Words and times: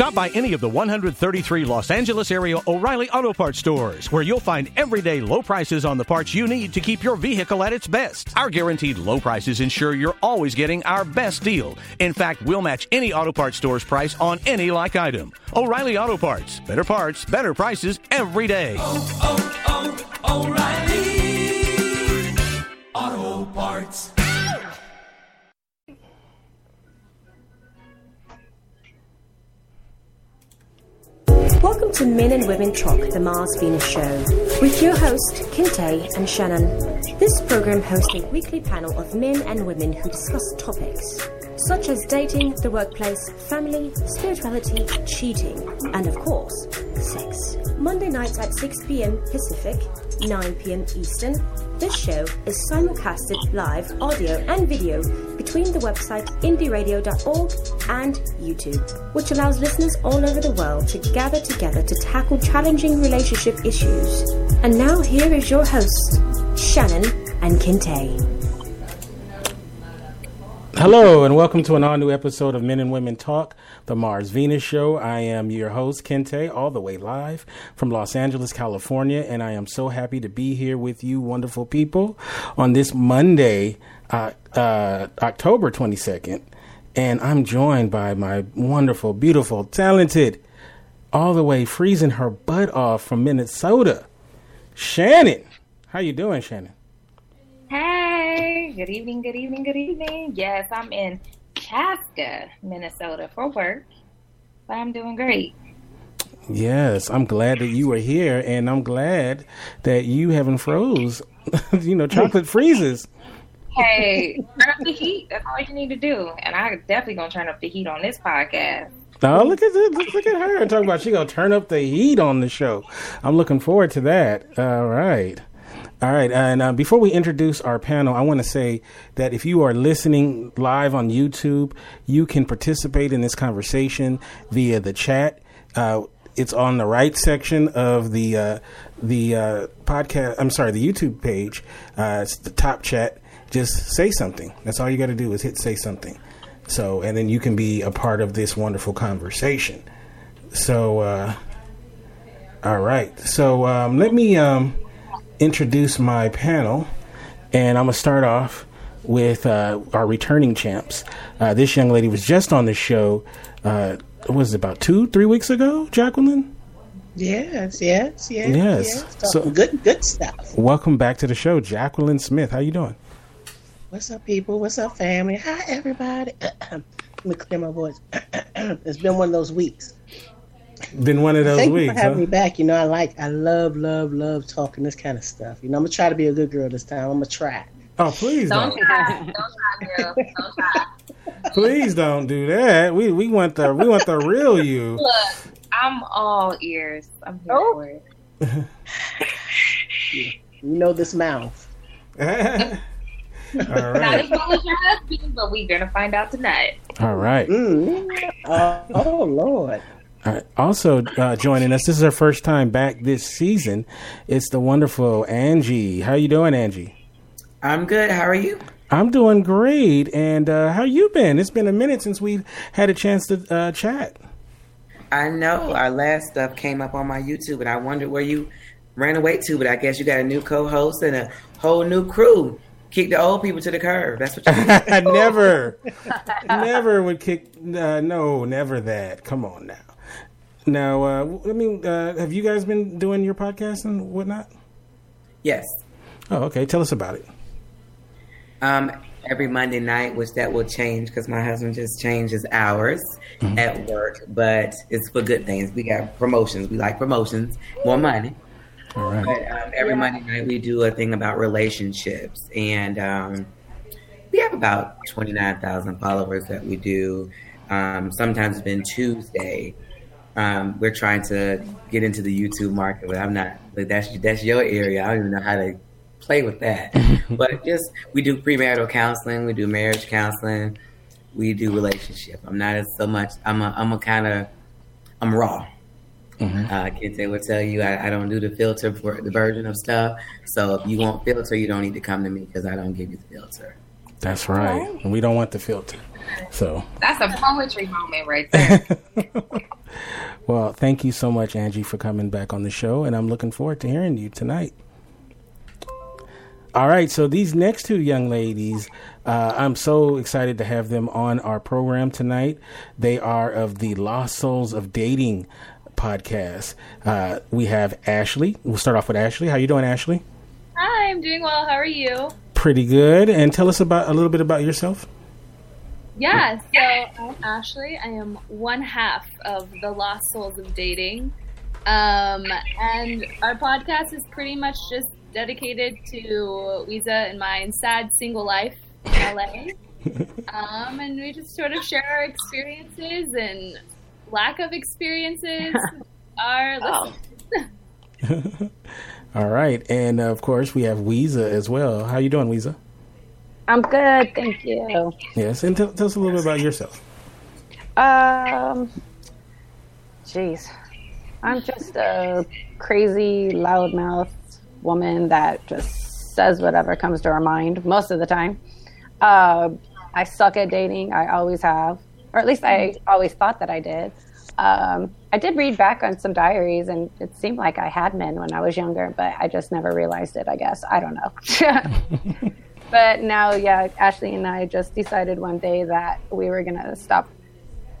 Stop 0.00 0.14
by 0.14 0.30
any 0.30 0.54
of 0.54 0.62
the 0.62 0.68
133 0.70 1.66
Los 1.66 1.90
Angeles 1.90 2.30
area 2.30 2.56
O'Reilly 2.66 3.10
Auto 3.10 3.34
Parts 3.34 3.58
stores, 3.58 4.10
where 4.10 4.22
you'll 4.22 4.40
find 4.40 4.70
everyday 4.78 5.20
low 5.20 5.42
prices 5.42 5.84
on 5.84 5.98
the 5.98 6.04
parts 6.06 6.32
you 6.32 6.46
need 6.46 6.72
to 6.72 6.80
keep 6.80 7.04
your 7.04 7.16
vehicle 7.16 7.62
at 7.62 7.74
its 7.74 7.86
best. 7.86 8.34
Our 8.34 8.48
guaranteed 8.48 8.96
low 8.96 9.20
prices 9.20 9.60
ensure 9.60 9.94
you're 9.94 10.16
always 10.22 10.54
getting 10.54 10.82
our 10.84 11.04
best 11.04 11.42
deal. 11.42 11.76
In 11.98 12.14
fact, 12.14 12.40
we'll 12.40 12.62
match 12.62 12.88
any 12.90 13.12
auto 13.12 13.30
parts 13.30 13.58
store's 13.58 13.84
price 13.84 14.18
on 14.18 14.40
any 14.46 14.70
like 14.70 14.96
item. 14.96 15.32
O'Reilly 15.54 15.98
Auto 15.98 16.16
Parts. 16.16 16.60
Better 16.60 16.82
parts, 16.82 17.26
better 17.26 17.52
prices 17.52 18.00
every 18.10 18.46
day. 18.46 18.76
oh, 18.78 19.18
oh, 19.68 20.16
oh, 20.24 20.46
O'Reilly 20.46 21.10
Auto 22.94 23.29
Welcome 31.62 31.92
to 31.92 32.06
Men 32.06 32.32
and 32.32 32.48
Women 32.48 32.72
Talk, 32.72 32.98
the 33.10 33.20
Mars 33.20 33.54
Venus 33.60 33.86
Show, 33.86 34.24
with 34.62 34.80
your 34.80 34.96
host, 34.96 35.42
Kinte 35.52 36.08
and 36.16 36.26
Shannon. 36.26 36.64
This 37.18 37.38
program 37.42 37.82
hosts 37.82 38.14
a 38.14 38.26
weekly 38.28 38.62
panel 38.62 38.98
of 38.98 39.14
men 39.14 39.42
and 39.42 39.66
women 39.66 39.92
who 39.92 40.08
discuss 40.08 40.42
topics 40.56 41.20
such 41.66 41.88
as 41.88 42.04
dating, 42.06 42.54
the 42.62 42.70
workplace, 42.70 43.30
family, 43.48 43.92
spirituality, 44.06 44.84
cheating, 45.06 45.58
and 45.94 46.06
of 46.06 46.16
course, 46.16 46.66
sex. 46.96 47.56
Monday 47.76 48.08
nights 48.08 48.38
at 48.38 48.52
6 48.54 48.84
p.m. 48.86 49.18
Pacific, 49.30 49.80
9 50.20 50.54
p.m. 50.56 50.84
Eastern. 50.96 51.34
This 51.78 51.96
show 51.96 52.24
is 52.44 52.70
simulcasted 52.70 53.54
live, 53.54 53.90
audio, 54.02 54.36
and 54.48 54.68
video 54.68 55.02
between 55.36 55.72
the 55.72 55.78
website 55.78 56.26
indieradio.org 56.42 57.50
and 57.88 58.14
YouTube, 58.38 59.14
which 59.14 59.30
allows 59.30 59.58
listeners 59.58 59.96
all 60.04 60.16
over 60.16 60.40
the 60.40 60.52
world 60.52 60.88
to 60.88 60.98
gather 61.12 61.40
together 61.40 61.82
to 61.82 61.94
tackle 62.02 62.38
challenging 62.38 63.00
relationship 63.00 63.64
issues. 63.64 64.30
And 64.62 64.76
now, 64.76 65.00
here 65.00 65.32
is 65.32 65.50
your 65.50 65.64
host, 65.64 66.20
Shannon 66.56 67.06
and 67.40 67.58
Kinte. 67.58 68.49
Hello, 70.80 71.24
and 71.24 71.36
welcome 71.36 71.62
to 71.64 71.76
an 71.76 71.84
all 71.84 71.98
new 71.98 72.10
episode 72.10 72.54
of 72.54 72.62
Men 72.62 72.80
and 72.80 72.90
Women 72.90 73.14
Talk, 73.14 73.54
the 73.84 73.94
Mars 73.94 74.30
Venus 74.30 74.62
Show. 74.62 74.96
I 74.96 75.20
am 75.20 75.50
your 75.50 75.68
host, 75.68 76.04
Kinte, 76.04 76.48
all 76.48 76.70
the 76.70 76.80
way 76.80 76.96
live 76.96 77.44
from 77.76 77.90
Los 77.90 78.16
Angeles, 78.16 78.50
California, 78.50 79.20
and 79.20 79.42
I 79.42 79.50
am 79.50 79.66
so 79.66 79.90
happy 79.90 80.20
to 80.20 80.28
be 80.30 80.54
here 80.54 80.78
with 80.78 81.04
you, 81.04 81.20
wonderful 81.20 81.66
people, 81.66 82.18
on 82.56 82.72
this 82.72 82.94
Monday, 82.94 83.76
uh, 84.08 84.30
uh, 84.54 85.08
October 85.20 85.70
22nd. 85.70 86.40
And 86.96 87.20
I'm 87.20 87.44
joined 87.44 87.90
by 87.90 88.14
my 88.14 88.46
wonderful, 88.54 89.12
beautiful, 89.12 89.64
talented, 89.64 90.42
all 91.12 91.34
the 91.34 91.44
way 91.44 91.66
freezing 91.66 92.12
her 92.12 92.30
butt 92.30 92.72
off 92.72 93.02
from 93.02 93.22
Minnesota, 93.22 94.06
Shannon. 94.74 95.44
How 95.88 95.98
you 95.98 96.14
doing, 96.14 96.40
Shannon? 96.40 96.72
Hey, 97.68 98.09
good 98.40 98.88
evening, 98.88 99.20
good 99.20 99.36
evening, 99.36 99.62
good 99.62 99.76
evening. 99.76 100.32
Yes, 100.34 100.66
I'm 100.72 100.90
in 100.92 101.20
Chaska, 101.54 102.48
Minnesota 102.62 103.28
for 103.34 103.48
work, 103.48 103.84
but 104.66 104.74
I'm 104.74 104.92
doing 104.92 105.16
great. 105.16 105.54
Yes, 106.48 107.10
I'm 107.10 107.26
glad 107.26 107.58
that 107.58 107.66
you 107.66 107.92
are 107.92 107.98
here, 107.98 108.42
and 108.46 108.70
I'm 108.70 108.82
glad 108.82 109.44
that 109.82 110.06
you 110.06 110.30
haven't 110.30 110.58
froze. 110.58 111.20
you 111.80 111.94
know, 111.94 112.06
chocolate 112.06 112.46
freezes. 112.46 113.06
Hey, 113.76 114.42
turn 114.58 114.70
up 114.70 114.76
the 114.80 114.92
heat. 114.92 115.28
That's 115.28 115.44
all 115.44 115.60
you 115.60 115.74
need 115.74 115.90
to 115.90 115.96
do. 115.96 116.30
And 116.38 116.54
I 116.54 116.76
definitely 116.88 117.16
gonna 117.16 117.30
turn 117.30 117.48
up 117.48 117.60
the 117.60 117.68
heat 117.68 117.86
on 117.86 118.00
this 118.00 118.18
podcast. 118.18 118.90
Oh, 119.22 119.44
look 119.44 119.62
at 119.62 119.72
this! 119.72 119.94
Look, 119.94 120.14
look 120.14 120.26
at 120.26 120.40
her 120.40 120.64
talking 120.64 120.86
about 120.86 121.02
she 121.02 121.10
gonna 121.10 121.28
turn 121.28 121.52
up 121.52 121.68
the 121.68 121.80
heat 121.80 122.18
on 122.18 122.40
the 122.40 122.48
show. 122.48 122.84
I'm 123.22 123.36
looking 123.36 123.60
forward 123.60 123.90
to 123.92 124.00
that. 124.00 124.58
All 124.58 124.86
right. 124.86 125.40
All 126.02 126.10
right, 126.10 126.32
and 126.32 126.62
uh, 126.62 126.72
before 126.72 126.98
we 126.98 127.10
introduce 127.12 127.60
our 127.60 127.78
panel, 127.78 128.14
I 128.14 128.22
want 128.22 128.38
to 128.40 128.44
say 128.44 128.80
that 129.16 129.34
if 129.34 129.44
you 129.44 129.60
are 129.62 129.74
listening 129.74 130.50
live 130.56 130.94
on 130.94 131.10
YouTube, 131.10 131.74
you 132.06 132.24
can 132.24 132.46
participate 132.46 133.12
in 133.12 133.20
this 133.20 133.34
conversation 133.34 134.18
via 134.50 134.80
the 134.80 134.94
chat. 134.94 135.42
Uh, 135.76 136.04
it's 136.36 136.54
on 136.54 136.78
the 136.78 136.86
right 136.86 137.14
section 137.14 137.68
of 137.68 138.12
the 138.12 138.34
uh, 138.34 138.58
the 139.02 139.34
uh, 139.34 139.66
podcast. 139.84 140.36
I'm 140.38 140.48
sorry, 140.48 140.70
the 140.70 140.90
YouTube 140.90 141.20
page. 141.20 141.62
Uh, 141.98 142.20
it's 142.22 142.36
the 142.38 142.50
top 142.50 142.82
chat. 142.82 143.20
Just 143.50 143.90
say 143.90 144.10
something. 144.10 144.54
That's 144.64 144.80
all 144.80 144.88
you 144.88 144.96
got 144.96 145.06
to 145.08 145.14
do 145.14 145.30
is 145.34 145.42
hit 145.42 145.58
say 145.58 145.74
something. 145.74 146.18
So, 146.66 147.02
and 147.02 147.14
then 147.14 147.28
you 147.28 147.40
can 147.40 147.56
be 147.56 147.82
a 147.82 147.90
part 147.90 148.22
of 148.22 148.32
this 148.32 148.56
wonderful 148.56 148.94
conversation. 148.94 149.82
So, 150.50 151.00
uh, 151.00 151.34
all 152.64 152.80
right. 152.80 153.18
So, 153.20 153.66
um, 153.66 153.98
let 153.98 154.14
me. 154.14 154.38
Um, 154.38 154.74
introduce 155.40 155.98
my 155.98 156.28
panel, 156.28 156.86
and 157.52 157.76
I'm 157.78 157.84
gonna 157.84 157.92
start 157.94 158.22
off 158.24 158.66
with 159.02 159.46
uh, 159.46 159.80
our 159.92 160.06
returning 160.06 160.54
champs. 160.54 161.02
Uh, 161.40 161.54
this 161.54 161.74
young 161.76 161.90
lady 161.90 162.06
was 162.08 162.24
just 162.24 162.52
on 162.52 162.66
the 162.66 162.74
show. 162.74 163.24
Uh, 163.64 163.96
was 164.28 164.52
it 164.52 164.56
about 164.56 164.78
two, 164.80 165.06
three 165.08 165.24
weeks 165.24 165.48
ago, 165.50 165.88
Jacqueline? 165.88 166.54
Yes, 167.16 167.80
yes, 167.80 168.30
yes, 168.30 168.30
Yes. 168.30 168.54
yes. 168.56 169.16
So- 169.32 169.42
So 169.42 169.50
good, 169.50 169.82
good 169.82 170.04
stuff. 170.04 170.56
Welcome 170.56 170.96
back 170.96 171.16
to 171.18 171.26
the 171.26 171.34
show, 171.34 171.58
Jacqueline 171.58 172.18
Smith. 172.18 172.50
How 172.52 172.60
you 172.60 172.70
doing? 172.70 172.94
What's 173.88 174.10
up, 174.10 174.24
people? 174.24 174.60
What's 174.60 174.78
up, 174.78 174.96
family? 174.96 175.36
Hi, 175.36 175.64
everybody. 175.66 176.32
Let 176.70 176.82
me 177.24 177.34
clear 177.34 177.58
my 177.60 177.70
voice. 177.72 177.98
it's 178.54 178.98
been 178.98 179.16
one 179.16 179.28
of 179.30 179.32
those 179.32 179.50
weeks. 179.52 179.94
Been 181.04 181.22
one 181.22 181.36
of 181.36 181.44
those 181.44 181.58
Thank 181.58 181.68
you 181.68 181.74
weeks. 181.74 181.92
for 181.94 181.98
having 182.00 182.14
huh? 182.14 182.20
me 182.20 182.26
back. 182.26 182.58
You 182.58 182.64
know, 182.64 182.74
I 182.74 182.84
like, 182.84 183.18
I 183.18 183.28
love, 183.28 183.76
love, 183.76 184.12
love 184.12 184.46
talking 184.46 184.82
this 184.84 184.94
kind 184.96 185.16
of 185.18 185.24
stuff. 185.24 185.58
You 185.62 185.68
know, 185.68 185.78
I'm 185.78 185.84
gonna 185.84 185.92
try 185.92 186.08
to 186.08 186.14
be 186.14 186.26
a 186.28 186.32
good 186.32 186.50
girl 186.50 186.68
this 186.68 186.84
time. 186.84 187.04
I'm 187.04 187.12
gonna 187.14 187.26
try. 187.26 187.64
Oh, 187.98 188.10
please 188.10 188.48
Don't 188.48 188.70
don't, 188.70 188.78
try, 188.86 189.18
don't 189.18 189.34
try, 189.34 189.96
girl. 189.96 190.14
Don't 190.16 190.54
try. 190.54 190.84
please 191.52 191.94
don't 191.94 192.26
do 192.26 192.46
that. 192.46 192.94
We 192.94 193.12
we 193.12 193.28
want 193.28 193.54
the 193.56 193.74
we 193.74 193.86
want 193.86 194.06
the 194.06 194.18
real 194.18 194.62
you. 194.64 194.96
Look, 194.96 195.54
I'm 195.72 196.02
all 196.04 196.56
ears. 196.62 197.08
I'm 197.24 197.38
here 197.44 197.52
Oh. 197.54 197.72
for 197.74 197.84
it. 197.86 198.02
You 200.12 200.32
know 200.62 200.92
this 200.92 201.14
mouth. 201.14 201.66
all 202.20 202.26
right. 202.26 202.80
Not 203.54 204.20
as 204.20 204.28
well 204.30 204.52
as 204.52 204.64
your 204.64 204.76
husband, 204.82 205.34
but 205.34 205.50
we're 205.50 205.66
gonna 205.66 205.90
find 205.90 206.14
out 206.14 206.30
tonight. 206.30 206.78
all 207.00 207.16
right. 207.16 207.48
Mm. 207.48 208.08
Uh, 208.44 208.82
oh 208.94 209.24
Lord. 209.24 209.80
Right. 210.24 210.44
Also 210.56 211.02
uh, 211.16 211.36
joining 211.36 211.72
us, 211.72 211.86
this 211.86 211.96
is 211.96 212.02
her 212.02 212.10
first 212.10 212.44
time 212.44 212.70
back 212.70 213.02
this 213.02 213.26
season. 213.26 213.86
It's 214.28 214.50
the 214.50 214.60
wonderful 214.60 215.24
Angie. 215.28 216.00
How 216.00 216.14
you 216.14 216.28
doing, 216.28 216.54
Angie? 216.54 216.94
I'm 217.62 217.86
good. 217.86 218.10
How 218.10 218.22
are 218.22 218.34
you? 218.34 218.58
I'm 218.90 219.10
doing 219.10 219.42
great. 219.42 220.12
And 220.14 220.50
uh, 220.50 220.72
how 220.72 220.84
you 220.84 221.08
been? 221.10 221.38
It's 221.38 221.50
been 221.50 221.68
a 221.68 221.72
minute 221.72 222.02
since 222.02 222.20
we've 222.20 222.44
had 222.72 222.90
a 222.90 222.94
chance 222.94 223.26
to 223.28 223.44
uh, 223.50 223.72
chat. 223.72 224.16
I 225.12 225.30
know 225.30 225.72
our 225.72 225.90
last 225.90 226.28
stuff 226.28 226.54
came 226.54 226.80
up 226.80 226.94
on 226.94 227.06
my 227.06 227.20
YouTube, 227.20 227.60
and 227.60 227.68
I 227.68 227.76
wondered 227.76 228.10
where 228.10 228.22
you 228.22 228.48
ran 228.96 229.16
away 229.16 229.38
to. 229.38 229.58
But 229.58 229.66
I 229.66 229.76
guess 229.76 229.98
you 229.98 230.04
got 230.04 230.20
a 230.20 230.24
new 230.24 230.40
co-host 230.42 231.02
and 231.02 231.16
a 231.16 231.30
whole 231.58 231.84
new 231.84 232.06
crew. 232.06 232.60
Kick 232.90 233.10
the 233.10 233.20
old 233.20 233.42
people 233.42 233.60
to 233.60 233.70
the 233.70 233.78
curb. 233.78 234.18
That's 234.18 234.36
what 234.36 234.46
you. 234.46 234.52
I 234.52 235.00
never, 235.04 235.78
never 236.46 237.02
would 237.02 237.20
kick. 237.20 237.46
Uh, 237.56 238.00
no, 238.00 238.44
never 238.44 238.80
that. 238.80 239.24
Come 239.24 239.44
on 239.44 239.66
now. 239.68 239.78
Now, 240.66 241.02
uh, 241.02 241.38
I 241.48 241.52
mean, 241.52 241.84
uh, 241.84 242.16
have 242.16 242.32
you 242.32 242.42
guys 242.42 242.64
been 242.64 242.98
doing 242.98 243.24
your 243.24 243.34
podcast 243.34 243.84
and 243.84 244.10
whatnot? 244.10 244.50
yes. 245.42 245.64
Oh, 246.30 246.44
okay. 246.44 246.64
Tell 246.64 246.80
us 246.80 246.92
about 246.92 247.16
it. 247.16 247.26
Um, 248.62 248.92
every 249.28 249.48
Monday 249.48 249.80
night, 249.80 250.14
which 250.14 250.28
that 250.36 250.52
will 250.52 250.64
change 250.64 251.08
because 251.08 251.28
my 251.28 251.42
husband 251.42 251.74
just 251.74 252.00
changed 252.00 252.32
his 252.32 252.46
hours 252.52 253.00
at 253.42 253.88
work, 253.88 254.20
but 254.28 254.74
it's 254.90 255.08
for 255.10 255.22
good 255.22 255.46
things. 255.46 255.72
We 255.72 255.82
got 255.82 256.16
promotions. 256.18 256.68
We 256.68 256.76
like 256.76 256.98
promotions, 256.98 257.58
more 257.84 257.98
money. 257.98 258.34
All 258.96 259.10
right. 259.10 259.24
But 259.24 259.50
um, 259.50 259.72
every 259.74 259.96
Monday 259.96 260.20
night 260.20 260.46
we 260.46 260.58
do 260.58 260.82
a 260.82 260.90
thing 260.90 261.14
about 261.14 261.38
relationships, 261.38 262.48
and 262.54 262.98
um, 262.98 263.46
we 264.32 264.38
have 264.40 264.52
about 264.52 264.98
twenty 265.08 265.32
nine 265.32 265.60
thousand 265.60 265.98
followers 265.98 266.44
that 266.46 266.64
we 266.64 266.76
do. 266.76 267.30
Um, 267.70 268.10
sometimes 268.12 268.56
it's 268.56 268.64
been 268.64 268.82
Tuesday. 268.82 269.74
Um, 270.36 270.78
we're 270.78 270.94
trying 270.94 271.22
to 271.24 271.64
get 271.90 272.02
into 272.02 272.22
the 272.22 272.48
YouTube 272.48 272.72
market, 272.72 273.08
but 273.08 273.16
I'm 273.16 273.34
not. 273.34 273.58
But 273.74 273.88
that's 273.88 274.16
that's 274.18 274.44
your 274.44 274.62
area. 274.62 275.04
I 275.04 275.08
don't 275.08 275.18
even 275.18 275.30
know 275.32 275.40
how 275.40 275.56
to 275.56 275.76
play 276.20 276.42
with 276.42 276.60
that. 276.60 276.94
but 277.30 277.64
just 277.64 277.90
we 278.12 278.22
do 278.22 278.36
premarital 278.36 278.88
counseling, 278.88 279.46
we 279.46 279.52
do 279.52 279.66
marriage 279.66 280.06
counseling, 280.06 280.78
we 281.34 281.52
do 281.52 281.72
relationship. 281.72 282.40
I'm 282.46 282.58
not 282.58 282.76
as 282.76 282.86
so 282.96 283.06
much. 283.06 283.32
I'm 283.44 283.62
a 283.62 283.74
I'm 283.76 283.92
a 283.92 283.98
kind 283.98 284.26
of 284.26 284.46
I'm 285.20 285.34
raw. 285.34 285.66
Uh, 286.40 286.88
Kinte 286.88 287.28
will 287.30 287.38
tell 287.38 287.60
you 287.60 287.82
I, 287.82 288.06
I 288.06 288.10
don't 288.10 288.30
do 288.30 288.40
the 288.40 288.48
filter 288.48 288.94
for 288.94 289.20
the 289.20 289.30
version 289.30 289.66
of 289.66 289.76
stuff. 289.76 290.18
So 290.46 290.76
if 290.76 290.88
you 290.88 290.96
want 290.96 291.22
filter, 291.22 291.54
you 291.54 291.66
don't 291.66 291.82
need 291.82 291.92
to 291.92 292.00
come 292.00 292.24
to 292.24 292.30
me 292.30 292.46
because 292.46 292.64
I 292.64 292.76
don't 292.76 292.94
give 292.94 293.10
you 293.10 293.18
the 293.18 293.34
filter. 293.34 293.76
That's 294.20 294.48
right. 294.48 294.88
And 295.02 295.12
we 295.12 295.20
don't 295.20 295.34
want 295.34 295.50
the 295.50 295.58
filter. 295.58 295.98
So, 296.50 296.82
That's 297.00 297.20
a 297.20 297.28
poetry 297.36 297.86
moment 297.86 298.26
right 298.26 298.50
there. 298.52 298.86
Well, 300.46 300.72
thank 300.72 301.04
you 301.04 301.12
so 301.12 301.30
much, 301.30 301.54
Angie, 301.54 301.82
for 301.82 301.96
coming 301.96 302.30
back 302.30 302.52
on 302.52 302.62
the 302.62 302.70
show, 302.70 303.04
and 303.04 303.14
I'm 303.14 303.28
looking 303.28 303.52
forward 303.52 303.80
to 303.80 303.88
hearing 303.88 304.16
you 304.16 304.28
tonight. 304.28 304.72
All 306.72 306.86
right, 306.86 307.10
so 307.10 307.26
these 307.26 307.52
next 307.52 307.84
two 307.84 308.00
young 308.00 308.28
ladies, 308.28 308.88
uh, 309.26 309.54
I'm 309.56 309.74
so 309.74 310.18
excited 310.18 310.58
to 310.58 310.64
have 310.64 310.88
them 310.88 311.08
on 311.08 311.40
our 311.40 311.58
program 311.58 312.12
tonight. 312.12 312.58
They 312.96 313.18
are 313.18 313.50
of 313.50 313.78
the 313.78 313.96
Lost 313.96 314.36
Souls 314.36 314.72
of 314.72 314.92
Dating 314.92 315.48
podcast. 315.96 316.74
Uh, 317.04 317.40
we 317.50 317.66
have 317.66 317.98
Ashley. 318.06 318.56
We'll 318.62 318.78
start 318.78 318.96
off 318.96 319.08
with 319.08 319.16
Ashley. 319.16 319.48
How 319.48 319.56
you 319.56 319.66
doing, 319.66 319.84
Ashley? 319.84 320.22
Hi, 320.76 321.10
I'm 321.10 321.20
doing 321.20 321.42
well. 321.42 321.66
How 321.66 321.74
are 321.74 321.84
you? 321.84 322.30
Pretty 322.54 322.86
good. 322.86 323.28
And 323.28 323.52
tell 323.52 323.68
us 323.68 323.80
about 323.80 324.08
a 324.08 324.14
little 324.14 324.30
bit 324.30 324.40
about 324.40 324.62
yourself. 324.62 325.06
Yeah, 326.20 326.60
so 326.74 326.78
I'm 327.18 327.36
Ashley. 327.42 327.98
I 327.98 328.08
am 328.08 328.38
one 328.48 328.82
half 328.82 329.26
of 329.46 329.70
the 329.80 329.90
Lost 329.90 330.30
Souls 330.32 330.58
of 330.58 330.74
Dating. 330.74 331.32
Um, 331.86 332.44
and 332.78 333.24
our 333.40 333.56
podcast 333.56 334.12
is 334.12 334.26
pretty 334.30 334.54
much 334.54 334.76
just 334.90 335.08
dedicated 335.32 335.96
to 336.08 336.84
Weeza 336.86 337.30
and 337.30 337.38
my 337.38 337.70
sad 337.70 338.12
single 338.12 338.44
life 338.44 338.76
in 339.06 339.12
LA. 339.34 339.68
um, 340.52 341.00
and 341.00 341.18
we 341.18 341.32
just 341.32 341.56
sort 341.56 341.72
of 341.72 341.82
share 341.82 342.04
our 342.04 342.24
experiences 342.24 343.34
and 343.34 343.80
lack 344.30 344.58
of 344.58 344.72
experiences 344.72 345.72
with 345.72 346.06
our 346.38 346.80
listeners. 348.20 348.70
All 349.34 349.48
right, 349.48 349.90
and 349.90 350.20
uh, 350.20 350.24
of 350.24 350.42
course 350.42 350.74
we 350.74 350.82
have 350.82 350.98
Weeza 350.98 351.48
as 351.50 351.70
well. 351.70 352.04
How 352.04 352.18
you 352.18 352.28
doing, 352.28 352.50
Weeza? 352.50 352.76
I'm 353.70 353.82
good, 353.82 354.34
thank 354.34 354.64
you. 354.64 355.12
Yes, 355.36 355.62
and 355.62 355.76
tell, 355.76 355.92
tell 355.92 356.06
us 356.06 356.16
a 356.16 356.18
little 356.18 356.36
bit 356.36 356.44
about 356.44 356.58
yourself. 356.58 357.00
Um, 357.96 358.90
jeez, 360.24 360.68
I'm 361.44 361.62
just 361.62 361.94
a 361.94 362.44
crazy, 362.80 363.50
loudmouth 363.52 364.32
woman 364.82 365.28
that 365.28 365.64
just 365.68 366.34
says 366.34 366.60
whatever 366.60 366.96
comes 366.96 367.20
to 367.20 367.32
her 367.32 367.38
mind 367.38 367.84
most 367.84 368.10
of 368.10 368.18
the 368.18 368.26
time. 368.26 368.58
Uh, 369.20 369.68
I 370.14 370.24
suck 370.24 370.56
at 370.56 370.68
dating. 370.68 371.12
I 371.12 371.28
always 371.28 371.62
have, 371.62 372.00
or 372.32 372.40
at 372.40 372.46
least 372.46 372.64
I 372.64 372.96
always 373.06 373.34
thought 373.34 373.60
that 373.60 373.70
I 373.70 373.78
did. 373.78 374.10
Um, 374.58 375.14
I 375.32 375.38
did 375.38 375.56
read 375.56 375.76
back 375.76 376.02
on 376.02 376.18
some 376.18 376.32
diaries, 376.32 376.88
and 376.88 377.08
it 377.20 377.36
seemed 377.36 377.56
like 377.56 377.78
I 377.78 377.88
had 377.88 378.14
men 378.14 378.34
when 378.34 378.52
I 378.52 378.62
was 378.62 378.76
younger, 378.76 379.14
but 379.16 379.32
I 379.38 379.46
just 379.46 379.70
never 379.70 379.94
realized 379.94 380.34
it. 380.34 380.48
I 380.48 380.56
guess 380.56 380.82
I 380.90 380.98
don't 380.98 381.14
know. 381.14 382.50
but 382.90 383.20
now, 383.20 383.52
yeah, 383.52 383.88
Ashley 383.98 384.34
and 384.34 384.46
I 384.46 384.66
just 384.66 384.94
decided 384.94 385.38
one 385.38 385.58
day 385.58 385.84
that 385.84 386.20
we 386.30 386.50
were 386.50 386.62
gonna 386.62 386.96
stop 386.96 387.28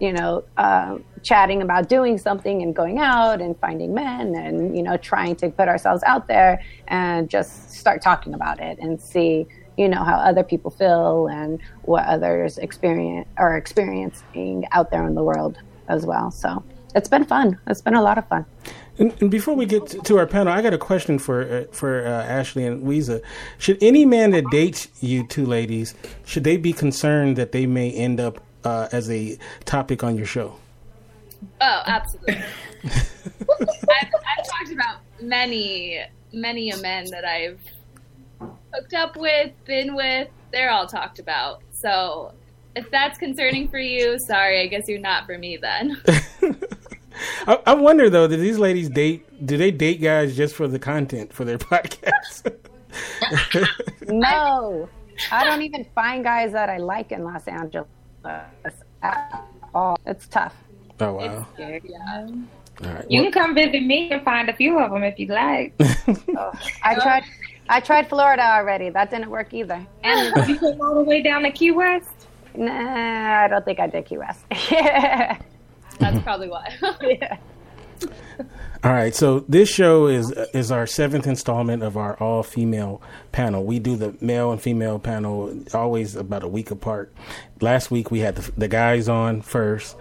you 0.00 0.14
know, 0.14 0.42
uh, 0.56 0.98
chatting 1.22 1.60
about 1.60 1.88
doing 1.88 2.16
something 2.16 2.62
and 2.62 2.74
going 2.74 2.98
out 2.98 3.40
and 3.40 3.56
finding 3.60 3.92
men 3.94 4.34
and, 4.34 4.74
you 4.74 4.82
know, 4.82 4.96
trying 4.96 5.36
to 5.36 5.50
put 5.50 5.68
ourselves 5.68 6.02
out 6.04 6.26
there 6.26 6.60
and 6.88 7.28
just 7.28 7.70
start 7.70 8.00
talking 8.00 8.32
about 8.32 8.58
it 8.58 8.78
and 8.78 9.00
see, 9.00 9.46
you 9.76 9.88
know, 9.88 10.02
how 10.02 10.16
other 10.16 10.42
people 10.42 10.70
feel 10.70 11.28
and 11.28 11.60
what 11.82 12.04
others 12.06 12.56
experience 12.58 13.28
are 13.36 13.58
experiencing 13.58 14.66
out 14.72 14.90
there 14.90 15.06
in 15.06 15.14
the 15.14 15.22
world 15.22 15.58
as 15.88 16.06
well. 16.06 16.30
So 16.30 16.64
it's 16.94 17.08
been 17.08 17.24
fun. 17.24 17.60
It's 17.66 17.82
been 17.82 17.94
a 17.94 18.02
lot 18.02 18.16
of 18.16 18.26
fun. 18.26 18.46
And, 19.00 19.14
and 19.22 19.30
before 19.30 19.54
we 19.54 19.64
get 19.64 19.86
to, 20.04 20.18
our 20.18 20.26
panel, 20.26 20.52
I 20.52 20.60
got 20.60 20.74
a 20.74 20.78
question 20.78 21.18
for 21.18 21.42
uh, 21.42 21.64
for 21.72 22.06
uh, 22.06 22.10
Ashley 22.10 22.66
and 22.66 22.86
Weeza. 22.86 23.22
Should 23.56 23.82
any 23.82 24.04
man 24.04 24.30
that 24.32 24.44
dates 24.50 24.88
you 25.00 25.26
two 25.26 25.46
ladies 25.46 25.94
should 26.26 26.44
they 26.44 26.58
be 26.58 26.74
concerned 26.74 27.36
that 27.36 27.52
they 27.52 27.64
may 27.64 27.90
end 27.90 28.20
up 28.20 28.40
uh, 28.62 28.88
as 28.92 29.10
a 29.10 29.38
topic 29.64 30.04
on 30.04 30.18
your 30.18 30.26
show? 30.26 30.54
Oh, 31.62 31.82
absolutely. 31.86 32.34
I've, 32.84 34.12
I've 34.38 34.46
talked 34.46 34.72
about 34.72 34.98
many, 35.22 36.02
many 36.34 36.70
a 36.70 36.76
men 36.78 37.06
that 37.10 37.24
I've 37.24 37.60
hooked 38.74 38.92
up 38.92 39.16
with, 39.16 39.52
been 39.64 39.94
with. 39.94 40.28
They're 40.52 40.70
all 40.70 40.86
talked 40.86 41.18
about. 41.18 41.62
So 41.72 42.32
if 42.76 42.90
that's 42.90 43.18
concerning 43.18 43.68
for 43.68 43.78
you, 43.78 44.18
sorry, 44.26 44.60
I 44.60 44.66
guess 44.66 44.84
you're 44.88 45.00
not 45.00 45.24
for 45.26 45.38
me 45.38 45.56
then. 45.56 46.00
I, 47.46 47.58
I 47.66 47.74
wonder 47.74 48.08
though, 48.10 48.26
do 48.28 48.36
these 48.36 48.58
ladies 48.58 48.88
date? 48.88 49.26
Do 49.46 49.56
they 49.56 49.70
date 49.70 50.00
guys 50.00 50.36
just 50.36 50.54
for 50.54 50.68
the 50.68 50.78
content 50.78 51.32
for 51.32 51.44
their 51.44 51.58
podcast? 51.72 52.54
No, 54.08 54.88
I 55.30 55.44
don't 55.44 55.62
even 55.62 55.86
find 55.94 56.24
guys 56.24 56.50
that 56.52 56.68
I 56.68 56.78
like 56.78 57.12
in 57.12 57.22
Los 57.22 57.46
Angeles 57.46 57.86
at 58.24 59.44
all. 59.72 59.96
It's 60.06 60.26
tough. 60.26 60.54
oh 60.98 61.12
wow! 61.14 61.46
yeah. 61.56 61.78
All 62.82 62.94
right. 62.94 63.10
You 63.10 63.22
Well, 63.22 63.30
can 63.30 63.32
come 63.32 63.54
visit 63.54 63.82
me 63.84 64.10
and 64.10 64.22
find 64.24 64.48
a 64.48 64.52
few 64.54 64.78
of 64.80 64.90
them 64.90 65.04
if 65.04 65.18
you'd 65.18 65.30
like. 65.30 65.74
I 66.82 66.94
tried. 66.94 67.24
I 67.68 67.78
tried 67.80 68.08
Florida 68.08 68.42
already. 68.42 68.88
That 68.90 69.10
didn't 69.10 69.30
work 69.30 69.54
either. 69.54 69.86
And 70.02 70.48
you 70.48 70.58
came 70.58 70.80
all 70.80 70.94
the 70.96 71.04
way 71.04 71.22
down 71.22 71.42
to 71.42 71.52
Key 71.52 71.70
West. 71.70 72.10
Nah, 72.56 73.44
I 73.44 73.48
don't 73.48 73.64
think 73.64 73.78
I 73.78 73.86
did 73.86 74.06
Key 74.06 74.18
West. 74.18 74.44
Yeah. 76.00 76.10
That's 76.10 76.22
probably 76.22 76.48
why. 76.48 76.76
yeah. 77.02 77.36
All 78.82 78.92
right, 78.92 79.14
so 79.14 79.40
this 79.40 79.68
show 79.68 80.06
is 80.06 80.32
is 80.54 80.72
our 80.72 80.86
seventh 80.86 81.26
installment 81.26 81.82
of 81.82 81.98
our 81.98 82.16
all 82.16 82.42
female 82.42 83.02
panel. 83.30 83.62
We 83.62 83.78
do 83.78 83.94
the 83.94 84.16
male 84.22 84.52
and 84.52 84.60
female 84.60 84.98
panel 84.98 85.54
always 85.74 86.16
about 86.16 86.44
a 86.44 86.48
week 86.48 86.70
apart. 86.70 87.12
Last 87.60 87.90
week 87.90 88.10
we 88.10 88.20
had 88.20 88.36
the, 88.36 88.50
the 88.52 88.68
guys 88.68 89.06
on 89.06 89.42
first, 89.42 89.96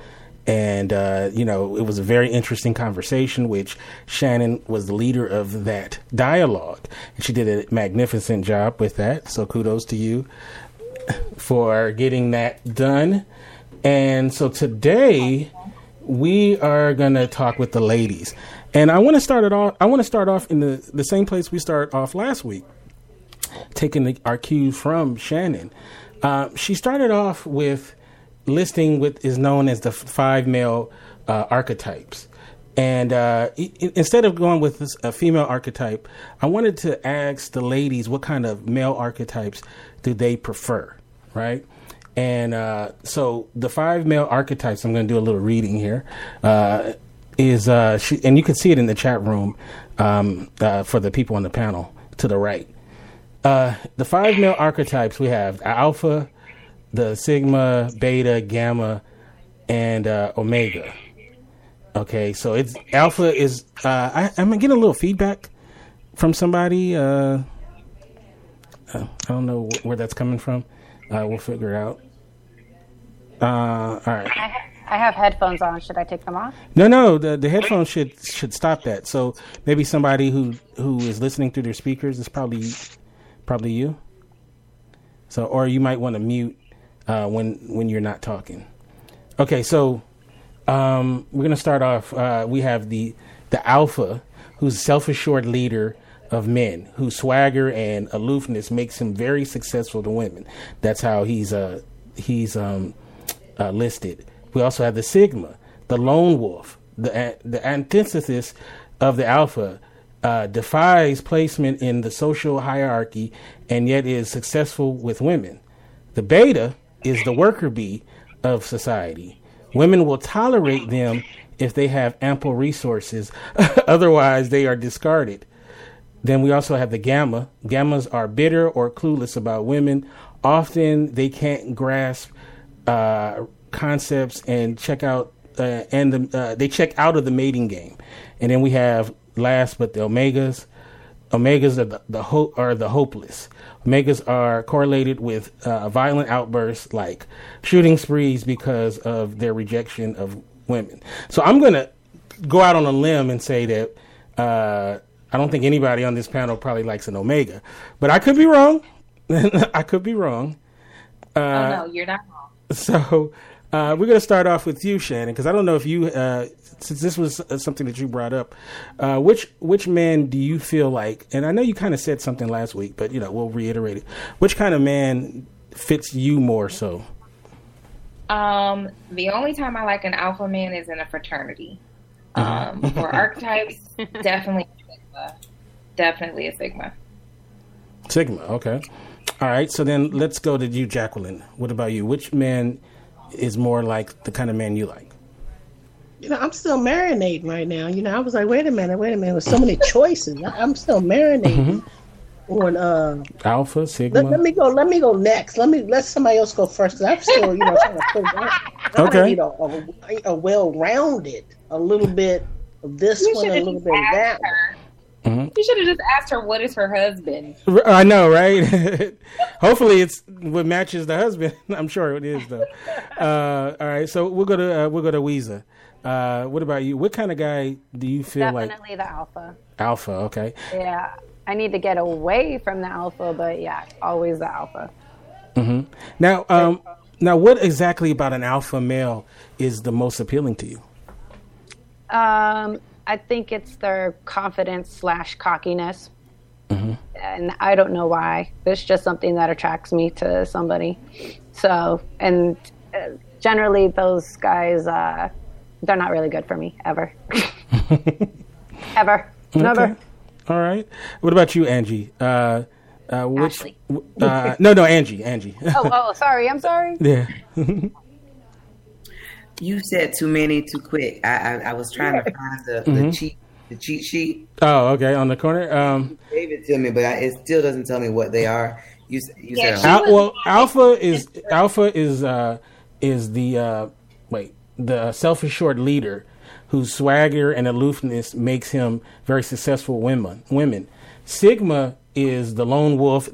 and 0.48 0.94
uh, 0.94 1.30
you 1.34 1.44
know 1.44 1.76
it 1.76 1.82
was 1.82 2.00
a 2.00 2.04
very 2.04 2.30
interesting 2.30 2.74
conversation. 2.74 3.50
Which 3.50 3.76
Shannon 4.06 4.64
was 4.68 4.88
the 4.88 4.96
leader 4.96 5.28
of 5.28 5.66
that 5.66 6.00
dialogue, 6.16 6.88
and 7.18 7.26
she 7.26 7.34
did 7.34 7.50
a 7.50 7.74
magnificent 7.74 8.46
job 8.46 8.80
with 8.80 8.96
that. 8.96 9.28
So 9.28 9.46
kudos 9.46 9.84
to 9.86 9.98
you 9.98 10.26
for 11.36 11.92
getting 11.92 12.32
that 12.32 12.64
done. 12.74 13.26
And 13.84 14.34
so 14.34 14.50
today 14.50 15.52
we 16.10 16.60
are 16.60 16.94
going 16.94 17.14
to 17.14 17.28
talk 17.28 17.60
with 17.60 17.72
the 17.72 17.80
ladies. 17.80 18.34
And 18.74 18.90
I 18.92 18.98
want 19.00 19.16
to 19.16 19.22
start 19.22 19.44
it 19.44 19.54
off 19.54 19.76
I 19.80 19.86
want 19.86 20.00
to 20.00 20.04
start 20.04 20.28
off 20.28 20.50
in 20.52 20.60
the 20.60 20.78
the 20.94 21.04
same 21.04 21.26
place 21.26 21.52
we 21.52 21.60
started 21.60 21.96
off 21.96 22.14
last 22.16 22.44
week, 22.44 22.64
taking 23.74 24.04
the, 24.04 24.18
our 24.26 24.38
cues 24.38 24.78
from 24.78 25.16
Shannon. 25.16 25.72
Uh, 26.22 26.50
she 26.56 26.74
started 26.74 27.12
off 27.12 27.46
with 27.46 27.96
listing 28.46 29.00
what 29.00 29.24
is 29.24 29.38
known 29.38 29.70
as 29.70 29.82
the 29.82 29.92
five 29.92 30.48
male 30.48 30.92
uh, 31.28 31.46
archetypes. 31.50 32.28
And 32.76 33.12
uh, 33.14 33.50
i- 33.58 33.72
instead 33.96 34.26
of 34.26 34.36
going 34.36 34.60
with 34.60 34.80
this, 34.80 34.96
a 35.04 35.12
female 35.12 35.46
archetype, 35.46 36.08
I 36.42 36.48
wanted 36.48 36.78
to 36.78 37.06
ask 37.08 37.52
the 37.52 37.62
ladies 37.62 38.08
what 38.10 38.22
kind 38.22 38.46
of 38.46 38.68
male 38.68 38.94
archetypes 38.94 39.62
do 40.04 40.14
they 40.14 40.36
prefer, 40.36 40.96
right? 41.34 41.66
And 42.20 42.54
uh, 42.54 42.92
so 43.04 43.48
the 43.56 43.70
five 43.70 44.06
male 44.06 44.28
archetypes, 44.30 44.84
I'm 44.84 44.92
going 44.92 45.08
to 45.08 45.14
do 45.14 45.18
a 45.18 45.22
little 45.22 45.40
reading 45.40 45.78
here, 45.78 46.04
uh, 46.44 46.92
is, 47.38 47.70
uh, 47.70 47.98
she, 47.98 48.20
and 48.26 48.36
you 48.36 48.44
can 48.44 48.56
see 48.56 48.72
it 48.72 48.78
in 48.78 48.88
the 48.88 48.94
chat 48.94 49.22
room 49.22 49.56
um, 50.00 50.50
uh, 50.60 50.84
for 50.84 51.00
the 51.00 51.12
people 51.12 51.38
on 51.38 51.44
the 51.44 51.50
panel 51.50 51.96
to 52.18 52.28
the 52.28 52.38
right. 52.38 52.68
Uh, 53.46 53.74
the 53.96 54.04
five 54.04 54.38
male 54.38 54.54
archetypes 54.60 55.18
we 55.18 55.28
have 55.28 55.62
alpha, 55.62 56.30
the 56.92 57.16
sigma, 57.16 57.90
beta, 57.98 58.42
gamma, 58.42 59.02
and 59.70 60.06
uh, 60.06 60.34
omega. 60.36 60.94
Okay, 61.96 62.34
so 62.34 62.54
it's 62.54 62.76
alpha 62.92 63.34
is. 63.34 63.64
I, 63.86 64.30
I'm 64.38 64.52
getting 64.52 64.72
a 64.72 64.76
little 64.76 64.94
feedback 64.94 65.50
from 66.16 66.34
somebody. 66.34 66.98
I 66.98 67.46
don't 68.94 69.46
know 69.46 69.70
wh- 69.70 69.86
where 69.86 69.96
that's 69.96 70.14
coming 70.14 70.38
from. 70.38 70.66
Uh, 71.10 71.26
we'll 71.26 71.38
figure 71.38 71.74
it 71.74 71.78
out. 71.78 72.02
Uh, 73.42 74.00
all 74.06 74.14
right. 74.14 74.32
I 74.90 74.98
have 74.98 75.14
headphones 75.14 75.62
on. 75.62 75.80
Should 75.80 75.98
I 75.98 76.04
take 76.04 76.26
them 76.26 76.36
off? 76.36 76.56
No, 76.76 76.88
no, 76.88 77.18
the 77.20 77.38
the 77.38 77.48
headphones 77.48 77.88
should 77.88 78.20
should 78.26 78.54
stop 78.54 78.84
that. 78.84 79.06
So 79.06 79.36
maybe 79.66 79.84
somebody 79.84 80.32
who 80.32 80.56
who 80.78 81.00
is 81.02 81.22
listening 81.22 81.52
through 81.52 81.64
their 81.64 81.76
speakers 81.76 82.18
is 82.18 82.28
probably 82.28 82.72
probably 83.46 83.72
you. 83.72 83.98
So 85.30 85.46
or 85.46 85.68
you 85.68 85.80
might 85.80 86.00
want 86.00 86.16
to 86.16 86.20
mute 86.20 86.58
uh, 87.08 87.28
when 87.28 87.60
when 87.68 87.88
you're 87.88 88.02
not 88.02 88.24
talking. 88.24 88.66
Okay, 89.38 89.62
so 89.62 90.02
um, 90.68 91.28
we're 91.32 91.44
gonna 91.44 91.56
start 91.56 91.84
off. 91.84 92.12
Uh, 92.14 92.46
we 92.50 92.62
have 92.62 92.90
the 92.90 93.16
the 93.52 93.66
alpha, 93.68 94.24
who's 94.58 94.80
self 94.80 95.08
assured 95.08 95.46
leader 95.46 95.96
of 96.32 96.48
men, 96.48 96.90
whose 96.96 97.16
swagger 97.16 97.72
and 97.72 98.10
aloofness 98.12 98.72
makes 98.72 99.00
him 99.00 99.14
very 99.14 99.46
successful 99.46 100.02
to 100.02 100.10
women. 100.10 100.48
That's 100.82 101.02
how 101.02 101.26
he's 101.26 101.54
uh 101.54 101.82
he's 102.16 102.56
um 102.56 102.96
uh, 103.60 103.72
listed. 103.72 104.26
We 104.54 104.62
also 104.62 104.84
have 104.84 104.96
the 104.96 105.04
sigma, 105.04 105.58
the 105.88 105.98
lone 105.98 106.40
wolf, 106.40 106.78
the 106.98 107.38
the 107.44 107.66
antithesis 107.66 108.54
of 109.00 109.18
the 109.18 109.26
alpha. 109.26 109.80
Uh, 110.22 110.48
defies 110.48 111.22
placement 111.22 111.82
in 111.82 112.02
the 112.02 112.12
social 112.12 112.60
hierarchy 112.60 113.32
and 113.70 113.88
yet 113.88 114.06
is 114.06 114.30
successful 114.30 114.94
with 114.94 115.22
women. 115.22 115.62
The 116.16 116.22
beta 116.22 116.76
is 117.06 117.24
the 117.24 117.32
worker 117.32 117.70
bee 117.70 118.04
of 118.44 118.66
society, 118.66 119.40
Women 119.74 120.06
will 120.06 120.18
tolerate 120.18 120.90
them 120.90 121.24
if 121.60 121.74
they 121.74 121.88
have 121.88 122.18
ample 122.22 122.56
resources. 122.56 123.32
Otherwise, 123.88 124.50
they 124.50 124.66
are 124.66 124.76
discarded. 124.76 125.46
Then 126.24 126.42
we 126.42 126.52
also 126.52 126.76
have 126.76 126.92
the 126.92 126.98
gamma. 126.98 127.50
Gammas 127.66 128.12
are 128.14 128.28
bitter 128.28 128.68
or 128.68 128.90
clueless 128.90 129.38
about 129.38 129.66
women. 129.66 130.10
Often 130.44 131.14
they 131.14 131.30
can't 131.30 131.76
grasp 131.76 132.32
uh, 132.90 133.46
concepts 133.72 134.42
and 134.48 134.78
check 134.78 135.04
out 135.04 135.34
uh, 135.60 135.84
and 135.92 136.14
the, 136.14 136.38
uh, 136.38 136.56
they 136.56 136.68
check 136.68 136.98
out 136.98 137.18
of 137.18 137.26
the 137.26 137.32
mating 137.32 137.68
game. 137.68 137.98
And 138.40 138.52
then 138.52 138.62
we 138.62 138.72
have 138.72 139.14
last 139.36 139.78
but 139.78 139.94
the 139.94 140.02
omegas. 140.02 140.66
Omegas 141.32 141.78
are 141.78 141.86
the, 141.86 142.02
the 142.10 142.24
are 142.58 142.74
the 142.74 142.90
hopeless. 142.90 143.50
Omegas 143.86 144.28
are 144.28 144.64
correlated 144.64 145.20
with 145.20 145.52
uh, 145.68 145.90
violent 145.90 146.30
outbursts 146.30 146.92
like 146.94 147.28
shooting 147.62 147.98
sprees 147.98 148.44
because 148.44 148.98
of 149.00 149.38
their 149.38 149.54
rejection 149.54 150.16
of 150.16 150.42
women. 150.68 151.02
So 151.30 151.44
I'm 151.44 151.60
gonna 151.60 151.90
go 152.48 152.62
out 152.62 152.76
on 152.76 152.86
a 152.86 152.92
limb 152.92 153.30
and 153.30 153.42
say 153.42 153.66
that 153.68 153.96
uh, 154.42 155.00
I 155.32 155.38
don't 155.38 155.52
think 155.52 155.66
anybody 155.66 156.04
on 156.04 156.16
this 156.16 156.28
panel 156.28 156.58
probably 156.58 156.84
likes 156.84 157.08
an 157.08 157.16
omega, 157.16 157.62
but 158.00 158.10
I 158.10 158.18
could 158.18 158.36
be 158.36 158.46
wrong. 158.46 158.84
I 159.30 159.84
could 159.84 160.02
be 160.02 160.16
wrong. 160.16 160.58
Oh 161.36 161.42
no, 161.42 161.86
you're 161.86 162.08
not 162.08 162.22
wrong. 162.28 162.39
So 162.74 163.32
uh, 163.72 163.96
we're 163.98 164.06
going 164.06 164.18
to 164.18 164.22
start 164.22 164.48
off 164.48 164.66
with 164.66 164.84
you, 164.86 165.00
Shannon, 165.00 165.34
because 165.34 165.46
I 165.46 165.52
don't 165.52 165.66
know 165.66 165.76
if 165.76 165.86
you, 165.86 166.08
uh, 166.08 166.48
since 166.80 167.02
this 167.02 167.18
was 167.18 167.40
uh, 167.40 167.58
something 167.58 167.86
that 167.88 168.00
you 168.00 168.08
brought 168.08 168.34
up, 168.34 168.56
uh, 169.00 169.20
which 169.20 169.52
which 169.60 169.88
man 169.88 170.28
do 170.28 170.38
you 170.38 170.60
feel 170.60 170.90
like? 170.90 171.28
And 171.32 171.46
I 171.46 171.52
know 171.52 171.62
you 171.62 171.74
kind 171.74 171.94
of 171.94 172.00
said 172.00 172.22
something 172.22 172.48
last 172.48 172.76
week, 172.76 172.94
but 172.96 173.12
you 173.12 173.20
know 173.20 173.32
we'll 173.32 173.50
reiterate 173.50 173.98
it. 173.98 174.04
Which 174.40 174.56
kind 174.56 174.74
of 174.74 174.82
man 174.82 175.46
fits 175.72 176.14
you 176.14 176.40
more 176.40 176.70
so? 176.70 177.04
Um, 178.30 178.90
the 179.12 179.30
only 179.30 179.54
time 179.54 179.76
I 179.76 179.84
like 179.84 180.04
an 180.04 180.14
alpha 180.14 180.48
man 180.48 180.74
is 180.74 180.90
in 180.90 181.00
a 181.00 181.06
fraternity. 181.06 181.80
Um, 182.36 182.82
for 182.94 183.10
archetypes, 183.14 183.76
definitely 184.22 184.68
Sigma. 184.78 185.36
Definitely 185.96 186.48
a 186.48 186.56
Sigma. 186.56 186.94
Sigma, 188.10 188.42
okay. 188.42 188.82
All 189.42 189.48
right, 189.48 189.72
so 189.72 189.84
then 189.84 190.12
let's 190.12 190.38
go 190.40 190.58
to 190.58 190.66
you, 190.68 190.86
Jacqueline. 190.86 191.40
What 191.56 191.72
about 191.72 191.94
you? 191.94 192.06
Which 192.06 192.34
man 192.34 192.78
is 193.32 193.58
more 193.58 193.84
like 193.84 194.24
the 194.26 194.32
kind 194.32 194.50
of 194.50 194.56
man 194.56 194.76
you 194.76 194.86
like? 194.86 195.12
You 196.20 196.28
know, 196.30 196.38
I'm 196.38 196.52
still 196.52 196.78
marinating 196.78 197.46
right 197.46 197.66
now. 197.68 197.88
You 197.88 198.02
know, 198.02 198.14
I 198.14 198.20
was 198.20 198.34
like, 198.34 198.48
wait 198.48 198.68
a 198.68 198.72
minute, 198.72 198.98
wait 199.00 199.14
a 199.14 199.18
minute. 199.18 199.36
With 199.36 199.46
so 199.46 199.58
many 199.58 199.78
choices, 199.88 200.42
I- 200.44 200.50
I'm 200.62 200.76
still 200.76 201.02
marinating 201.02 201.82
on. 202.50 202.76
Uh, 202.76 203.24
Alpha, 203.46 203.88
Sigma. 203.88 204.22
let, 204.24 204.32
let 204.32 204.40
me 204.42 204.52
go. 204.52 204.68
Let 204.68 204.88
me 204.88 205.00
go 205.00 205.14
next. 205.14 205.58
Let 205.58 205.70
me 205.70 205.84
let 205.84 206.04
somebody 206.04 206.38
else 206.38 206.54
go 206.54 206.66
first. 206.66 206.98
Cause 206.98 207.06
I'm 207.08 207.22
still, 207.22 207.54
you 207.56 207.64
know, 207.64 207.78
trying 207.82 207.96
to 207.96 208.04
put. 208.12 208.26
I, 208.26 208.60
I 208.98 209.02
Okay. 209.04 209.26
need 209.30 209.40
a, 209.40 209.46
a, 209.46 210.22
a 210.26 210.36
well-rounded, 210.36 211.46
a 211.72 211.80
little 211.80 212.08
bit 212.08 212.46
of 212.84 212.98
this 212.98 213.22
You 213.22 213.36
one, 213.36 213.46
a 213.52 213.54
little 213.64 213.80
bit 213.80 213.94
of 213.94 214.00
that. 214.12 214.40
asked 214.42 214.42
her. 214.44 214.76
Mhm. 215.26 215.56
You 215.58 215.64
should 215.64 215.78
have 215.80 215.88
just 215.88 216.00
asked 216.18 216.30
her 216.32 216.40
what 216.46 216.62
is 216.62 216.74
her 216.76 216.94
husband. 216.96 217.56
I 217.86 218.04
know, 218.04 218.30
right? 218.30 219.14
Hopefully, 219.62 220.00
it's 220.02 220.24
what 220.28 220.66
matches 220.66 221.08
the 221.08 221.18
husband. 221.18 221.54
I'm 221.70 221.88
sure 221.90 222.16
it 222.16 222.24
is, 222.26 222.46
though. 222.48 222.66
Uh, 223.20 223.76
all 223.82 223.88
right, 223.88 224.08
so 224.08 224.30
we'll 224.30 224.46
go 224.46 224.56
to 224.56 224.86
uh, 224.86 224.88
we'll 224.90 225.04
go 225.04 225.12
to 225.12 225.22
Weeza. 225.22 225.64
Uh, 226.06 226.46
what 226.46 226.64
about 226.64 226.84
you? 226.86 226.96
What 226.96 227.12
kind 227.12 227.34
of 227.34 227.38
guy 227.38 227.76
do 227.98 228.08
you 228.08 228.24
feel 228.24 228.54
like 228.54 228.70
Definitely 228.70 228.96
the 228.96 229.12
alpha. 229.12 229.56
alpha? 229.78 230.12
Okay, 230.14 230.54
Yeah, 230.74 231.16
I 231.46 231.54
need 231.54 231.74
to 231.74 231.80
get 231.80 231.98
away 231.98 232.60
from 232.60 232.80
the 232.80 232.88
alpha, 232.88 233.34
but 233.34 233.60
yeah, 233.60 233.84
always 234.02 234.40
the 234.40 234.50
alpha. 234.50 234.90
hmm 235.56 235.82
now, 236.18 236.46
um, 236.48 236.82
now, 237.20 237.36
what 237.36 237.62
exactly 237.62 238.12
about 238.12 238.32
an 238.32 238.44
alpha 238.44 238.80
male 238.80 239.26
is 239.58 239.82
the 239.82 239.92
most 239.92 240.22
appealing 240.22 240.56
to 240.56 240.66
you? 240.66 240.82
Um, 242.10 242.80
I 243.10 243.18
think 243.18 243.52
it's 243.52 243.76
their 243.78 244.16
confidence 244.26 244.90
slash 244.92 245.36
cockiness, 245.36 246.12
Mm-hmm. 246.70 246.94
and 247.16 247.52
I 247.60 247.74
don't 247.74 247.92
know 247.92 248.06
why. 248.06 248.52
It's 248.68 248.84
just 248.84 249.04
something 249.04 249.34
that 249.34 249.50
attracts 249.50 249.92
me 249.92 250.12
to 250.12 250.46
somebody. 250.46 251.00
So, 251.52 252.00
and 252.20 252.56
uh, 252.94 253.18
generally, 253.40 253.88
those 253.88 254.38
guys, 254.38 254.86
uh, 254.86 255.30
they're 255.82 255.96
not 255.96 256.12
really 256.12 256.30
good 256.30 256.46
for 256.46 256.56
me 256.56 256.78
ever, 256.86 257.12
ever, 258.96 259.32
never. 259.56 259.98
All 260.48 260.60
right. 260.60 260.88
What 261.22 261.34
about 261.34 261.56
you, 261.56 261.66
Angie? 261.66 262.12
Uh, 262.20 262.64
uh, 263.10 263.24
which, 263.26 263.54
Ashley. 263.54 263.76
uh, 264.22 264.56
no, 264.60 264.74
no, 264.74 264.86
Angie, 264.86 265.24
Angie. 265.24 265.56
Oh, 265.76 265.90
oh, 265.92 266.14
sorry. 266.14 266.48
I'm 266.48 266.60
sorry. 266.60 266.98
yeah. 267.02 267.26
You 269.60 269.80
said 269.82 270.14
too 270.18 270.28
many 270.28 270.62
too 270.62 270.80
quick. 270.80 271.20
I 271.26 271.56
I, 271.56 271.56
I 271.70 271.74
was 271.74 271.92
trying 271.92 272.14
to 272.24 272.24
find 272.24 272.66
the, 272.66 272.82
the 272.86 272.92
Mhm. 272.92 273.18
cheat 273.18 273.38
the 273.70 273.76
cheat 273.76 274.04
sheet. 274.04 274.48
oh, 274.62 274.88
okay. 274.90 275.14
On 275.14 275.28
the 275.28 275.36
corner. 275.36 275.72
Um, 275.72 276.18
Gave 276.32 276.52
it 276.52 276.66
to 276.68 276.78
me, 276.78 276.90
but 276.92 277.06
I, 277.06 277.14
it 277.16 277.40
still 277.46 277.62
doesn't 277.62 277.86
tell 277.86 278.00
me 278.00 278.10
what 278.10 278.32
they 278.32 278.46
are. 278.46 278.84
You 279.08 279.20
you 279.38 279.56
Yeah, 279.58 279.76
said 279.78 279.86
Al- 279.90 280.14
well, 280.14 280.34
alpha 280.46 280.98
is 281.06 281.28
alpha 281.52 281.96
is 281.98 282.24
uh, 282.24 282.58
is 283.02 283.34
the 283.34 283.58
uh, 283.58 283.88
wait 284.30 284.54
the 284.78 285.12
self 285.12 285.44
assured 285.44 285.78
leader 285.80 286.26
whose 286.70 286.94
swagger 286.94 287.52
and 287.52 287.68
aloofness 287.68 288.34
makes 288.36 288.72
him 288.72 289.02
very 289.26 289.42
successful 289.44 290.00
women. 290.02 290.44
Women. 290.52 290.88
Sigma 291.26 291.96
is 292.16 292.56
the 292.56 292.66
lone 292.66 292.98
wolf. 292.98 293.30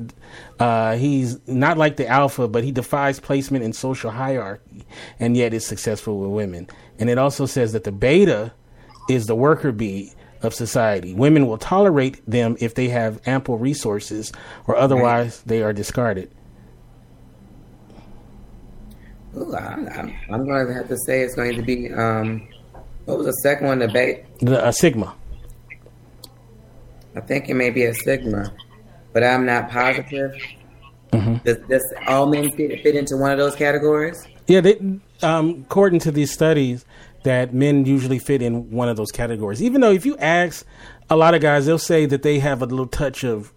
Uh, 0.60 0.96
he's 0.96 1.40
not 1.48 1.78
like 1.78 1.96
the 1.96 2.08
alpha, 2.08 2.48
but 2.48 2.64
he 2.64 2.72
defies 2.72 3.20
placement 3.20 3.64
in 3.64 3.74
social 3.74 4.12
hierarchy, 4.12 4.86
and 5.20 5.36
yet 5.36 5.54
is 5.54 5.66
successful 5.66 6.20
with 6.20 6.32
women. 6.32 6.68
And 7.00 7.10
it 7.10 7.18
also 7.18 7.46
says 7.46 7.74
that 7.74 7.84
the 7.84 7.92
beta 7.92 8.54
is 9.10 9.28
the 9.28 9.36
worker 9.36 9.72
bee 9.72 10.14
of 10.42 10.54
society. 10.54 11.14
Women 11.14 11.48
will 11.48 11.58
tolerate 11.58 12.22
them 12.30 12.56
if 12.60 12.76
they 12.76 12.90
have 12.90 13.22
ample 13.26 13.58
resources, 13.58 14.32
or 14.68 14.76
otherwise 14.76 15.42
they 15.44 15.62
are 15.62 15.74
discarded. 15.74 16.32
Ooh, 19.38 19.54
I, 19.54 19.74
I'm, 19.74 20.16
I'm 20.30 20.46
going 20.46 20.68
to 20.68 20.74
have 20.74 20.88
to 20.88 20.98
say 21.06 21.22
it's 21.22 21.36
going 21.36 21.56
to 21.56 21.62
be 21.62 21.92
um, 21.92 22.48
what 23.06 23.18
was 23.18 23.28
the 23.28 23.34
second 23.34 23.68
one? 23.68 23.80
The 23.80 23.88
ba- 23.88 24.24
The 24.40 24.66
uh, 24.66 24.72
Sigma. 24.72 25.16
I 27.16 27.22
think 27.22 27.50
it 27.50 27.54
may 27.54 27.70
be 27.70 27.84
a 27.84 27.94
Sigma, 27.94 28.54
but 29.16 29.24
I'm 29.24 29.46
not 29.46 29.70
positive. 29.70 30.36
Mhm. 31.14 31.42
Does, 31.46 31.58
does 31.70 31.94
all 32.06 32.26
men 32.28 32.52
fit, 32.52 32.84
fit 32.84 32.96
into 32.98 33.16
one 33.16 33.32
of 33.32 33.38
those 33.38 33.56
categories? 33.56 34.28
Yeah, 34.46 34.60
they, 34.60 34.78
um, 35.24 35.64
according 35.66 36.00
to 36.02 36.12
these 36.12 36.32
studies, 36.32 36.84
that 37.24 37.54
men 37.54 37.86
usually 37.86 38.20
fit 38.20 38.42
in 38.42 38.70
one 38.72 38.90
of 38.90 38.98
those 38.98 39.12
categories. 39.12 39.64
Even 39.64 39.80
though 39.80 39.94
if 39.94 40.06
you 40.06 40.18
ask 40.18 40.66
a 41.10 41.16
lot 41.16 41.34
of 41.34 41.40
guys, 41.40 41.66
they'll 41.66 41.78
say 41.78 42.06
that 42.06 42.24
they 42.24 42.40
have 42.40 42.62
a 42.62 42.66
little 42.66 42.88
touch 42.88 43.24
of, 43.24 43.54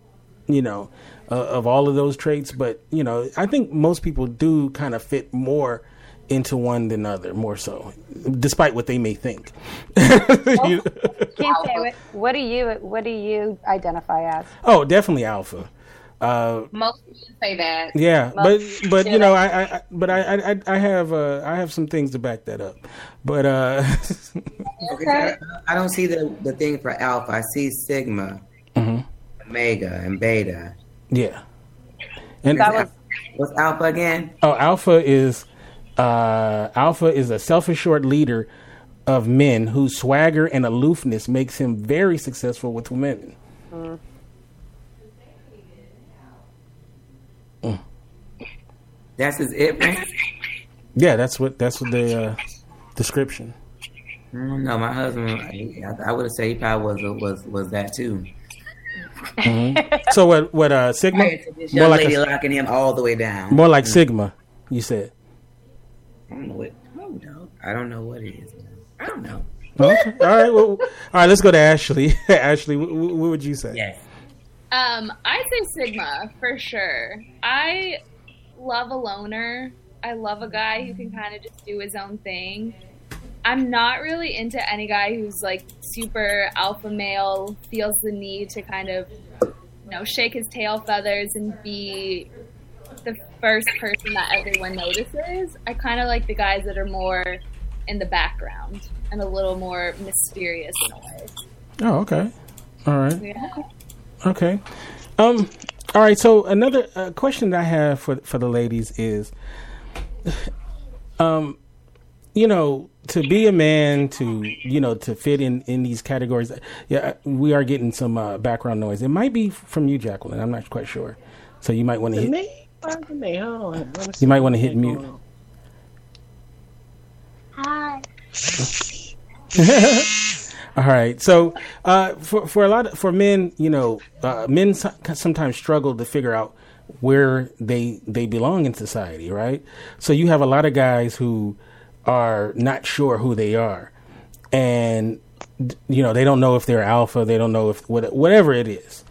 you 0.46 0.62
know, 0.62 0.90
uh, 1.28 1.34
of 1.34 1.66
all 1.66 1.88
of 1.88 1.96
those 1.96 2.16
traits. 2.16 2.52
But 2.52 2.80
you 2.90 3.02
know, 3.02 3.28
I 3.36 3.46
think 3.46 3.72
most 3.72 4.02
people 4.02 4.28
do 4.28 4.70
kind 4.70 4.94
of 4.94 5.02
fit 5.02 5.34
more 5.34 5.82
into 6.28 6.56
one 6.56 6.88
than 6.88 7.06
other, 7.06 7.32
more 7.34 7.56
so, 7.56 7.92
despite 8.38 8.74
what 8.74 8.86
they 8.86 8.98
may 8.98 9.14
think. 9.14 9.52
You- 9.96 10.82
Can't 11.38 11.56
say 11.66 11.74
what, 11.76 11.94
what 12.12 12.32
do 12.32 12.38
you 12.40 12.70
what 12.80 13.04
do 13.04 13.10
you 13.10 13.58
identify 13.66 14.24
as? 14.38 14.44
oh, 14.64 14.84
definitely 14.84 15.24
alpha. 15.24 15.68
Uh, 16.20 16.62
Most 16.72 17.04
people 17.06 17.20
say 17.40 17.56
that. 17.56 17.94
Yeah, 17.94 18.32
Well, 18.34 18.58
but 18.58 18.90
but 18.90 19.06
you 19.06 19.18
know, 19.20 19.34
I, 19.34 19.46
I 19.46 19.62
I- 19.76 19.82
but 19.90 20.10
I 20.10 20.20
I 20.50 20.60
I 20.66 20.76
have 20.78 21.12
uh, 21.12 21.42
I 21.44 21.54
have 21.56 21.72
some 21.72 21.86
things 21.86 22.10
to 22.12 22.18
back 22.18 22.44
that 22.46 22.60
up. 22.60 22.76
But 23.24 23.46
uh, 23.46 23.84
Okay. 24.94 25.06
I, 25.06 25.72
I 25.72 25.74
don't 25.74 25.90
see 25.90 26.06
the, 26.06 26.34
the 26.42 26.52
thing 26.54 26.78
for 26.80 26.90
alpha. 26.90 27.32
I 27.32 27.42
see 27.54 27.70
sigma, 27.70 28.40
Mhm. 28.74 29.04
omega, 29.48 30.00
and 30.04 30.18
beta. 30.18 30.74
yeah, 31.10 31.42
and 32.42 32.58
That 32.58 32.74
was 32.74 32.88
What's 33.36 33.52
alpha 33.58 33.84
again? 33.84 34.30
oh, 34.42 34.54
alpha 34.56 34.98
is 35.04 35.44
uh, 35.98 36.70
alpha 36.74 37.06
is 37.06 37.30
a 37.30 37.38
self-assured 37.38 38.04
leader 38.06 38.48
of 39.06 39.26
men 39.26 39.68
whose 39.68 39.96
swagger 39.98 40.46
and 40.46 40.64
aloofness 40.64 41.28
makes 41.28 41.58
him 41.58 41.76
very 41.76 42.16
successful 42.18 42.72
with 42.72 42.90
women. 42.90 43.36
That's 49.18 49.36
his 49.38 49.52
it. 49.52 49.78
man? 49.80 50.06
Yeah, 50.94 51.16
that's 51.16 51.40
what 51.40 51.58
that's 51.58 51.80
what 51.80 51.90
the 51.90 52.22
uh, 52.22 52.36
description. 52.94 53.52
Don't. 54.32 54.62
My 54.62 54.92
husband, 54.92 55.40
I, 55.40 56.10
I 56.10 56.12
would 56.12 56.26
have 56.26 56.32
said 56.32 56.46
he 56.46 56.54
probably 56.54 57.02
was 57.02 57.20
was 57.20 57.44
was 57.46 57.70
that 57.70 57.92
too. 57.92 58.24
So 60.12 60.26
what 60.26 60.54
what 60.54 60.70
uh 60.70 60.92
sigma? 60.92 61.24
More 61.72 61.88
like 61.88 62.02
lady 62.02 62.14
a, 62.14 62.24
locking 62.24 62.52
him 62.52 62.66
all 62.68 62.94
the 62.94 63.02
way 63.02 63.16
down. 63.16 63.52
more 63.52 63.68
like 63.68 63.86
sigma. 63.86 64.34
You 64.70 64.82
said. 64.82 65.12
I 66.30 66.34
don't 66.34 66.48
know 66.48 66.54
what. 66.54 66.72
I 66.94 67.00
don't 67.00 67.22
know. 67.22 67.48
I 67.64 67.72
don't 67.72 67.88
know 67.88 68.02
what 68.02 68.22
it 68.22 68.34
is. 68.34 68.52
I 69.00 69.06
don't 69.06 69.22
know. 69.22 69.44
Okay. 69.80 70.14
All 70.20 70.26
right. 70.26 70.52
Well, 70.52 70.64
all 70.64 70.78
right. 71.12 71.26
Let's 71.26 71.40
go 71.40 71.50
to 71.50 71.58
Ashley. 71.58 72.14
Ashley, 72.28 72.76
what, 72.76 72.90
what 72.90 73.30
would 73.30 73.44
you 73.44 73.54
say? 73.54 73.74
Yes. 73.74 73.98
Um, 74.70 75.12
I 75.24 75.42
say 75.50 75.64
Sigma 75.74 76.30
for 76.38 76.58
sure. 76.58 77.24
I 77.42 77.98
love 78.58 78.90
a 78.90 78.96
loner, 78.96 79.72
I 80.02 80.12
love 80.12 80.42
a 80.42 80.48
guy 80.48 80.84
who 80.84 80.94
can 80.94 81.10
kind 81.10 81.34
of 81.34 81.42
just 81.42 81.64
do 81.64 81.78
his 81.78 81.94
own 81.94 82.18
thing. 82.18 82.74
I'm 83.44 83.70
not 83.70 84.02
really 84.02 84.36
into 84.36 84.60
any 84.70 84.86
guy 84.86 85.14
who's 85.14 85.40
like 85.42 85.64
super 85.80 86.50
alpha 86.54 86.90
male, 86.90 87.56
feels 87.70 87.94
the 88.02 88.12
need 88.12 88.50
to 88.50 88.62
kind 88.62 88.90
of, 88.90 89.08
you 89.42 89.90
know, 89.90 90.04
shake 90.04 90.34
his 90.34 90.46
tail 90.48 90.80
feathers 90.80 91.30
and 91.34 91.60
be 91.62 92.30
the 93.14 93.18
first 93.40 93.68
person 93.80 94.12
that 94.14 94.30
everyone 94.32 94.74
notices. 94.74 95.56
I 95.66 95.74
kind 95.74 96.00
of 96.00 96.06
like 96.06 96.26
the 96.26 96.34
guys 96.34 96.64
that 96.64 96.76
are 96.76 96.86
more 96.86 97.38
in 97.86 97.98
the 97.98 98.06
background 98.06 98.88
and 99.10 99.20
a 99.22 99.26
little 99.26 99.56
more 99.56 99.94
mysterious 100.00 100.74
in 100.86 100.92
a 100.92 100.96
way. 100.98 101.26
Oh, 101.82 101.98
okay. 102.00 102.30
All 102.86 102.98
right. 102.98 103.22
Yeah. 103.22 103.50
Okay. 104.26 104.60
Um. 105.18 105.48
All 105.94 106.02
right. 106.02 106.18
So 106.18 106.44
another 106.44 106.88
uh, 106.94 107.10
question 107.12 107.50
that 107.50 107.60
I 107.60 107.64
have 107.64 108.00
for 108.00 108.16
for 108.16 108.38
the 108.38 108.48
ladies 108.48 108.92
is, 108.98 109.32
um, 111.18 111.58
you 112.34 112.46
know, 112.46 112.90
to 113.08 113.22
be 113.22 113.46
a 113.46 113.52
man, 113.52 114.08
to 114.10 114.42
you 114.62 114.80
know, 114.80 114.94
to 114.96 115.14
fit 115.14 115.40
in 115.40 115.62
in 115.62 115.82
these 115.82 116.02
categories. 116.02 116.52
Yeah, 116.88 117.14
we 117.24 117.52
are 117.52 117.64
getting 117.64 117.92
some 117.92 118.18
uh, 118.18 118.38
background 118.38 118.80
noise. 118.80 119.02
It 119.02 119.08
might 119.08 119.32
be 119.32 119.50
from 119.50 119.88
you, 119.88 119.98
Jacqueline. 119.98 120.40
I'm 120.40 120.50
not 120.50 120.68
quite 120.70 120.86
sure. 120.88 121.16
So 121.60 121.72
you 121.72 121.84
might 121.84 122.00
want 122.00 122.14
to 122.14 122.20
To 122.20 122.26
hit. 122.26 122.30
me? 122.30 122.67
Pardon 122.80 123.20
me. 123.20 123.36
Hold 123.36 123.62
on. 123.76 123.92
Let 123.96 124.06
me 124.08 124.12
see 124.14 124.24
You 124.24 124.28
might 124.28 124.40
want 124.40 124.54
to 124.54 124.60
hit 124.60 124.76
mute. 124.76 125.04
Hi. 127.52 128.02
All 130.76 130.84
right. 130.84 131.20
So, 131.20 131.54
uh, 131.84 132.14
for 132.16 132.46
for 132.46 132.64
a 132.64 132.68
lot 132.68 132.86
of, 132.86 132.98
for 132.98 133.10
men, 133.12 133.52
you 133.56 133.70
know, 133.70 134.00
uh, 134.22 134.46
men 134.48 134.74
so- 134.74 134.94
sometimes 135.14 135.56
struggle 135.56 135.96
to 135.96 136.04
figure 136.04 136.34
out 136.34 136.54
where 137.00 137.50
they 137.60 138.00
they 138.06 138.26
belong 138.26 138.66
in 138.66 138.74
society, 138.74 139.30
right? 139.30 139.62
So 139.98 140.12
you 140.12 140.28
have 140.28 140.40
a 140.40 140.46
lot 140.46 140.64
of 140.64 140.74
guys 140.74 141.16
who 141.16 141.56
are 142.06 142.52
not 142.56 142.86
sure 142.86 143.18
who 143.18 143.34
they 143.34 143.54
are, 143.56 143.90
and 144.52 145.20
you 145.88 146.02
know 146.02 146.12
they 146.12 146.24
don't 146.24 146.40
know 146.40 146.56
if 146.56 146.66
they're 146.66 146.82
alpha, 146.82 147.24
they 147.24 147.38
don't 147.38 147.52
know 147.52 147.70
if 147.70 147.88
what, 147.88 148.12
whatever 148.12 148.52
it 148.52 148.68
is. 148.68 149.04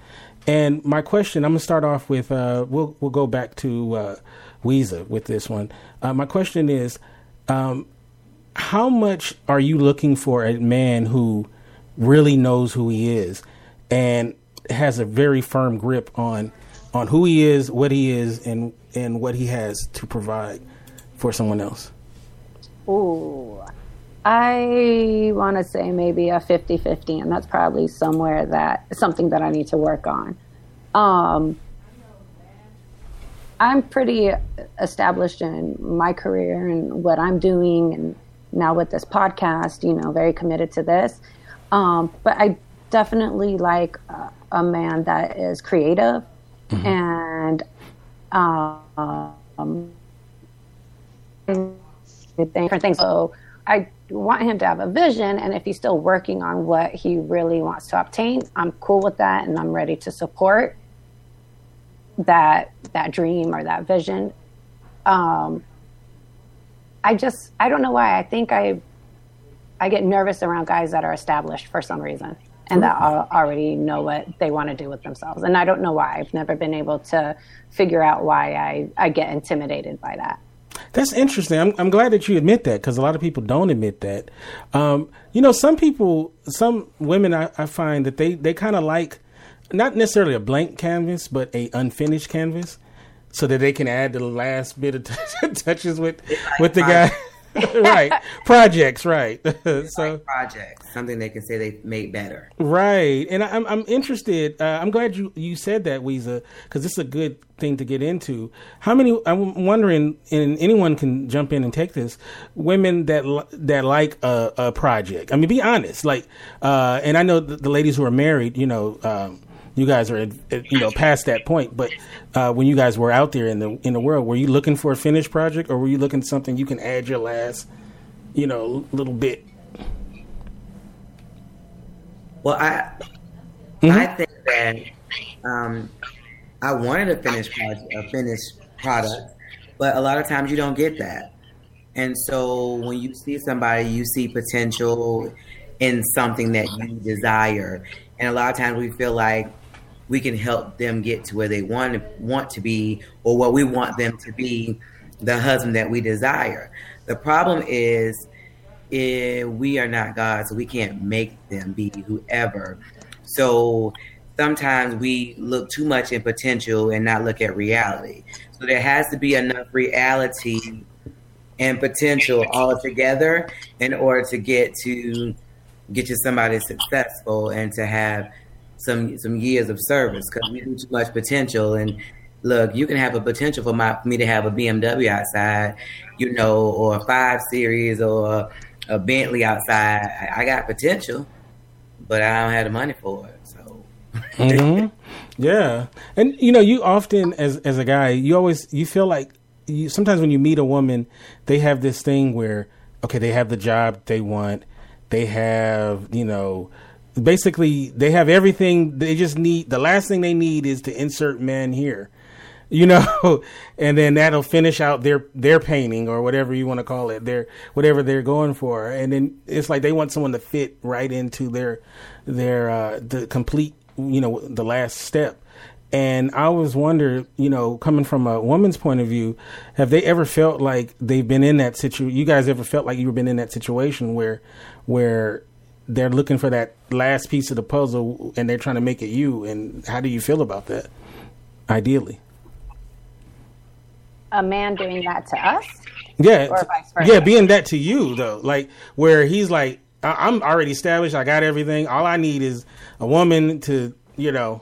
And 0.48 0.84
my 0.86 1.01
question, 1.01 1.44
I'm 1.44 1.51
gonna 1.51 1.60
start 1.60 1.84
off 1.84 2.10
with 2.10 2.32
uh, 2.32 2.66
we'll 2.68 2.96
we'll 3.00 3.12
go 3.12 3.27
back 3.27 3.56
to 3.58 3.94
uh, 3.94 4.16
Weeza 4.63 5.08
with 5.08 5.25
this 5.25 5.50
one. 5.50 5.72
Uh, 6.01 6.13
my 6.13 6.25
question 6.25 6.70
is. 6.70 6.98
Um, 7.50 7.86
how 8.58 8.89
much 8.89 9.36
are 9.48 9.60
you 9.60 9.77
looking 9.77 10.16
for 10.16 10.44
a 10.44 10.54
man 10.60 11.06
who 11.06 11.48
really 11.96 12.36
knows 12.36 12.74
who 12.74 12.89
he 12.89 13.16
is 13.16 13.44
and 13.92 14.36
has 14.70 15.00
a 15.00 15.06
very 15.06 15.42
firm 15.42 15.77
grip 15.77 16.10
on 16.18 16.51
on 16.94 17.08
who 17.08 17.25
he 17.25 17.44
is, 17.44 17.70
what 17.70 17.92
he 17.92 18.10
is, 18.10 18.46
and 18.46 18.74
and 18.96 19.22
what 19.22 19.36
he 19.36 19.46
has 19.46 19.88
to 19.94 20.08
provide 20.08 20.60
for 21.16 21.32
someone 21.32 21.62
else? 21.62 21.92
Ooh. 22.89 23.62
I 24.29 25.31
want 25.36 25.55
to 25.55 25.63
say 25.63 25.89
maybe 25.89 26.27
a 26.27 26.41
50 26.41 26.77
50, 26.77 27.19
and 27.19 27.31
that's 27.31 27.48
probably 27.48 27.88
somewhere 27.88 28.46
that 28.48 28.86
something 28.93 29.29
that 29.29 29.41
I 29.41 29.50
need 29.50 29.67
to 29.67 29.77
work 29.77 30.05
on. 30.05 30.36
Um, 30.93 31.57
I'm 33.62 33.84
pretty 33.84 34.31
established 34.81 35.41
in 35.41 35.77
my 35.79 36.12
career 36.12 36.67
and 36.67 37.05
what 37.05 37.19
I'm 37.19 37.39
doing, 37.39 37.93
and 37.93 38.15
now 38.51 38.74
with 38.74 38.89
this 38.89 39.05
podcast, 39.05 39.88
you 39.88 39.93
know, 39.93 40.12
very 40.12 40.34
committed 40.34 40.74
to 40.74 40.84
this. 40.84 41.22
Um, 41.72 42.13
but 42.24 42.36
I 42.38 42.57
definitely 42.89 43.55
like 43.55 43.98
a, 44.10 44.29
a 44.51 44.62
man 44.62 45.05
that 45.05 45.38
is 45.38 45.62
creative 45.62 46.22
and 46.69 47.63
um, 48.34 49.89
different 51.48 52.81
things. 52.81 52.98
So 52.98 53.34
I 53.65 53.88
want 54.09 54.41
him 54.43 54.57
to 54.59 54.65
have 54.65 54.79
a 54.79 54.87
vision, 54.87 55.39
and 55.39 55.53
if 55.53 55.65
he's 55.65 55.77
still 55.77 55.98
working 56.00 56.41
on 56.41 56.65
what 56.65 56.91
he 56.91 57.17
really 57.17 57.61
wants 57.61 57.87
to 57.87 58.00
obtain, 58.00 58.41
I'm 58.55 58.72
cool 58.74 59.01
with 59.01 59.17
that, 59.17 59.48
and 59.48 59.57
I'm 59.57 59.72
ready 59.72 59.96
to 59.98 60.11
support 60.11 60.77
that 62.20 62.72
that 62.93 63.11
dream 63.11 63.53
or 63.53 63.63
that 63.63 63.85
vision. 63.85 64.33
Um, 65.05 65.63
I 67.03 67.15
just 67.15 67.51
I 67.59 67.70
don't 67.70 67.81
know 67.81 67.91
why 67.91 68.17
I 68.17 68.24
think 68.24 68.51
I 68.51 68.81
I 69.79 69.89
get 69.89 70.03
nervous 70.03 70.41
around 70.41 70.67
guys 70.67 70.91
that 70.91 71.03
are 71.03 71.13
established 71.13 71.67
for 71.67 71.81
some 71.81 72.01
reason 72.01 72.35
and 72.70 72.83
that 72.83 73.00
al- 73.00 73.27
already 73.31 73.75
know 73.75 74.01
what 74.01 74.27
they 74.39 74.51
want 74.51 74.70
to 74.70 74.75
do 74.75 74.89
with 74.89 75.01
themselves, 75.03 75.43
and 75.43 75.55
I 75.55 75.65
don't 75.65 75.81
know 75.81 75.93
why. 75.93 76.17
I've 76.20 76.33
never 76.33 76.55
been 76.55 76.74
able 76.74 77.00
to 77.00 77.35
figure 77.70 78.01
out 78.01 78.24
why 78.24 78.55
I 78.55 78.89
I 78.98 79.09
get 79.09 79.31
intimidated 79.31 80.01
by 80.01 80.15
that. 80.17 80.39
That's 80.98 81.14
interesting. 81.14 81.60
I'm, 81.60 81.75
I'm 81.77 81.92
glad 81.92 82.12
that 82.14 82.27
you 82.27 82.38
admit 82.38 82.64
that 82.64 82.81
because 82.81 82.98
a 82.98 83.03
lot 83.03 83.14
of 83.14 83.22
people 83.22 83.44
don't 83.44 83.70
admit 83.70 84.01
that. 84.01 84.31
Um, 84.74 85.12
you 85.31 85.42
know, 85.42 85.51
some 85.51 85.77
people, 85.77 86.33
some 86.46 86.88
women, 86.98 87.36
I, 87.36 87.51
I 87.55 87.68
find 87.68 88.03
that 88.07 88.18
they, 88.18 88.33
they 88.33 88.55
kind 88.55 88.75
of 88.75 88.83
like 88.83 89.20
not 89.72 89.96
necessarily 89.96 90.33
a 90.33 90.40
blank 90.40 90.79
canvas, 90.79 91.27
but 91.27 91.53
a 91.53 91.70
unfinished 91.72 92.29
canvas, 92.29 92.79
so 93.31 93.46
that 93.46 93.60
they 93.60 93.74
can 93.74 93.88
add 93.88 94.14
the 94.14 94.25
last 94.25 94.81
bit 94.81 94.96
of 94.96 95.03
t- 95.03 95.14
touches 95.53 96.00
with 96.00 96.20
with 96.60 96.74
the 96.74 96.81
guy. 96.81 97.12
right, 97.75 98.11
projects. 98.46 99.05
Right. 99.05 99.39
so 99.89 100.17
projects, 100.20 100.93
something 100.93 101.20
they 101.20 101.29
can 101.29 101.41
say 101.41 101.57
they 101.57 101.79
made 101.83 102.11
better. 102.11 102.51
Right, 102.59 103.27
and 103.29 103.43
I- 103.43 103.50
I'm 103.50 103.65
I'm 103.67 103.83
interested. 103.87 104.61
Uh, 104.61 104.79
I'm 104.81 104.91
glad 104.91 105.15
you 105.15 105.31
you 105.35 105.55
said 105.55 105.83
that, 105.85 106.01
Weeza, 106.01 106.41
because 106.63 106.83
this 106.83 106.93
is 106.93 106.98
a 107.00 107.03
good 107.03 107.37
thing 107.57 107.77
to 107.77 107.85
get 107.85 108.01
into. 108.01 108.51
How 108.79 108.93
many? 108.93 109.20
I'm 109.25 109.65
wondering, 109.65 110.17
and 110.31 110.57
anyone 110.59 110.96
can 110.96 111.29
jump 111.29 111.51
in 111.53 111.63
and 111.63 111.74
take 111.74 111.93
this. 111.93 112.17
Women 112.55 113.05
that 113.05 113.24
that 113.51 113.83
like 113.85 114.17
a, 114.24 114.53
a 114.57 114.72
project. 114.72 115.31
I 115.33 115.35
mean, 115.37 115.48
be 115.50 115.61
honest. 115.61 116.05
Like, 116.05 116.27
uh, 116.61 117.00
and 117.03 117.17
I 117.17 117.24
know 117.24 117.39
the, 117.39 117.57
the 117.57 117.70
ladies 117.70 117.96
who 117.96 118.03
are 118.03 118.11
married. 118.11 118.57
You 118.57 118.67
know, 118.67 119.00
um, 119.03 119.41
you 119.77 119.85
guys 119.85 120.09
are 120.09 120.25
you 120.50 120.79
know 120.79 120.90
past 120.90 121.27
that 121.27 121.46
point. 121.46 121.77
But 121.77 121.92
uh, 122.33 122.51
when 122.51 122.66
you 122.66 122.75
guys 122.75 122.98
were 122.98 123.11
out 123.11 123.31
there 123.31 123.46
in 123.46 123.59
the 123.59 123.77
in 123.83 123.94
the 123.94 124.00
world, 124.00 124.25
were 124.25 124.35
you 124.35 124.48
looking 124.48 124.75
for 124.75 124.92
a 124.92 124.96
finished 124.96 125.29
project, 125.29 125.70
or 125.70 125.77
were 125.77 125.87
you 125.87 126.00
looking 126.00 126.22
for 126.22 126.27
something 126.27 126.57
you 126.57 126.66
can 126.66 126.79
add 126.79 127.07
your 127.07 127.20
last, 127.20 127.68
you 128.33 128.48
know, 128.48 128.85
little 128.92 129.13
bit? 129.13 129.46
Well, 132.42 132.55
I 132.55 132.92
I 133.83 134.05
think 134.07 134.29
that 134.48 134.77
um, 135.46 135.90
I 136.63 136.74
wanted 136.74 137.09
a 137.09 137.22
finished 137.22 137.51
project, 137.51 137.94
a 137.94 138.09
finished 138.09 138.53
product, 138.77 139.35
but 139.77 139.96
a 139.96 140.01
lot 140.01 140.18
of 140.18 140.27
times 140.27 140.50
you 140.50 140.57
don't 140.57 140.75
get 140.75 140.98
that. 140.98 141.33
And 141.96 142.16
so 142.18 142.75
when 142.75 143.00
you 143.00 143.13
see 143.13 143.37
somebody, 143.37 143.90
you 143.90 144.05
see 144.05 144.27
potential 144.27 145.31
in 145.79 146.03
something 146.03 146.51
that 146.53 146.68
you 146.79 146.96
desire, 146.96 147.83
and 148.18 148.29
a 148.29 148.31
lot 148.31 148.50
of 148.50 148.57
times 148.57 148.79
we 148.79 148.90
feel 148.90 149.13
like 149.13 149.51
we 150.09 150.20
can 150.20 150.37
help 150.37 150.77
them 150.77 151.01
get 151.01 151.24
to 151.25 151.35
where 151.35 151.48
they 151.48 151.61
want 151.61 151.93
to, 151.93 152.01
want 152.20 152.50
to 152.51 152.61
be, 152.61 153.01
or 153.24 153.37
what 153.37 153.53
we 153.53 153.63
want 153.63 153.98
them 153.98 154.17
to 154.17 154.31
be, 154.33 154.79
the 155.22 155.39
husband 155.39 155.75
that 155.75 155.89
we 155.89 156.01
desire. 156.01 156.72
The 157.05 157.15
problem 157.15 157.63
is 157.67 158.27
eh, 158.91 159.43
we 159.43 159.79
are 159.79 159.87
not 159.87 160.15
God, 160.15 160.48
so 160.48 160.55
we 160.55 160.65
can't 160.65 161.01
make 161.01 161.37
them 161.50 161.74
be 161.74 161.91
whoever. 162.05 162.79
So 163.24 163.93
sometimes 164.37 164.96
we 164.96 165.35
look 165.37 165.70
too 165.70 165.85
much 165.85 166.11
in 166.11 166.22
potential 166.22 166.91
and 166.91 167.03
not 167.03 167.24
look 167.24 167.41
at 167.41 167.55
reality. 167.55 168.24
So 168.51 168.65
there 168.65 168.81
has 168.81 169.09
to 169.09 169.17
be 169.17 169.35
enough 169.35 169.67
reality 169.72 170.83
and 171.59 171.79
potential 171.79 172.46
all 172.51 172.79
together 172.79 173.50
in 173.79 173.93
order 173.93 174.24
to 174.29 174.37
get 174.37 174.74
to 174.83 175.35
get 175.91 176.09
you 176.09 176.15
somebody 176.17 176.59
successful 176.59 177.50
and 177.50 177.72
to 177.74 177.85
have 177.85 178.31
some 178.77 179.18
some 179.18 179.37
years 179.37 179.70
of 179.70 179.77
service 179.81 180.25
because 180.31 180.50
we 180.51 180.61
do 180.61 180.75
too 180.75 180.87
much 180.90 181.11
potential. 181.13 181.74
And 181.75 181.98
look 182.44 182.75
you 182.75 182.85
can 182.87 182.98
have 182.98 183.16
a 183.16 183.22
potential 183.22 183.63
for 183.63 183.74
my 183.74 183.98
for 184.01 184.07
me 184.07 184.18
to 184.18 184.25
have 184.25 184.46
a 184.46 184.51
BMW 184.51 185.07
outside 185.07 185.75
you 186.20 186.31
know 186.33 186.68
or 186.68 186.96
a 186.98 187.00
five 187.05 187.42
series 187.50 188.00
or 188.00 188.50
a, 188.87 189.00
Bentley 189.00 189.44
outside. 189.44 190.03
I, 190.03 190.42
I 190.42 190.46
got 190.46 190.68
potential 190.68 191.27
but 192.07 192.22
I 192.22 192.44
don't 192.44 192.53
have 192.53 192.66
the 192.66 192.72
money 192.72 192.94
for 192.94 193.27
it 193.27 193.40
so. 193.44 193.83
Hmm 194.37 194.87
Yeah, 195.37 195.87
and 196.16 196.35
you 196.42 196.51
know, 196.51 196.59
you 196.59 196.83
often 196.83 197.33
as 197.33 197.57
as 197.57 197.77
a 197.77 197.85
guy, 197.85 198.09
you 198.09 198.35
always 198.35 198.72
you 198.74 198.85
feel 198.85 199.05
like 199.05 199.33
you 199.68 199.87
sometimes 199.87 200.20
when 200.20 200.31
you 200.31 200.40
meet 200.40 200.57
a 200.57 200.66
woman, 200.66 201.05
they 201.46 201.59
have 201.59 201.81
this 201.81 202.01
thing 202.01 202.33
where 202.33 202.68
okay, 203.03 203.20
they 203.20 203.31
have 203.31 203.50
the 203.50 203.57
job 203.57 204.01
they 204.05 204.20
want, 204.20 204.63
they 205.09 205.27
have 205.27 206.13
you 206.13 206.25
know, 206.25 206.72
basically 207.24 207.90
they 207.90 208.12
have 208.12 208.30
everything. 208.30 209.00
They 209.00 209.16
just 209.16 209.38
need 209.38 209.70
the 209.70 209.80
last 209.80 210.08
thing 210.08 210.22
they 210.22 210.34
need 210.34 210.66
is 210.66 210.82
to 210.84 211.01
insert 211.01 211.40
man 211.40 211.74
here, 211.74 212.10
you 212.70 212.86
know, 212.86 213.44
and 213.77 213.98
then 213.98 214.16
that'll 214.16 214.44
finish 214.44 214.82
out 214.82 215.03
their 215.03 215.25
their 215.36 215.60
painting 215.60 216.08
or 216.10 216.22
whatever 216.22 216.53
you 216.53 216.68
want 216.68 216.80
to 216.80 216.84
call 216.84 217.10
it, 217.10 217.25
their 217.25 217.48
whatever 217.74 218.03
they're 218.03 218.22
going 218.22 218.53
for, 218.53 218.92
and 218.92 219.12
then 219.12 219.40
it's 219.48 219.70
like 219.70 219.82
they 219.82 219.92
want 219.92 220.12
someone 220.12 220.32
to 220.34 220.40
fit 220.40 220.77
right 220.84 221.12
into 221.12 221.50
their 221.50 221.80
their 222.25 222.70
uh, 222.70 223.00
the 223.01 223.27
complete 223.27 223.74
you 223.98 224.22
know 224.22 224.40
the 224.40 224.64
last 224.64 224.98
step 224.98 225.42
And 225.92 226.32
I 226.36 226.44
always 226.44 226.75
wonder, 226.75 227.25
you 227.38 227.50
know, 227.50 227.77
coming 227.77 228.03
from 228.03 228.27
a 228.27 228.42
woman's 228.42 228.75
point 228.75 229.00
of 229.00 229.08
view, 229.08 229.38
have 229.75 229.90
they 229.90 230.03
ever 230.03 230.25
felt 230.25 230.60
like 230.62 230.94
they've 231.00 231.27
been 231.27 231.44
in 231.44 231.58
that 231.58 231.77
situation? 231.77 232.16
You 232.16 232.25
guys 232.25 232.50
ever 232.50 232.66
felt 232.66 232.86
like 232.86 232.98
you've 233.00 233.16
been 233.16 233.27
in 233.27 233.38
that 233.38 233.53
situation 233.53 234.14
where, 234.14 234.42
where 234.86 235.44
they're 235.87 236.09
looking 236.09 236.37
for 236.37 236.50
that 236.50 236.75
last 236.91 237.29
piece 237.29 237.50
of 237.50 237.55
the 237.55 237.63
puzzle 237.63 238.33
and 238.35 238.50
they're 238.50 238.57
trying 238.57 238.75
to 238.75 238.81
make 238.81 239.01
it 239.01 239.07
you? 239.07 239.45
And 239.45 239.85
how 239.85 240.01
do 240.01 240.09
you 240.09 240.19
feel 240.21 240.41
about 240.41 240.65
that? 240.67 240.87
Ideally, 241.69 242.19
A 244.31 244.43
man 244.43 244.75
doing 244.75 245.03
that 245.05 245.27
to 245.27 245.37
us? 245.37 245.65
yeah, 246.17 246.47
Or 246.50 246.63
vice 246.65 246.91
versa. 246.93 247.13
yeah, 247.13 247.19
being 247.19 247.47
that 247.47 247.65
to 247.67 247.77
you 247.77 248.15
though, 248.15 248.39
like 248.43 248.69
where 248.95 249.25
he's 249.25 249.50
like, 249.50 249.79
I- 250.03 250.27
I'm 250.27 250.41
already 250.43 250.71
established, 250.71 251.15
I 251.15 251.23
got 251.23 251.43
everything. 251.43 251.87
All 251.87 252.05
I 252.05 252.17
need 252.17 252.41
is 252.41 252.65
a 253.00 253.07
woman 253.07 253.59
to, 253.61 253.93
you 254.15 254.31
know, 254.31 254.61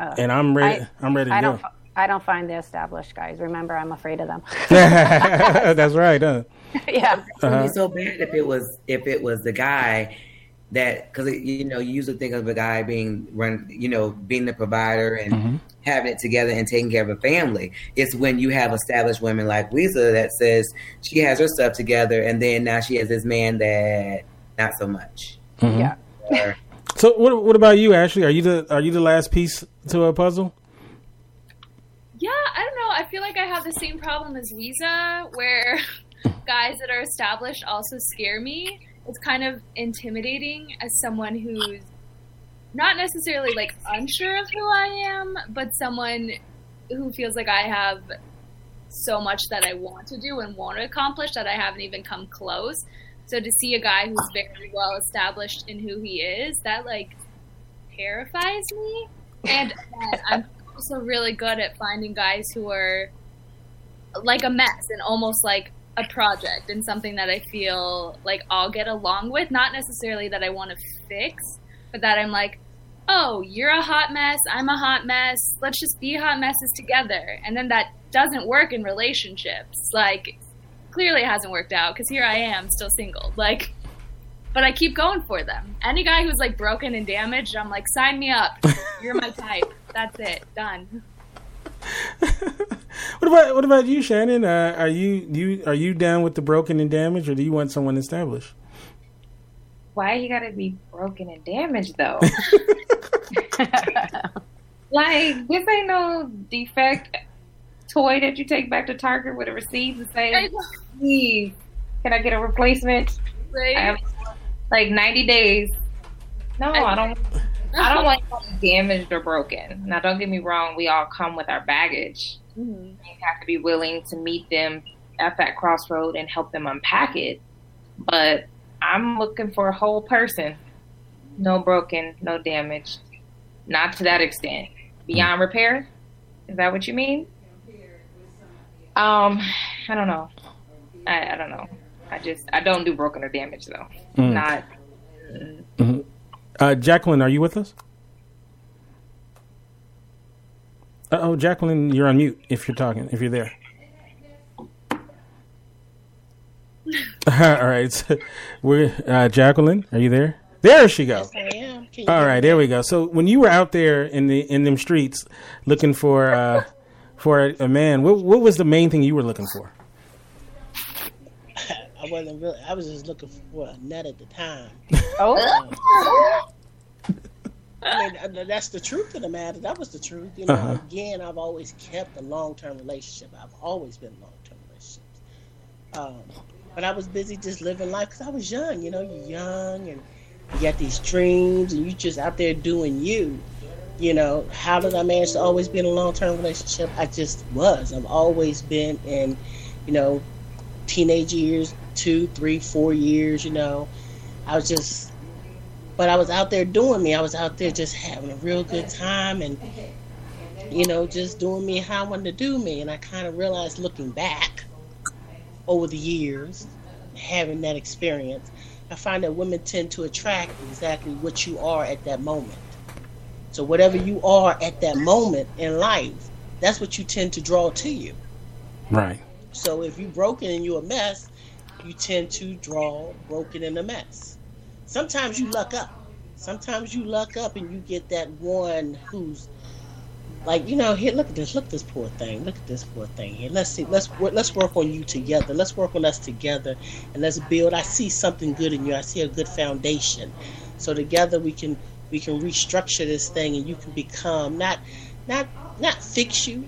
oh. 0.00 0.14
and 0.18 0.30
I'm 0.32 0.56
ready. 0.56 0.86
I, 1.00 1.06
am 1.06 1.14
ready 1.16 1.30
to 1.30 1.36
I 1.36 1.40
go. 1.40 1.60
Don't. 1.96 2.02
I 2.02 2.06
don't 2.06 2.22
find 2.22 2.48
the 2.48 2.58
established 2.58 3.14
guys. 3.14 3.38
Remember, 3.38 3.76
I'm 3.76 3.92
afraid 3.92 4.20
of 4.20 4.28
them. 4.28 4.42
That's 4.68 5.94
right, 5.94 6.20
huh? 6.20 6.44
yeah. 6.88 7.14
It 7.14 7.18
would 7.18 7.40
be 7.40 7.46
uh-huh. 7.46 7.68
so 7.68 7.88
bad 7.88 8.20
if 8.20 8.34
it 8.34 8.46
was 8.46 8.78
if 8.86 9.06
it 9.06 9.22
was 9.22 9.42
the 9.42 9.52
guy 9.52 10.16
that 10.72 11.12
because 11.12 11.32
you 11.32 11.64
know 11.64 11.78
you 11.78 11.92
usually 11.92 12.16
think 12.16 12.34
of 12.34 12.48
a 12.48 12.54
guy 12.54 12.82
being 12.82 13.28
run 13.32 13.64
you 13.70 13.88
know 13.88 14.10
being 14.10 14.46
the 14.46 14.52
provider 14.52 15.14
and 15.14 15.32
mm-hmm. 15.32 15.56
having 15.82 16.12
it 16.12 16.18
together 16.18 16.50
and 16.50 16.66
taking 16.66 16.90
care 16.90 17.02
of 17.02 17.08
a 17.08 17.20
family. 17.20 17.72
It's 17.94 18.14
when 18.14 18.38
you 18.38 18.50
have 18.50 18.72
established 18.72 19.22
women 19.22 19.46
like 19.46 19.72
Lisa 19.72 20.12
that 20.12 20.32
says 20.32 20.68
she 21.02 21.20
has 21.20 21.38
her 21.38 21.48
stuff 21.48 21.72
together 21.74 22.22
and 22.22 22.42
then 22.42 22.64
now 22.64 22.80
she 22.80 22.96
has 22.96 23.08
this 23.08 23.24
man 23.24 23.58
that 23.58 24.24
not 24.58 24.72
so 24.78 24.86
much. 24.86 25.38
Mm-hmm. 25.60 25.80
Yeah. 26.30 26.54
So 26.96 27.16
what 27.16 27.44
what 27.44 27.56
about 27.56 27.78
you, 27.78 27.94
Ashley? 27.94 28.24
Are 28.24 28.30
you 28.30 28.42
the 28.42 28.66
are 28.70 28.80
you 28.80 28.90
the 28.90 29.00
last 29.00 29.30
piece 29.30 29.64
to 29.88 30.04
a 30.04 30.12
puzzle? 30.12 30.54
Yeah, 32.18 32.30
I 32.30 32.64
don't 32.64 32.74
know. 32.76 32.90
I 32.90 33.08
feel 33.10 33.20
like 33.20 33.36
I 33.36 33.44
have 33.44 33.55
the 33.66 33.72
same 33.80 33.98
problem 33.98 34.36
as 34.36 34.52
Lisa, 34.52 35.24
where 35.34 35.78
guys 36.46 36.78
that 36.78 36.90
are 36.90 37.00
established 37.00 37.64
also 37.64 37.96
scare 37.98 38.40
me. 38.40 38.80
It's 39.08 39.18
kind 39.18 39.44
of 39.44 39.60
intimidating 39.74 40.76
as 40.80 41.00
someone 41.00 41.38
who's 41.38 41.80
not 42.74 42.96
necessarily 42.96 43.54
like 43.54 43.74
unsure 43.88 44.40
of 44.40 44.48
who 44.52 44.64
I 44.64 44.86
am, 45.08 45.36
but 45.50 45.74
someone 45.74 46.32
who 46.88 47.12
feels 47.12 47.34
like 47.34 47.48
I 47.48 47.62
have 47.62 48.02
so 48.88 49.20
much 49.20 49.40
that 49.50 49.64
I 49.64 49.74
want 49.74 50.06
to 50.08 50.18
do 50.18 50.40
and 50.40 50.56
want 50.56 50.78
to 50.78 50.84
accomplish 50.84 51.32
that 51.34 51.46
I 51.46 51.54
haven't 51.54 51.80
even 51.80 52.02
come 52.02 52.26
close. 52.28 52.76
So 53.26 53.40
to 53.40 53.50
see 53.50 53.74
a 53.74 53.80
guy 53.80 54.08
who's 54.08 54.30
very 54.32 54.70
well 54.72 54.96
established 54.96 55.64
in 55.68 55.80
who 55.80 56.00
he 56.00 56.20
is, 56.20 56.58
that 56.64 56.84
like 56.84 57.16
terrifies 57.96 58.64
me. 58.72 59.08
And 59.48 59.72
uh, 59.72 60.16
I'm 60.28 60.44
also 60.74 60.96
really 60.96 61.32
good 61.32 61.58
at 61.58 61.76
finding 61.76 62.14
guys 62.14 62.44
who 62.54 62.70
are 62.70 63.10
like 64.22 64.44
a 64.44 64.50
mess 64.50 64.82
and 64.90 65.00
almost 65.02 65.44
like 65.44 65.72
a 65.96 66.04
project 66.08 66.68
and 66.68 66.84
something 66.84 67.16
that 67.16 67.30
I 67.30 67.40
feel 67.50 68.18
like 68.24 68.42
I'll 68.50 68.70
get 68.70 68.88
along 68.88 69.30
with. 69.30 69.50
Not 69.50 69.72
necessarily 69.72 70.28
that 70.28 70.42
I 70.42 70.50
want 70.50 70.70
to 70.70 70.76
fix, 71.08 71.42
but 71.92 72.02
that 72.02 72.18
I'm 72.18 72.30
like, 72.30 72.58
oh, 73.08 73.40
you're 73.42 73.70
a 73.70 73.82
hot 73.82 74.12
mess, 74.12 74.38
I'm 74.50 74.68
a 74.68 74.76
hot 74.76 75.06
mess, 75.06 75.38
let's 75.60 75.78
just 75.78 75.98
be 76.00 76.16
hot 76.16 76.40
messes 76.40 76.72
together. 76.74 77.40
And 77.44 77.56
then 77.56 77.68
that 77.68 77.92
doesn't 78.10 78.46
work 78.46 78.72
in 78.72 78.82
relationships. 78.82 79.90
Like, 79.92 80.38
clearly 80.90 81.22
it 81.22 81.26
hasn't 81.26 81.52
worked 81.52 81.72
out 81.72 81.94
because 81.94 82.08
here 82.08 82.24
I 82.24 82.36
am 82.36 82.68
still 82.70 82.90
single. 82.90 83.32
Like, 83.36 83.72
but 84.52 84.64
I 84.64 84.72
keep 84.72 84.94
going 84.96 85.22
for 85.22 85.44
them. 85.44 85.76
Any 85.82 86.02
guy 86.02 86.24
who's 86.24 86.38
like 86.38 86.56
broken 86.56 86.94
and 86.94 87.06
damaged, 87.06 87.56
I'm 87.56 87.70
like, 87.70 87.84
sign 87.94 88.18
me 88.18 88.30
up. 88.30 88.52
You're 89.02 89.14
my 89.14 89.30
type. 89.30 89.72
That's 89.92 90.18
it. 90.18 90.44
Done. 90.54 91.02
What 93.18 93.28
about 93.28 93.54
what 93.54 93.64
about 93.64 93.86
you, 93.86 94.02
Shannon? 94.02 94.44
Uh, 94.44 94.74
are 94.76 94.88
you 94.88 95.26
you 95.30 95.62
are 95.66 95.74
you 95.74 95.94
down 95.94 96.22
with 96.22 96.34
the 96.34 96.42
broken 96.42 96.80
and 96.80 96.90
damaged, 96.90 97.28
or 97.28 97.34
do 97.34 97.42
you 97.42 97.52
want 97.52 97.72
someone 97.72 97.96
established? 97.96 98.52
Why 99.94 100.14
you 100.14 100.28
gotta 100.28 100.52
be 100.52 100.76
broken 100.92 101.30
and 101.30 101.42
damaged 101.44 101.96
though? 101.96 102.20
like 104.90 105.48
this 105.48 105.66
ain't 105.68 105.86
no 105.86 106.30
defect 106.50 107.16
toy 107.88 108.20
that 108.20 108.36
you 108.36 108.44
take 108.44 108.68
back 108.68 108.86
to 108.88 108.94
Target 108.94 109.36
with 109.36 109.48
a 109.48 109.52
receipt 109.52 109.96
and 109.96 110.10
say, 110.10 110.50
"Please, 110.98 111.52
can 112.02 112.12
I 112.12 112.18
get 112.18 112.32
a 112.34 112.38
replacement?" 112.38 113.18
I 113.56 113.80
have 113.80 113.96
like 114.70 114.90
ninety 114.90 115.26
days. 115.26 115.72
No, 116.60 116.70
I 116.72 116.94
don't. 116.94 117.18
I 117.76 117.94
don't 117.94 118.04
like 118.04 118.22
damaged 118.60 119.12
or 119.12 119.20
broken. 119.20 119.84
Now, 119.86 120.00
don't 120.00 120.18
get 120.18 120.28
me 120.28 120.38
wrong. 120.38 120.76
We 120.76 120.88
all 120.88 121.06
come 121.06 121.36
with 121.36 121.48
our 121.48 121.60
baggage. 121.60 122.38
Mm-hmm. 122.58 122.84
You 122.84 123.16
have 123.20 123.40
to 123.40 123.46
be 123.46 123.58
willing 123.58 124.02
to 124.04 124.16
meet 124.16 124.48
them 124.50 124.82
at 125.18 125.36
that 125.38 125.56
crossroad 125.56 126.16
and 126.16 126.28
help 126.28 126.52
them 126.52 126.66
unpack 126.66 127.16
it. 127.16 127.40
But 127.98 128.46
I'm 128.82 129.18
looking 129.18 129.52
for 129.52 129.68
a 129.68 129.74
whole 129.74 130.02
person. 130.02 130.56
No 131.38 131.58
broken, 131.58 132.14
no 132.20 132.38
damaged. 132.38 133.00
Not 133.66 133.94
to 133.94 134.04
that 134.04 134.20
extent. 134.20 134.68
Beyond 135.06 135.40
repair? 135.40 135.88
Is 136.48 136.56
that 136.56 136.72
what 136.72 136.86
you 136.86 136.94
mean? 136.94 137.26
Um, 138.94 139.40
I 139.88 139.94
don't 139.94 140.08
know. 140.08 140.30
I, 141.06 141.32
I 141.32 141.36
don't 141.36 141.50
know. 141.50 141.66
I 142.10 142.18
just 142.18 142.48
I 142.52 142.60
don't 142.60 142.84
do 142.84 142.94
broken 142.94 143.22
or 143.22 143.28
damaged 143.28 143.68
though. 143.68 143.86
Mm. 144.16 144.32
Not 144.32 144.64
hmm 145.78 146.00
Uh, 146.58 146.74
Jacqueline, 146.74 147.22
are 147.22 147.28
you 147.28 147.40
with 147.40 147.56
us? 147.56 147.74
Uh 151.12 151.18
oh, 151.20 151.36
Jacqueline, 151.36 151.94
you're 151.94 152.08
on 152.08 152.16
mute 152.16 152.40
if 152.48 152.66
you're 152.66 152.74
talking. 152.74 153.08
If 153.12 153.20
you're 153.20 153.30
there. 153.30 153.52
All 157.26 157.66
right, 157.66 158.04
we're 158.62 158.94
uh, 159.06 159.28
Jacqueline. 159.28 159.84
Are 159.92 159.98
you 159.98 160.08
there? 160.08 160.36
There 160.62 160.88
she 160.88 161.06
goes. 161.06 161.30
I 161.34 161.50
am. 161.54 161.86
All 162.08 162.24
right, 162.24 162.40
there 162.40 162.56
we 162.56 162.66
go. 162.66 162.82
So 162.82 163.06
when 163.06 163.28
you 163.28 163.40
were 163.40 163.48
out 163.48 163.72
there 163.72 164.04
in 164.04 164.26
the 164.26 164.40
in 164.50 164.64
them 164.64 164.76
streets 164.76 165.24
looking 165.64 165.94
for 165.94 166.32
uh, 166.34 166.64
for 167.16 167.46
a, 167.46 167.56
a 167.60 167.68
man, 167.68 168.02
what 168.02 168.18
what 168.18 168.40
was 168.40 168.56
the 168.56 168.64
main 168.64 168.90
thing 168.90 169.02
you 169.02 169.14
were 169.14 169.22
looking 169.22 169.46
for? 169.52 169.72
I 172.06 172.10
wasn't 172.10 172.42
really. 172.42 172.58
I 172.68 172.74
was 172.74 172.86
just 172.86 173.06
looking 173.06 173.28
for 173.52 173.68
a 173.68 173.76
nut 173.82 174.06
at 174.06 174.18
the 174.18 174.26
time. 174.26 174.70
Oh. 175.18 175.70
I 177.82 178.28
mean, 178.28 178.46
that's 178.48 178.68
the 178.68 178.80
truth 178.80 179.14
of 179.14 179.22
the 179.22 179.28
matter. 179.28 179.58
That 179.60 179.78
was 179.78 179.90
the 179.90 179.98
truth. 179.98 180.30
You 180.36 180.46
know, 180.46 180.54
Uh-huh. 180.54 180.78
again, 180.88 181.20
I've 181.20 181.38
always 181.38 181.74
kept 181.78 182.18
a 182.18 182.22
long 182.22 182.54
term 182.54 182.76
relationship. 182.78 183.30
I've 183.40 183.54
always 183.62 183.96
been 183.96 184.14
long 184.20 184.32
term 184.44 184.58
relationships. 184.68 185.20
Um, 185.94 186.16
but 186.74 186.84
I 186.84 186.90
was 186.92 187.06
busy 187.06 187.36
just 187.36 187.60
living 187.62 187.90
life 187.90 188.10
because 188.10 188.26
I 188.26 188.30
was 188.30 188.50
young. 188.50 188.82
You 188.82 188.90
know, 188.90 189.00
you're 189.02 189.24
young 189.26 189.88
and 189.88 190.02
you 190.54 190.60
got 190.60 190.76
these 190.78 190.98
dreams 190.98 191.72
and 191.72 191.86
you're 191.86 191.96
just 191.96 192.18
out 192.18 192.36
there 192.36 192.54
doing 192.54 193.00
you. 193.02 193.38
You 193.98 194.12
know, 194.12 194.46
how 194.52 194.80
did 194.80 194.94
I 194.94 195.02
manage 195.02 195.32
to 195.32 195.38
always 195.40 195.68
be 195.68 195.78
in 195.78 195.86
a 195.86 195.90
long 195.90 196.12
term 196.12 196.36
relationship? 196.36 196.90
I 196.98 197.06
just 197.06 197.44
was. 197.54 197.92
I've 197.94 198.04
always 198.06 198.60
been 198.62 198.98
in, 199.06 199.36
you 199.86 199.92
know, 199.94 200.20
teenage 200.86 201.32
years, 201.32 201.72
two, 201.96 202.28
three, 202.28 202.58
four 202.58 202.92
years. 202.92 203.44
You 203.44 203.52
know, 203.52 203.88
I 204.46 204.56
was 204.56 204.68
just 204.68 205.12
but 205.96 206.08
I 206.10 206.16
was 206.16 206.28
out 206.28 206.50
there 206.50 206.64
doing 206.64 207.02
me. 207.02 207.14
I 207.14 207.22
was 207.22 207.34
out 207.34 207.56
there 207.56 207.70
just 207.70 207.94
having 207.94 208.30
a 208.30 208.36
real 208.36 208.62
good 208.62 208.88
time 208.88 209.40
and 209.42 209.58
you 210.70 210.86
know, 210.86 211.06
just 211.06 211.38
doing 211.38 211.64
me 211.64 211.78
how 211.78 212.04
I 212.04 212.08
wanted 212.08 212.24
to 212.24 212.32
do 212.32 212.58
me. 212.58 212.80
And 212.80 212.90
I 212.90 212.96
kind 212.98 213.26
of 213.26 213.38
realized 213.38 213.78
looking 213.78 214.10
back 214.10 214.64
over 215.68 215.86
the 215.86 215.96
years, 215.96 216.66
having 217.16 217.60
that 217.62 217.76
experience, 217.76 218.50
I 218.90 218.94
find 218.94 219.24
that 219.24 219.34
women 219.34 219.60
tend 219.60 219.90
to 219.92 220.04
attract 220.04 220.52
exactly 220.68 221.12
what 221.14 221.46
you 221.46 221.58
are 221.58 221.84
at 221.84 222.04
that 222.04 222.20
moment. 222.20 222.58
So 223.52 223.64
whatever 223.64 223.96
you 223.96 224.20
are 224.22 224.56
at 224.62 224.80
that 224.82 224.96
moment 224.96 225.48
in 225.58 225.78
life, 225.78 226.12
that's 226.60 226.80
what 226.80 226.98
you 226.98 227.04
tend 227.04 227.32
to 227.34 227.40
draw 227.40 227.70
to 227.70 227.90
you. 227.90 228.14
Right. 228.90 229.20
So 229.52 229.82
if 229.82 229.98
you're 229.98 230.10
broken 230.10 230.50
and 230.50 230.64
you're 230.64 230.80
a 230.80 230.82
mess, 230.82 231.28
you 231.86 231.92
tend 231.92 232.30
to 232.32 232.54
draw 232.54 233.12
broken 233.28 233.62
in 233.62 233.76
a 233.78 233.82
mess. 233.82 234.36
Sometimes 234.86 235.38
you 235.38 235.50
luck 235.50 235.74
up. 235.74 236.06
Sometimes 236.36 236.94
you 236.94 237.04
luck 237.04 237.36
up 237.36 237.56
and 237.56 237.72
you 237.72 237.78
get 237.78 238.08
that 238.10 238.30
one 238.32 238.98
who's 239.06 239.48
like, 240.44 240.68
you 240.68 240.76
know, 240.76 240.94
here, 240.94 241.12
look 241.12 241.28
at 241.28 241.34
this, 241.34 241.54
look 241.56 241.64
at 241.64 241.70
this 241.70 241.82
poor 241.82 242.08
thing, 242.10 242.44
look 242.44 242.54
at 242.54 242.66
this 242.68 242.84
poor 242.84 243.06
thing 243.06 243.34
here. 243.34 243.50
Let's 243.50 243.70
see, 243.70 243.84
let's 243.84 244.08
let's 244.20 244.54
work 244.54 244.76
on 244.76 244.92
you 244.92 245.02
together. 245.02 245.52
Let's 245.54 245.76
work 245.76 245.96
on 245.96 246.04
us 246.04 246.20
together, 246.20 246.76
and 247.14 247.22
let's 247.22 247.40
build. 247.40 247.74
I 247.74 247.82
see 247.82 248.08
something 248.08 248.52
good 248.52 248.72
in 248.72 248.86
you. 248.86 248.94
I 248.94 249.00
see 249.00 249.22
a 249.22 249.28
good 249.28 249.48
foundation. 249.48 250.32
So 250.78 250.94
together 250.94 251.40
we 251.40 251.50
can 251.50 251.76
we 252.12 252.20
can 252.20 252.40
restructure 252.40 252.98
this 253.06 253.28
thing, 253.28 253.56
and 253.56 253.68
you 253.68 253.74
can 253.74 253.90
become 253.90 254.56
not 254.56 254.78
not 255.26 255.48
not 255.80 256.00
fix 256.00 256.46
you, 256.46 256.64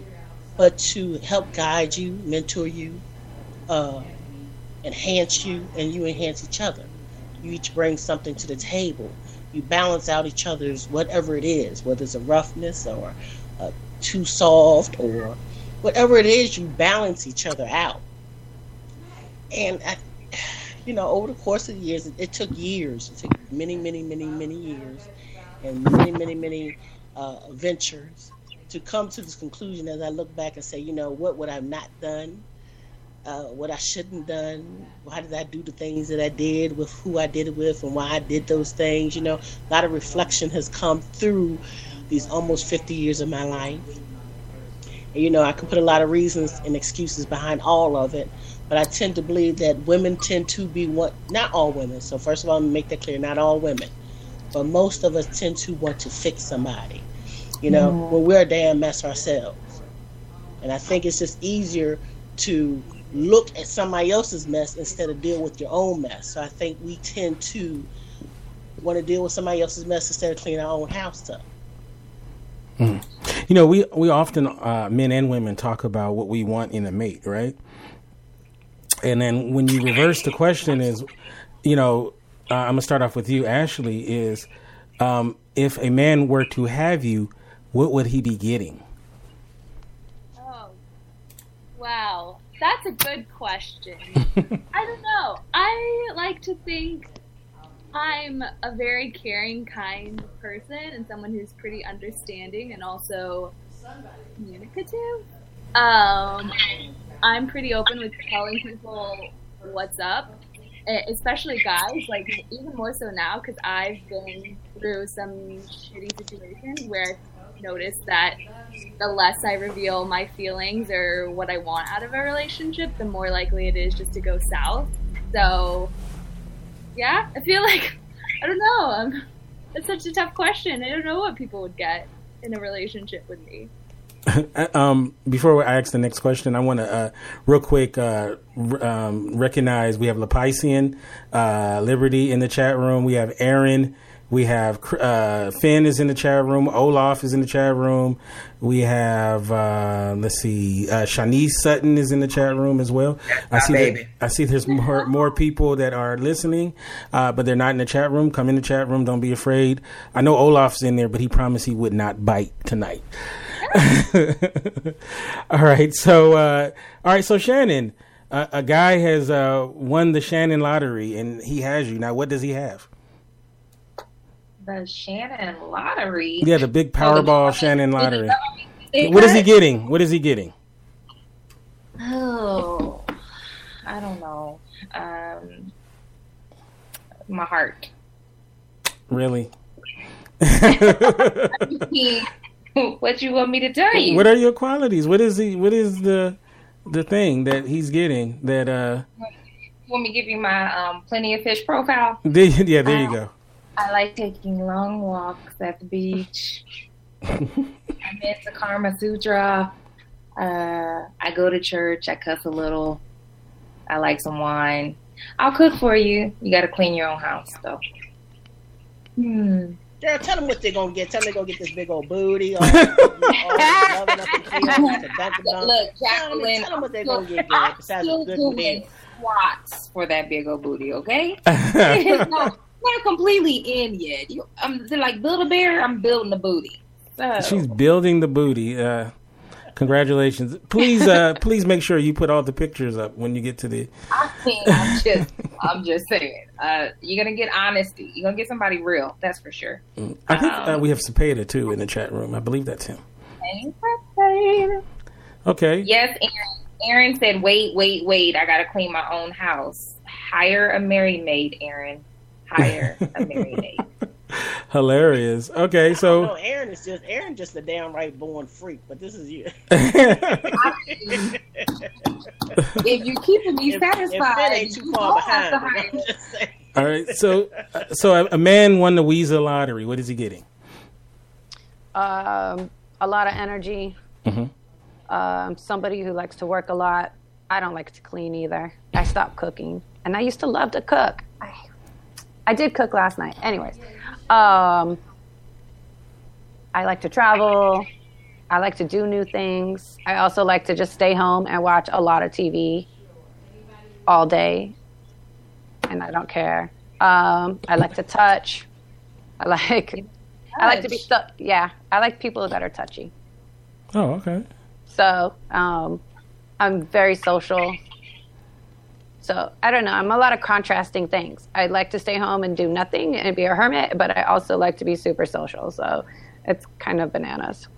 but 0.57 0.77
to 0.79 1.19
help 1.19 1.53
guide 1.53 1.97
you, 1.97 2.19
mentor 2.25 2.67
you, 2.67 3.01
uh, 3.69 4.03
enhance 4.85 5.45
you, 5.45 5.71
and 5.75 5.93
you 5.93 6.07
enhance 6.07 6.45
each 6.45 6.61
other. 6.61 6.91
You 7.41 7.53
each 7.53 7.75
bring 7.75 7.97
something 7.97 8.35
to 8.37 8.47
the 8.47 8.57
table. 8.57 9.19
You 9.53 9.63
balance 9.63 10.09
out 10.09 10.27
each 10.27 10.47
other's 10.47 10.89
whatever 10.89 11.37
it 11.37 11.45
is, 11.45 11.85
whether 11.85 12.05
it's 12.05 12.15
a 12.15 12.21
roughness 12.21 12.87
or 12.87 13.17
uh, 13.59 13.73
too 14.01 14.25
soft 14.25 14.97
or 14.99 15.39
whatever 15.81 16.17
it 16.17 16.27
is, 16.27 16.57
you 16.59 16.69
balance 16.69 17.27
each 17.27 17.47
other 17.47 17.67
out. 17.69 18.03
And 19.57 19.81
I, 19.87 19.97
you 20.85 20.95
know, 20.95 21.09
over 21.09 21.29
the 21.29 21.35
course 21.35 21.69
of 21.69 21.77
the 21.77 21.81
years, 21.81 22.07
it, 22.07 22.15
it 22.19 22.33
took 22.33 22.51
years. 22.57 23.11
It 23.11 23.19
took 23.19 23.33
many, 23.51 23.77
many, 23.77 24.03
many, 24.03 24.31
many 24.31 24.55
years, 24.57 25.11
and 25.63 25.83
many, 25.91 26.13
many, 26.13 26.35
many 26.35 26.79
uh, 27.17 27.53
ventures 27.53 28.33
to 28.71 28.81
come 28.81 29.09
to 29.11 29.23
this 29.23 29.37
conclusion. 29.37 29.89
As 29.89 30.03
I 30.03 30.09
look 30.11 30.35
back 30.35 30.57
and 30.57 30.65
say, 30.65 30.79
you 30.79 30.93
know, 30.93 31.11
what 31.11 31.39
would 31.39 31.49
I 31.49 31.55
have 31.55 31.65
not 31.65 31.89
done? 32.01 32.45
Uh, 33.29 33.43
what 33.43 33.71
I 33.71 33.77
shouldn't 33.77 34.27
done? 34.27 34.87
Why 35.05 35.21
did 35.21 35.35
I 35.35 35.43
do 35.43 35.63
the 35.63 35.71
things 35.71 36.09
that 36.09 36.19
I 36.19 36.31
did 36.31 36.79
with 36.79 36.91
who 37.01 37.19
I 37.19 37.27
did 37.27 37.47
it 37.47 37.55
with, 37.55 37.83
and 37.83 37.95
why 37.95 38.09
I 38.09 38.21
did 38.21 38.47
those 38.47 38.73
things? 38.73 39.15
You 39.15 39.21
know, 39.21 39.35
a 39.35 39.71
lot 39.71 39.85
of 39.85 39.93
reflection 39.93 40.49
has 40.49 40.71
come 40.71 41.03
through 41.03 41.59
these 42.09 42.27
almost 42.31 42.65
50 42.65 42.95
years 42.95 43.21
of 43.21 43.29
my 43.29 43.45
life. 43.45 43.81
And, 45.13 45.23
you 45.23 45.29
know, 45.29 45.43
I 45.43 45.53
can 45.53 45.69
put 45.69 45.77
a 45.77 45.83
lot 45.83 46.01
of 46.01 46.11
reasons 46.11 46.59
and 46.65 46.75
excuses 46.75 47.27
behind 47.27 47.61
all 47.61 47.99
of 47.99 48.15
it, 48.15 48.31
but 48.67 48.79
I 48.79 48.85
tend 48.85 49.15
to 49.17 49.23
believe 49.23 49.59
that 49.59 49.77
women 49.87 50.17
tend 50.17 50.49
to 50.51 50.67
be 50.67 50.87
what, 50.87 51.13
not 51.29 51.53
all 51.53 51.71
women. 51.71 52.01
So, 52.01 52.17
first 52.17 52.45
of 52.45 52.49
all, 52.49 52.61
make 52.61 52.89
that 52.89 53.03
clear 53.03 53.19
not 53.19 53.37
all 53.37 53.61
women, 53.61 53.91
but 54.55 54.65
most 54.65 55.05
of 55.05 55.15
us 55.17 55.39
tend 55.39 55.59
to 55.59 55.75
want 55.75 55.99
to 56.01 56.09
fix 56.09 56.43
somebody, 56.43 57.03
you 57.61 57.71
know, 57.71 57.91
mm. 57.93 58.09
when 58.11 58.25
we're 58.25 58.41
a 58.41 58.47
damn 58.47 58.81
mess 58.81 59.05
ourselves. 59.05 59.83
And 60.63 60.73
I 60.73 60.79
think 60.79 61.05
it's 61.05 61.19
just 61.19 61.37
easier 61.45 61.99
to 62.39 62.83
look 63.13 63.57
at 63.59 63.67
somebody 63.67 64.11
else's 64.11 64.47
mess 64.47 64.77
instead 64.77 65.09
of 65.11 65.21
deal 65.21 65.43
with 65.43 65.61
your 65.61 65.71
own 65.73 66.03
mess. 66.03 66.29
So 66.29 66.43
I 66.43 66.49
think 66.49 66.79
we 66.83 66.97
tend 66.97 67.41
to 67.43 67.85
want 68.83 68.99
to 68.99 69.03
deal 69.05 69.23
with 69.23 69.33
somebody 69.33 69.63
else's 69.63 69.87
mess 69.87 70.09
instead 70.09 70.33
of 70.33 70.39
cleaning 70.39 70.61
our 70.61 70.71
own 70.71 70.89
house 70.89 71.29
up. 71.31 71.43
Mm. 72.79 73.05
You 73.49 73.55
know, 73.55 73.67
we 73.67 73.85
we 73.93 74.09
often 74.09 74.47
uh, 74.47 74.89
men 74.91 75.11
and 75.11 75.29
women 75.29 75.57
talk 75.57 75.85
about 75.85 76.13
what 76.13 76.29
we 76.29 76.45
want 76.45 76.73
in 76.73 76.87
a 76.87 76.93
mate, 76.93 77.23
right? 77.25 77.57
And 79.03 79.21
then 79.21 79.53
when 79.53 79.69
you 79.69 79.83
reverse 79.83 80.23
the 80.23 80.31
question, 80.31 80.81
is 80.81 81.05
you 81.65 81.77
know, 81.77 82.15
uh, 82.51 82.55
I'm 82.55 82.73
gonna 82.73 82.83
start 82.83 83.03
off 83.03 83.17
with 83.17 83.29
you, 83.29 83.47
Ashley. 83.47 84.01
Is 84.01 84.47
um, 85.01 85.37
if 85.57 85.79
a 85.79 85.91
man 85.91 86.29
were 86.29 86.45
to 86.47 86.67
have 86.67 87.05
you, 87.05 87.31
what 87.73 87.93
would 87.93 88.07
he 88.07 88.23
be 88.23 88.37
getting? 88.37 88.83
Oh, 90.39 90.71
wow, 91.79 92.39
that's 92.61 92.87
a 92.87 92.93
good 92.93 93.27
question. 93.35 93.99
I 94.75 94.85
don't 94.85 95.03
know. 95.03 95.39
I 95.55 96.11
like 96.15 96.43
to 96.43 96.55
think 96.65 97.09
I'm 97.95 98.43
a 98.63 98.75
very 98.75 99.11
caring, 99.11 99.65
kind 99.65 100.23
person 100.41 100.77
and 100.77 101.07
someone 101.07 101.33
who's 101.33 101.53
pretty 101.55 101.85
understanding 101.85 102.73
and 102.73 102.83
also 102.83 103.53
communicative. 104.35 105.25
Um, 105.75 106.53
I'm 107.23 107.47
pretty 107.47 107.75
open 107.75 107.99
with 107.99 108.13
telling 108.29 108.61
people 108.61 109.31
what's 109.73 109.99
up, 109.99 110.35
especially 111.09 111.59
guys, 111.59 112.07
like 112.09 112.45
even 112.51 112.75
more 112.75 112.93
so 112.93 113.11
now 113.11 113.39
because 113.39 113.57
I've 113.65 113.99
been 114.09 114.57
through 114.79 115.07
some 115.07 115.31
shitty 115.59 116.17
situations 116.19 116.89
where 116.89 117.19
I've 117.59 117.65
noticed 117.65 118.07
that 118.07 118.37
the 118.99 119.09
less 119.09 119.45
I 119.45 119.55
reveal 119.55 120.05
my 120.05 120.27
feelings 120.37 120.91
or 120.91 121.31
what 121.31 121.51
I 121.51 121.59
want 121.59 121.89
out 121.89 122.03
of 122.03 122.15
a 122.15 122.19
relationship, 122.19 122.97
the 122.99 123.05
more 123.05 123.31
likely 123.31 123.69
it 123.69 123.77
is 123.77 123.95
just 123.95 124.13
to 124.15 124.21
go 124.21 124.39
south. 124.39 124.89
So 125.33 125.91
yeah, 126.97 127.29
I 127.35 127.41
feel 127.41 127.63
like 127.65 127.97
I 128.43 128.47
don't 128.47 128.59
know. 128.59 128.91
Um, 128.91 129.23
it's 129.75 129.87
such 129.87 130.07
a 130.07 130.13
tough 130.13 130.35
question. 130.35 130.83
I 130.83 130.89
don't 130.89 131.05
know 131.05 131.19
what 131.19 131.37
people 131.37 131.63
would 131.63 131.77
get 131.77 132.09
in 132.43 132.57
a 132.57 132.61
relationship 132.61 133.29
with 133.29 133.45
me. 133.47 133.69
um, 134.75 135.15
before 135.29 135.65
I 135.65 135.79
ask 135.79 135.93
the 135.93 135.99
next 135.99 136.21
question, 136.21 136.55
I 136.55 136.61
want 136.61 136.79
to 136.79 136.93
uh, 136.93 137.11
real 137.47 137.61
quick 137.61 137.99
uh, 137.99 138.37
um, 138.81 139.37
recognize 139.37 139.99
we 139.99 140.07
have 140.07 140.17
Lapician, 140.17 140.97
uh, 141.33 141.81
Liberty 141.83 142.31
in 142.31 142.39
the 142.39 142.49
chat 142.49 142.77
room. 142.77 143.05
We 143.05 143.15
have 143.15 143.33
Aaron 143.39 143.97
we 144.31 144.45
have 144.45 144.93
uh, 144.95 145.51
Finn 145.53 145.87
is 145.87 146.01
in 146.01 146.07
the 146.07 146.15
chat 146.15 146.45
room. 146.45 146.69
Olaf 146.69 147.25
is 147.25 147.33
in 147.33 147.41
the 147.41 147.47
chat 147.47 147.75
room. 147.75 148.19
We 148.61 148.81
have 148.81 149.51
uh, 149.51 150.15
let's 150.19 150.41
see, 150.41 150.91
uh, 150.91 151.07
Shanice 151.07 151.53
Sutton 151.61 151.97
is 151.97 152.13
in 152.13 152.21
the 152.21 152.29
chat 152.29 152.55
room 152.55 152.79
as 152.79 152.93
well. 152.93 153.19
I 153.51 153.61
see. 153.61 153.73
That, 153.73 154.07
I 154.21 154.29
see. 154.29 154.45
There's 154.45 154.69
more 154.69 155.07
more 155.07 155.31
people 155.31 155.77
that 155.77 155.95
are 155.95 156.19
listening, 156.19 156.75
uh, 157.13 157.33
but 157.33 157.47
they're 157.47 157.57
not 157.57 157.71
in 157.71 157.79
the 157.79 157.87
chat 157.87 158.11
room. 158.11 158.31
Come 158.31 158.51
in 158.51 158.57
the 158.57 158.63
chat 158.63 158.89
room. 158.89 159.05
Don't 159.05 159.21
be 159.21 159.33
afraid. 159.33 159.81
I 160.15 160.21
know 160.21 160.37
Olaf's 160.37 160.83
in 160.83 160.97
there, 160.97 161.09
but 161.09 161.23
he 161.23 161.29
promised 161.29 161.65
he 161.65 161.75
would 161.75 161.95
not 161.95 162.25
bite 162.25 162.53
tonight. 162.67 163.03
all 165.51 165.59
right. 165.59 165.95
So 165.95 166.35
uh, 166.35 166.71
all 167.03 167.13
right. 167.13 167.25
So 167.25 167.39
Shannon, 167.39 167.95
a 168.31 168.63
guy 168.63 168.99
has 168.99 169.31
uh, 169.31 169.67
won 169.73 170.13
the 170.13 170.21
Shannon 170.21 170.61
lottery, 170.61 171.17
and 171.17 171.43
he 171.43 171.63
has 171.63 171.91
you 171.91 171.99
now. 171.99 172.13
What 172.13 172.29
does 172.29 172.43
he 172.43 172.51
have? 172.51 172.89
The 174.69 174.87
Shannon 174.87 175.57
lottery. 175.71 176.43
Yeah, 176.45 176.59
the 176.59 176.69
big 176.69 176.93
Powerball 176.93 177.55
Shannon 177.55 177.91
lottery. 177.91 178.29
What 178.93 179.25
is 179.25 179.33
he 179.33 179.43
getting? 179.43 179.89
What 179.89 180.03
is 180.03 180.11
he 180.11 180.19
getting? 180.19 180.53
Oh, 182.01 183.03
I 183.87 183.99
don't 183.99 184.21
know. 184.21 184.61
Um, 184.95 185.73
my 187.29 187.45
heart. 187.45 187.89
Really? 189.09 189.51
what 193.01 193.21
you 193.23 193.33
want 193.33 193.51
me 193.51 193.61
to 193.61 193.73
tell 193.73 193.97
you? 193.97 194.15
What 194.15 194.27
are 194.27 194.37
your 194.37 194.53
qualities? 194.53 195.09
What 195.09 195.21
is 195.21 195.39
he? 195.39 195.57
What 195.57 195.73
is 195.73 196.03
the 196.03 196.37
the 196.87 197.03
thing 197.03 197.45
that 197.45 197.67
he's 197.67 197.91
getting 197.91 198.39
that? 198.45 198.69
uh 198.69 199.03
Want 199.89 200.03
me 200.03 200.09
to 200.09 200.13
give 200.13 200.27
you 200.27 200.37
my 200.37 200.71
um, 200.77 201.03
plenty 201.09 201.33
of 201.33 201.43
fish 201.43 201.65
profile? 201.65 202.21
yeah, 202.23 202.83
there 202.83 203.01
you 203.01 203.11
go. 203.11 203.31
I 203.79 203.93
like 203.93 204.17
taking 204.17 204.59
long 204.59 205.03
walks 205.03 205.55
at 205.61 205.79
the 205.79 205.85
beach. 205.85 206.65
I'm 207.23 207.41
into 207.49 208.51
Karma 208.53 208.99
Sutra. 208.99 209.73
Uh, 210.37 211.05
I 211.21 211.31
go 211.35 211.49
to 211.49 211.61
church. 211.61 212.09
I 212.09 212.17
cuss 212.17 212.45
a 212.45 212.51
little. 212.51 213.01
I 213.89 213.99
like 213.99 214.21
some 214.21 214.41
wine. 214.41 214.97
I'll 215.39 215.53
cook 215.53 215.75
for 215.79 215.95
you. 215.95 216.33
You 216.43 216.51
got 216.51 216.63
to 216.63 216.69
clean 216.69 216.95
your 216.95 217.09
own 217.09 217.21
house, 217.21 217.55
though. 217.63 217.79
Hmm. 219.15 219.73
Girl, 220.01 220.19
tell 220.19 220.37
them 220.37 220.47
what 220.47 220.61
they're 220.61 220.73
gonna 220.73 220.93
get. 220.93 221.11
Tell 221.11 221.21
them 221.21 221.27
they're 221.27 221.43
gonna 221.43 221.53
get 221.53 221.59
this 221.59 221.73
big 221.73 221.91
old 221.91 222.09
booty. 222.09 222.57
All, 222.61 222.65
all, 222.65 222.75
all 225.51 225.67
Look, 225.67 225.91
Jacqueline, 225.99 226.61
tell 226.63 226.71
them 226.71 226.81
what 226.81 226.93
they're 226.93 227.05
gonna 227.05 227.27
get. 227.27 227.49
Girl, 227.49 227.75
besides 227.77 228.05
still 228.05 228.25
doing 228.25 228.87
squats 229.17 229.89
for 229.89 230.07
that 230.07 230.29
big 230.29 230.47
old 230.47 230.63
booty, 230.63 230.93
okay? 230.93 231.37
Not 232.83 233.03
completely 233.03 233.57
in 233.57 233.95
yet. 233.95 234.31
You, 234.31 234.47
I'm 234.59 234.87
like 234.87 235.23
build 235.23 235.47
a 235.47 235.49
bear. 235.49 235.83
I'm 235.83 236.01
building 236.01 236.31
the 236.31 236.37
booty. 236.37 236.83
So. 237.17 237.41
She's 237.41 237.67
building 237.67 238.21
the 238.21 238.29
booty. 238.29 238.81
Uh, 238.81 239.11
congratulations! 239.75 240.57
Please, 240.69 241.07
uh, 241.07 241.35
please 241.41 241.67
make 241.67 241.83
sure 241.83 241.99
you 241.99 242.15
put 242.15 242.31
all 242.31 242.43
the 242.43 242.53
pictures 242.53 242.97
up 242.97 243.17
when 243.17 243.35
you 243.35 243.41
get 243.41 243.59
to 243.59 243.69
the. 243.69 243.89
I 244.13 244.31
mean, 244.47 244.63
I'm 244.67 245.01
just, 245.03 245.35
I'm 245.61 245.85
just 245.85 246.09
saying. 246.09 246.47
Uh, 246.59 246.89
you're 247.01 247.23
gonna 247.23 247.37
get 247.37 247.53
honesty. 247.53 248.13
You're 248.15 248.25
gonna 248.25 248.37
get 248.37 248.49
somebody 248.49 248.81
real. 248.81 249.17
That's 249.21 249.41
for 249.41 249.51
sure. 249.51 249.83
Mm. 249.97 250.17
I 250.29 250.37
think 250.37 250.53
uh, 250.53 250.75
um, 250.75 250.81
we 250.81 250.91
have 250.91 250.99
Cepeda 250.99 251.47
too 251.47 251.73
in 251.73 251.79
the 251.79 251.87
chat 251.87 252.13
room. 252.13 252.35
I 252.35 252.41
believe 252.41 252.65
that's 252.65 252.87
him. 252.87 252.99
Okay. 255.47 255.81
Yes, 255.81 256.17
Aaron. 256.21 256.59
Aaron 256.85 257.19
said, 257.19 257.43
"Wait, 257.43 257.75
wait, 257.75 258.05
wait! 258.05 258.37
I 258.37 258.47
gotta 258.47 258.67
clean 258.67 258.93
my 258.93 259.11
own 259.11 259.33
house. 259.33 259.95
Hire 260.05 260.71
a 260.71 260.81
married 260.81 261.25
maid, 261.25 261.57
Aaron." 261.61 262.05
Hire 262.51 262.97
a 263.15 263.25
maid. 263.25 263.77
Hilarious. 264.71 265.51
Okay, 265.51 265.95
so 265.95 266.27
no, 266.27 266.35
Aaron 266.35 266.69
is 266.69 266.85
just 266.85 267.03
Aaron 267.07 267.35
just 267.35 267.57
a 267.57 267.63
downright 267.63 268.19
born 268.19 268.47
freak, 268.47 268.81
but 268.87 269.01
this 269.01 269.15
is 269.15 269.31
you. 269.31 269.47
if 272.91 273.07
you 273.07 273.15
keeping 273.23 273.55
me 273.57 273.79
satisfied, 273.79 274.53
ain't 274.53 274.75
too 274.75 274.93
far 274.93 275.15
behind. 275.15 276.03
All 276.77 276.85
right, 276.85 277.09
so 277.09 277.49
so 277.93 278.27
a 278.31 278.39
man 278.39 278.79
won 278.79 278.95
the 278.95 279.03
Weeza 279.03 279.43
lottery. 279.43 279.87
What 279.87 279.99
is 279.99 280.09
he 280.09 280.15
getting? 280.15 280.45
Um, 281.95 282.71
a 283.01 283.07
lot 283.07 283.27
of 283.27 283.35
energy. 283.35 283.97
Mm-hmm. 284.27 285.15
Um, 285.15 285.57
somebody 285.57 286.03
who 286.03 286.13
likes 286.13 286.37
to 286.37 286.47
work 286.47 286.69
a 286.69 286.75
lot. 286.75 287.13
I 287.51 287.61
don't 287.61 287.73
like 287.73 287.93
to 287.93 288.03
clean 288.03 288.35
either. 288.35 288.75
I 288.93 289.05
stopped 289.05 289.37
cooking, 289.37 289.81
and 290.05 290.15
I 290.15 290.21
used 290.21 290.41
to 290.41 290.47
love 290.47 290.73
to 290.73 290.83
cook. 290.83 291.25
I 292.49 292.55
did 292.55 292.73
cook 292.73 292.95
last 292.95 293.19
night. 293.19 293.37
Anyways, 293.43 293.77
um, 294.31 294.97
I 296.75 296.87
like 296.87 297.03
to 297.03 297.11
travel. 297.11 297.87
I 298.49 298.59
like 298.59 298.75
to 298.77 298.85
do 298.85 299.07
new 299.07 299.27
things. 299.27 299.99
I 300.07 300.15
also 300.17 300.45
like 300.45 300.65
to 300.65 300.75
just 300.75 300.95
stay 300.95 301.13
home 301.13 301.47
and 301.47 301.63
watch 301.63 301.91
a 301.93 302.01
lot 302.01 302.23
of 302.23 302.33
TV 302.33 302.87
all 304.07 304.25
day, 304.27 304.73
and 305.91 306.03
I 306.03 306.11
don't 306.11 306.27
care. 306.27 306.73
Um, 307.03 307.61
I 307.69 307.77
like 307.77 307.93
to 307.95 308.03
touch. 308.03 308.67
I 309.39 309.47
like. 309.47 310.03
I 310.59 310.67
like 310.69 310.81
to 310.81 310.89
be 310.89 310.97
stuck. 310.97 311.33
Yeah, 311.37 311.69
I 311.93 311.99
like 312.01 312.19
people 312.19 312.49
that 312.49 312.63
are 312.63 312.71
touchy. 312.71 313.13
Oh, 313.95 314.13
okay. 314.15 314.43
So 314.87 315.35
um, 315.51 316.01
I'm 316.59 316.87
very 316.87 317.15
social. 317.15 317.77
So 319.29 319.53
I 319.63 319.71
don't 319.71 319.85
know. 319.85 319.91
I'm 319.93 320.11
a 320.11 320.17
lot 320.17 320.33
of 320.33 320.41
contrasting 320.41 321.07
things. 321.07 321.49
I 321.55 321.67
like 321.67 321.91
to 321.91 321.99
stay 321.99 322.17
home 322.17 322.45
and 322.45 322.57
do 322.57 322.67
nothing 322.67 323.15
and 323.15 323.37
be 323.37 323.45
a 323.45 323.55
hermit, 323.55 323.99
but 323.99 324.17
I 324.17 324.23
also 324.23 324.57
like 324.57 324.79
to 324.79 324.87
be 324.87 324.97
super 324.97 325.27
social. 325.27 325.71
So 325.71 326.03
it's 326.47 326.65
kind 326.79 326.99
of 326.99 327.13
bananas. 327.13 327.69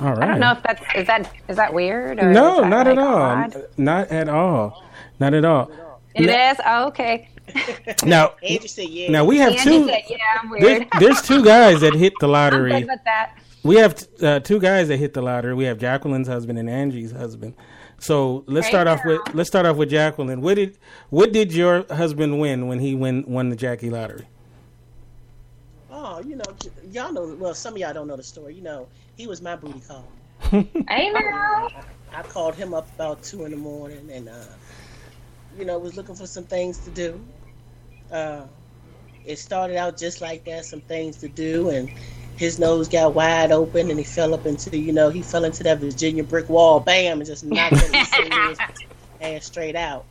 All 0.00 0.14
right. 0.14 0.22
I 0.22 0.26
don't 0.26 0.40
know 0.40 0.52
if 0.52 0.62
that's 0.62 0.82
is 0.94 1.06
that 1.08 1.30
is 1.48 1.56
that 1.56 1.74
weird 1.74 2.18
or 2.20 2.32
No, 2.32 2.62
that, 2.62 2.68
not 2.70 2.86
like, 2.86 2.96
at 2.96 2.98
all. 2.98 3.16
odd? 3.22 3.66
Not 3.76 4.08
at 4.10 4.28
all. 4.30 4.82
Not 5.20 5.34
at 5.34 5.44
all. 5.44 5.70
It 6.14 6.30
is. 6.30 6.56
Oh, 6.64 6.86
okay. 6.86 7.28
Now, 8.04 8.32
said, 8.66 8.88
"Yeah." 8.88 9.10
now 9.10 9.24
we 9.26 9.36
have 9.38 9.50
Andy 9.52 9.62
two. 9.62 9.86
said, 9.86 10.02
yeah, 10.08 10.16
I'm 10.42 10.50
There's, 10.50 10.62
weird. 10.80 10.88
there's 10.98 11.20
two 11.22 11.44
guys 11.44 11.80
that 11.82 11.94
hit 11.94 12.14
the 12.18 12.26
I'm 12.28 12.32
lottery. 12.32 12.70
good 12.72 12.86
with 12.88 13.04
that. 13.04 13.34
We 13.62 13.76
have 13.76 14.08
uh, 14.22 14.40
two 14.40 14.58
guys 14.58 14.88
that 14.88 14.96
hit 14.96 15.12
the 15.12 15.20
lottery. 15.22 15.54
We 15.54 15.64
have 15.64 15.76
Jacqueline's 15.78 16.28
husband 16.28 16.58
and 16.58 16.68
Angie's 16.70 17.12
husband. 17.12 17.54
So 17.98 18.44
let's 18.46 18.66
Right 18.66 18.70
start 18.70 18.86
off 18.86 19.04
with 19.04 19.20
let's 19.34 19.48
start 19.48 19.66
off 19.66 19.76
with 19.76 19.90
Jacqueline. 19.90 20.40
What 20.40 20.54
did 20.54 20.78
what 21.10 21.32
did 21.32 21.52
your 21.52 21.84
husband 21.90 22.38
win 22.40 22.68
when 22.68 22.78
he 22.78 22.94
win 22.94 23.24
won 23.26 23.48
the 23.48 23.56
Jackie 23.56 23.90
lottery? 23.90 24.26
Oh, 25.90 26.20
you 26.20 26.36
know, 26.36 26.44
y'all 26.90 27.12
know. 27.12 27.34
Well, 27.38 27.54
some 27.54 27.74
of 27.74 27.78
y'all 27.78 27.94
don't 27.94 28.06
know 28.06 28.16
the 28.16 28.22
story. 28.22 28.54
You 28.54 28.62
know, 28.62 28.86
he 29.16 29.26
was 29.26 29.40
my 29.40 29.56
booty 29.56 29.80
call. 29.80 30.04
Hey 30.88 31.10
now. 31.10 31.68
I 32.12 32.22
called 32.22 32.54
him 32.54 32.72
up 32.72 32.88
about 32.94 33.22
two 33.22 33.44
in 33.44 33.50
the 33.50 33.56
morning, 33.56 34.08
and 34.12 34.28
uh, 34.28 34.44
you 35.58 35.64
know, 35.64 35.78
was 35.78 35.96
looking 35.96 36.14
for 36.14 36.26
some 36.26 36.44
things 36.44 36.78
to 36.78 36.90
do. 36.90 37.20
Uh, 38.10 38.42
it 39.24 39.38
started 39.38 39.76
out 39.76 39.96
just 39.96 40.20
like 40.20 40.44
that, 40.44 40.64
some 40.64 40.80
things 40.82 41.16
to 41.16 41.28
do, 41.28 41.70
and 41.70 41.90
his 42.36 42.58
nose 42.58 42.88
got 42.88 43.14
wide 43.14 43.50
open, 43.50 43.90
and 43.90 43.98
he 43.98 44.04
fell 44.04 44.34
up 44.34 44.46
into, 44.46 44.76
you 44.76 44.92
know, 44.92 45.08
he 45.08 45.22
fell 45.22 45.44
into 45.44 45.62
that 45.64 45.78
Virginia 45.78 46.22
brick 46.22 46.48
wall, 46.48 46.80
bam, 46.80 47.20
and 47.20 47.26
just 47.26 47.44
knocked 47.44 47.76
his 47.76 48.58
ass 49.20 49.44
straight 49.46 49.76
out. 49.76 50.04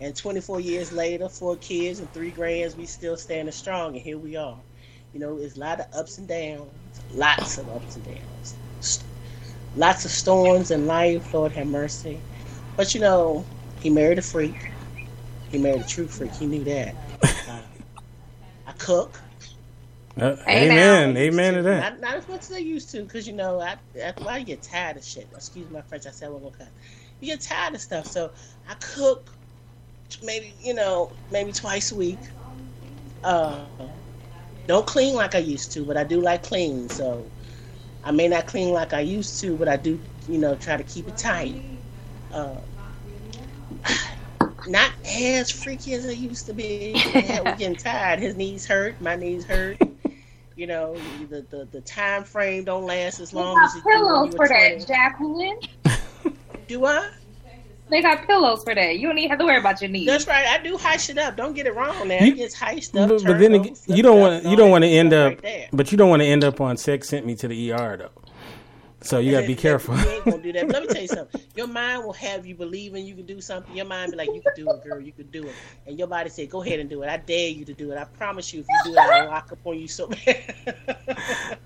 And 0.00 0.14
24 0.14 0.60
years 0.60 0.92
later, 0.92 1.28
four 1.28 1.56
kids 1.56 1.98
and 1.98 2.12
three 2.12 2.30
grands, 2.30 2.76
we 2.76 2.86
still 2.86 3.16
standing 3.16 3.50
strong, 3.50 3.96
and 3.96 4.04
here 4.04 4.18
we 4.18 4.36
are. 4.36 4.56
You 5.12 5.20
know, 5.20 5.38
it's 5.38 5.56
a 5.56 5.60
lot 5.60 5.80
of 5.80 5.86
ups 5.92 6.18
and 6.18 6.28
downs, 6.28 6.70
lots 7.12 7.58
of 7.58 7.68
ups 7.70 7.96
and 7.96 8.04
downs, 8.04 9.02
lots 9.74 10.04
of 10.04 10.12
storms 10.12 10.70
in 10.70 10.86
life. 10.86 11.34
Lord 11.34 11.52
have 11.52 11.66
mercy. 11.66 12.20
But 12.76 12.94
you 12.94 13.00
know, 13.00 13.44
he 13.80 13.90
married 13.90 14.18
a 14.18 14.22
freak. 14.22 14.70
He 15.50 15.58
married 15.58 15.80
a 15.80 15.86
true 15.86 16.06
freak. 16.06 16.32
He 16.34 16.46
knew 16.46 16.62
that. 16.64 16.94
Uh, 17.48 17.60
I 18.68 18.72
cook. 18.72 19.18
Uh, 20.20 20.36
Hey, 20.46 20.66
amen, 20.66 21.16
amen 21.16 21.54
to 21.54 21.62
that. 21.62 21.92
Not, 21.94 22.00
not 22.00 22.16
as 22.16 22.28
much 22.28 22.44
as 22.50 22.52
I 22.52 22.58
used 22.58 22.90
to, 22.92 23.02
because 23.02 23.26
you 23.26 23.34
know, 23.34 23.60
I, 23.60 23.76
after 24.02 24.22
a 24.22 24.24
while 24.24 24.38
you 24.38 24.44
get 24.44 24.62
tired 24.62 24.96
of 24.96 25.04
shit. 25.04 25.30
Excuse 25.32 25.70
my 25.70 25.82
French. 25.82 26.06
I 26.06 26.10
said 26.10 26.30
one 26.30 26.42
more 26.42 26.52
time. 26.52 26.68
You 27.20 27.28
get 27.28 27.42
tired 27.42 27.74
of 27.74 27.80
stuff, 27.80 28.06
so 28.06 28.32
I 28.68 28.74
cook 28.74 29.30
maybe 30.22 30.56
you 30.60 30.74
know 30.74 31.16
maybe 31.30 31.52
twice 31.52 31.92
a 31.92 31.96
week. 31.96 32.24
Uh, 33.24 33.66
don't 34.66 34.86
clean 34.86 35.14
like 35.14 35.34
I 35.34 35.38
used 35.38 35.72
to, 35.74 35.84
but 35.84 35.96
I 35.96 36.04
do 36.04 36.20
like 36.20 36.42
clean. 36.42 36.88
So 36.88 37.32
I 38.04 38.12
may 38.12 38.28
not 38.28 38.46
clean 38.46 38.72
like 38.72 38.92
I 38.94 39.00
used 39.00 39.40
to, 39.40 39.56
but 39.56 39.68
I 39.68 39.76
do 39.76 40.02
you 40.26 40.38
know 40.38 40.56
try 40.56 40.76
to 40.76 40.84
keep 40.84 41.08
it 41.08 41.16
tight. 41.16 41.64
Uh, 42.30 42.60
not 44.66 44.92
as 45.04 45.50
freaky 45.50 45.94
as 45.94 46.06
I 46.06 46.12
used 46.12 46.46
to 46.46 46.54
be. 46.54 46.94
Yeah, 47.14 47.40
we're 47.42 47.56
getting 47.56 47.76
tired. 47.76 48.20
His 48.20 48.36
knees 48.36 48.66
hurt. 48.66 49.00
My 49.00 49.16
knees 49.16 49.46
hurt. 49.46 49.78
You 50.58 50.66
know, 50.66 50.96
the, 51.30 51.42
the, 51.42 51.68
the 51.70 51.80
time 51.82 52.24
frame 52.24 52.64
don't 52.64 52.84
last 52.84 53.20
as 53.20 53.30
They 53.30 53.38
long 53.38 53.54
got 53.54 53.66
as 53.66 53.76
it 53.76 53.84
pillows 53.84 54.32
you 54.32 54.38
were 54.38 54.46
for 54.46 54.48
that, 54.48 54.84
Jacqueline. 54.88 55.60
Do 56.66 56.84
I? 56.84 57.10
They 57.90 58.02
got 58.02 58.26
pillows 58.26 58.64
for 58.64 58.74
that. 58.74 58.98
You 58.98 59.06
don't 59.06 59.18
even 59.18 59.30
have 59.30 59.38
to 59.38 59.44
worry 59.44 59.58
about 59.60 59.80
your 59.80 59.88
knees. 59.88 60.08
That's 60.08 60.26
right. 60.26 60.48
I 60.48 60.60
do 60.60 60.76
heist 60.76 61.10
it 61.10 61.18
up. 61.18 61.36
Don't 61.36 61.54
get 61.54 61.66
it 61.66 61.76
wrong. 61.76 62.08
Now 62.08 62.18
You- 62.18 62.32
it 62.32 62.36
gets 62.38 62.58
heist 62.58 63.00
up. 63.00 63.08
But, 63.08 63.22
but 63.24 63.38
then 63.38 63.54
again, 63.54 63.76
you 63.86 64.02
don't 64.02 64.18
want 64.18 64.44
you 64.46 64.56
don't 64.56 64.70
want 64.70 64.82
to 64.82 64.88
end 64.90 65.12
up, 65.12 65.40
right 65.44 65.68
but 65.72 65.92
you 65.92 65.96
don't 65.96 66.10
want 66.10 66.22
to 66.22 66.26
end 66.26 66.42
up 66.42 66.60
on 66.60 66.76
sex 66.76 67.08
sent 67.08 67.24
me 67.24 67.36
to 67.36 67.46
the 67.46 67.72
ER 67.72 67.96
though. 67.96 68.10
So 69.02 69.18
you 69.18 69.30
got 69.32 69.42
to 69.42 69.46
be 69.46 69.54
careful. 69.56 69.96
You 69.96 70.08
ain't 70.10 70.26
gonna 70.26 70.42
do 70.42 70.52
that. 70.52 70.66
But 70.66 70.72
let 70.74 70.82
me 70.82 70.88
tell 70.88 71.02
you 71.02 71.08
something. 71.08 71.34
Your 71.54 71.66
mind 71.68 72.04
will 72.04 72.12
have 72.14 72.46
you 72.46 72.54
believing 72.56 73.06
you 73.06 73.14
can 73.14 73.26
do 73.26 73.40
something. 73.40 73.74
Your 73.74 73.86
mind 73.86 74.12
be 74.12 74.18
like, 74.18 74.34
you 74.34 74.42
can 74.42 74.52
do 74.54 74.72
it, 74.72 74.82
girl. 74.82 75.00
You 75.00 75.12
can 75.12 75.28
do 75.30 75.48
it. 75.50 75.56
And 75.86 75.98
your 75.98 76.08
body 76.08 76.30
say, 76.30 76.46
go 76.46 76.62
ahead 76.62 76.80
and 76.80 76.90
do 76.90 77.02
it. 77.02 77.08
I 77.08 77.18
dare 77.18 77.48
you 77.48 77.64
to 77.66 77.74
do 77.74 77.92
it. 77.92 77.96
I 77.98 78.04
promise 78.04 78.52
you, 78.52 78.60
if 78.60 78.68
you 78.70 78.80
do 78.80 78.96
it, 78.96 78.98
I'll 78.98 79.24
lock 79.24 79.52
up 79.52 79.60
on 79.64 79.78
you 79.78 79.88
so 79.88 80.08
bad. 80.08 80.54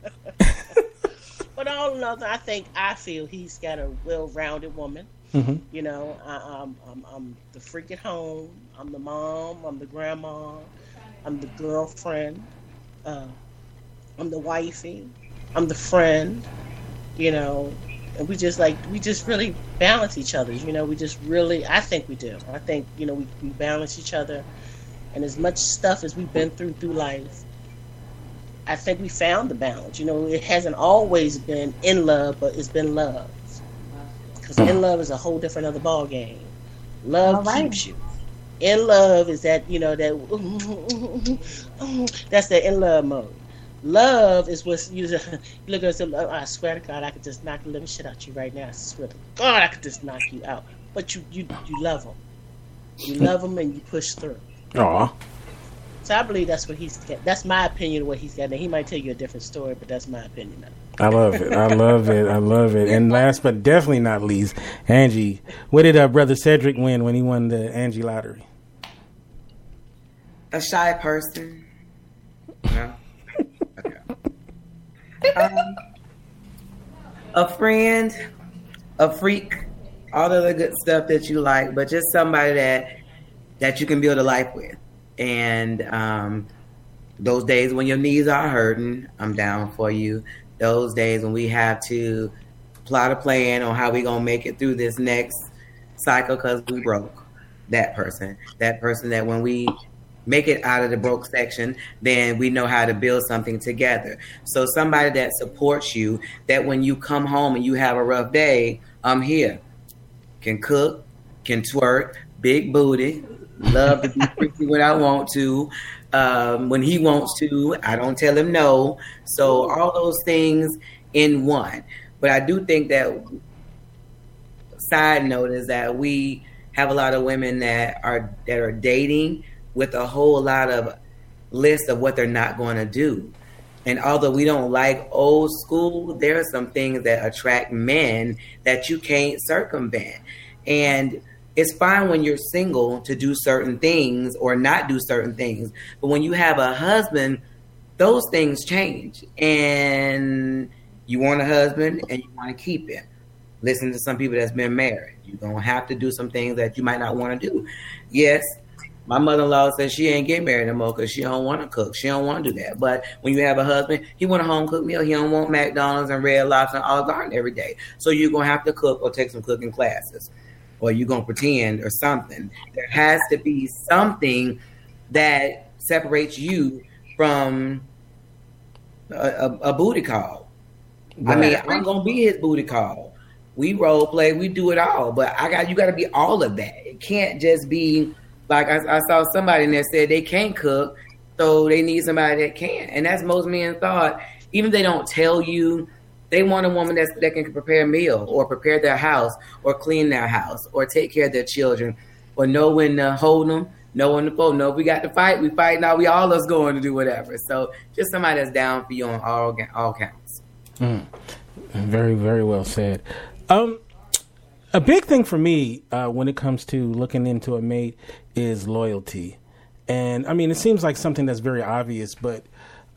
but 1.56 1.68
all 1.68 1.96
in 1.96 2.04
all, 2.04 2.22
I 2.22 2.36
think 2.36 2.68
I 2.74 2.94
feel 2.94 3.26
he's 3.26 3.58
got 3.58 3.78
a 3.78 3.90
well-rounded 4.04 4.74
woman. 4.74 5.08
Mhm. 5.34 5.62
You 5.70 5.82
know, 5.82 6.20
I, 6.24 6.36
I'm, 6.62 6.76
I'm, 6.86 7.04
I'm 7.10 7.38
the 7.52 7.60
freak 7.60 7.90
at 7.90 7.98
home. 7.98 8.68
I'm 8.78 8.92
the 8.92 8.98
mom. 8.98 9.64
I'm 9.64 9.78
the 9.78 9.86
grandma. 9.86 10.58
I'm 11.24 11.40
the 11.40 11.46
girlfriend. 11.48 12.46
Uh, 13.04 13.28
I'm 14.18 14.30
the 14.30 14.38
wifey. 14.38 15.08
I'm 15.54 15.66
the 15.68 15.74
friend. 15.74 16.46
You 17.22 17.30
know, 17.30 17.76
and 18.18 18.28
we 18.28 18.36
just 18.36 18.58
like 18.58 18.78
we 18.90 18.98
just 18.98 19.26
really 19.28 19.56
balance 19.78 20.18
each 20.18 20.34
other. 20.34 20.52
You 20.52 20.72
know, 20.72 20.84
we 20.84 20.96
just 20.96 21.18
really. 21.22 21.66
I 21.66 21.80
think 21.80 22.08
we 22.08 22.16
do. 22.16 22.38
I 22.52 22.58
think 22.58 22.86
you 22.96 23.06
know 23.06 23.14
we, 23.14 23.28
we 23.42 23.50
balance 23.50 23.98
each 23.98 24.12
other. 24.14 24.44
And 25.14 25.24
as 25.24 25.38
much 25.38 25.56
stuff 25.58 26.04
as 26.04 26.16
we've 26.16 26.32
been 26.32 26.50
through 26.50 26.72
through 26.74 26.94
life, 26.94 27.44
I 28.66 28.76
think 28.76 29.00
we 29.00 29.08
found 29.08 29.50
the 29.50 29.54
balance. 29.54 29.98
You 30.00 30.06
know, 30.06 30.26
it 30.26 30.44
hasn't 30.44 30.76
always 30.76 31.38
been 31.38 31.74
in 31.82 32.06
love, 32.06 32.40
but 32.40 32.56
it's 32.56 32.68
been 32.68 32.94
love. 32.94 33.30
Because 34.40 34.58
in 34.58 34.80
love 34.80 35.00
is 35.00 35.10
a 35.10 35.16
whole 35.16 35.38
different 35.38 35.66
other 35.66 35.80
ball 35.80 36.06
game. 36.06 36.40
Love 37.04 37.46
right. 37.46 37.64
keeps 37.64 37.86
you. 37.86 37.96
In 38.60 38.86
love 38.86 39.28
is 39.28 39.42
that 39.42 39.68
you 39.68 39.78
know 39.78 39.94
that 39.96 40.12
that's 42.30 42.48
the 42.48 42.66
in 42.66 42.80
love 42.80 43.04
mode. 43.04 43.34
Love 43.82 44.48
is 44.48 44.64
what's 44.64 44.90
you 44.90 45.06
you 45.06 45.18
look 45.66 45.82
at 45.82 45.96
some. 45.96 46.14
I 46.14 46.44
swear 46.44 46.74
to 46.74 46.80
God, 46.80 47.02
I 47.02 47.10
could 47.10 47.22
just 47.22 47.42
knock 47.44 47.64
the 47.64 47.70
living 47.70 47.88
shit 47.88 48.06
out 48.06 48.26
you 48.26 48.32
right 48.32 48.54
now. 48.54 48.68
I 48.68 48.72
swear 48.72 49.08
to 49.08 49.16
God, 49.34 49.62
I 49.62 49.68
could 49.68 49.82
just 49.82 50.04
knock 50.04 50.20
you 50.30 50.44
out. 50.44 50.64
But 50.94 51.14
you 51.14 51.24
you 51.32 51.48
you 51.66 51.82
love 51.82 52.04
them. 52.04 52.14
You 52.98 53.14
love 53.14 53.42
them 53.42 53.58
and 53.58 53.74
you 53.74 53.80
push 53.80 54.12
through. 54.12 54.38
Aw. 54.76 55.12
So 56.04 56.16
I 56.16 56.22
believe 56.22 56.48
that's 56.48 56.68
what 56.68 56.78
he's 56.78 56.96
got. 56.98 57.24
That's 57.24 57.44
my 57.44 57.66
opinion 57.66 58.02
of 58.02 58.08
what 58.08 58.18
he's 58.18 58.34
got. 58.34 58.50
Now 58.50 58.56
he 58.56 58.68
might 58.68 58.86
tell 58.86 58.98
you 58.98 59.12
a 59.12 59.14
different 59.14 59.42
story, 59.42 59.74
but 59.74 59.88
that's 59.88 60.08
my 60.08 60.24
opinion. 60.24 60.64
Of. 60.64 61.00
I 61.00 61.08
love 61.08 61.34
it. 61.34 61.52
I 61.52 61.66
love 61.68 62.08
it. 62.08 62.28
I 62.28 62.38
love 62.38 62.76
it. 62.76 62.88
And 62.88 63.10
last 63.10 63.42
but 63.42 63.62
definitely 63.62 64.00
not 64.00 64.22
least, 64.22 64.56
Angie. 64.88 65.40
What 65.70 65.82
did 65.82 65.96
uh, 65.96 66.08
brother 66.08 66.34
Cedric 66.34 66.76
win 66.76 67.04
when 67.04 67.14
he 67.14 67.22
won 67.22 67.48
the 67.48 67.72
Angie 67.74 68.02
lottery? 68.02 68.46
A 70.52 70.60
shy 70.60 70.92
person. 70.94 71.64
No. 72.64 72.94
Um, 75.36 75.76
a 77.34 77.48
friend, 77.48 78.14
a 78.98 79.12
freak, 79.12 79.66
all 80.12 80.28
the 80.28 80.38
other 80.38 80.54
good 80.54 80.74
stuff 80.82 81.08
that 81.08 81.28
you 81.28 81.40
like, 81.40 81.74
but 81.74 81.88
just 81.88 82.10
somebody 82.12 82.54
that 82.54 82.98
that 83.58 83.80
you 83.80 83.86
can 83.86 84.00
build 84.00 84.18
a 84.18 84.22
life 84.22 84.54
with. 84.54 84.76
And 85.18 85.82
um, 85.82 86.46
those 87.18 87.44
days 87.44 87.72
when 87.72 87.86
your 87.86 87.96
knees 87.96 88.26
are 88.26 88.48
hurting, 88.48 89.06
I'm 89.18 89.34
down 89.34 89.70
for 89.72 89.90
you. 89.90 90.24
Those 90.58 90.94
days 90.94 91.22
when 91.22 91.32
we 91.32 91.48
have 91.48 91.80
to 91.86 92.32
plot 92.84 93.12
a 93.12 93.16
plan 93.16 93.62
on 93.62 93.74
how 93.74 93.90
we're 93.90 94.02
gonna 94.02 94.24
make 94.24 94.46
it 94.46 94.58
through 94.58 94.74
this 94.74 94.98
next 94.98 95.36
cycle 95.96 96.36
because 96.36 96.62
we 96.66 96.82
broke. 96.82 97.24
That 97.68 97.94
person, 97.94 98.36
that 98.58 98.80
person 98.80 99.08
that 99.10 99.24
when 99.24 99.40
we 99.40 99.66
make 100.26 100.48
it 100.48 100.64
out 100.64 100.84
of 100.84 100.90
the 100.90 100.96
broke 100.96 101.26
section, 101.26 101.76
then 102.00 102.38
we 102.38 102.50
know 102.50 102.66
how 102.66 102.86
to 102.86 102.94
build 102.94 103.22
something 103.26 103.58
together. 103.58 104.18
So 104.44 104.66
somebody 104.74 105.10
that 105.10 105.32
supports 105.34 105.94
you, 105.94 106.20
that 106.46 106.64
when 106.64 106.82
you 106.82 106.96
come 106.96 107.26
home 107.26 107.56
and 107.56 107.64
you 107.64 107.74
have 107.74 107.96
a 107.96 108.04
rough 108.04 108.32
day, 108.32 108.80
I'm 109.02 109.22
here. 109.22 109.60
Can 110.40 110.60
cook, 110.60 111.04
can 111.44 111.62
twerk, 111.62 112.14
big 112.40 112.72
booty, 112.72 113.24
love 113.58 114.02
to 114.02 114.08
be 114.08 114.20
freaky 114.38 114.66
when 114.66 114.80
I 114.80 114.94
want 114.94 115.28
to. 115.34 115.70
Um, 116.12 116.68
when 116.68 116.82
he 116.82 116.98
wants 116.98 117.38
to, 117.38 117.76
I 117.82 117.96
don't 117.96 118.18
tell 118.18 118.36
him 118.36 118.52
no. 118.52 118.98
So 119.24 119.70
all 119.70 119.92
those 119.92 120.16
things 120.24 120.76
in 121.14 121.46
one. 121.46 121.84
But 122.20 122.30
I 122.30 122.40
do 122.40 122.64
think 122.64 122.88
that 122.90 123.24
side 124.90 125.24
note 125.24 125.50
is 125.50 125.68
that 125.68 125.96
we 125.96 126.44
have 126.72 126.90
a 126.90 126.94
lot 126.94 127.14
of 127.14 127.22
women 127.22 127.60
that 127.60 128.00
are 128.02 128.34
that 128.46 128.58
are 128.58 128.72
dating 128.72 129.44
with 129.74 129.94
a 129.94 130.06
whole 130.06 130.40
lot 130.42 130.70
of 130.70 130.98
list 131.50 131.88
of 131.88 131.98
what 131.98 132.16
they're 132.16 132.26
not 132.26 132.56
going 132.56 132.76
to 132.76 132.84
do. 132.86 133.32
And 133.84 133.98
although 133.98 134.30
we 134.30 134.44
don't 134.44 134.70
like 134.70 135.08
old 135.10 135.50
school, 135.60 136.14
there 136.14 136.38
are 136.38 136.44
some 136.52 136.70
things 136.70 137.02
that 137.02 137.26
attract 137.26 137.72
men 137.72 138.38
that 138.64 138.88
you 138.88 138.98
can't 138.98 139.38
circumvent. 139.40 140.22
And 140.66 141.20
it's 141.56 141.72
fine 141.74 142.08
when 142.08 142.22
you're 142.22 142.36
single 142.36 143.00
to 143.02 143.14
do 143.14 143.34
certain 143.34 143.78
things 143.78 144.36
or 144.36 144.56
not 144.56 144.88
do 144.88 144.98
certain 145.00 145.34
things. 145.34 145.72
But 146.00 146.06
when 146.08 146.22
you 146.22 146.32
have 146.32 146.58
a 146.58 146.74
husband, 146.74 147.42
those 147.98 148.22
things 148.30 148.64
change. 148.64 149.24
And 149.36 150.70
You 151.06 151.18
want 151.18 151.40
a 151.40 151.44
husband 151.44 152.02
and 152.08 152.22
you 152.22 152.30
want 152.36 152.56
to 152.56 152.64
keep 152.64 152.88
him. 152.88 153.04
Listen 153.60 153.92
to 153.92 153.98
some 153.98 154.16
people 154.16 154.38
that's 154.38 154.52
been 154.52 154.74
married. 154.74 155.16
You're 155.24 155.36
gonna 155.36 155.60
have 155.60 155.86
to 155.88 155.94
do 155.94 156.10
some 156.10 156.30
things 156.30 156.56
that 156.56 156.76
you 156.76 156.82
might 156.82 157.00
not 157.00 157.16
want 157.16 157.40
to 157.40 157.50
do. 157.50 157.66
Yes, 158.10 158.42
my 159.06 159.18
mother-in-law 159.18 159.72
says 159.76 159.92
she 159.92 160.08
ain't 160.08 160.28
get 160.28 160.44
married 160.44 160.68
no 160.68 160.74
more 160.74 160.92
because 160.94 161.10
she 161.10 161.22
don't 161.22 161.44
want 161.44 161.60
to 161.60 161.66
cook. 161.66 161.94
She 161.94 162.06
don't 162.06 162.24
want 162.24 162.44
to 162.44 162.52
do 162.52 162.60
that. 162.60 162.78
But 162.78 163.04
when 163.22 163.34
you 163.34 163.42
have 163.42 163.58
a 163.58 163.64
husband, 163.64 164.06
he 164.16 164.26
want 164.26 164.42
a 164.42 164.44
home 164.44 164.68
cooked 164.68 164.86
meal. 164.86 165.02
He 165.02 165.12
don't 165.12 165.30
want 165.30 165.50
McDonald's 165.50 166.10
and 166.10 166.22
Red 166.22 166.48
Lobster 166.48 166.76
and 166.76 166.84
Olive 166.84 167.08
Garden 167.08 167.36
every 167.36 167.50
day. 167.50 167.76
So 167.98 168.10
you're 168.10 168.30
gonna 168.30 168.46
have 168.46 168.64
to 168.64 168.72
cook 168.72 169.02
or 169.02 169.10
take 169.10 169.30
some 169.30 169.42
cooking 169.42 169.72
classes, 169.72 170.30
or 170.80 170.92
you're 170.92 171.08
gonna 171.08 171.24
pretend 171.24 171.82
or 171.82 171.90
something. 171.90 172.50
There 172.74 172.88
has 172.88 173.20
to 173.30 173.38
be 173.38 173.66
something 173.66 174.60
that 175.10 175.70
separates 175.78 176.38
you 176.38 176.84
from 177.16 177.82
a, 179.10 179.14
a, 179.16 179.58
a 179.70 179.72
booty 179.72 180.02
call. 180.02 180.48
I 181.26 181.34
mean, 181.34 181.56
I'm 181.68 181.82
gonna 181.82 182.04
be 182.04 182.24
his 182.24 182.36
booty 182.36 182.62
call. 182.62 183.14
We 183.54 183.74
role 183.74 184.06
play, 184.06 184.32
we 184.32 184.48
do 184.48 184.70
it 184.70 184.78
all, 184.78 185.12
but 185.12 185.34
I 185.38 185.50
got 185.50 185.68
you. 185.68 185.74
Got 185.74 185.86
to 185.86 185.92
be 185.92 186.06
all 186.06 186.42
of 186.42 186.56
that. 186.56 186.86
It 186.86 187.00
can't 187.00 187.38
just 187.38 187.68
be 187.68 188.14
like 188.48 188.68
I, 188.68 188.96
I 188.96 189.00
saw 189.08 189.24
somebody 189.32 189.64
in 189.64 189.70
there 189.70 189.84
said 189.92 190.08
they 190.08 190.22
can't 190.22 190.54
cook, 190.54 190.96
so 191.38 191.68
they 191.68 191.82
need 191.82 192.04
somebody 192.04 192.42
that 192.42 192.54
can. 192.54 192.88
And 192.90 193.06
that's 193.06 193.22
most 193.22 193.46
men 193.46 193.78
thought. 193.80 194.20
Even 194.52 194.68
if 194.68 194.72
they 194.72 194.82
don't 194.82 195.06
tell 195.06 195.40
you, 195.40 195.88
they 196.30 196.42
want 196.42 196.66
a 196.66 196.68
woman 196.68 196.94
that's, 196.94 197.10
that 197.20 197.34
can 197.34 197.52
prepare 197.52 197.84
a 197.84 197.86
meal 197.86 198.24
or 198.28 198.46
prepare 198.46 198.80
their 198.80 198.96
house 198.96 199.32
or 199.62 199.74
clean 199.74 200.08
their 200.08 200.26
house 200.26 200.66
or 200.72 200.86
take 200.86 201.12
care 201.12 201.26
of 201.26 201.32
their 201.32 201.44
children 201.44 201.96
or 202.36 202.46
know 202.46 202.70
when 202.70 202.96
to 202.96 203.14
hold 203.16 203.48
them, 203.48 203.68
know 203.94 204.14
when 204.14 204.24
to 204.24 204.30
fold. 204.30 204.56
Know 204.56 204.70
if 204.70 204.76
we 204.76 204.84
got 204.84 205.02
to 205.02 205.10
fight, 205.10 205.40
we 205.40 205.50
fight. 205.50 205.80
Now 205.80 205.96
we 205.96 206.06
all 206.06 206.32
us 206.32 206.46
going 206.46 206.74
to 206.74 206.80
do 206.80 206.94
whatever. 206.94 207.36
So 207.36 207.72
just 207.94 208.10
somebody 208.10 208.40
that's 208.40 208.50
down 208.50 208.86
for 208.86 208.92
you 208.92 209.06
on 209.06 209.20
all 209.20 209.56
all 209.74 209.92
counts. 209.92 210.42
Mm. 210.78 211.06
Very, 211.74 212.14
very 212.14 212.44
well 212.44 212.64
said. 212.64 213.02
Um, 213.48 213.78
a 214.72 214.80
big 214.80 215.04
thing 215.04 215.24
for 215.24 215.38
me 215.38 215.82
uh, 215.92 216.08
when 216.08 216.28
it 216.28 216.36
comes 216.36 216.64
to 216.66 216.90
looking 216.92 217.26
into 217.26 217.56
a 217.56 217.62
mate 217.62 217.98
is 218.34 218.66
loyalty. 218.66 219.38
And 219.88 220.26
I 220.26 220.32
mean, 220.32 220.50
it 220.50 220.56
seems 220.56 220.82
like 220.82 220.96
something 220.96 221.26
that's 221.26 221.40
very 221.40 221.62
obvious, 221.62 222.14
but 222.14 222.44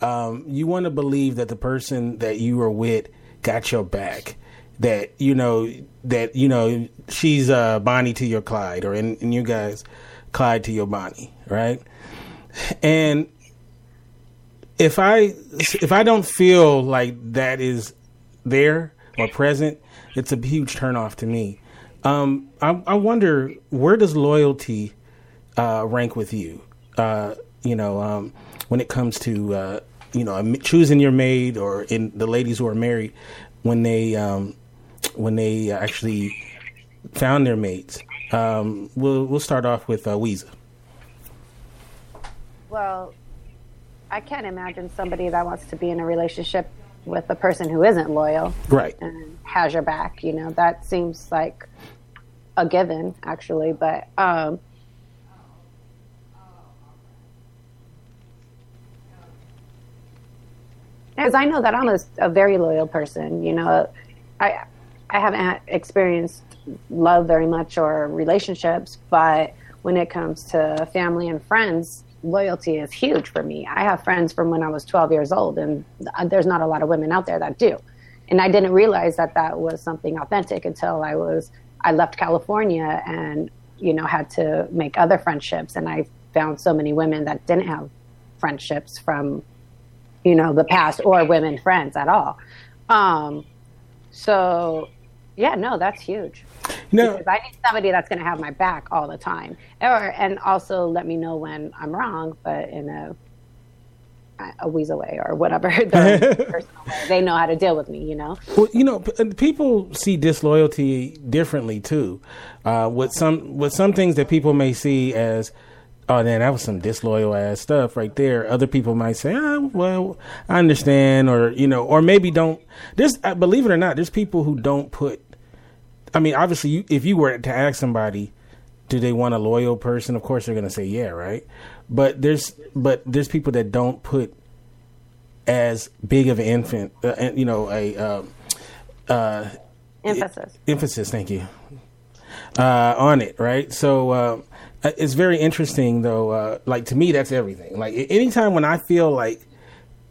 um, 0.01 0.45
you 0.47 0.67
want 0.67 0.85
to 0.85 0.89
believe 0.89 1.35
that 1.35 1.47
the 1.47 1.55
person 1.55 2.19
that 2.19 2.39
you 2.39 2.61
are 2.61 2.71
with 2.71 3.09
got 3.41 3.71
your 3.71 3.83
back. 3.83 4.37
That 4.79 5.13
you 5.19 5.35
know 5.35 5.71
that 6.03 6.35
you 6.35 6.49
know 6.49 6.89
she's 7.07 7.49
uh, 7.49 7.79
Bonnie 7.79 8.13
to 8.15 8.25
your 8.25 8.41
Clyde, 8.41 8.83
or 8.83 8.93
in, 8.93 9.15
in 9.17 9.31
you 9.31 9.41
guys 9.41 9.85
Clyde 10.33 10.65
to 10.65 10.73
your 10.73 10.85
Bonnie, 10.85 11.33
right? 11.47 11.81
And 12.83 13.29
if 14.77 14.99
I 14.99 15.33
if 15.57 15.93
I 15.93 16.03
don't 16.03 16.25
feel 16.25 16.83
like 16.83 17.15
that 17.33 17.61
is 17.61 17.93
there 18.45 18.93
or 19.17 19.29
present, 19.29 19.79
it's 20.15 20.33
a 20.33 20.35
huge 20.35 20.75
turnoff 20.75 21.15
to 21.15 21.25
me. 21.25 21.61
Um, 22.05 22.49
I, 22.61 22.79
I, 22.85 22.93
wonder 22.93 23.51
where 23.71 23.97
does 23.97 24.15
loyalty 24.15 24.93
uh, 25.57 25.85
rank 25.87 26.15
with 26.15 26.33
you? 26.33 26.61
Uh, 26.97 27.33
you 27.63 27.75
know, 27.75 27.99
um, 27.99 28.31
when 28.67 28.79
it 28.79 28.89
comes 28.89 29.17
to 29.19 29.55
uh, 29.55 29.79
you 30.13 30.23
know 30.23 30.55
choosing 30.57 30.99
your 30.99 31.11
maid 31.11 31.57
or 31.57 31.83
in 31.83 32.11
the 32.15 32.27
ladies 32.27 32.59
who 32.59 32.67
are 32.67 32.75
married 32.75 33.11
when 33.63 33.81
they 33.81 34.15
um, 34.15 34.55
when 35.15 35.35
they 35.35 35.71
actually 35.71 36.35
found 37.13 37.45
their 37.45 37.55
mates. 37.55 37.99
Um, 38.31 38.89
we'll 38.95 39.25
we'll 39.25 39.39
start 39.39 39.65
off 39.65 39.87
with 39.87 40.07
uh, 40.07 40.11
Weeza. 40.11 40.49
Well, 42.69 43.15
I 44.11 44.19
can't 44.19 44.45
imagine 44.45 44.91
somebody 44.95 45.29
that 45.29 45.45
wants 45.45 45.65
to 45.67 45.75
be 45.75 45.89
in 45.89 45.99
a 45.99 46.05
relationship 46.05 46.69
with 47.05 47.29
a 47.29 47.35
person 47.35 47.69
who 47.69 47.83
isn't 47.83 48.09
loyal, 48.09 48.53
right, 48.69 48.95
and 49.01 49.37
has 49.43 49.73
your 49.73 49.81
back. 49.81 50.23
You 50.23 50.33
know, 50.33 50.51
that 50.51 50.85
seems 50.85 51.31
like 51.31 51.67
a 52.57 52.65
given, 52.65 53.15
actually. 53.23 53.73
But 53.73 54.07
um, 54.17 54.59
I 61.17 61.45
know 61.45 61.61
that 61.61 61.73
I'm 61.73 61.89
a, 61.89 61.99
a, 62.19 62.29
very 62.29 62.57
loyal 62.57 62.87
person. 62.87 63.43
You 63.43 63.53
know, 63.53 63.89
I 64.39 64.65
I 65.09 65.19
haven't 65.19 65.61
experienced 65.67 66.43
love 66.89 67.27
very 67.27 67.47
much 67.47 67.77
or 67.77 68.07
relationships, 68.07 68.97
but 69.09 69.53
when 69.83 69.97
it 69.97 70.09
comes 70.09 70.43
to 70.45 70.87
family 70.91 71.29
and 71.29 71.43
friends, 71.43 72.03
loyalty 72.23 72.77
is 72.77 72.91
huge 72.91 73.29
for 73.29 73.43
me. 73.43 73.67
I 73.67 73.83
have 73.83 74.03
friends 74.03 74.33
from 74.33 74.49
when 74.49 74.63
I 74.63 74.69
was 74.69 74.83
12 74.83 75.11
years 75.11 75.31
old, 75.31 75.59
and 75.59 75.85
there's 76.25 76.47
not 76.47 76.61
a 76.61 76.67
lot 76.67 76.81
of 76.81 76.89
women 76.89 77.11
out 77.11 77.27
there 77.27 77.39
that 77.39 77.59
do. 77.59 77.77
And 78.29 78.41
I 78.41 78.49
didn't 78.49 78.73
realize 78.73 79.15
that 79.17 79.35
that 79.35 79.59
was 79.59 79.81
something 79.81 80.17
authentic 80.17 80.65
until 80.65 81.03
I 81.03 81.15
was 81.15 81.51
I 81.85 81.91
left 81.91 82.17
California 82.17 83.03
and 83.05 83.49
you 83.77 83.93
know 83.93 84.05
had 84.05 84.29
to 84.31 84.67
make 84.71 84.97
other 84.97 85.17
friendships, 85.17 85.75
and 85.75 85.87
I 85.87 86.07
found 86.33 86.59
so 86.59 86.73
many 86.73 86.91
women 86.91 87.25
that 87.25 87.45
didn't 87.45 87.67
have 87.67 87.89
friendships 88.39 88.97
from 88.97 89.43
you 90.23 90.35
know 90.35 90.51
the 90.51 90.63
past 90.65 90.99
or 91.05 91.23
women 91.23 91.57
friends 91.59 91.95
at 91.95 92.07
all. 92.07 92.37
Um, 92.89 93.45
so 94.11 94.89
yeah, 95.37 95.55
no, 95.55 95.77
that's 95.77 96.01
huge. 96.01 96.43
No, 96.91 97.17
because 97.17 97.27
I 97.27 97.39
need 97.45 97.57
somebody 97.65 97.91
that's 97.91 98.09
going 98.09 98.19
to 98.19 98.25
have 98.25 98.39
my 98.39 98.51
back 98.51 98.87
all 98.91 99.07
the 99.07 99.17
time, 99.17 99.55
or 99.79 100.13
and 100.17 100.39
also 100.39 100.87
let 100.87 101.05
me 101.05 101.17
know 101.17 101.35
when 101.35 101.71
I'm 101.79 101.95
wrong, 101.95 102.35
but 102.43 102.69
in 102.69 102.89
a 102.89 103.15
a 104.59 104.67
weasel 104.67 104.99
way 104.99 105.19
or 105.23 105.35
whatever 105.35 105.69
way. 105.93 106.61
They 107.07 107.21
know 107.21 107.35
how 107.35 107.45
to 107.45 107.55
deal 107.55 107.75
with 107.75 107.89
me, 107.89 108.03
you 108.03 108.15
know. 108.15 108.37
Well, 108.57 108.67
you 108.73 108.83
know, 108.83 108.99
people 108.99 109.93
see 109.93 110.17
disloyalty 110.17 111.17
differently 111.29 111.79
too. 111.79 112.21
Uh, 112.63 112.89
with 112.91 113.11
some 113.13 113.57
with 113.57 113.73
some 113.73 113.93
things 113.93 114.15
that 114.15 114.29
people 114.29 114.53
may 114.53 114.73
see 114.73 115.13
as 115.13 115.51
oh 116.07 116.23
man, 116.23 116.41
that 116.41 116.49
was 116.49 116.61
some 116.61 116.79
disloyal 116.79 117.35
ass 117.35 117.59
stuff 117.59 117.97
right 117.97 118.15
there. 118.15 118.49
Other 118.49 118.67
people 118.67 118.93
might 118.93 119.17
say, 119.17 119.33
oh, 119.35 119.71
well, 119.73 120.19
I 120.47 120.59
understand, 120.59 121.29
or 121.29 121.51
you 121.51 121.67
know, 121.67 121.83
or 121.83 122.01
maybe 122.01 122.29
don't. 122.31 122.61
There's, 122.95 123.17
uh, 123.23 123.35
believe 123.35 123.65
it 123.65 123.71
or 123.71 123.77
not, 123.77 123.95
there's 123.95 124.09
people 124.09 124.43
who 124.43 124.55
don't 124.59 124.91
put 124.91 125.21
I 126.15 126.19
mean, 126.19 126.33
obviously, 126.33 126.69
you, 126.69 126.85
if 126.89 127.03
you 127.03 127.17
were 127.17 127.37
to 127.37 127.49
ask 127.53 127.77
somebody, 127.77 128.31
do 128.87 128.99
they 128.99 129.11
want 129.11 129.35
a 129.35 129.37
loyal 129.37 129.75
person? 129.75 130.15
Of 130.15 130.23
course, 130.23 130.45
they're 130.45 130.55
going 130.55 130.63
to 130.63 130.71
say 130.71 130.85
yeah, 130.85 131.09
right? 131.09 131.45
But 131.89 132.21
there's 132.21 132.51
but 132.75 133.03
there's 133.05 133.27
people 133.27 133.51
that 133.53 133.71
don't 133.71 134.01
put 134.01 134.33
as 135.47 135.89
big 136.05 136.29
of 136.29 136.39
an 136.39 136.45
infant, 136.45 136.93
uh, 137.03 137.31
you 137.35 137.45
know, 137.45 137.69
a 137.69 137.95
um, 137.97 138.29
uh, 139.07 139.49
emphasis. 140.03 140.57
emphasis. 140.67 141.11
Thank 141.11 141.29
you. 141.29 141.47
Uh, 142.57 142.95
on 142.97 143.21
it, 143.21 143.39
right? 143.39 143.71
So 143.71 144.09
uh, 144.11 144.41
it's 144.83 145.13
very 145.13 145.37
interesting, 145.37 146.01
though. 146.01 146.31
Uh, 146.31 146.59
like 146.65 146.85
to 146.85 146.95
me, 146.95 147.11
that's 147.11 147.31
everything. 147.31 147.77
Like 147.77 147.93
anytime 148.09 148.53
when 148.53 148.65
I 148.65 148.77
feel 148.77 149.11
like 149.11 149.41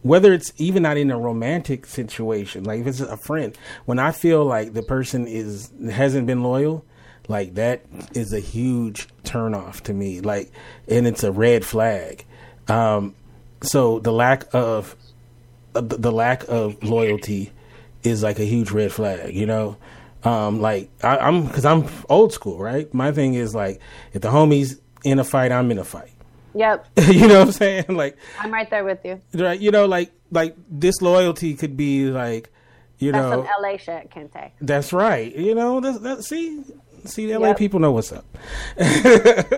whether 0.01 0.33
it's 0.33 0.53
even 0.57 0.83
not 0.83 0.97
in 0.97 1.09
a 1.09 1.17
romantic 1.17 1.87
situation, 1.87 2.63
like 2.63 2.81
if 2.81 2.87
it's 2.87 2.99
a 2.99 3.17
friend, 3.17 3.57
when 3.85 3.97
I 3.97 4.11
feel 4.11 4.45
like 4.45 4.73
the 4.73 4.83
person 4.83 5.25
is 5.27 5.71
hasn't 5.89 6.27
been 6.27 6.43
loyal, 6.43 6.85
like 7.27 7.55
that 7.55 7.85
is 8.13 8.33
a 8.33 8.39
huge 8.39 9.07
turnoff 9.23 9.81
to 9.81 9.93
me. 9.93 10.21
Like, 10.21 10.51
and 10.87 11.07
it's 11.07 11.23
a 11.23 11.31
red 11.31 11.65
flag. 11.65 12.25
Um, 12.67 13.15
so 13.61 13.99
the 13.99 14.11
lack 14.11 14.45
of 14.53 14.95
uh, 15.73 15.81
the 15.81 16.11
lack 16.11 16.47
of 16.47 16.83
loyalty 16.83 17.51
is 18.03 18.23
like 18.23 18.39
a 18.39 18.45
huge 18.45 18.71
red 18.71 18.91
flag. 18.91 19.33
You 19.33 19.45
know, 19.45 19.77
um, 20.23 20.61
like 20.61 20.89
I, 21.03 21.17
I'm 21.17 21.45
because 21.45 21.65
I'm 21.65 21.87
old 22.09 22.33
school, 22.33 22.59
right? 22.59 22.91
My 22.93 23.11
thing 23.11 23.33
is 23.33 23.53
like 23.55 23.79
if 24.13 24.21
the 24.21 24.29
homies 24.29 24.79
in 25.03 25.19
a 25.19 25.23
fight, 25.23 25.51
I'm 25.51 25.71
in 25.71 25.79
a 25.79 25.83
fight. 25.83 26.11
Yep. 26.55 26.87
you 27.07 27.27
know 27.27 27.39
what 27.39 27.47
I'm 27.47 27.51
saying? 27.51 27.85
Like 27.89 28.17
I'm 28.39 28.51
right 28.51 28.69
there 28.69 28.83
with 28.83 28.99
you. 29.03 29.21
Right. 29.33 29.59
You 29.59 29.71
know, 29.71 29.85
like 29.85 30.11
like 30.31 30.55
disloyalty 30.79 31.53
could 31.55 31.77
be 31.77 32.05
like, 32.05 32.49
you 32.97 33.11
that's 33.11 33.29
know, 33.29 33.45
some 33.45 33.61
LA 33.61 33.77
shit, 33.77 34.09
Kinte. 34.09 34.51
That's 34.61 34.93
right. 34.93 35.35
You 35.35 35.53
know, 35.53 35.79
that, 35.81 36.01
that 36.01 36.23
see, 36.23 36.63
see, 37.07 37.27
the 37.27 37.39
LA 37.39 37.49
Yep. 37.49 37.57
people 37.57 37.79
know 37.79 37.91
what's 37.91 38.11
up. 38.11 38.25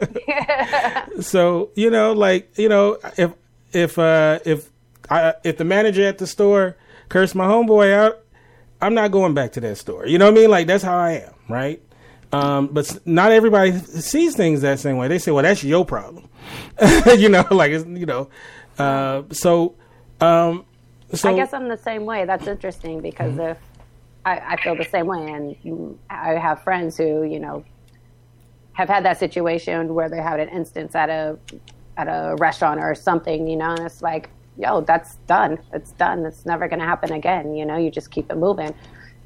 so 1.21 1.69
you 1.75 1.89
know, 1.89 2.13
like 2.13 2.57
you 2.57 2.69
know, 2.69 2.97
if 3.17 3.31
if 3.73 3.99
uh 3.99 4.39
if 4.45 4.69
I 5.09 5.33
if 5.43 5.57
the 5.57 5.65
manager 5.65 6.05
at 6.05 6.17
the 6.17 6.27
store 6.27 6.75
cursed 7.09 7.35
my 7.35 7.45
homeboy 7.45 7.93
out, 7.93 8.19
I'm 8.81 8.93
not 8.93 9.11
going 9.11 9.33
back 9.33 9.53
to 9.53 9.61
that 9.61 9.77
store. 9.77 10.05
You 10.07 10.17
know 10.17 10.25
what 10.25 10.37
I 10.37 10.41
mean? 10.41 10.49
Like 10.49 10.67
that's 10.67 10.83
how 10.83 10.97
I 10.97 11.11
am, 11.13 11.33
right? 11.49 11.81
Um, 12.33 12.67
but 12.67 12.89
s- 12.89 12.99
not 13.05 13.31
everybody 13.31 13.71
sees 13.79 14.35
things 14.35 14.61
that 14.61 14.79
same 14.79 14.97
way. 14.97 15.07
They 15.07 15.17
say, 15.17 15.31
"Well, 15.31 15.43
that's 15.43 15.63
your 15.63 15.85
problem," 15.85 16.27
you 17.17 17.29
know, 17.29 17.45
like 17.51 17.71
it's, 17.71 17.85
you 17.85 18.05
know. 18.05 18.29
Uh, 18.77 19.23
so, 19.31 19.75
um, 20.19 20.65
so 21.13 21.29
I 21.29 21.35
guess 21.35 21.53
I'm 21.53 21.69
the 21.69 21.77
same 21.77 22.05
way. 22.05 22.25
That's 22.25 22.47
interesting 22.47 23.01
because 23.01 23.31
Mm-hmm. 23.33 23.51
if 23.51 23.57
I, 24.27 24.53
I 24.53 24.55
feel 24.63 24.75
the 24.75 24.85
same 24.95 25.07
way, 25.07 25.23
and 25.31 25.97
I 26.09 26.33
have 26.33 26.63
friends 26.63 26.97
who 26.97 27.23
you 27.23 27.39
know 27.39 27.63
have 28.73 28.89
had 28.89 29.03
that 29.05 29.17
situation 29.17 29.93
where 29.93 30.09
they 30.09 30.21
had 30.21 30.39
an 30.39 30.49
instance 30.49 30.95
at 30.95 31.09
a 31.09 31.37
at 31.97 32.07
a 32.07 32.35
restaurant 32.37 32.79
or 32.79 32.93
something, 32.93 33.47
you 33.47 33.57
know, 33.57 33.71
and 33.71 33.79
it's 33.79 34.01
like 34.01 34.29
yo, 34.57 34.81
that's 34.81 35.15
done. 35.27 35.59
It's 35.71 35.91
done. 35.91 36.25
It's 36.25 36.45
never 36.45 36.67
going 36.67 36.79
to 36.79 36.85
happen 36.85 37.11
again. 37.11 37.53
You 37.55 37.65
know, 37.65 37.77
you 37.77 37.91
just 37.91 38.09
keep 38.11 38.31
it 38.31 38.37
moving. 38.37 38.73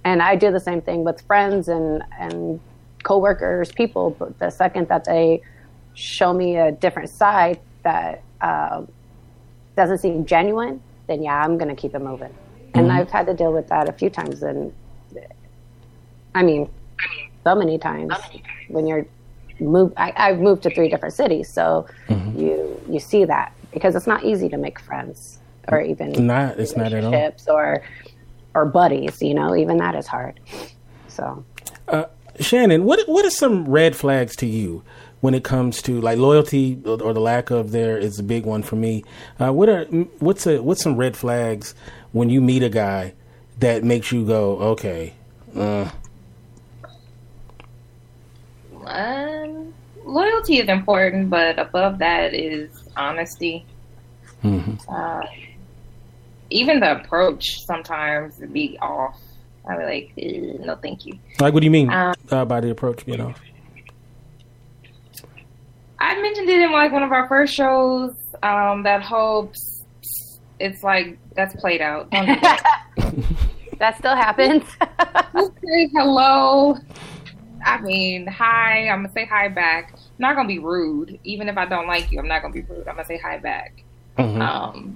And 0.03 0.21
I 0.21 0.35
do 0.35 0.51
the 0.51 0.59
same 0.59 0.81
thing 0.81 1.03
with 1.05 1.21
friends 1.21 1.69
and, 1.69 2.03
and 2.19 2.59
coworkers, 3.03 3.71
people. 3.71 4.11
But 4.19 4.37
the 4.39 4.49
second 4.49 4.89
that 4.89 5.05
they 5.05 5.41
show 5.93 6.33
me 6.33 6.57
a 6.57 6.71
different 6.71 7.09
side 7.09 7.59
that 7.83 8.23
uh, 8.41 8.83
doesn't 9.77 9.99
seem 9.99 10.25
genuine, 10.25 10.81
then 11.07 11.23
yeah, 11.23 11.41
I'm 11.41 11.57
going 11.57 11.73
to 11.73 11.81
keep 11.81 11.95
it 11.95 11.99
moving. 12.01 12.33
And 12.73 12.87
Mhm. 12.87 12.91
I've 12.91 13.09
had 13.09 13.25
to 13.27 13.33
deal 13.33 13.53
with 13.53 13.67
that 13.67 13.87
a 13.87 13.93
few 13.93 14.09
times. 14.09 14.43
And 14.43 14.73
I 16.35 16.43
mean, 16.43 16.69
so 17.43 17.55
many 17.55 17.77
times 17.77 18.13
when 18.67 18.87
you're 18.87 19.05
moved. 19.59 19.93
I, 19.97 20.13
I've 20.15 20.39
moved 20.39 20.63
to 20.63 20.73
three 20.73 20.89
different 20.89 21.13
cities, 21.13 21.51
so 21.53 21.85
you 22.35 22.81
you 22.89 22.99
see 22.99 23.25
that 23.25 23.53
because 23.71 23.95
it's 23.95 24.07
not 24.07 24.23
easy 24.23 24.49
to 24.49 24.57
make 24.57 24.79
friends 24.79 25.39
or 25.67 25.81
even 25.81 26.25
Not, 26.27 26.59
it's 26.59 26.75
not 26.75 26.93
at 26.93 27.03
all. 27.03 27.55
or 27.55 27.83
or 28.53 28.65
buddies. 28.65 29.21
You 29.21 29.33
know, 29.33 29.55
even 29.55 29.77
that 29.77 29.95
is 29.95 30.07
hard. 30.07 30.39
So 31.07 31.43
Uh, 31.87 32.05
Shannon, 32.39 32.85
what 32.85 33.07
what 33.07 33.25
are 33.25 33.29
some 33.31 33.65
red 33.65 33.95
flags 33.95 34.35
to 34.37 34.45
you 34.45 34.83
when 35.19 35.33
it 35.35 35.43
comes 35.43 35.81
to 35.83 36.01
like 36.01 36.17
loyalty 36.17 36.79
or, 36.85 37.01
or 37.01 37.13
the 37.13 37.19
lack 37.19 37.51
of 37.51 37.71
there 37.71 37.97
is 37.97 38.17
a 38.19 38.23
big 38.23 38.45
one 38.45 38.63
for 38.63 38.75
me. 38.75 39.03
Uh, 39.39 39.51
what 39.53 39.69
are 39.69 39.83
what's 40.19 40.47
a 40.47 40.61
what's 40.61 40.81
some 40.81 40.95
red 40.97 41.15
flags 41.15 41.75
when 42.11 42.29
you 42.29 42.41
meet 42.41 42.63
a 42.63 42.69
guy 42.69 43.13
that 43.59 43.83
makes 43.83 44.11
you 44.11 44.25
go 44.25 44.57
okay? 44.59 45.13
Uh, 45.55 45.89
Um, 48.91 49.73
loyalty 50.05 50.57
is 50.59 50.67
important, 50.69 51.29
but 51.29 51.57
above 51.59 51.99
that 51.99 52.33
is 52.33 52.69
honesty. 52.97 53.65
mhm. 54.43 54.79
Uh, 54.89 55.25
even 56.49 56.79
the 56.79 56.91
approach 56.99 57.61
sometimes 57.65 58.37
would 58.39 58.51
be 58.53 58.77
off. 58.81 59.17
I'd 59.69 59.77
be 59.77 59.83
like, 59.85 60.11
"Eh, 60.17 60.65
no, 60.65 60.75
thank 60.75 61.05
you. 61.05 61.13
Like, 61.39 61.53
what 61.53 61.59
do 61.61 61.65
you 61.65 61.71
mean 61.71 61.91
Um, 61.91 62.13
uh, 62.31 62.43
by 62.45 62.59
the 62.59 62.71
approach? 62.71 63.03
You 63.07 63.17
know, 63.17 63.33
I 65.99 66.19
mentioned 66.21 66.49
it 66.49 66.59
in 66.61 66.71
like 66.71 66.91
one 66.91 67.03
of 67.03 67.11
our 67.11 67.27
first 67.27 67.53
shows. 67.53 68.13
Um, 68.43 68.81
that 68.83 69.03
hopes 69.03 69.83
it's 70.59 70.83
like 70.83 71.17
that's 71.35 71.55
played 71.55 71.81
out. 71.81 72.09
That. 72.11 72.63
that 73.77 73.97
still 73.97 74.15
happens. 74.15 74.63
Just 75.33 75.51
say 75.63 75.87
hello. 75.93 76.77
I 77.63 77.81
mean, 77.81 78.27
hi. 78.27 78.89
I'm 78.89 79.03
gonna 79.03 79.13
say 79.13 79.25
hi 79.25 79.47
back. 79.47 79.93
I'm 79.93 79.99
not 80.19 80.35
gonna 80.35 80.47
be 80.47 80.59
rude, 80.59 81.19
even 81.23 81.49
if 81.49 81.57
I 81.57 81.65
don't 81.65 81.87
like 81.87 82.11
you. 82.11 82.19
I'm 82.19 82.27
not 82.27 82.41
gonna 82.41 82.53
be 82.53 82.61
rude. 82.61 82.87
I'm 82.87 82.95
gonna 82.95 83.05
say 83.05 83.17
hi 83.17 83.37
back. 83.37 83.83
Mhm. 84.17 84.41
Um, 84.41 84.95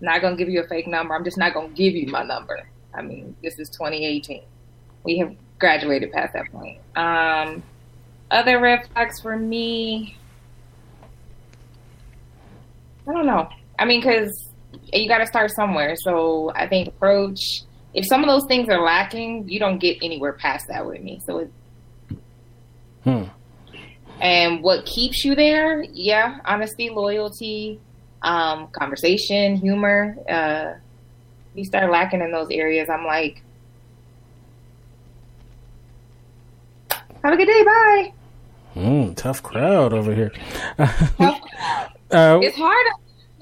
not 0.00 0.20
gonna 0.20 0.36
give 0.36 0.48
you 0.48 0.62
a 0.62 0.66
fake 0.66 0.86
number. 0.86 1.14
I'm 1.14 1.24
just 1.24 1.38
not 1.38 1.54
gonna 1.54 1.68
give 1.68 1.94
you 1.94 2.08
my 2.08 2.22
number. 2.22 2.68
I 2.94 3.02
mean, 3.02 3.36
this 3.42 3.58
is 3.58 3.68
2018. 3.70 4.42
We 5.04 5.18
have 5.18 5.34
graduated 5.58 6.12
past 6.12 6.32
that 6.34 6.50
point. 6.52 6.78
Um, 6.96 7.62
other 8.30 8.58
red 8.60 8.86
flags 8.88 9.20
for 9.20 9.36
me. 9.36 10.16
I 13.08 13.12
don't 13.12 13.26
know. 13.26 13.48
I 13.78 13.84
mean, 13.84 14.00
because 14.00 14.48
you 14.92 15.08
got 15.08 15.18
to 15.18 15.26
start 15.26 15.50
somewhere. 15.52 15.94
So 15.96 16.52
I 16.54 16.66
think 16.66 16.88
approach. 16.88 17.40
If 17.94 18.04
some 18.06 18.22
of 18.22 18.28
those 18.28 18.44
things 18.46 18.68
are 18.68 18.82
lacking, 18.82 19.48
you 19.48 19.58
don't 19.58 19.78
get 19.78 19.98
anywhere 20.02 20.32
past 20.34 20.66
that 20.68 20.84
with 20.84 21.00
me. 21.00 21.20
So, 21.24 21.38
it, 21.38 21.52
Hmm. 23.06 23.22
and 24.20 24.62
what 24.64 24.84
keeps 24.84 25.24
you 25.24 25.36
there? 25.36 25.82
Yeah, 25.84 26.40
honesty, 26.44 26.90
loyalty, 26.90 27.78
um, 28.22 28.66
conversation, 28.72 29.54
humor. 29.56 30.16
Uh, 30.28 30.74
you 31.54 31.64
start 31.64 31.88
lacking 31.90 32.20
in 32.20 32.32
those 32.32 32.50
areas. 32.50 32.90
I'm 32.90 33.04
like, 33.04 33.42
have 37.22 37.32
a 37.32 37.36
good 37.36 37.46
day. 37.46 37.62
Bye. 37.64 38.12
Mm, 38.74 39.16
tough 39.16 39.42
crowd 39.42 39.92
over 39.92 40.14
here. 40.14 40.32
Uh, 42.08 42.38
It's 42.40 42.56
hard 42.56 42.86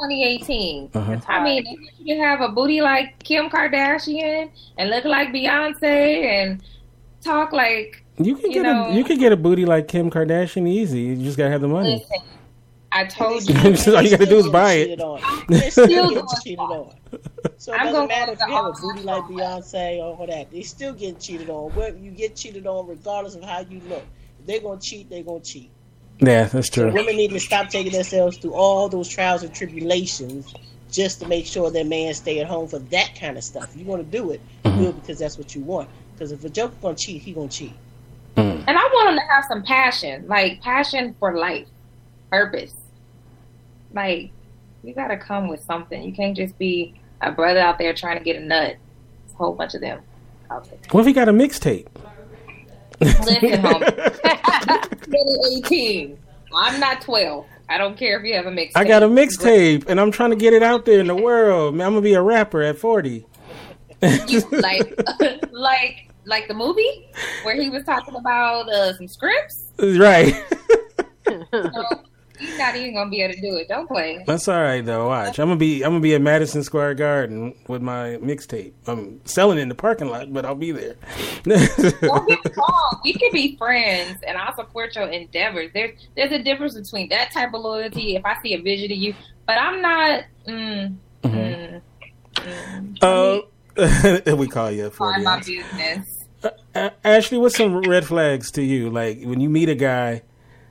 2018. 0.01 0.91
Uh-huh. 0.95 1.21
I 1.29 1.45
mean, 1.45 1.65
you 1.99 2.19
have 2.19 2.41
a 2.41 2.49
booty 2.49 2.81
like 2.81 3.19
Kim 3.23 3.51
Kardashian 3.51 4.51
and 4.79 4.89
look 4.89 5.05
like 5.05 5.29
Beyonce 5.35 6.25
and 6.25 6.63
talk 7.23 7.53
like 7.53 8.04
you 8.19 8.37
can 8.37 8.51
you 8.51 8.55
get 8.55 8.63
know- 8.63 8.87
a 8.87 8.95
you 8.95 9.05
can 9.05 9.19
get 9.19 9.33
a 9.33 9.37
booty 9.37 9.65
like 9.67 9.89
Kim 9.89 10.11
Kardashian 10.11 10.69
easy. 10.69 11.01
You 11.03 11.17
just 11.17 11.37
gotta 11.39 11.51
have 11.51 11.61
the 11.61 11.69
money. 11.69 11.95
listen, 11.97 12.27
I 12.93 13.05
told 13.07 13.43
you. 13.49 13.55
All 13.95 14.03
you 14.03 14.11
gotta 14.11 14.27
do 14.27 14.37
is 14.39 14.49
buy 14.49 14.75
it. 14.75 14.85
Cheated 14.85 15.01
on. 15.01 15.21
They're 15.49 15.71
still 15.71 15.87
Still 15.87 16.09
getting 16.11 16.27
cheated 16.43 16.59
on. 16.61 16.95
So 17.59 17.73
it 17.73 17.81
I'm 17.81 17.87
doesn't 17.87 18.09
matter 18.09 18.33
if 18.33 18.39
you 18.47 18.55
have 18.55 18.67
a 18.67 18.73
booty 18.73 19.03
like 19.03 19.25
Beyonce 19.25 19.99
or 19.99 20.17
all 20.17 20.27
that. 20.27 20.51
They 20.51 20.63
still 20.63 20.93
getting 20.93 21.19
cheated 21.19 21.51
on. 21.51 21.71
Where 21.73 21.95
you 21.97 22.11
get 22.13 22.37
cheated 22.37 22.67
on 22.67 22.87
regardless 22.87 23.35
of 23.35 23.43
how 23.43 23.61
you 23.61 23.81
look. 23.89 24.05
If 24.41 24.47
they're 24.47 24.61
gonna 24.61 24.81
cheat, 24.81 25.11
they're 25.11 25.23
gonna 25.25 25.41
cheat. 25.41 25.71
Yeah, 26.21 26.45
that's 26.45 26.73
So 26.73 26.83
true. 26.85 26.93
women 26.93 27.17
need 27.17 27.31
to 27.33 27.41
stop 27.41 27.69
taking 27.71 27.91
themselves 27.93 28.37
through 28.37 28.55
all 28.55 28.89
those 28.89 29.09
trials 29.09 29.43
and 29.43 29.53
tribulations 29.53 30.55
just 30.93 31.21
to 31.21 31.27
make 31.27 31.45
sure 31.47 31.71
their 31.73 31.85
man 31.85 32.15
stay 32.15 32.39
at 32.39 32.47
home 32.47 32.69
for 32.69 32.79
that 32.79 33.17
kind 33.19 33.37
of 33.37 33.43
stuff. 33.43 33.75
If 33.75 33.81
you 33.81 33.85
want 33.85 34.09
to 34.09 34.17
do 34.17 34.31
it, 34.31 34.41
do 34.63 34.71
it 34.71 34.73
mm-hmm. 34.73 34.99
because 35.01 35.19
that's 35.19 35.37
what 35.37 35.55
you 35.57 35.63
want. 35.63 35.89
Because 36.15 36.31
if 36.31 36.45
a 36.45 36.49
joker 36.49 36.75
gonna 36.81 36.95
cheat, 36.95 37.23
he 37.23 37.33
gonna 37.33 37.49
cheat. 37.49 37.73
Mm. 38.37 38.65
And 38.67 38.79
I 38.79 38.83
want 38.83 39.09
them 39.09 39.17
to 39.17 39.33
have 39.33 39.45
some 39.45 39.63
passion, 39.63 40.27
like 40.27 40.61
passion 40.61 41.15
for 41.19 41.37
life, 41.37 41.69
purpose. 42.31 42.75
Like, 43.93 44.31
you 44.83 44.95
gotta 44.95 45.17
come 45.17 45.49
with 45.49 45.63
something. 45.63 46.03
You 46.03 46.13
can't 46.13 46.37
just 46.37 46.59
be 46.59 46.95
a 47.21 47.31
brother 47.31 47.61
out 47.61 47.79
there 47.79 47.95
trying 47.95 48.19
to 48.19 48.25
get 48.25 48.37
a 48.37 48.41
nut. 48.41 48.77
It's 49.25 49.35
a 49.35 49.37
whole 49.37 49.53
bunch 49.53 49.75
of 49.75 49.81
them 49.81 50.01
out 50.51 50.65
there. 50.69 50.79
What 50.91 51.01
if 51.01 51.07
he 51.07 51.13
got 51.13 51.29
a 51.29 51.33
mixtape? 51.33 51.87
Listen, 53.01 53.35
homie. 53.35 54.91
2018. 55.05 56.19
I'm 56.55 56.81
not 56.81 57.01
12. 57.01 57.47
I 57.69 57.79
don't 57.79 57.97
care 57.97 58.19
if 58.19 58.25
you 58.25 58.35
have 58.35 58.47
a 58.47 58.51
mixtape. 58.51 58.73
I 58.75 58.85
got 58.85 59.03
a 59.03 59.09
mixtape 59.09 59.89
and 59.89 60.01
I'm 60.01 60.11
trying 60.11 60.31
to 60.31 60.37
get 60.37 60.53
it 60.53 60.63
out 60.63 60.85
there 60.85 61.01
in 61.01 61.07
the 61.07 61.15
world. 61.15 61.75
Man, 61.75 61.87
I'm 61.87 61.93
gonna 61.95 62.03
be 62.03 62.15
a 62.15 62.23
rapper 62.23 62.63
at 62.63 62.79
40. 62.79 63.27
You, 64.29 64.41
like, 64.51 65.01
like, 65.53 66.11
like 66.27 66.49
the 66.49 66.55
movie 66.55 67.09
where 67.43 67.61
he 67.61 67.71
was 67.71 67.85
talking 67.85 68.15
about 68.17 68.69
uh, 68.69 68.95
some 68.97 69.09
scripts. 69.09 69.67
Right. 69.79 70.35
So 71.27 71.85
he's 72.39 72.59
not 72.59 72.77
even 72.77 72.95
gonna 72.95 73.11
be 73.11 73.23
able 73.23 73.35
to 73.35 73.41
do 73.41 73.57
it. 73.57 73.69
Don't 73.69 73.87
play. 73.87 74.23
That's 74.27 74.49
all 74.49 74.61
right 74.61 74.85
though. 74.85 75.09
Watch, 75.09 75.39
I'm 75.39 75.49
gonna 75.49 75.57
be 75.57 75.83
I'm 75.83 75.93
gonna 75.93 76.01
be 76.01 76.15
at 76.15 76.21
Madison 76.21 76.63
Square 76.63 76.95
Garden 76.95 77.55
with 77.69 77.83
my 77.83 78.19
mixtape. 78.23 78.73
I'm 78.87 79.21
selling 79.25 79.59
it 79.59 79.63
in 79.63 79.69
the 79.69 79.75
parking 79.75 80.09
lot, 80.09 80.33
but 80.33 80.45
I'll 80.45 80.55
be 80.55 80.73
there. 80.73 80.97
Don't 81.45 82.29
get 82.29 82.57
wrong. 82.57 83.01
We 83.05 83.15
can 83.15 83.33
be 83.33 83.57
friends, 83.57 84.21
and 84.27 84.37
I'll 84.37 84.55
support 84.55 84.95
your 84.97 85.09
endeavors. 85.09 85.71
There's 85.73 85.99
there's 86.17 86.33
a 86.33 86.43
difference 86.43 86.75
between 86.75 87.09
that 87.11 87.33
type 87.33 87.55
of 87.55 87.63
loyalty. 87.63 88.17
If 88.17 88.25
I 88.25 88.41
see 88.43 88.55
a 88.55 88.61
vision 88.61 88.93
of 88.93 88.99
you, 88.99 89.15
but 89.47 89.59
I'm 89.59 89.81
not. 89.81 90.25
Mm, 90.47 90.97
mm, 91.23 91.81
mm. 92.35 93.03
Uh, 93.03 93.41
we 94.37 94.47
call 94.47 94.71
you 94.71 94.91
40. 94.91 95.23
my 95.23 95.39
business. 95.39 96.14
Uh, 96.75 96.91
Ashley, 97.05 97.39
what's 97.39 97.57
some 97.57 97.77
red 97.89 98.05
flags 98.07 98.51
to 98.53 98.63
you? 98.63 98.91
Like 98.91 99.23
when 99.23 99.41
you 99.41 99.49
meet 99.49 99.69
a 99.69 99.75
guy, 99.75 100.23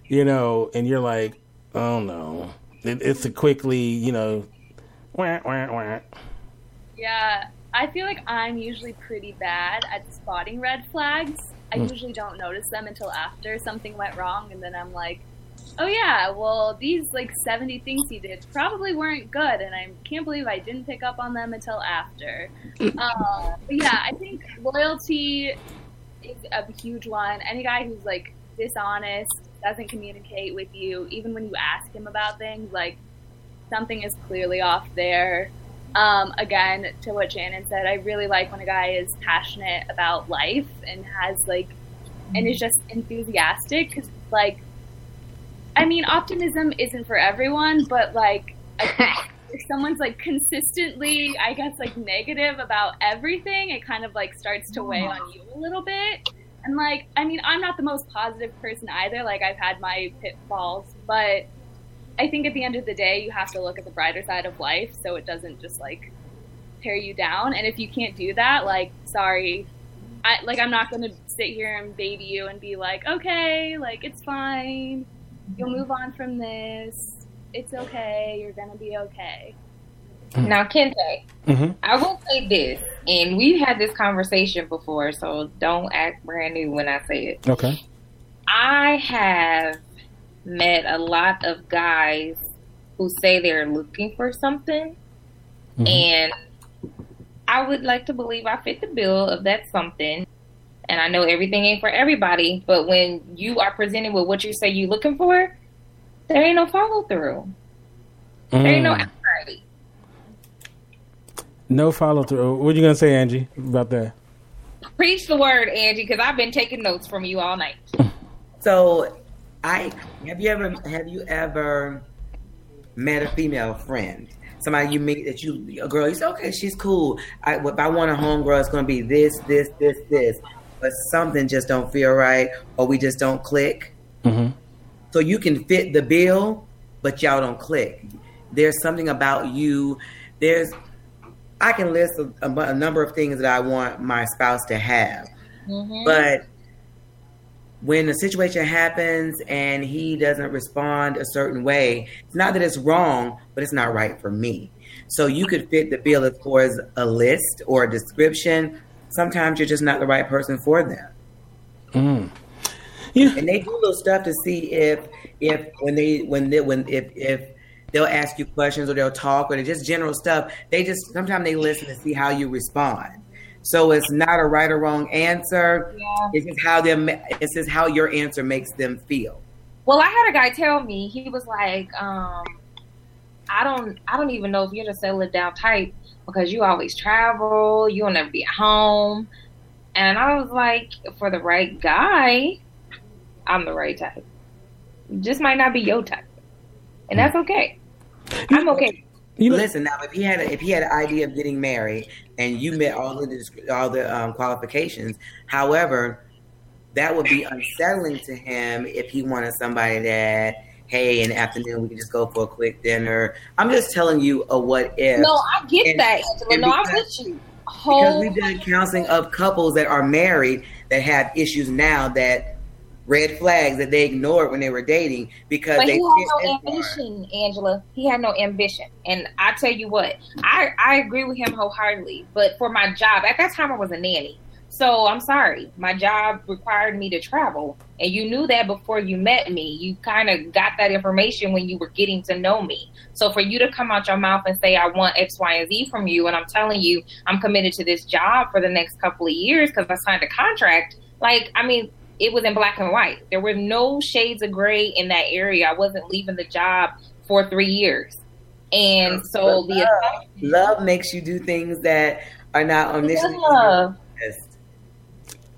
you 0.08 0.24
know, 0.26 0.70
and 0.74 0.88
you're 0.88 1.00
like, 1.00 1.40
oh 1.74 2.00
no, 2.00 2.54
it, 2.84 3.02
it's 3.02 3.26
a 3.26 3.32
quickly, 3.32 3.80
you 3.80 4.12
know, 4.12 4.46
wah, 5.14 5.40
wah, 5.46 5.72
wah. 5.72 6.00
Yeah, 6.98 7.48
I 7.74 7.88
feel 7.88 8.06
like 8.06 8.20
I'm 8.28 8.58
usually 8.58 8.94
pretty 8.94 9.34
bad 9.40 9.84
at 9.92 10.12
spotting 10.14 10.60
red 10.60 10.86
flags. 10.92 11.40
I 11.72 11.78
Hmm. 11.78 11.88
usually 11.88 12.14
don't 12.14 12.38
notice 12.38 12.70
them 12.70 12.86
until 12.86 13.12
after 13.12 13.58
something 13.58 13.98
went 13.98 14.16
wrong, 14.16 14.52
and 14.52 14.62
then 14.62 14.76
I'm 14.76 14.94
like, 14.94 15.22
oh 15.80 15.88
yeah, 15.88 16.30
well, 16.30 16.78
these 16.80 17.12
like 17.14 17.32
70 17.44 17.80
things 17.80 18.02
he 18.10 18.20
did 18.20 18.46
probably 18.52 18.96
weren't 18.96 19.32
good, 19.32 19.62
and 19.62 19.74
I 19.74 19.90
can't 20.04 20.26
believe 20.26 20.48
I 20.48 20.60
didn't 20.60 20.86
pick 20.86 21.04
up 21.04 21.20
on 21.20 21.34
them 21.34 21.54
until 21.54 21.82
after. 21.82 22.50
uh, 22.80 23.52
but 23.68 23.76
yeah, 23.76 24.04
I 24.06 24.12
think 24.14 24.44
loyalty 24.62 25.56
is 26.22 26.38
a 26.52 26.72
huge 26.74 27.08
one. 27.08 27.42
Any 27.42 27.64
guy 27.64 27.86
who's 27.86 28.04
like 28.06 28.34
dishonest, 28.58 29.32
doesn't 29.64 29.88
communicate 29.88 30.54
with 30.54 30.74
you, 30.74 31.08
even 31.10 31.34
when 31.34 31.46
you 31.46 31.54
ask 31.56 31.92
him 31.94 32.06
about 32.06 32.38
things, 32.38 32.72
like 32.72 32.98
something 33.70 34.04
is 34.04 34.16
clearly 34.28 34.62
off 34.62 34.88
there. 34.96 35.50
Um, 35.96 36.34
again, 36.38 36.94
to 37.02 37.12
what 37.12 37.32
Shannon 37.32 37.66
said, 37.68 37.86
I 37.86 37.96
really 37.96 38.28
like 38.28 38.52
when 38.52 38.62
a 38.62 38.66
guy 38.66 38.92
is 38.92 39.16
passionate 39.22 39.86
about 39.90 40.30
life 40.30 40.68
and 40.86 41.06
has 41.06 41.48
like, 41.48 41.70
and 42.36 42.48
is 42.48 42.60
just 42.60 42.82
enthusiastic. 42.90 43.90
Because 43.90 44.10
like, 44.32 44.58
I 45.76 45.86
mean, 45.86 46.06
optimism 46.06 46.74
isn't 46.78 47.06
for 47.06 47.18
everyone, 47.18 47.86
but 47.86 48.14
like, 48.14 48.56
if 48.80 49.66
someone's 49.68 50.00
like 50.00 50.18
consistently, 50.18 51.36
I 51.38 51.54
guess, 51.54 51.78
like 51.80 51.96
negative 51.98 52.60
about 52.60 52.96
everything, 53.02 53.70
it 53.70 53.86
kind 53.86 54.06
of 54.06 54.14
like 54.16 54.34
starts 54.34 54.72
to 54.72 54.84
weigh 54.84 55.06
on 55.06 55.32
you 55.32 55.42
a 55.54 55.58
little 55.58 55.82
bit. 55.82 56.30
And 56.64 56.76
like, 56.76 57.08
I 57.18 57.26
mean, 57.26 57.42
I'm 57.44 57.62
not 57.62 57.78
the 57.78 57.84
most 57.84 58.08
positive 58.10 58.60
person 58.62 58.88
either. 58.90 59.24
Like, 59.24 59.42
I've 59.42 59.58
had 59.58 59.82
my 59.82 60.14
pitfalls, 60.22 60.86
but 61.06 61.46
I 62.20 62.30
think 62.30 62.46
at 62.46 62.54
the 62.54 62.64
end 62.64 62.76
of 62.76 62.86
the 62.86 62.94
day, 62.94 63.24
you 63.24 63.32
have 63.32 63.52
to 63.52 63.62
look 63.62 63.78
at 63.78 63.86
the 63.86 63.92
brighter 63.92 64.24
side 64.24 64.46
of 64.46 64.60
life, 64.60 64.94
so 65.02 65.16
it 65.16 65.26
doesn't 65.26 65.60
just 65.60 65.80
like 65.80 66.12
tear 66.82 66.96
you 66.96 67.14
down. 67.14 67.54
And 67.54 67.66
if 67.66 67.80
you 67.80 67.88
can't 67.88 68.16
do 68.16 68.34
that, 68.36 68.66
like, 68.66 68.92
sorry, 69.06 69.66
I 70.24 70.42
like 70.44 70.60
I'm 70.60 70.72
not 70.72 70.90
going 70.90 71.02
to 71.04 71.12
sit 71.28 71.48
here 71.48 71.78
and 71.78 71.96
baby 71.98 72.26
you 72.26 72.48
and 72.48 72.60
be 72.60 72.76
like, 72.76 73.06
okay, 73.06 73.78
like 73.78 74.04
it's 74.04 74.22
fine, 74.22 75.06
you'll 75.58 75.70
move 75.78 75.92
on 75.92 76.14
from 76.14 76.38
this, 76.38 77.26
it's 77.54 77.74
okay, 77.74 78.40
you're 78.42 78.54
gonna 78.54 78.76
be 78.76 78.98
okay. 78.98 79.56
Now, 80.36 80.64
Kinte, 80.64 80.94
Mm-hmm. 81.46 81.72
I 81.84 81.98
will 81.98 82.20
say 82.30 82.48
this, 82.48 82.82
and 83.08 83.38
we've 83.38 83.60
had 83.60 83.78
this 83.78 83.94
conversation 83.96 84.68
before, 84.68 85.12
so 85.12 85.52
don't 85.60 85.92
act 85.94 86.26
brand 86.26 86.54
new 86.54 86.72
when 86.72 86.88
I 86.88 87.02
say 87.06 87.28
it. 87.28 87.50
Okay. 87.50 87.80
I 88.48 88.96
have 88.96 89.78
met 90.46 90.86
a 90.88 90.98
lot 90.98 91.44
of 91.46 91.68
guys 91.70 92.38
who 92.98 93.10
say 93.22 93.42
they're 93.42 93.68
looking 93.68 94.16
for 94.16 94.32
something, 94.32 94.96
Mhm. 95.78 95.88
and 95.90 96.34
I 97.48 97.68
would 97.68 97.84
like 97.84 98.06
to 98.08 98.14
believe 98.14 98.46
I 98.46 98.58
fit 98.58 98.80
the 98.82 98.88
bill 98.88 99.28
of 99.28 99.44
that 99.44 99.70
something. 99.70 100.26
And 100.90 101.00
I 101.00 101.08
know 101.08 101.24
everything 101.24 101.64
ain't 101.64 101.80
for 101.80 101.90
everybody, 101.90 102.64
but 102.68 102.88
when 102.88 103.22
you 103.36 103.60
are 103.60 103.72
presented 103.74 104.14
with 104.14 104.28
what 104.28 104.44
you 104.44 104.54
say 104.54 104.70
you're 104.70 104.90
looking 104.90 105.18
for, 105.18 105.56
there 106.28 106.42
ain't 106.42 106.56
no 106.56 106.68
follow 106.68 107.04
through. 107.04 107.48
There 108.50 108.68
ain't 108.68 108.84
no 108.84 108.94
Mm. 108.94 109.10
No 111.70 111.92
follow 111.92 112.24
through. 112.24 112.56
What 112.58 112.76
you 112.76 112.82
gonna 112.82 112.94
say, 112.94 113.16
Angie, 113.16 113.48
about 113.58 113.90
that? 113.90 114.14
Preach 114.96 115.28
the 115.28 115.36
word, 115.36 115.70
Angie, 115.70 116.04
because 116.04 116.20
I've 116.20 116.38
been 116.38 116.52
taking 116.52 116.84
notes 116.84 117.08
from 117.08 117.26
you 117.26 117.40
all 117.40 117.58
night. 117.58 117.76
So, 118.60 119.18
I 119.64 119.92
have 120.28 120.40
you 120.40 120.50
ever 120.50 120.76
have 120.88 121.08
you 121.08 121.24
ever 121.28 122.04
met 122.96 123.24
a 123.24 123.28
female 123.30 123.74
friend? 123.74 124.28
Somebody 124.60 124.94
you 124.94 125.00
meet 125.00 125.26
that 125.26 125.42
you 125.42 125.82
a 125.82 125.88
girl 125.88 126.08
you 126.08 126.16
say 126.16 126.26
okay 126.28 126.52
she's 126.52 126.76
cool. 126.76 127.20
I 127.44 127.56
if 127.56 127.80
I 127.80 127.88
want 127.88 128.12
a 128.12 128.16
homegirl 128.16 128.60
it's 128.60 128.70
going 128.70 128.84
to 128.84 128.88
be 128.88 129.02
this 129.02 129.38
this 129.48 129.70
this 129.80 129.98
this, 130.10 130.38
but 130.84 130.92
something 131.10 131.48
just 131.48 131.68
don't 131.70 131.92
feel 131.92 132.12
right 132.12 132.50
or 132.76 132.86
we 132.86 132.98
just 132.98 133.18
don't 133.18 133.42
click. 133.42 133.96
Mm-hmm. 134.26 134.52
So 135.12 135.20
you 135.20 135.40
can 135.40 135.64
fit 135.64 135.94
the 135.94 136.02
bill, 136.02 136.68
but 137.02 137.24
y'all 137.24 137.40
don't 137.40 137.58
click. 137.58 138.06
There's 138.52 138.82
something 138.82 139.08
about 139.08 139.48
you. 139.48 139.98
There's 140.40 140.72
I 141.62 141.72
can 141.72 141.94
list 141.94 142.20
a, 142.20 142.32
a, 142.42 142.52
a 142.52 142.74
number 142.74 143.02
of 143.02 143.14
things 143.14 143.40
that 143.40 143.52
I 143.52 143.62
want 143.62 144.02
my 144.02 144.26
spouse 144.26 144.66
to 144.66 144.78
have. 144.78 145.30
Mm-hmm. 145.70 146.04
But 146.04 146.48
when 147.80 148.10
a 148.10 148.14
situation 148.16 148.66
happens 148.66 149.40
and 149.48 149.86
he 149.86 150.18
doesn't 150.18 150.52
respond 150.52 151.16
a 151.16 151.26
certain 151.26 151.64
way, 151.64 152.10
it's 152.26 152.36
not 152.36 152.54
that 152.54 152.62
it's 152.62 152.78
wrong, 152.78 153.40
but 153.56 153.64
it's 153.64 153.74
not 153.74 153.94
right 153.94 154.20
for 154.20 154.30
me. 154.32 154.70
So 155.08 155.28
you 155.28 155.46
could 155.48 155.70
fit 155.70 155.92
the 155.92 155.98
bill 155.98 156.26
as 156.26 156.38
far 156.44 156.62
as 156.62 156.78
a 156.98 157.06
list 157.06 157.62
or 157.68 157.84
a 157.84 157.90
description. 157.90 158.82
Sometimes 159.16 159.60
you're 159.60 159.68
just 159.68 159.84
not 159.84 160.00
the 160.00 160.08
right 160.08 160.28
person 160.28 160.58
for 160.60 160.84
them. 160.84 161.08
Mm. 161.92 162.30
Yeah. 163.14 163.38
And 163.38 163.48
they 163.48 163.60
do 163.60 163.72
little 163.72 163.94
stuff 163.94 164.24
to 164.24 164.34
see 164.44 164.72
if 164.72 165.08
if 165.40 165.68
when 165.82 165.96
they 165.96 166.20
when 166.20 166.50
they 166.50 166.62
when 166.62 166.88
if 166.88 167.12
if 167.16 167.50
they'll 167.92 168.06
ask 168.06 168.40
you 168.40 168.46
questions 168.46 168.90
or 168.90 168.96
they'll 168.96 169.12
talk 169.12 169.52
or 169.52 169.56
they 169.56 169.64
just 169.64 169.86
general 169.86 170.14
stuff. 170.14 170.52
They 170.72 170.84
just 170.84 171.14
sometimes 171.14 171.46
they 171.46 171.56
listen 171.56 171.88
to 171.88 171.96
see 171.96 172.14
how 172.14 172.30
you 172.30 172.50
respond. 172.50 173.22
So 173.62 173.92
it's 173.92 174.12
not 174.12 174.40
a 174.40 174.46
right 174.46 174.70
or 174.70 174.80
wrong 174.80 175.10
answer. 175.12 175.96
Yeah. 175.98 176.30
It's 176.34 176.46
just 176.46 176.62
how 176.62 176.82
them. 176.82 177.08
It's 177.08 177.54
just 177.54 177.70
how 177.70 177.88
your 177.88 178.12
answer 178.12 178.44
makes 178.44 178.72
them 178.74 179.00
feel. 179.08 179.42
Well, 179.86 180.00
I 180.00 180.08
had 180.08 180.30
a 180.30 180.34
guy 180.34 180.50
tell 180.50 180.82
me 180.84 181.08
he 181.08 181.30
was 181.30 181.46
like, 181.46 181.94
um, 182.02 182.44
"I 183.50 183.64
don't, 183.64 184.00
I 184.08 184.18
don't 184.18 184.32
even 184.32 184.52
know 184.52 184.64
if 184.64 184.74
you're 184.74 184.86
the 184.86 184.94
settle 184.94 185.22
it 185.22 185.32
down 185.32 185.54
type 185.54 185.94
because 186.26 186.52
you 186.52 186.64
always 186.64 186.96
travel, 186.96 187.90
you'll 187.90 188.12
never 188.12 188.30
be 188.30 188.44
at 188.44 188.54
home." 188.54 189.28
And 189.96 190.18
I 190.18 190.36
was 190.36 190.52
like, 190.52 190.92
"For 191.18 191.30
the 191.30 191.40
right 191.40 191.80
guy, 191.80 192.60
I'm 193.48 193.66
the 193.66 193.74
right 193.74 193.98
type. 193.98 194.26
Just 195.20 195.42
might 195.42 195.58
not 195.58 195.74
be 195.74 195.82
your 195.82 196.04
type, 196.04 196.26
and 197.10 197.20
that's 197.20 197.36
okay. 197.36 197.80
I'm 198.50 198.70
okay." 198.70 199.04
You 199.38 199.50
know, 199.50 199.56
Listen 199.56 199.84
now, 199.84 199.98
if 200.04 200.12
he 200.12 200.22
had 200.22 200.40
a, 200.40 200.52
if 200.52 200.60
he 200.60 200.70
had 200.70 200.84
an 200.84 200.92
idea 200.92 201.26
of 201.26 201.36
getting 201.36 201.60
married 201.60 202.08
and 202.38 202.60
you 202.60 202.74
met 202.74 202.94
all 202.94 203.20
of 203.20 203.30
the 203.30 203.74
all 203.74 203.90
the 203.90 204.16
um, 204.16 204.34
qualifications, 204.34 205.18
however, 205.48 206.24
that 206.94 207.16
would 207.16 207.26
be 207.26 207.44
unsettling 207.44 208.20
to 208.20 208.36
him 208.36 208.86
if 208.86 209.10
he 209.10 209.24
wanted 209.24 209.54
somebody 209.54 210.00
that 210.00 210.56
hey 210.94 211.24
in 211.24 211.30
the 211.32 211.36
afternoon 211.36 211.82
we 211.82 211.88
can 211.90 211.98
just 211.98 212.12
go 212.12 212.28
for 212.28 212.44
a 212.44 212.48
quick 212.48 212.84
dinner. 212.84 213.34
I'm 213.58 213.72
just 213.72 213.92
telling 213.94 214.20
you 214.22 214.46
a 214.52 214.60
what 214.60 214.94
if. 214.96 215.20
No, 215.22 215.34
I 215.34 215.66
get 215.66 215.88
And- 215.88 216.00
that, 216.00 216.22
Angela. 216.52 216.58
No, 216.60 216.72
I'm 216.72 216.84
because- 216.84 217.18
with 217.18 217.28
you. 217.28 217.40
because 217.66 218.22
we've 218.22 218.36
done 218.36 218.60
counseling 218.60 219.08
of 219.08 219.32
couples 219.32 219.74
that 219.74 219.88
are 219.88 220.04
married 220.04 220.64
that 220.92 221.02
have 221.02 221.32
issues 221.36 221.68
now 221.68 222.10
that 222.10 222.58
red 223.08 223.40
flags 223.40 223.78
that 223.78 223.90
they 223.90 224.06
ignored 224.06 224.52
when 224.52 224.60
they 224.60 224.70
were 224.70 224.84
dating 224.84 225.32
because 225.50 225.78
But 225.78 225.88
they 225.88 225.98
he 225.98 226.00
had 226.00 226.44
no 226.44 226.60
ambition, 226.68 227.26
Angela. 227.34 227.84
He 227.94 228.08
had 228.08 228.22
no 228.22 228.36
ambition. 228.36 228.86
And 229.08 229.28
I 229.40 229.54
tell 229.54 229.72
you 229.72 229.88
what, 229.90 230.18
I, 230.44 230.70
I 230.78 230.98
agree 230.98 231.24
with 231.24 231.38
him 231.38 231.54
wholeheartedly. 231.54 232.28
But 232.36 232.56
for 232.60 232.70
my 232.70 232.94
job, 232.94 233.24
at 233.26 233.38
that 233.40 233.54
time 233.54 233.72
I 233.72 233.78
was 233.78 233.90
a 233.92 233.98
nanny. 233.98 234.40
So 234.70 235.08
I'm 235.08 235.20
sorry. 235.20 235.72
My 235.76 235.96
job 235.96 236.42
required 236.46 236.98
me 237.00 237.10
to 237.10 237.20
travel. 237.20 237.78
And 238.00 238.12
you 238.12 238.30
knew 238.30 238.48
that 238.48 238.68
before 238.68 239.00
you 239.00 239.18
met 239.18 239.52
me. 239.52 239.78
You 239.80 239.96
kind 239.98 240.30
of 240.30 240.52
got 240.52 240.74
that 240.78 240.92
information 240.92 241.54
when 241.54 241.70
you 241.70 241.78
were 241.78 241.90
getting 241.90 242.24
to 242.24 242.38
know 242.38 242.62
me. 242.62 242.92
So 243.14 243.32
for 243.32 243.42
you 243.42 243.60
to 243.60 243.72
come 243.72 243.92
out 243.92 244.08
your 244.08 244.18
mouth 244.18 244.44
and 244.46 244.58
say, 244.60 244.76
I 244.76 244.88
want 244.88 245.18
X, 245.18 245.40
Y, 245.40 245.54
and 245.54 245.70
Z 245.70 245.90
from 245.90 246.08
you, 246.08 246.28
and 246.28 246.36
I'm 246.36 246.46
telling 246.46 246.82
you, 246.82 247.04
I'm 247.28 247.40
committed 247.40 247.74
to 247.74 247.86
this 247.86 248.04
job 248.04 248.52
for 248.52 248.60
the 248.60 248.70
next 248.70 249.00
couple 249.00 249.28
of 249.28 249.34
years 249.34 249.70
because 249.70 249.86
I 249.90 249.96
signed 249.96 250.24
a 250.24 250.28
contract. 250.28 250.96
Like, 251.22 251.52
I 251.56 251.66
mean, 251.66 251.92
it 252.20 252.34
was 252.34 252.44
in 252.44 252.54
black 252.54 252.80
and 252.80 252.92
white. 252.92 253.30
There 253.30 253.42
were 253.42 253.54
no 253.54 254.00
shades 254.02 254.42
of 254.42 254.52
gray 254.52 254.88
in 254.88 255.10
that 255.10 255.26
area. 255.30 255.68
I 255.68 255.74
wasn't 255.74 256.10
leaving 256.10 256.36
the 256.36 256.46
job 256.46 256.92
for 257.28 257.50
three 257.50 257.68
years. 257.68 258.18
And 258.72 259.26
so 259.28 259.68
the 259.68 259.76
love, 259.76 260.28
love 260.42 260.84
makes 260.84 261.14
you 261.14 261.22
do 261.22 261.38
things 261.38 261.82
that 261.82 262.24
are 262.56 262.64
not 262.64 262.96
initially. 262.96 263.38
Yeah. 263.40 263.94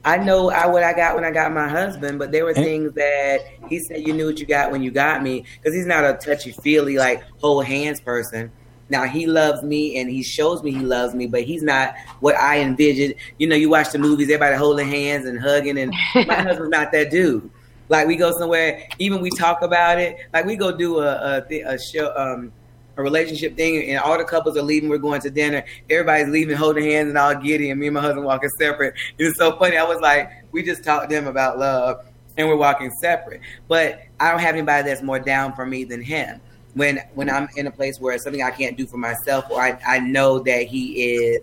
I 0.05 0.17
know 0.17 0.51
I 0.51 0.67
what 0.67 0.83
I 0.83 0.93
got 0.93 1.15
when 1.15 1.25
I 1.25 1.31
got 1.31 1.51
my 1.51 1.67
husband, 1.67 2.19
but 2.19 2.31
there 2.31 2.45
were 2.45 2.53
things 2.53 2.93
that 2.93 3.39
he 3.67 3.79
said 3.79 4.05
you 4.05 4.13
knew 4.13 4.27
what 4.27 4.39
you 4.39 4.45
got 4.45 4.71
when 4.71 4.83
you 4.83 4.91
got 4.91 5.23
me 5.23 5.45
because 5.57 5.75
he's 5.75 5.87
not 5.87 6.05
a 6.05 6.13
touchy 6.13 6.51
feely 6.51 6.97
like 6.97 7.23
hold 7.39 7.65
hands 7.65 7.99
person. 7.99 8.51
Now 8.87 9.05
he 9.05 9.25
loves 9.25 9.63
me 9.63 9.99
and 9.99 10.07
he 10.07 10.21
shows 10.21 10.61
me 10.61 10.71
he 10.71 10.81
loves 10.81 11.15
me, 11.15 11.25
but 11.25 11.41
he's 11.41 11.63
not 11.63 11.95
what 12.19 12.35
I 12.35 12.59
envisioned. 12.59 13.15
You 13.39 13.47
know, 13.47 13.55
you 13.55 13.67
watch 13.67 13.91
the 13.91 13.97
movies, 13.97 14.27
everybody 14.27 14.55
holding 14.55 14.87
hands 14.87 15.25
and 15.25 15.39
hugging, 15.39 15.79
and 15.79 15.91
my 16.13 16.35
husband's 16.35 16.69
not 16.69 16.91
that 16.91 17.09
dude. 17.09 17.49
Like 17.89 18.05
we 18.05 18.15
go 18.15 18.31
somewhere, 18.37 18.87
even 18.99 19.21
we 19.21 19.31
talk 19.31 19.63
about 19.63 19.99
it. 19.99 20.17
Like 20.31 20.45
we 20.45 20.55
go 20.55 20.75
do 20.75 20.99
a 20.99 21.43
a, 21.49 21.61
a 21.63 21.79
show, 21.79 22.15
um, 22.15 22.51
a 22.97 23.01
relationship 23.01 23.55
thing, 23.55 23.89
and 23.89 23.99
all 23.99 24.17
the 24.17 24.23
couples 24.23 24.57
are 24.57 24.61
leaving. 24.61 24.89
We're 24.89 24.97
going 24.97 25.21
to 25.21 25.29
dinner. 25.29 25.63
Everybody's 25.89 26.29
leaving, 26.29 26.55
holding 26.55 26.83
hands, 26.83 27.09
and 27.09 27.17
all 27.17 27.35
giddy. 27.35 27.69
And 27.69 27.79
me 27.79 27.87
and 27.87 27.93
my 27.93 28.01
husband 28.01 28.25
walking 28.25 28.49
separate. 28.57 28.93
It 29.17 29.23
was 29.23 29.37
so 29.37 29.57
funny. 29.57 29.77
I 29.77 29.83
was 29.83 29.99
like, 30.01 30.31
we 30.51 30.63
just 30.63 30.83
talked 30.83 31.09
them 31.09 31.27
about 31.27 31.59
love, 31.59 32.05
and 32.37 32.47
we're 32.47 32.55
walking 32.55 32.91
separate. 33.01 33.41
But 33.67 34.01
I 34.19 34.31
don't 34.31 34.39
have 34.39 34.55
anybody 34.55 34.87
that's 34.87 35.01
more 35.01 35.19
down 35.19 35.53
for 35.53 35.65
me 35.65 35.83
than 35.83 36.01
him. 36.01 36.41
When 36.73 36.99
when 37.13 37.29
I'm 37.29 37.47
in 37.55 37.67
a 37.67 37.71
place 37.71 37.99
where 37.99 38.13
it's 38.13 38.23
something 38.23 38.43
I 38.43 38.51
can't 38.51 38.77
do 38.77 38.85
for 38.85 38.97
myself, 38.97 39.45
or 39.49 39.61
I, 39.61 39.79
I 39.85 39.99
know 39.99 40.39
that 40.39 40.67
he 40.67 41.03
is 41.03 41.41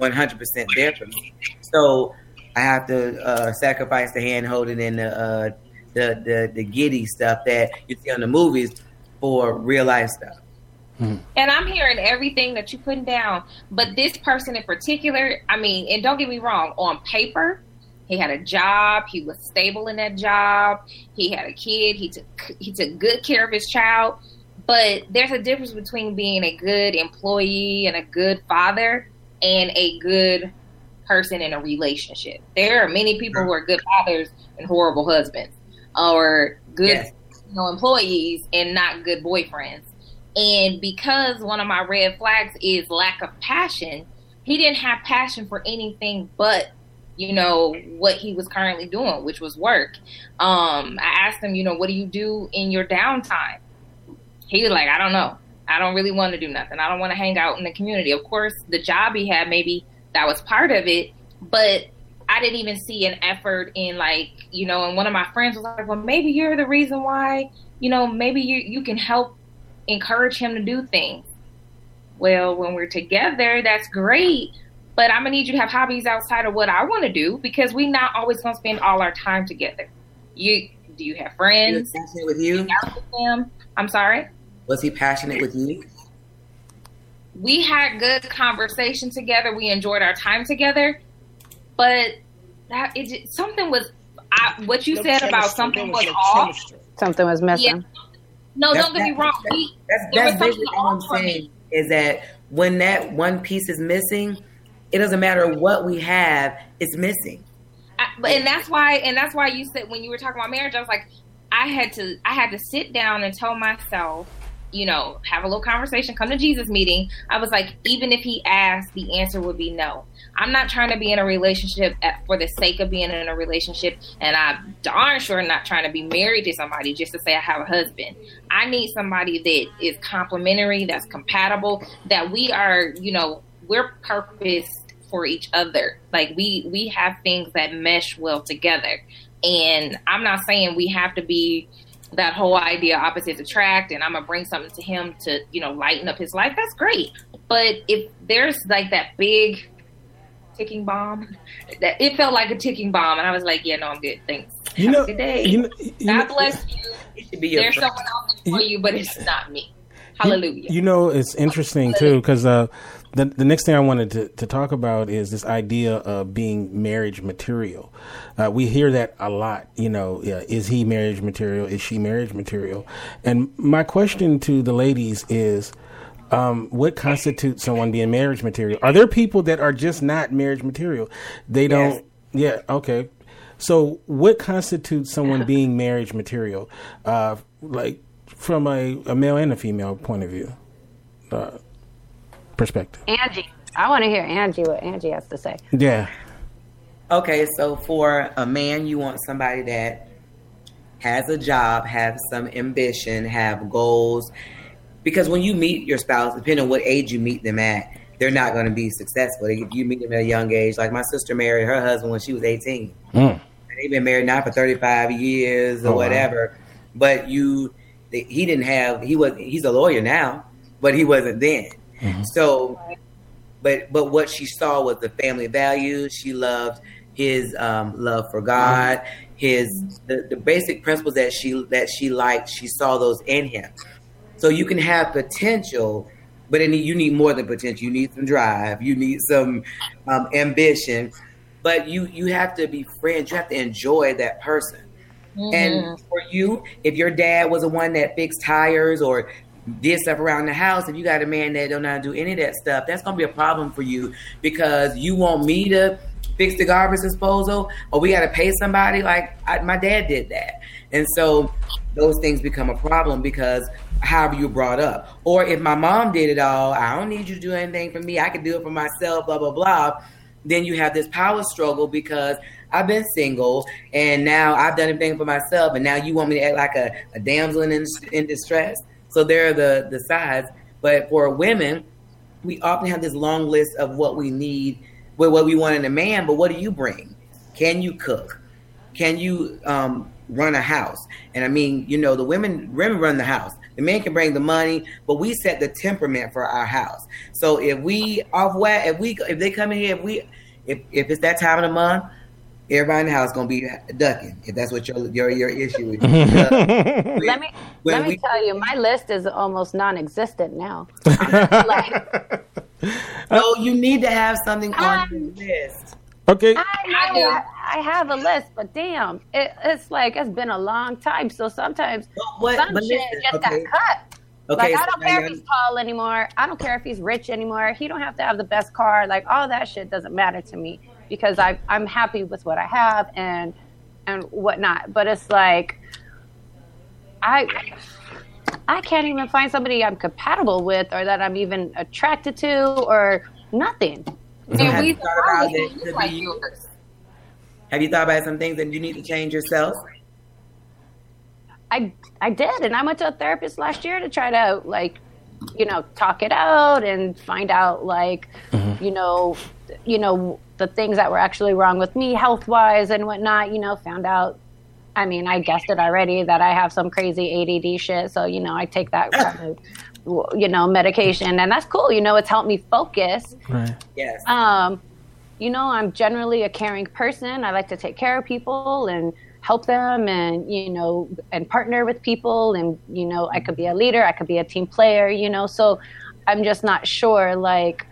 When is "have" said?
2.60-2.86, 44.78-44.98, 75.58-75.70, 81.16-81.34, 106.00-106.56, 115.28-115.44, 127.40-127.62, 136.88-137.16, 140.88-141.14, 154.86-154.94, 201.84-202.16, 203.24-203.68, 218.64-219.02, 234.76-235.14, 242.26-242.54, 243.38-243.48, 270.76-270.92, 282.88-283.00, 314.10-314.38, 317.78-318.10, 328.00-328.14, 328.22-328.36, 332.66-333.10, 344.62-344.82, 347.74-347.82, 366.52-366.72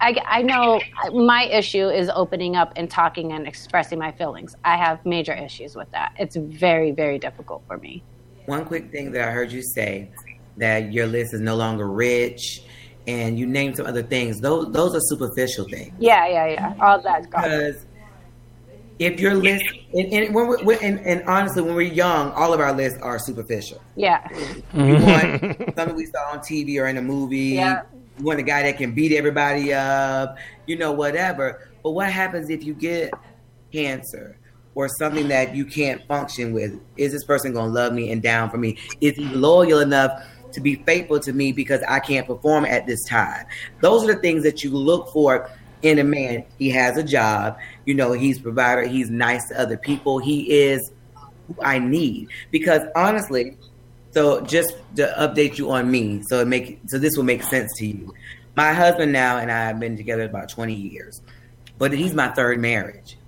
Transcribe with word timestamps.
I, 0.00 0.16
I 0.26 0.42
know 0.42 0.80
my 1.12 1.44
issue 1.44 1.88
is 1.90 2.10
opening 2.14 2.56
up 2.56 2.72
and 2.76 2.90
talking 2.90 3.32
and 3.32 3.46
expressing 3.46 3.98
my 3.98 4.10
feelings. 4.10 4.56
I 4.64 4.76
have 4.76 5.04
major 5.04 5.34
issues 5.34 5.76
with 5.76 5.90
that. 5.90 6.14
It's 6.18 6.36
very, 6.36 6.92
very 6.92 7.18
difficult 7.18 7.62
for 7.66 7.76
me. 7.76 8.02
One 8.46 8.64
quick 8.64 8.90
thing 8.90 9.12
that 9.12 9.28
I 9.28 9.30
heard 9.30 9.52
you 9.52 9.62
say 9.62 10.10
that 10.56 10.92
your 10.92 11.06
list 11.06 11.34
is 11.34 11.40
no 11.40 11.56
longer 11.56 11.88
rich, 11.88 12.62
and 13.06 13.38
you 13.38 13.46
named 13.46 13.76
some 13.76 13.86
other 13.86 14.02
things. 14.02 14.40
Those 14.40 14.72
those 14.72 14.94
are 14.94 15.00
superficial 15.00 15.68
things. 15.68 15.92
Yeah, 15.98 16.26
yeah, 16.26 16.46
yeah. 16.46 16.74
All 16.80 17.00
that's. 17.00 17.26
Because 17.26 17.86
if 18.98 19.18
your 19.18 19.34
list, 19.34 19.64
and, 19.92 20.12
and, 20.12 20.34
when 20.34 20.46
we're, 20.64 20.78
and, 20.80 21.00
and 21.00 21.22
honestly, 21.28 21.62
when 21.62 21.74
we're 21.74 21.82
young, 21.82 22.30
all 22.32 22.52
of 22.52 22.60
our 22.60 22.72
lists 22.72 22.98
are 23.02 23.18
superficial. 23.18 23.82
Yeah. 23.96 24.26
We 24.32 24.38
mm-hmm. 24.80 25.04
want 25.04 25.74
something 25.76 25.96
we 25.96 26.06
saw 26.06 26.32
on 26.32 26.38
TV 26.38 26.80
or 26.80 26.86
in 26.86 26.96
a 26.96 27.02
movie. 27.02 27.38
Yeah. 27.38 27.82
We 28.18 28.24
want 28.24 28.38
a 28.38 28.44
guy 28.44 28.62
that 28.62 28.78
can 28.78 28.94
beat 28.94 29.12
everybody 29.12 29.72
up, 29.72 30.36
you 30.66 30.78
know, 30.78 30.92
whatever. 30.92 31.68
But 31.82 31.90
what 31.90 32.10
happens 32.10 32.48
if 32.50 32.62
you 32.62 32.74
get 32.74 33.10
cancer 33.72 34.38
or 34.76 34.88
something 34.88 35.28
that 35.28 35.54
you 35.54 35.64
can't 35.64 36.06
function 36.06 36.52
with? 36.52 36.78
Is 36.96 37.12
this 37.12 37.24
person 37.24 37.52
going 37.52 37.70
to 37.70 37.72
love 37.72 37.92
me 37.92 38.12
and 38.12 38.22
down 38.22 38.50
for 38.50 38.58
me? 38.58 38.78
Is 39.00 39.16
he 39.16 39.24
loyal 39.24 39.80
enough 39.80 40.24
to 40.54 40.60
be 40.60 40.76
faithful 40.76 41.20
to 41.20 41.32
me 41.32 41.52
because 41.52 41.82
I 41.88 42.00
can't 42.00 42.26
perform 42.26 42.64
at 42.64 42.86
this 42.86 43.04
time? 43.04 43.46
Those 43.80 44.04
are 44.04 44.14
the 44.14 44.20
things 44.20 44.42
that 44.44 44.64
you 44.64 44.70
look 44.70 45.12
for 45.12 45.50
in 45.82 45.98
a 45.98 46.04
man. 46.04 46.44
He 46.58 46.70
has 46.70 46.96
a 46.96 47.02
job, 47.02 47.58
you 47.84 47.94
know, 47.94 48.12
he's 48.12 48.38
provider, 48.38 48.82
he's 48.82 49.10
nice 49.10 49.46
to 49.48 49.60
other 49.60 49.76
people, 49.76 50.18
he 50.18 50.50
is 50.50 50.90
who 51.46 51.56
I 51.62 51.78
need. 51.78 52.28
Because 52.50 52.82
honestly, 52.96 53.56
so 54.12 54.40
just 54.40 54.74
to 54.96 55.14
update 55.18 55.58
you 55.58 55.70
on 55.70 55.90
me, 55.90 56.22
so 56.22 56.40
it 56.40 56.48
make 56.48 56.80
so 56.86 56.98
this 56.98 57.16
will 57.16 57.24
make 57.24 57.42
sense 57.42 57.70
to 57.78 57.86
you. 57.86 58.14
My 58.56 58.72
husband 58.72 59.12
now 59.12 59.38
and 59.38 59.50
I 59.50 59.66
have 59.66 59.80
been 59.80 59.96
together 59.96 60.22
about 60.22 60.48
20 60.48 60.72
years, 60.72 61.20
but 61.78 61.92
he's 61.92 62.14
my 62.14 62.28
third 62.28 62.60
marriage. 62.60 63.18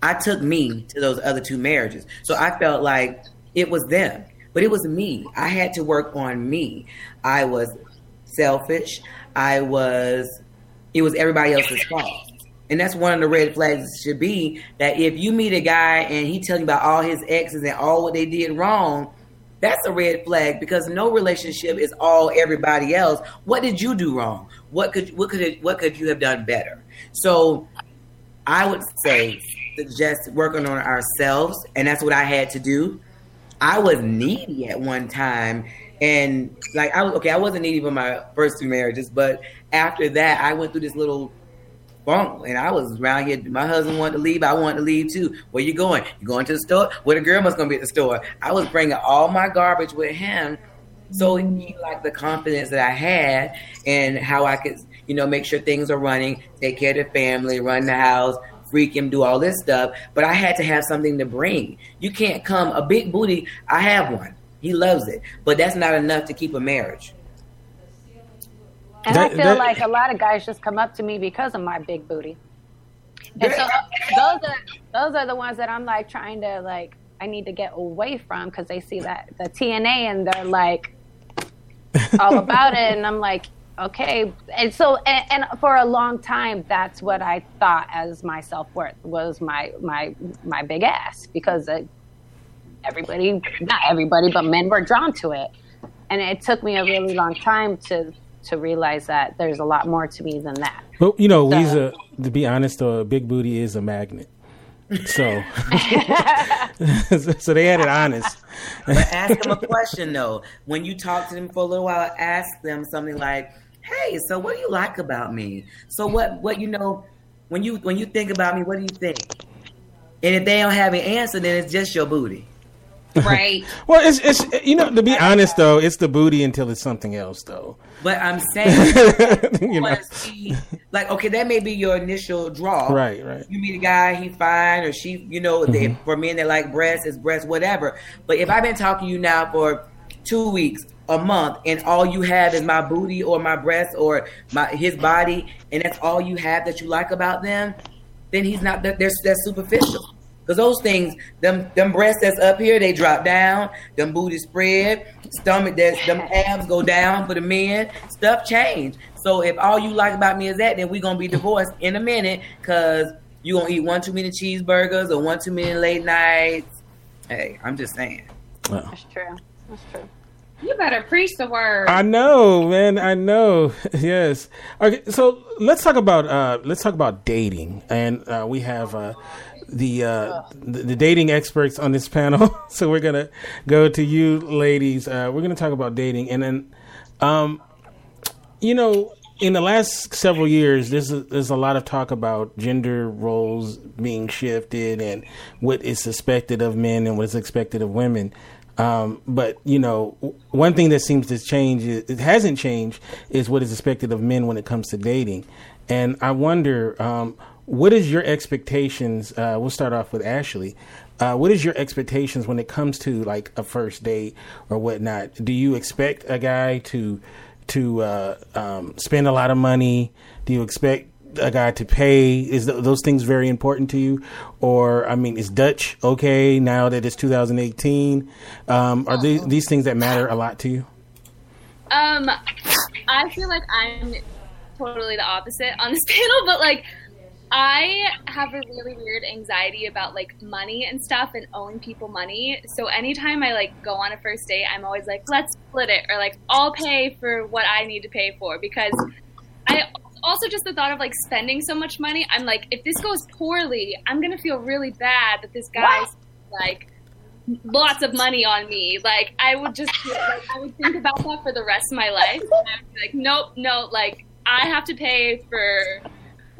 I 0.00 0.14
took 0.14 0.40
me 0.40 0.82
to 0.90 1.00
those 1.00 1.18
other 1.24 1.40
two 1.40 1.58
marriages. 1.58 2.06
So 2.22 2.36
I 2.36 2.56
felt 2.58 2.82
like 2.82 3.24
it 3.54 3.68
was 3.68 3.84
them, 3.86 4.24
but 4.52 4.62
it 4.62 4.70
was 4.70 4.86
me. 4.86 5.26
I 5.36 5.48
had 5.48 5.72
to 5.74 5.84
work 5.84 6.14
on 6.16 6.48
me. 6.48 6.86
I 7.24 7.44
was 7.44 7.74
selfish. 8.24 9.00
I 9.36 9.60
was, 9.60 10.40
it 10.94 11.02
was 11.02 11.14
everybody 11.14 11.52
else's 11.52 11.82
fault. 11.84 12.32
And 12.70 12.78
that's 12.78 12.94
one 12.94 13.12
of 13.12 13.20
the 13.20 13.28
red 13.28 13.54
flags 13.54 13.88
should 14.02 14.20
be 14.20 14.62
that 14.78 14.98
if 14.98 15.18
you 15.18 15.32
meet 15.32 15.52
a 15.52 15.60
guy 15.60 16.00
and 16.00 16.26
he 16.26 16.40
tells 16.40 16.60
you 16.60 16.64
about 16.64 16.82
all 16.82 17.02
his 17.02 17.22
exes 17.26 17.62
and 17.62 17.72
all 17.72 18.02
what 18.02 18.14
they 18.14 18.26
did 18.26 18.52
wrong, 18.56 19.12
that's 19.60 19.86
a 19.86 19.92
red 19.92 20.24
flag 20.24 20.60
because 20.60 20.86
no 20.88 21.10
relationship 21.10 21.78
is 21.78 21.92
all 21.98 22.30
everybody 22.34 22.94
else. 22.94 23.26
What 23.44 23.62
did 23.62 23.80
you 23.80 23.94
do 23.94 24.16
wrong? 24.16 24.48
What 24.70 24.92
could 24.92 25.16
what 25.16 25.30
could 25.30 25.40
it, 25.40 25.62
what 25.62 25.78
could 25.78 25.98
you 25.98 26.08
have 26.10 26.20
done 26.20 26.44
better? 26.44 26.82
So 27.12 27.66
I 28.46 28.66
would 28.66 28.82
say 29.04 29.40
suggest 29.76 30.30
working 30.32 30.66
on 30.66 30.78
ourselves, 30.78 31.56
and 31.74 31.88
that's 31.88 32.02
what 32.02 32.12
I 32.12 32.22
had 32.22 32.50
to 32.50 32.60
do. 32.60 33.00
I 33.60 33.78
was 33.78 34.00
needy 34.00 34.68
at 34.68 34.80
one 34.80 35.08
time, 35.08 35.64
and 36.00 36.56
like 36.74 36.94
I 36.94 37.02
was 37.02 37.14
okay, 37.14 37.30
I 37.30 37.36
wasn't 37.36 37.62
needy 37.62 37.80
for 37.80 37.90
my 37.90 38.22
first 38.34 38.58
two 38.60 38.68
marriages, 38.68 39.10
but 39.10 39.40
after 39.72 40.08
that, 40.10 40.40
I 40.42 40.52
went 40.54 40.72
through 40.72 40.82
this 40.82 40.94
little 40.94 41.32
and 42.08 42.56
I 42.56 42.70
was 42.72 42.98
around 42.98 43.26
here. 43.26 43.38
My 43.50 43.66
husband 43.66 43.98
wanted 43.98 44.12
to 44.12 44.18
leave, 44.18 44.42
I 44.42 44.54
wanted 44.54 44.76
to 44.76 44.82
leave 44.82 45.12
too. 45.12 45.34
Where 45.50 45.62
you 45.62 45.74
going? 45.74 46.04
You 46.20 46.26
going 46.26 46.46
to 46.46 46.54
the 46.54 46.58
store? 46.60 46.90
Where 47.04 47.18
the 47.18 47.22
girl 47.22 47.42
must 47.42 47.58
gonna 47.58 47.68
be 47.68 47.74
at 47.74 47.82
the 47.82 47.86
store? 47.86 48.22
I 48.40 48.50
was 48.50 48.66
bringing 48.68 48.94
all 48.94 49.28
my 49.28 49.50
garbage 49.50 49.92
with 49.92 50.16
him, 50.16 50.56
so 51.10 51.36
he 51.36 51.76
liked 51.82 52.04
the 52.04 52.10
confidence 52.10 52.70
that 52.70 52.80
I 52.80 52.92
had 52.92 53.58
and 53.86 54.18
how 54.18 54.46
I 54.46 54.56
could, 54.56 54.78
you 55.06 55.14
know, 55.14 55.26
make 55.26 55.44
sure 55.44 55.58
things 55.58 55.90
are 55.90 55.98
running, 55.98 56.42
take 56.62 56.78
care 56.78 56.98
of 56.98 57.06
the 57.06 57.12
family, 57.12 57.60
run 57.60 57.84
the 57.84 57.94
house, 57.94 58.36
freak 58.70 58.96
him, 58.96 59.10
do 59.10 59.22
all 59.22 59.38
this 59.38 59.56
stuff. 59.60 59.92
But 60.14 60.24
I 60.24 60.32
had 60.32 60.56
to 60.56 60.62
have 60.62 60.84
something 60.84 61.18
to 61.18 61.24
bring. 61.24 61.78
You 61.98 62.10
can't 62.10 62.44
come 62.44 62.68
a 62.72 62.82
big 62.82 63.12
booty. 63.12 63.46
I 63.68 63.80
have 63.80 64.12
one. 64.12 64.34
He 64.60 64.72
loves 64.72 65.06
it, 65.08 65.22
but 65.44 65.56
that's 65.58 65.76
not 65.76 65.94
enough 65.94 66.24
to 66.26 66.32
keep 66.34 66.54
a 66.54 66.60
marriage. 66.60 67.12
And 69.04 69.14
That- 69.16 69.26
I 69.32 69.34
feel 69.34 69.44
that- 69.44 69.58
like 69.58 69.80
a 69.80 69.88
lot 69.88 70.12
of 70.12 70.18
guys 70.18 70.44
just 70.44 70.60
come 70.60 70.78
up 70.78 70.94
to 70.96 71.02
me 71.02 71.18
because 71.18 71.54
of 71.54 71.60
my 71.62 71.78
big 71.78 72.06
booty. 72.08 72.36
And 73.40 73.52
so 73.52 73.66
those 74.16 74.40
are 74.42 74.56
those 74.92 75.14
are 75.14 75.26
the 75.26 75.34
ones 75.34 75.56
that 75.58 75.68
I'm 75.68 75.84
like 75.84 76.08
trying 76.08 76.40
to 76.40 76.60
like 76.60 76.96
I 77.20 77.26
need 77.26 77.46
to 77.46 77.52
get 77.52 77.72
away 77.74 78.18
from 78.18 78.46
because 78.46 78.66
they 78.66 78.80
see 78.80 79.00
that 79.00 79.28
the 79.38 79.44
TNA 79.44 80.10
and 80.10 80.26
they're 80.26 80.44
like 80.44 80.92
all 82.18 82.38
about 82.38 82.72
it 82.74 82.96
and 82.96 83.06
I'm 83.06 83.18
like 83.20 83.46
okay 83.78 84.32
and 84.56 84.72
so 84.72 84.96
and, 85.06 85.24
and 85.30 85.60
for 85.60 85.76
a 85.76 85.84
long 85.84 86.18
time 86.18 86.64
that's 86.68 87.00
what 87.02 87.22
I 87.22 87.44
thought 87.58 87.88
as 87.92 88.22
my 88.24 88.40
self 88.40 88.66
worth 88.74 88.96
was 89.02 89.40
my 89.40 89.72
my 89.80 90.14
my 90.44 90.62
big 90.62 90.82
ass 90.82 91.26
because 91.26 91.68
uh, 91.68 91.82
everybody 92.84 93.40
not 93.60 93.80
everybody 93.88 94.30
but 94.32 94.44
men 94.44 94.68
were 94.68 94.80
drawn 94.80 95.12
to 95.14 95.32
it 95.32 95.50
and 96.10 96.20
it 96.20 96.40
took 96.40 96.62
me 96.62 96.76
a 96.76 96.84
really 96.84 97.14
long 97.14 97.34
time 97.34 97.76
to 97.88 98.12
to 98.44 98.56
realize 98.56 99.06
that 99.06 99.36
there's 99.38 99.58
a 99.58 99.64
lot 99.64 99.86
more 99.86 100.06
to 100.06 100.22
me 100.22 100.38
than 100.40 100.54
that. 100.54 100.82
But 100.98 101.18
you 101.20 101.28
know, 101.28 101.48
So- 101.50 101.56
Lisa, 101.58 101.92
to 102.22 102.30
be 102.30 102.46
honest, 102.46 102.78
though, 102.78 103.00
a 103.00 103.04
big 103.04 103.28
booty 103.28 103.58
is 103.58 103.76
a 103.76 103.82
magnet. 103.82 104.28
So, 105.04 105.42
so 107.38 107.52
they 107.52 107.66
had 107.66 107.80
it 107.80 107.88
honest. 107.88 108.38
But 108.86 108.96
ask 109.12 109.38
them 109.42 109.52
a 109.52 109.56
question 109.66 110.14
though. 110.14 110.42
When 110.64 110.82
you 110.86 110.94
talk 110.96 111.28
to 111.28 111.34
them 111.34 111.50
for 111.50 111.62
a 111.62 111.66
little 111.66 111.84
while, 111.84 112.10
ask 112.18 112.62
them 112.62 112.86
something 112.86 113.18
like, 113.18 113.52
"Hey, 113.88 114.18
so 114.28 114.38
what 114.38 114.54
do 114.54 114.60
you 114.60 114.70
like 114.70 114.98
about 114.98 115.34
me? 115.34 115.64
So 115.88 116.06
what? 116.06 116.40
What 116.42 116.60
you 116.60 116.66
know? 116.68 117.04
When 117.48 117.62
you 117.62 117.76
when 117.78 117.96
you 117.96 118.06
think 118.06 118.30
about 118.30 118.56
me, 118.56 118.62
what 118.62 118.76
do 118.76 118.82
you 118.82 118.88
think?" 118.88 119.18
And 120.22 120.34
if 120.34 120.44
they 120.44 120.60
don't 120.60 120.72
have 120.72 120.94
an 120.94 121.00
answer, 121.00 121.38
then 121.40 121.62
it's 121.62 121.72
just 121.72 121.94
your 121.94 122.06
booty. 122.06 122.46
Right. 123.16 123.64
Well, 123.88 124.06
it's 124.06 124.18
it's 124.20 124.66
you 124.66 124.76
know 124.76 124.90
to 124.90 125.02
be 125.02 125.16
honest 125.18 125.56
though, 125.56 125.78
it's 125.78 125.96
the 125.96 126.08
booty 126.08 126.44
until 126.44 126.68
it's 126.70 126.82
something 126.82 127.16
else 127.16 127.42
though. 127.42 127.76
But 128.02 128.18
I'm 128.20 128.38
saying, 128.54 129.52
You 129.62 129.80
know. 129.80 129.96
see- 130.10 130.54
like, 130.92 131.10
okay, 131.10 131.28
that 131.28 131.46
may 131.46 131.60
be 131.60 131.72
your 131.72 131.96
initial 131.96 132.48
draw. 132.50 132.88
Right, 132.88 133.24
right. 133.24 133.44
You 133.48 133.60
meet 133.60 133.74
a 133.74 133.78
guy, 133.78 134.14
he's 134.14 134.34
fine, 134.36 134.84
or 134.84 134.92
she, 134.92 135.26
you 135.28 135.40
know, 135.40 135.66
Mm-hmm. 135.66 136.02
for 136.04 136.16
men 136.16 136.36
that 136.36 136.46
like 136.46 136.70
breasts, 136.72 137.06
it's 137.06 137.16
breasts, 137.18 137.46
whatever. 137.46 137.98
But 138.26 138.38
if 138.38 138.48
I've 138.50 138.62
been 138.62 138.74
talking 138.76 139.08
to 139.08 139.12
you 139.12 139.18
now 139.18 139.50
for 139.52 139.86
two 140.24 140.50
weeks, 140.50 140.82
a 141.08 141.18
month, 141.18 141.58
and 141.66 141.82
all 141.84 142.04
you 142.04 142.22
have 142.22 142.54
is 142.54 142.62
my 142.62 142.80
booty 142.82 143.22
or 143.22 143.38
my 143.38 143.56
breasts 143.56 143.94
or 143.96 144.28
my 144.52 144.66
his 144.66 144.96
body, 144.96 145.46
and 145.72 145.82
that's 145.82 145.98
all 146.00 146.20
you 146.20 146.36
have 146.36 146.64
that 146.66 146.80
you 146.80 146.86
like 146.88 147.10
about 147.10 147.42
them, 147.42 147.74
then 148.30 148.44
he's 148.44 148.60
not. 148.62 148.82
that- 148.82 148.98
They're 148.98 149.10
that's 149.24 149.44
superficial. 149.44 150.14
Because 150.44 150.56
those 150.56 150.80
things, 150.82 151.14
them 151.40 151.70
them 151.74 151.92
breasts 151.92 152.22
that's 152.22 152.38
up 152.40 152.58
here, 152.58 152.78
they 152.78 152.92
drop 152.94 153.22
down. 153.24 153.68
Them 153.96 154.12
booty 154.14 154.38
spread, 154.38 155.14
stomach, 155.40 155.76
that's 155.76 156.04
them 156.06 156.20
abs 156.32 156.66
go 156.66 156.80
down 156.82 157.26
for 157.26 157.34
the 157.34 157.40
men. 157.42 157.90
Stuff 158.08 158.46
change. 158.46 158.96
So 159.22 159.42
if 159.42 159.58
all 159.58 159.78
you 159.78 159.90
like 159.90 160.14
about 160.14 160.38
me 160.38 160.48
is 160.48 160.56
that, 160.56 160.76
then 160.78 160.88
we're 160.88 161.02
gonna 161.02 161.18
be 161.18 161.28
divorced 161.28 161.72
in 161.80 161.96
a 161.96 162.00
minute. 162.00 162.40
Cause 162.62 163.12
you 163.42 163.58
gonna 163.58 163.68
eat 163.68 163.80
one 163.80 164.00
too 164.00 164.12
many 164.14 164.30
cheeseburgers 164.30 165.10
or 165.10 165.22
one 165.22 165.38
too 165.38 165.52
many 165.52 165.74
late 165.74 166.04
nights. 166.04 166.82
Hey, 167.28 167.58
I'm 167.62 167.76
just 167.76 167.94
saying. 167.94 168.26
That's 168.70 169.04
true. 169.12 169.36
That's 169.68 169.82
true. 169.92 170.08
You 170.60 170.74
better 170.76 171.02
preach 171.02 171.36
the 171.36 171.46
word. 171.46 171.88
I 171.88 172.02
know, 172.02 172.68
man. 172.68 172.98
I 172.98 173.14
know. 173.14 173.72
yes. 173.98 174.48
Okay. 174.80 175.02
So 175.10 175.44
let's 175.60 175.82
talk 175.84 175.96
about 175.96 176.26
uh, 176.26 176.58
let's 176.64 176.82
talk 176.82 176.94
about 176.94 177.24
dating, 177.24 177.82
and 177.88 178.28
uh, 178.28 178.44
we 178.48 178.60
have 178.60 178.94
uh, 178.94 179.14
the, 179.68 180.04
uh, 180.04 180.42
the 180.54 180.82
the 180.82 180.96
dating 180.96 181.30
experts 181.30 181.78
on 181.78 181.92
this 181.92 182.08
panel. 182.08 182.56
so 182.68 182.90
we're 182.90 183.00
gonna 183.00 183.28
go 183.66 183.88
to 183.88 184.02
you, 184.02 184.40
ladies. 184.40 185.06
Uh, 185.06 185.30
we're 185.32 185.42
gonna 185.42 185.54
talk 185.54 185.72
about 185.72 185.94
dating, 185.94 186.30
and 186.30 186.42
then, 186.42 186.74
um, 187.20 187.62
you 188.60 188.74
know, 188.74 189.12
in 189.40 189.52
the 189.52 189.60
last 189.60 190.12
several 190.14 190.48
years, 190.48 190.90
there's 190.90 191.12
a, 191.12 191.20
there's 191.20 191.50
a 191.50 191.56
lot 191.56 191.76
of 191.76 191.84
talk 191.84 192.10
about 192.10 192.56
gender 192.58 193.08
roles 193.08 193.76
being 193.76 194.26
shifted 194.26 195.00
and 195.00 195.24
what 195.60 195.82
is 195.82 196.06
expected 196.06 196.60
of 196.60 196.74
men 196.74 197.06
and 197.06 197.16
what 197.16 197.24
is 197.24 197.34
expected 197.34 197.80
of 197.80 197.90
women. 197.90 198.32
Um, 198.78 199.20
but 199.26 199.58
you 199.64 199.78
know, 199.78 200.16
one 200.50 200.74
thing 200.74 200.88
that 200.90 201.00
seems 201.00 201.26
to 201.26 201.38
change, 201.38 201.84
it 201.84 202.18
hasn't 202.18 202.58
changed, 202.58 203.02
is 203.28 203.50
what 203.50 203.62
is 203.62 203.72
expected 203.72 204.12
of 204.12 204.22
men 204.22 204.46
when 204.46 204.56
it 204.56 204.64
comes 204.64 204.88
to 204.88 204.96
dating. 204.96 205.44
And 205.88 206.16
I 206.20 206.30
wonder, 206.30 207.00
um, 207.02 207.36
what 207.66 207.92
is 207.92 208.10
your 208.10 208.24
expectations? 208.24 209.32
Uh, 209.32 209.56
we'll 209.58 209.70
start 209.70 209.92
off 209.92 210.12
with 210.12 210.24
Ashley. 210.24 210.76
Uh, 211.20 211.34
what 211.34 211.50
is 211.50 211.64
your 211.64 211.76
expectations 211.76 212.46
when 212.46 212.58
it 212.58 212.68
comes 212.68 212.98
to 213.00 213.24
like 213.24 213.50
a 213.56 213.62
first 213.62 214.04
date 214.04 214.34
or 214.70 214.78
whatnot? 214.78 215.34
Do 215.34 215.52
you 215.52 215.74
expect 215.74 216.24
a 216.28 216.38
guy 216.38 216.78
to 216.78 217.20
to 217.68 218.02
uh, 218.02 218.38
um, 218.54 218.96
spend 218.96 219.26
a 219.26 219.32
lot 219.32 219.50
of 219.50 219.58
money? 219.58 220.12
Do 220.46 220.52
you 220.52 220.62
expect 220.62 221.10
a 221.40 221.50
guy 221.50 221.70
to 221.72 221.84
pay? 221.84 222.40
Is 222.40 222.66
th- 222.66 222.82
those 222.82 223.00
things 223.02 223.22
very 223.22 223.48
important 223.48 223.90
to 223.90 223.98
you? 223.98 224.22
Or 224.60 225.08
I 225.08 225.14
mean, 225.14 225.36
is 225.36 225.48
Dutch 225.48 225.96
okay 226.02 226.60
now 226.60 226.88
that 226.88 227.04
it's 227.04 227.16
2018? 227.16 228.30
Um, 228.68 229.06
are 229.08 229.20
these 229.20 229.44
these 229.46 229.68
things 229.68 229.84
that 229.84 229.96
matter 229.96 230.26
a 230.26 230.34
lot 230.34 230.58
to 230.60 230.68
you? 230.68 230.86
Um, 231.90 232.28
I 233.08 233.30
feel 233.30 233.48
like 233.48 233.62
I'm 233.72 234.14
totally 234.76 235.16
the 235.16 235.24
opposite 235.24 235.72
on 235.78 235.92
this 235.92 236.04
panel, 236.08 236.46
but 236.46 236.60
like 236.60 236.84
I 237.50 238.04
have 238.26 238.52
a 238.52 238.60
really 238.68 238.94
weird 238.96 239.24
anxiety 239.24 239.86
about 239.86 240.14
like 240.14 240.40
money 240.42 240.84
and 240.84 241.02
stuff 241.02 241.30
and 241.34 241.46
owing 241.54 241.78
people 241.78 242.08
money. 242.08 242.62
So 242.76 242.86
anytime 242.86 243.42
I 243.42 243.52
like 243.52 243.82
go 243.82 243.94
on 243.94 244.12
a 244.12 244.18
first 244.18 244.46
date, 244.48 244.66
I'm 244.72 244.84
always 244.84 245.06
like, 245.06 245.24
let's 245.28 245.56
split 245.68 245.88
it 245.88 246.04
or 246.10 246.18
like 246.18 246.38
I'll 246.50 246.72
pay 246.72 247.16
for 247.18 247.46
what 247.46 247.64
I 247.66 247.84
need 247.84 248.00
to 248.00 248.08
pay 248.08 248.36
for 248.38 248.58
because 248.58 248.92
I 249.66 249.84
also 250.28 250.48
just 250.48 250.64
the 250.64 250.72
thought 250.72 250.92
of 250.92 250.98
like 250.98 251.12
spending 251.26 251.60
so 251.60 251.74
much 251.74 251.98
money, 251.98 252.26
I'm 252.30 252.44
like, 252.44 252.66
if 252.70 252.84
this 252.84 252.96
goes 253.00 253.26
poorly, 253.32 253.96
I'm 254.06 254.20
gonna 254.20 254.38
feel 254.38 254.58
really 254.58 254.90
bad 254.92 255.40
that 255.42 255.52
this 255.52 255.68
guy's 255.70 256.14
like 256.52 256.88
lots 257.64 258.02
of 258.02 258.14
money 258.14 258.44
on 258.44 258.68
me. 258.68 258.98
Like 259.02 259.32
I 259.38 259.56
would 259.56 259.74
just 259.74 259.90
like 260.06 260.42
I 260.54 260.60
would 260.60 260.76
think 260.76 260.96
about 260.96 261.16
that 261.16 261.42
for 261.42 261.52
the 261.52 261.64
rest 261.64 261.86
of 261.90 261.96
my 261.96 262.10
life. 262.10 262.42
And 262.42 262.52
I 262.52 262.82
would 262.82 262.94
be 262.94 263.00
like, 263.00 263.14
nope, 263.14 263.52
no, 263.56 263.88
like 263.90 264.24
I 264.46 264.66
have 264.66 264.84
to 264.84 264.94
pay 264.94 265.38
for 265.48 266.02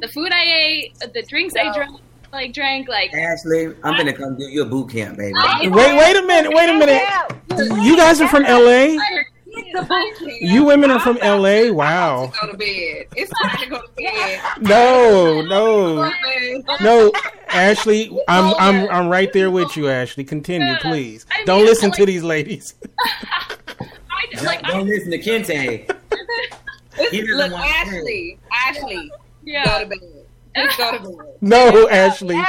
the 0.00 0.08
food 0.08 0.32
I 0.32 0.44
ate, 0.44 0.98
the 1.12 1.22
drinks 1.28 1.54
I 1.56 1.72
drank, 1.74 2.00
like 2.32 2.52
drank, 2.52 2.88
like 2.88 3.12
Ashley, 3.12 3.66
I'm 3.82 3.96
gonna 3.96 4.12
come 4.12 4.36
do 4.36 4.44
your 4.44 4.66
boot 4.66 4.90
camp, 4.90 5.18
baby. 5.18 5.34
Wait, 5.34 5.70
wait 5.70 6.16
a 6.16 6.26
minute, 6.26 6.52
wait 6.54 6.70
a 6.70 6.74
minute. 6.74 7.02
You 7.82 7.96
guys 7.96 8.20
are 8.20 8.28
from 8.28 8.44
LA. 8.44 8.96
You 10.40 10.64
women 10.64 10.90
are 10.90 11.00
from 11.00 11.18
LA. 11.18 11.70
Wow. 11.72 12.32
Go 12.40 12.52
to 12.52 12.56
bed. 12.56 13.06
It's 13.16 13.30
time 13.42 13.56
to 13.58 13.66
go 13.68 13.80
to 13.82 13.88
bed. 13.96 14.40
No, 14.60 15.42
no, 15.42 16.10
no, 16.80 17.12
Ashley. 17.48 18.10
I'm 18.28 18.54
I'm 18.58 18.88
I'm 18.90 19.08
right 19.08 19.32
there 19.32 19.50
with 19.50 19.76
you, 19.76 19.88
Ashley. 19.88 20.24
Continue, 20.24 20.76
please. 20.76 21.26
I 21.30 21.44
Don't 21.44 21.58
mean, 21.58 21.66
listen 21.66 21.92
to 21.92 22.06
these 22.06 22.22
ladies. 22.22 22.74
I, 23.00 24.44
like 24.44 24.62
Don't 24.62 24.86
listen 24.86 25.10
to 25.10 25.18
Kinte. 25.18 25.88
Look, 26.98 27.52
want 27.52 27.62
to 27.62 27.68
Ashley, 27.68 28.38
Ashley, 28.52 29.12
yeah. 29.44 29.64
go 29.64 29.84
to 29.84 29.86
bed. 29.86 30.26
Go 30.76 30.92
to 30.92 30.98
bed. 31.00 31.36
No, 31.40 31.88
Ashley. 31.88 32.40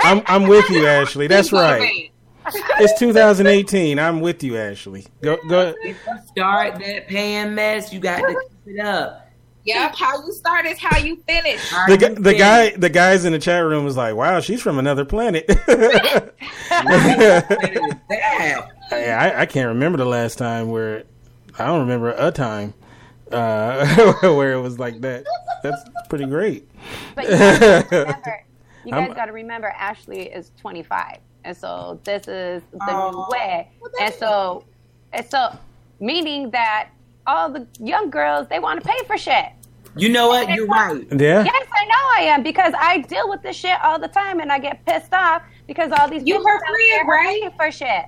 I'm 0.00 0.22
I'm 0.26 0.48
with 0.48 0.68
you, 0.70 0.86
Ashley. 0.86 1.26
That's 1.26 1.50
Just 1.50 1.52
go 1.52 1.58
to 1.58 1.82
right. 1.82 2.10
Bed. 2.54 2.80
It's 2.80 2.98
2018. 2.98 3.98
I'm 3.98 4.20
with 4.20 4.42
you, 4.42 4.56
Ashley. 4.56 5.06
Go 5.22 5.38
go. 5.48 5.74
If 5.82 5.96
you 6.06 6.18
start 6.26 6.78
that 6.80 7.08
paying 7.08 7.54
mess, 7.54 7.92
you 7.92 8.00
got 8.00 8.18
to 8.20 8.26
keep 8.64 8.76
it 8.76 8.80
up. 8.84 9.24
Yep, 9.64 9.96
how 9.96 10.24
you 10.24 10.32
start 10.32 10.64
is 10.64 10.78
how 10.78 10.96
you 10.98 11.16
finish. 11.28 11.60
The, 11.88 11.98
gu- 11.98 12.14
the 12.22 12.32
guy 12.34 12.70
the 12.70 12.88
guys 12.88 13.26
in 13.26 13.32
the 13.34 13.38
chat 13.38 13.62
room 13.64 13.84
was 13.84 13.96
like, 13.98 14.14
"Wow, 14.14 14.40
she's 14.40 14.62
from 14.62 14.78
another 14.78 15.04
planet." 15.04 15.44
That. 18.08 19.20
I, 19.20 19.42
I 19.42 19.46
can't 19.46 19.68
remember 19.68 19.98
the 19.98 20.04
last 20.06 20.38
time 20.38 20.68
where 20.70 21.04
I 21.58 21.66
don't 21.66 21.80
remember 21.80 22.10
a 22.16 22.30
time 22.30 22.72
uh, 23.30 24.12
where 24.22 24.52
it 24.54 24.60
was 24.60 24.78
like 24.78 25.00
that. 25.02 25.24
That's 25.62 25.82
pretty 26.08 26.26
great. 26.26 26.68
But 27.14 27.24
you 27.24 27.30
guys 27.36 27.58
gotta 27.60 27.86
remember, 27.90 28.44
you 28.84 28.92
I'm- 28.94 29.06
guys 29.08 29.16
got 29.16 29.26
to 29.26 29.32
remember, 29.32 29.66
Ashley 29.68 30.22
is 30.28 30.52
25, 30.60 31.18
and 31.44 31.56
so 31.56 32.00
this 32.04 32.28
is 32.28 32.62
the 32.72 32.78
Oh. 32.90 33.10
new 33.10 33.26
way, 33.30 33.70
and 34.00 34.14
so, 34.14 34.64
and 35.12 35.24
so, 35.26 35.56
meaning 36.00 36.50
that 36.50 36.90
all 37.26 37.50
the 37.50 37.66
young 37.78 38.10
girls 38.10 38.48
they 38.48 38.58
want 38.58 38.80
to 38.82 38.88
pay 38.88 38.96
for 39.06 39.18
shit. 39.18 39.46
You 39.96 40.10
know 40.10 40.28
what? 40.28 40.48
You're 40.50 40.66
right. 40.66 41.06
Yeah. 41.10 41.44
Yes, 41.44 41.66
I 41.74 41.84
know 41.86 42.04
I 42.18 42.20
am 42.32 42.42
because 42.42 42.72
I 42.78 42.98
deal 42.98 43.28
with 43.28 43.42
this 43.42 43.56
shit 43.56 43.78
all 43.82 43.98
the 43.98 44.08
time, 44.08 44.40
and 44.40 44.52
I 44.52 44.58
get 44.58 44.84
pissed 44.86 45.12
off 45.12 45.42
because 45.66 45.90
all 45.92 46.08
these 46.08 46.22
you 46.24 46.36
her 46.42 46.58
friend 46.60 47.08
right? 47.08 47.26
paying 47.40 47.50
for 47.56 47.70
shit. 47.72 48.04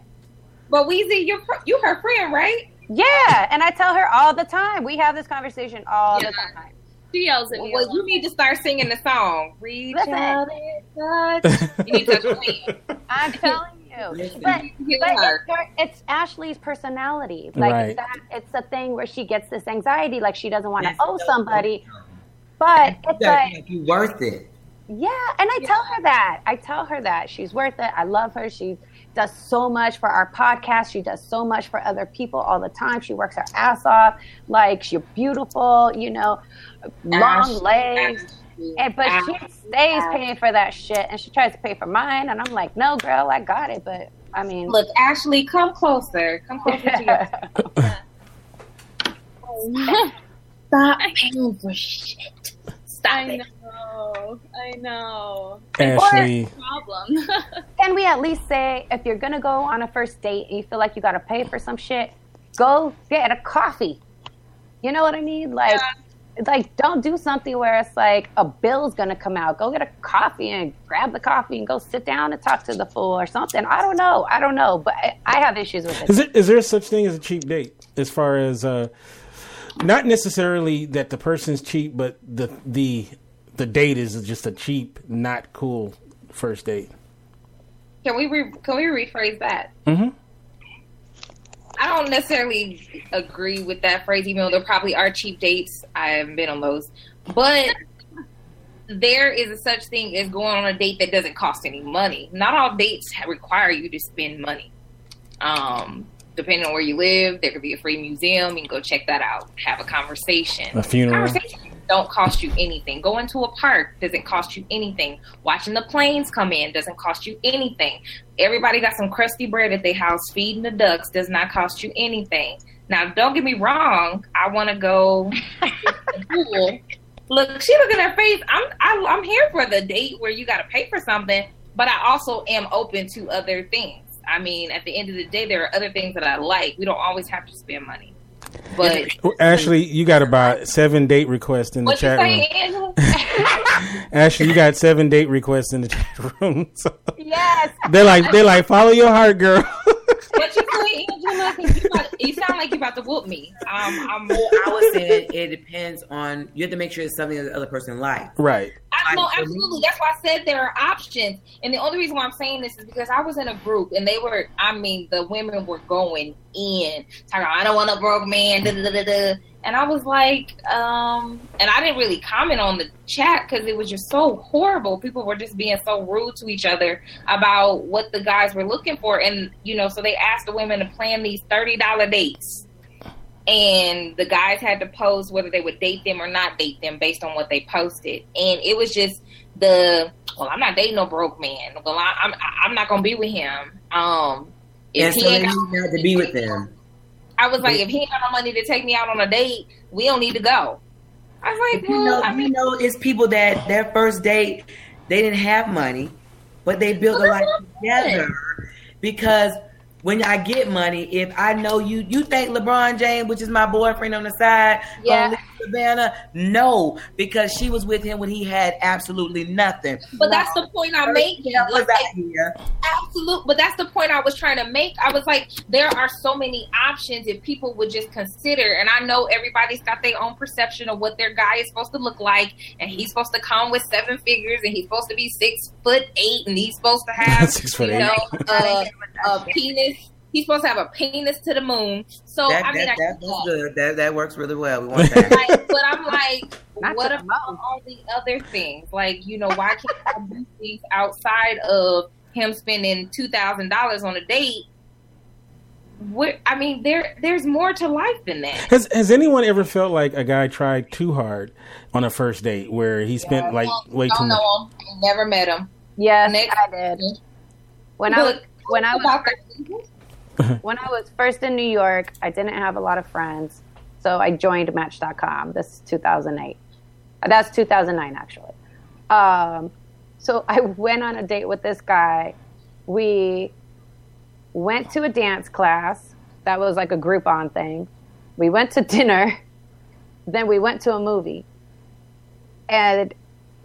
But 0.68 0.86
Weeza, 0.88 1.24
you 1.24 1.42
you 1.66 1.80
her 1.82 2.00
friend, 2.00 2.32
right? 2.32 2.64
Yeah, 2.88 3.46
and 3.50 3.62
I 3.62 3.70
tell 3.70 3.94
her 3.94 4.08
all 4.12 4.34
the 4.34 4.44
time. 4.44 4.84
We 4.84 4.96
have 4.98 5.14
this 5.14 5.26
conversation 5.26 5.84
all 5.90 6.20
Yeah. 6.20 6.28
the 6.30 6.34
time. 6.34 6.72
She 7.12 7.24
yells 7.26 7.52
at 7.52 7.60
me. 7.60 7.72
Well, 7.74 7.92
you 7.94 8.04
need 8.04 8.22
to 8.22 8.30
start 8.30 8.58
singing 8.58 8.88
the 8.88 8.96
song. 8.96 9.56
Reach 9.60 9.94
Listen. 9.96 10.14
out 10.14 10.48
and 10.52 11.42
touch. 11.44 11.70
You 11.86 11.92
need 11.94 12.06
to 12.06 12.18
touch 12.18 12.38
me. 12.38 12.66
I'm 13.08 13.32
telling 13.32 13.80
you. 13.88 14.08
Listen. 14.12 14.40
But, 14.42 14.62
but 14.78 15.10
it's, 15.10 15.20
her, 15.20 15.46
it's 15.78 16.02
Ashley's 16.08 16.58
personality. 16.58 17.50
Like 17.56 17.72
Right. 17.72 17.96
that, 17.96 18.16
it's 18.30 18.52
a 18.54 18.62
thing 18.62 18.92
where 18.92 19.06
she 19.06 19.24
gets 19.24 19.48
this 19.50 19.66
anxiety, 19.66 20.20
like 20.20 20.36
she 20.36 20.48
doesn't 20.50 20.70
want 20.70 20.86
to 20.86 20.94
owe 21.00 21.18
somebody. 21.26 21.84
But 22.58 22.92
You 23.04 23.10
it's 23.10 23.20
like, 23.22 23.52
like 23.54 23.70
you 23.70 23.84
worth 23.86 24.20
it. 24.22 24.48
yeah, 24.88 25.08
and 25.38 25.48
I 25.50 25.58
tell 25.64 25.82
her 25.82 26.02
that. 26.02 26.40
I 26.46 26.56
tell 26.56 26.84
her 26.84 27.00
that 27.00 27.28
she's 27.30 27.52
worth 27.54 27.74
it. 27.78 27.90
I 27.96 28.04
love 28.04 28.34
her. 28.34 28.48
She 28.50 28.76
does 29.14 29.34
so 29.34 29.68
much 29.68 29.98
for 29.98 30.08
our 30.08 30.30
podcast. 30.32 30.90
She 30.90 31.02
does 31.02 31.22
so 31.22 31.44
much 31.44 31.68
for 31.68 31.84
other 31.84 32.06
people 32.06 32.40
all 32.40 32.60
the 32.60 32.68
time. 32.68 33.00
She 33.00 33.14
works 33.14 33.36
her 33.36 33.44
ass 33.54 33.84
off. 33.84 34.20
Like 34.48 34.82
she's 34.82 35.00
beautiful, 35.14 35.92
you 35.94 36.10
know, 36.10 36.40
long 37.04 37.52
legs. 37.62 38.36
And, 38.78 38.94
but 38.94 39.08
she 39.24 39.34
stays 39.48 40.02
paying 40.12 40.36
for 40.36 40.52
that 40.52 40.74
shit, 40.74 41.06
and 41.08 41.18
she 41.18 41.30
tries 41.30 41.52
to 41.52 41.58
pay 41.58 41.74
for 41.74 41.86
mine, 41.86 42.28
and 42.28 42.40
I'm 42.42 42.52
like, 42.52 42.76
no, 42.76 42.98
girl, 42.98 43.30
I 43.30 43.40
got 43.40 43.70
it. 43.70 43.84
But 43.84 44.10
I 44.34 44.42
mean, 44.42 44.68
Look, 44.68 44.86
Ashley, 44.98 45.44
come 45.44 45.72
closer. 45.72 46.42
Come 46.46 46.60
closer 46.60 46.90
to 46.90 47.04
your. 47.04 47.28
Stop 50.68 51.00
paying 51.14 51.54
for 51.54 51.72
shit. 51.72 52.52
Stop 52.84 53.28
it. 53.28 53.46
Know. 53.90 54.40
I 54.54 54.76
know. 54.78 55.60
Ashley. 55.78 56.48
Problem. 56.56 57.26
can 57.78 57.94
we 57.94 58.04
at 58.04 58.20
least 58.20 58.46
say 58.48 58.86
if 58.90 59.04
you're 59.04 59.16
gonna 59.16 59.40
go 59.40 59.48
on 59.48 59.82
a 59.82 59.88
first 59.88 60.20
date 60.22 60.46
and 60.48 60.56
you 60.56 60.62
feel 60.62 60.78
like 60.78 60.96
you 60.96 61.02
gotta 61.02 61.20
pay 61.20 61.44
for 61.44 61.58
some 61.58 61.76
shit, 61.76 62.12
go 62.56 62.94
get 63.08 63.30
a 63.30 63.36
coffee. 63.36 64.00
You 64.82 64.92
know 64.92 65.02
what 65.02 65.14
I 65.14 65.20
mean? 65.20 65.52
Like, 65.52 65.80
like 66.46 66.74
don't 66.76 67.02
do 67.02 67.16
something 67.16 67.58
where 67.58 67.78
it's 67.80 67.96
like 67.96 68.30
a 68.36 68.44
bill's 68.44 68.94
gonna 68.94 69.16
come 69.16 69.36
out. 69.36 69.58
Go 69.58 69.70
get 69.70 69.82
a 69.82 69.88
coffee 70.00 70.50
and 70.50 70.72
grab 70.86 71.12
the 71.12 71.20
coffee 71.20 71.58
and 71.58 71.66
go 71.66 71.78
sit 71.78 72.04
down 72.04 72.32
and 72.32 72.40
talk 72.40 72.64
to 72.64 72.74
the 72.74 72.86
fool 72.86 73.18
or 73.18 73.26
something. 73.26 73.64
I 73.64 73.82
don't 73.82 73.96
know. 73.96 74.26
I 74.30 74.40
don't 74.40 74.54
know, 74.54 74.78
but 74.78 74.94
I, 74.94 75.18
I 75.26 75.40
have 75.40 75.56
issues 75.56 75.84
with 75.84 76.02
it. 76.02 76.10
Is 76.10 76.18
it 76.18 76.36
is 76.36 76.46
there 76.46 76.62
such 76.62 76.88
thing 76.88 77.06
as 77.06 77.14
a 77.14 77.18
cheap 77.18 77.46
date? 77.46 77.74
As 77.96 78.08
far 78.08 78.36
as 78.38 78.64
uh, 78.64 78.88
not 79.82 80.06
necessarily 80.06 80.86
that 80.86 81.10
the 81.10 81.18
person's 81.18 81.62
cheap, 81.62 81.96
but 81.96 82.18
the 82.26 82.50
the 82.64 83.06
the 83.60 83.66
date 83.66 83.98
is 83.98 84.22
just 84.26 84.46
a 84.46 84.50
cheap, 84.52 84.98
not 85.06 85.52
cool 85.52 85.92
first 86.32 86.64
date. 86.64 86.88
Can 88.04 88.16
we 88.16 88.26
re- 88.26 88.50
can 88.62 88.76
we 88.76 88.84
rephrase 88.84 89.38
that? 89.40 89.72
Mhm. 89.86 90.14
I 91.78 91.88
don't 91.88 92.08
necessarily 92.08 93.04
agree 93.12 93.62
with 93.62 93.82
that 93.82 94.06
phrase, 94.06 94.26
even 94.26 94.42
though 94.42 94.50
there 94.50 94.64
probably 94.64 94.94
are 94.94 95.10
cheap 95.10 95.40
dates. 95.40 95.84
I 95.94 96.12
haven't 96.12 96.36
been 96.36 96.48
on 96.48 96.62
those, 96.62 96.90
but 97.34 97.74
there 98.86 99.30
is 99.30 99.50
a 99.50 99.58
such 99.58 99.84
thing 99.88 100.16
as 100.16 100.30
going 100.30 100.46
on 100.56 100.64
a 100.64 100.72
date 100.72 100.98
that 101.00 101.12
doesn't 101.12 101.34
cost 101.34 101.66
any 101.66 101.82
money. 101.82 102.30
Not 102.32 102.54
all 102.54 102.76
dates 102.76 103.12
require 103.28 103.70
you 103.70 103.90
to 103.90 104.00
spend 104.00 104.40
money. 104.40 104.72
Um, 105.42 106.06
depending 106.34 106.66
on 106.66 106.72
where 106.72 106.80
you 106.80 106.96
live, 106.96 107.42
there 107.42 107.50
could 107.52 107.60
be 107.62 107.74
a 107.74 107.78
free 107.78 108.00
museum. 108.00 108.56
You 108.56 108.62
can 108.62 108.68
go 108.68 108.80
check 108.80 109.06
that 109.06 109.20
out. 109.20 109.50
Have 109.66 109.80
a 109.80 109.84
conversation. 109.84 110.78
A 110.78 110.82
funeral. 110.82 111.26
Conversations 111.26 111.69
don't 111.90 112.08
cost 112.08 112.40
you 112.40 112.52
anything. 112.52 113.00
Going 113.00 113.26
to 113.26 113.40
a 113.40 113.48
park 113.56 113.98
doesn't 114.00 114.24
cost 114.24 114.56
you 114.56 114.64
anything. 114.70 115.18
Watching 115.42 115.74
the 115.74 115.82
planes 115.82 116.30
come 116.30 116.52
in 116.52 116.72
doesn't 116.72 116.96
cost 116.96 117.26
you 117.26 117.38
anything. 117.42 118.00
Everybody 118.38 118.80
got 118.80 118.94
some 118.94 119.10
crusty 119.10 119.46
bread 119.46 119.72
at 119.72 119.82
their 119.82 119.94
house. 119.94 120.30
Feeding 120.30 120.62
the 120.62 120.70
ducks 120.70 121.10
does 121.10 121.28
not 121.28 121.50
cost 121.50 121.82
you 121.82 121.92
anything. 121.96 122.60
Now, 122.88 123.12
don't 123.12 123.34
get 123.34 123.42
me 123.42 123.54
wrong. 123.54 124.24
I 124.36 124.48
want 124.48 124.70
to 124.70 124.76
go 124.76 125.32
pool. 126.30 126.78
Look, 127.28 127.60
she 127.60 127.76
look 127.78 127.92
at 127.92 128.10
her 128.10 128.16
face. 128.16 128.40
I'm 128.48 128.70
I, 128.80 129.04
I'm 129.08 129.24
here 129.24 129.48
for 129.50 129.66
the 129.66 129.80
date 129.80 130.20
where 130.20 130.30
you 130.30 130.46
got 130.46 130.58
to 130.58 130.68
pay 130.68 130.88
for 130.88 131.00
something, 131.00 131.48
but 131.74 131.88
I 131.88 132.06
also 132.06 132.44
am 132.46 132.68
open 132.70 133.08
to 133.08 133.28
other 133.30 133.64
things. 133.64 134.06
I 134.28 134.38
mean, 134.38 134.70
at 134.70 134.84
the 134.84 134.96
end 134.96 135.08
of 135.08 135.16
the 135.16 135.26
day, 135.26 135.46
there 135.46 135.64
are 135.64 135.74
other 135.74 135.90
things 135.90 136.14
that 136.14 136.24
I 136.24 136.36
like. 136.36 136.76
We 136.78 136.84
don't 136.84 136.98
always 136.98 137.26
have 137.28 137.46
to 137.46 137.56
spend 137.56 137.84
money. 137.84 138.14
But 138.76 139.08
Ashley, 139.38 139.82
you 139.84 140.04
got 140.04 140.22
about 140.22 140.66
seven 140.68 141.06
date 141.06 141.28
requests 141.28 141.76
in 141.76 141.84
the 141.84 141.94
chat 141.96 142.18
say, 142.18 142.70
room. 142.72 142.94
Ashley, 144.12 144.46
you 144.46 144.54
got 144.54 144.76
seven 144.76 145.08
date 145.08 145.28
requests 145.28 145.72
in 145.72 145.80
the 145.82 145.88
chat 145.88 146.40
room. 146.40 146.70
So 146.76 146.94
Yes. 147.18 147.70
they're 147.90 148.04
like, 148.04 148.30
they're 148.32 148.44
like, 148.44 148.66
follow 148.66 148.90
your 148.90 149.08
heart, 149.08 149.38
girl. 149.38 149.62
what 149.62 150.56
you 150.56 150.62
say, 150.72 151.06
Angela? 151.12 151.54
You, 151.58 151.88
about, 151.92 152.20
you 152.20 152.32
sound 152.34 152.58
like 152.58 152.70
you're 152.70 152.76
about 152.78 152.96
to 152.96 153.02
whoop 153.02 153.26
me. 153.26 153.52
Um, 153.62 153.98
I'm. 154.10 154.30
I 154.30 154.64
was 154.68 154.92
saying 154.94 155.28
it 155.32 155.48
depends 155.48 156.02
on. 156.10 156.48
You 156.54 156.64
have 156.64 156.70
to 156.70 156.76
make 156.76 156.92
sure 156.92 157.04
it's 157.04 157.16
something 157.16 157.36
that 157.38 157.44
the 157.44 157.54
other 157.56 157.66
person 157.66 157.98
likes. 158.00 158.38
right. 158.38 158.72
I, 159.06 159.14
no, 159.14 159.28
absolutely. 159.36 159.80
That's 159.82 159.98
why 159.98 160.12
I 160.16 160.20
said 160.26 160.46
there 160.46 160.62
are 160.62 160.74
options. 160.78 161.40
And 161.62 161.72
the 161.72 161.78
only 161.78 161.98
reason 161.98 162.16
why 162.16 162.24
I'm 162.24 162.32
saying 162.32 162.62
this 162.62 162.76
is 162.78 162.84
because 162.84 163.08
I 163.10 163.20
was 163.20 163.38
in 163.38 163.48
a 163.48 163.54
group 163.56 163.92
and 163.92 164.06
they 164.06 164.18
were, 164.18 164.48
I 164.58 164.76
mean, 164.76 165.08
the 165.10 165.26
women 165.26 165.66
were 165.66 165.78
going 165.80 166.34
in. 166.54 167.04
Talking, 167.30 167.46
I 167.48 167.64
don't 167.64 167.76
want 167.76 167.90
a 167.90 168.00
broke 168.00 168.26
man. 168.26 168.64
Da, 168.64 168.72
da, 168.72 169.04
da. 169.04 169.34
And 169.62 169.76
I 169.76 169.86
was 169.86 170.04
like, 170.04 170.52
um, 170.72 171.38
and 171.58 171.68
I 171.68 171.80
didn't 171.80 171.98
really 171.98 172.20
comment 172.20 172.60
on 172.60 172.78
the 172.78 172.88
chat 173.06 173.46
because 173.48 173.66
it 173.66 173.76
was 173.76 173.90
just 173.90 174.08
so 174.10 174.36
horrible. 174.36 174.98
People 174.98 175.26
were 175.26 175.36
just 175.36 175.56
being 175.56 175.78
so 175.84 176.02
rude 176.02 176.36
to 176.36 176.48
each 176.48 176.64
other 176.64 177.02
about 177.28 177.84
what 177.84 178.10
the 178.10 178.22
guys 178.22 178.54
were 178.54 178.64
looking 178.64 178.96
for. 178.96 179.20
And, 179.20 179.50
you 179.62 179.76
know, 179.76 179.88
so 179.88 180.00
they 180.00 180.16
asked 180.16 180.46
the 180.46 180.52
women 180.52 180.78
to 180.78 180.86
plan 180.86 181.22
these 181.22 181.42
$30 181.42 182.10
dates 182.10 182.66
and 183.46 184.16
the 184.16 184.24
guys 184.26 184.60
had 184.60 184.80
to 184.80 184.86
post 184.86 185.32
whether 185.32 185.50
they 185.50 185.60
would 185.60 185.80
date 185.80 186.04
them 186.04 186.20
or 186.20 186.26
not 186.28 186.58
date 186.58 186.80
them 186.82 186.98
based 186.98 187.24
on 187.24 187.34
what 187.34 187.48
they 187.48 187.66
posted 187.70 188.22
and 188.36 188.60
it 188.62 188.76
was 188.76 188.92
just 188.92 189.22
the 189.56 190.10
well 190.38 190.48
i'm 190.50 190.60
not 190.60 190.76
dating 190.76 190.94
no 190.96 191.06
broke 191.06 191.40
man 191.40 191.72
well 191.84 191.98
I, 191.98 192.12
i'm 192.22 192.34
i'm 192.62 192.74
not 192.74 192.88
gonna 192.88 193.02
be 193.02 193.14
with 193.14 193.30
him 193.30 193.80
um 193.92 194.52
And 194.94 195.06
if 195.08 195.14
so 195.14 195.20
he 195.28 195.34
ain't 195.36 195.44
got, 195.44 195.54
not 195.72 195.90
to 195.96 196.02
be 196.02 196.16
with 196.16 196.32
them. 196.32 196.74
i 197.38 197.48
was 197.48 197.60
like 197.60 197.78
if 197.80 197.88
he 197.88 198.00
ain't 198.00 198.10
got 198.10 198.20
no 198.20 198.30
money 198.30 198.52
to 198.52 198.64
take 198.64 198.84
me 198.84 198.94
out 198.94 199.08
on 199.08 199.20
a 199.20 199.28
date 199.28 199.66
we 199.90 200.04
don't 200.04 200.20
need 200.20 200.34
to 200.34 200.42
go 200.42 200.78
i 201.42 201.50
was 201.52 201.74
like 201.74 201.82
You 201.82 201.88
well 201.90 202.04
know, 202.04 202.22
i 202.22 202.34
you 202.36 202.50
know, 202.50 202.74
it's 202.74 202.96
people 202.98 203.26
that 203.28 203.66
their 203.68 203.90
first 203.92 204.22
date 204.22 204.64
they 205.08 205.22
didn't 205.22 205.40
have 205.40 205.66
money, 205.68 206.08
but 206.64 206.78
they 206.78 206.92
built 206.92 207.18
Well, 207.18 207.26
a 207.28 207.30
life 207.30 207.44
what 207.46 207.62
I'm 207.62 207.66
saying. 207.82 208.18
together. 208.20 208.34
Because 209.00 209.54
when 210.02 210.22
I 210.22 210.36
get 210.36 210.70
money, 210.70 211.04
if 211.14 211.32
I 211.36 211.54
know 211.54 211.78
you, 211.78 212.06
you 212.08 212.22
think 212.22 212.50
LeBron 212.50 212.98
James, 212.98 213.28
which 213.28 213.42
is 213.42 213.48
my 213.48 213.66
boyfriend 213.66 214.14
on 214.14 214.22
the 214.22 214.30
side, 214.30 214.82
Yeah. 215.02 215.34
Gonna 215.60 215.72
leave 215.72 215.74
Savannah? 215.74 216.14
No, 216.34 216.98
because 217.16 217.52
she 217.52 217.70
was 217.70 217.86
with 217.86 218.02
him 218.02 218.18
when 218.18 218.28
he 218.30 218.44
had 218.44 218.74
absolutely 218.82 219.44
nothing. 219.44 219.98
but 220.18 220.30
that's 220.30 220.52
the 220.54 220.68
point 220.68 220.94
i'm 220.94 221.12
making 221.12 221.52
That 221.52 221.70
was 221.70 221.86
Like. 221.86 222.44
Absolute, 222.82 223.46
but 223.46 223.56
that's 223.56 223.76
the 223.76 223.86
point 223.86 224.10
I 224.10 224.20
was 224.20 224.34
trying 224.36 224.56
to 224.58 224.70
make. 224.70 224.94
I 225.02 225.12
was 225.12 225.24
like, 225.26 225.50
there 225.68 225.88
are 225.88 226.08
so 226.22 226.34
many 226.34 226.68
options 226.88 227.26
if 227.26 227.42
people 227.42 227.74
would 227.74 227.90
just 227.90 228.12
consider. 228.12 228.74
And 228.74 228.88
I 228.88 229.04
know 229.04 229.26
everybody's 229.26 229.82
got 229.82 230.02
their 230.02 230.20
own 230.20 230.34
perception 230.36 230.88
of 230.88 230.98
what 230.98 231.18
their 231.18 231.34
guy 231.34 231.56
is 231.56 231.68
supposed 231.68 231.92
to 231.92 231.98
look 231.98 232.20
like, 232.20 232.52
and 232.78 232.90
he's 232.90 233.08
supposed 233.08 233.32
to 233.34 233.40
come 233.40 233.70
with 233.70 233.82
seven 233.90 234.18
figures, 234.18 234.60
and 234.64 234.72
he's 234.72 234.84
supposed 234.84 235.08
to 235.10 235.16
be 235.16 235.28
six 235.28 235.72
foot 235.82 236.04
eight, 236.16 236.46
and 236.46 236.56
he's 236.58 236.76
supposed 236.76 237.04
to 237.06 237.12
have, 237.12 237.50
Six 237.60 237.74
foot 237.74 237.88
you 237.88 237.94
eight. 237.96 237.98
know, 238.00 238.14
a, 238.48 238.86
a 239.26 239.44
penis. 239.46 240.09
He's 240.32 240.44
supposed 240.44 240.62
to 240.62 240.68
have 240.68 240.78
a 240.78 240.86
penis 240.90 241.38
to 241.40 241.54
the 241.54 241.60
moon. 241.60 242.04
So 242.24 242.48
That, 242.48 242.64
I 242.64 242.72
mean, 242.72 242.86
that, 242.86 242.92
I 242.92 242.94
that, 242.96 243.20
that's 243.20 243.26
that. 243.26 243.42
good. 243.46 243.74
That 243.74 243.96
that 243.96 244.14
works 244.14 244.36
really 244.36 244.54
well. 244.54 244.82
We 244.82 244.88
want 244.94 245.10
that. 245.10 245.30
Like, 245.30 245.66
but 245.68 245.80
I'm 245.84 246.04
like, 246.04 246.58
Not 246.80 246.96
what 246.96 247.12
about 247.12 247.26
promote. 247.46 247.58
all 247.64 247.82
the 247.84 247.98
other 248.16 248.38
things? 248.46 248.92
Like, 248.92 249.26
you 249.26 249.38
know, 249.38 249.48
why 249.48 249.70
can't 249.70 250.06
I 250.06 250.20
do 250.32 250.46
things 250.58 250.80
outside 250.92 251.58
of 251.68 252.10
him 252.32 252.52
spending 252.54 253.08
two 253.08 253.28
thousand 253.28 253.70
dollars 253.70 254.04
on 254.04 254.16
a 254.16 254.24
date? 254.24 254.64
What 256.10 256.38
I 256.46 256.54
mean, 256.54 256.82
there 256.82 257.16
there's 257.20 257.44
more 257.44 257.74
to 257.74 257.86
life 257.88 258.24
than 258.24 258.40
that. 258.40 258.54
Has 258.70 258.88
Has 258.92 259.10
anyone 259.10 259.44
ever 259.44 259.64
felt 259.64 259.92
like 259.92 260.14
a 260.14 260.24
guy 260.24 260.48
tried 260.48 260.90
too 260.90 261.12
hard 261.12 261.52
on 261.92 262.04
a 262.04 262.10
first 262.10 262.42
date 262.42 262.72
where 262.72 263.02
he 263.02 263.18
spent 263.18 263.52
like 263.52 263.68
Well, 263.68 263.84
way 263.88 264.08
don't 264.08 264.16
too 264.16 264.24
much? 264.26 264.38
know 264.38 264.64
him. 264.64 264.70
I 264.80 265.06
never 265.08 265.26
met 265.26 265.48
him. 265.48 265.68
Yes, 265.98 266.32
Next. 266.32 266.56
I 266.56 266.70
did. 266.96 267.00
When 267.98 268.14
I 268.14 268.22
was 268.22 268.40
when 268.70 268.84
I 268.86 268.94
was 268.94 269.02
about 269.04 269.26
that. 269.26 269.89
when 270.62 270.78
I 270.78 270.86
was 270.90 271.10
first 271.16 271.42
in 271.42 271.56
New 271.56 271.68
York, 271.68 272.12
I 272.22 272.30
didn't 272.30 272.54
have 272.54 272.76
a 272.76 272.80
lot 272.80 272.98
of 272.98 273.06
friends, 273.06 273.62
so 274.00 274.18
I 274.18 274.30
joined 274.30 274.72
Match.com. 274.74 275.52
This 275.52 275.74
is 275.74 275.78
2008. 275.86 276.56
Uh, 277.22 277.28
That's 277.28 277.54
2009, 277.54 278.16
actually. 278.16 278.54
Um, 279.10 279.70
so 280.18 280.44
I 280.48 280.60
went 280.60 281.02
on 281.02 281.16
a 281.16 281.22
date 281.22 281.46
with 281.46 281.62
this 281.62 281.80
guy. 281.80 282.34
We 282.86 283.52
went 284.52 284.90
to 284.92 285.02
a 285.02 285.08
dance 285.08 285.48
class. 285.48 286.14
That 286.44 286.58
was 286.58 286.76
like 286.76 286.92
a 286.92 286.96
Groupon 286.96 287.52
thing. 287.52 287.88
We 288.36 288.50
went 288.50 288.70
to 288.72 288.80
dinner. 288.82 289.38
Then 290.26 290.46
we 290.46 290.60
went 290.60 290.82
to 290.82 290.94
a 290.94 291.00
movie. 291.00 291.44
And 292.68 293.12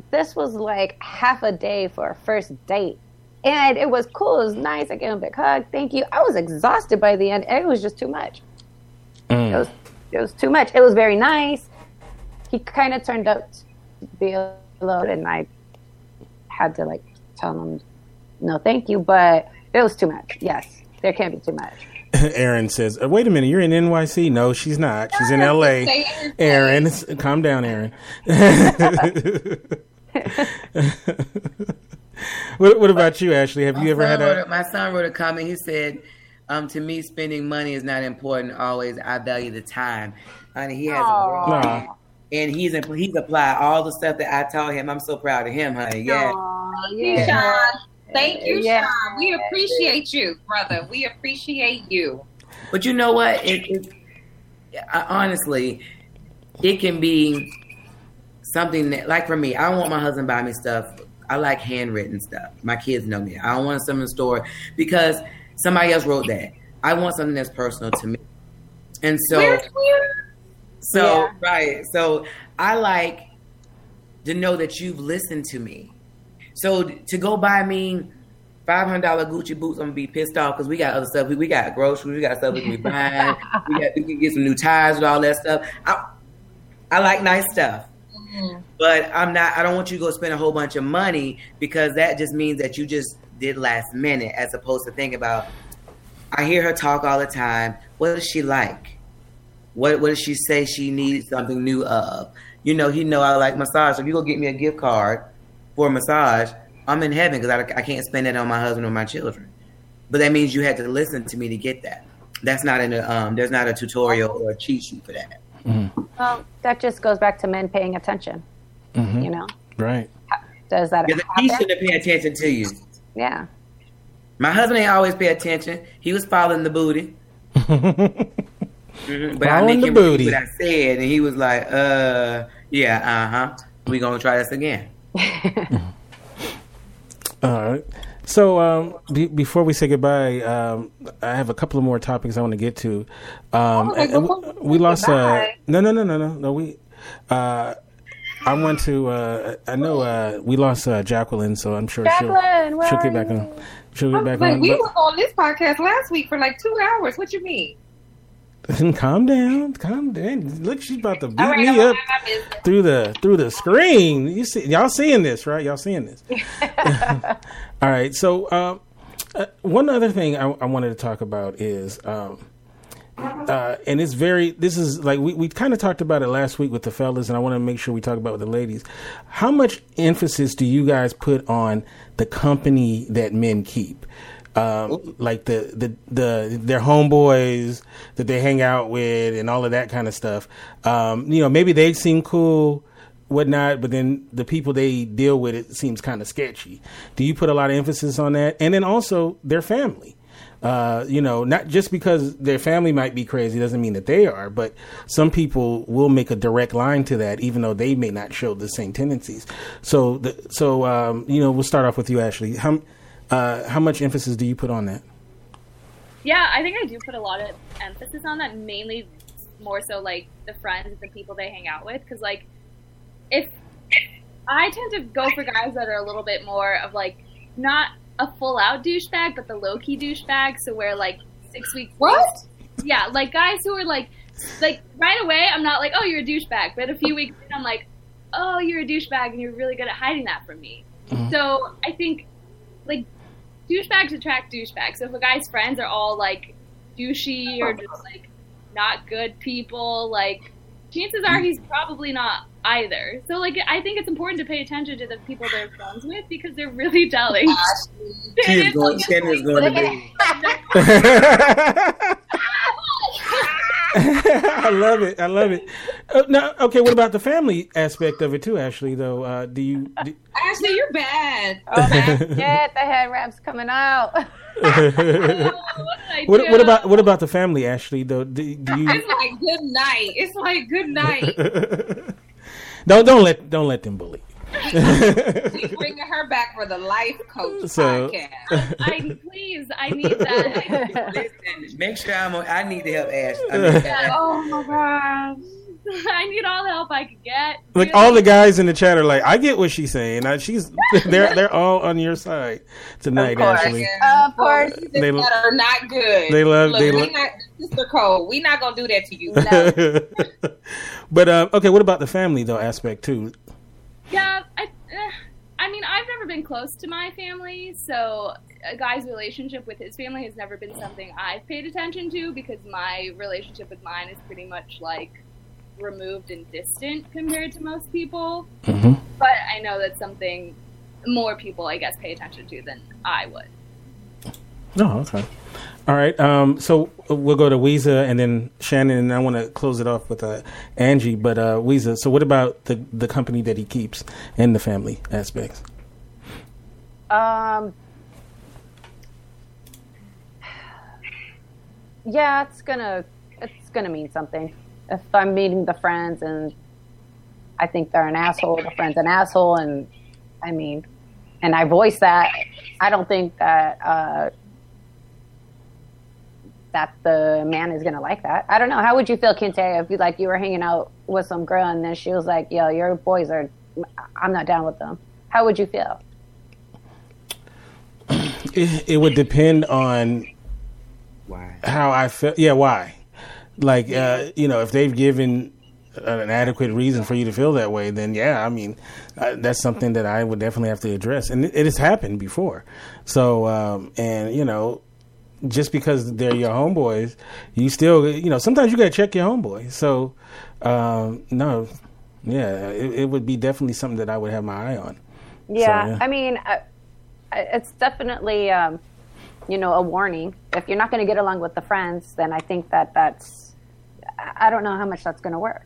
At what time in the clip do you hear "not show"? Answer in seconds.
208.10-208.56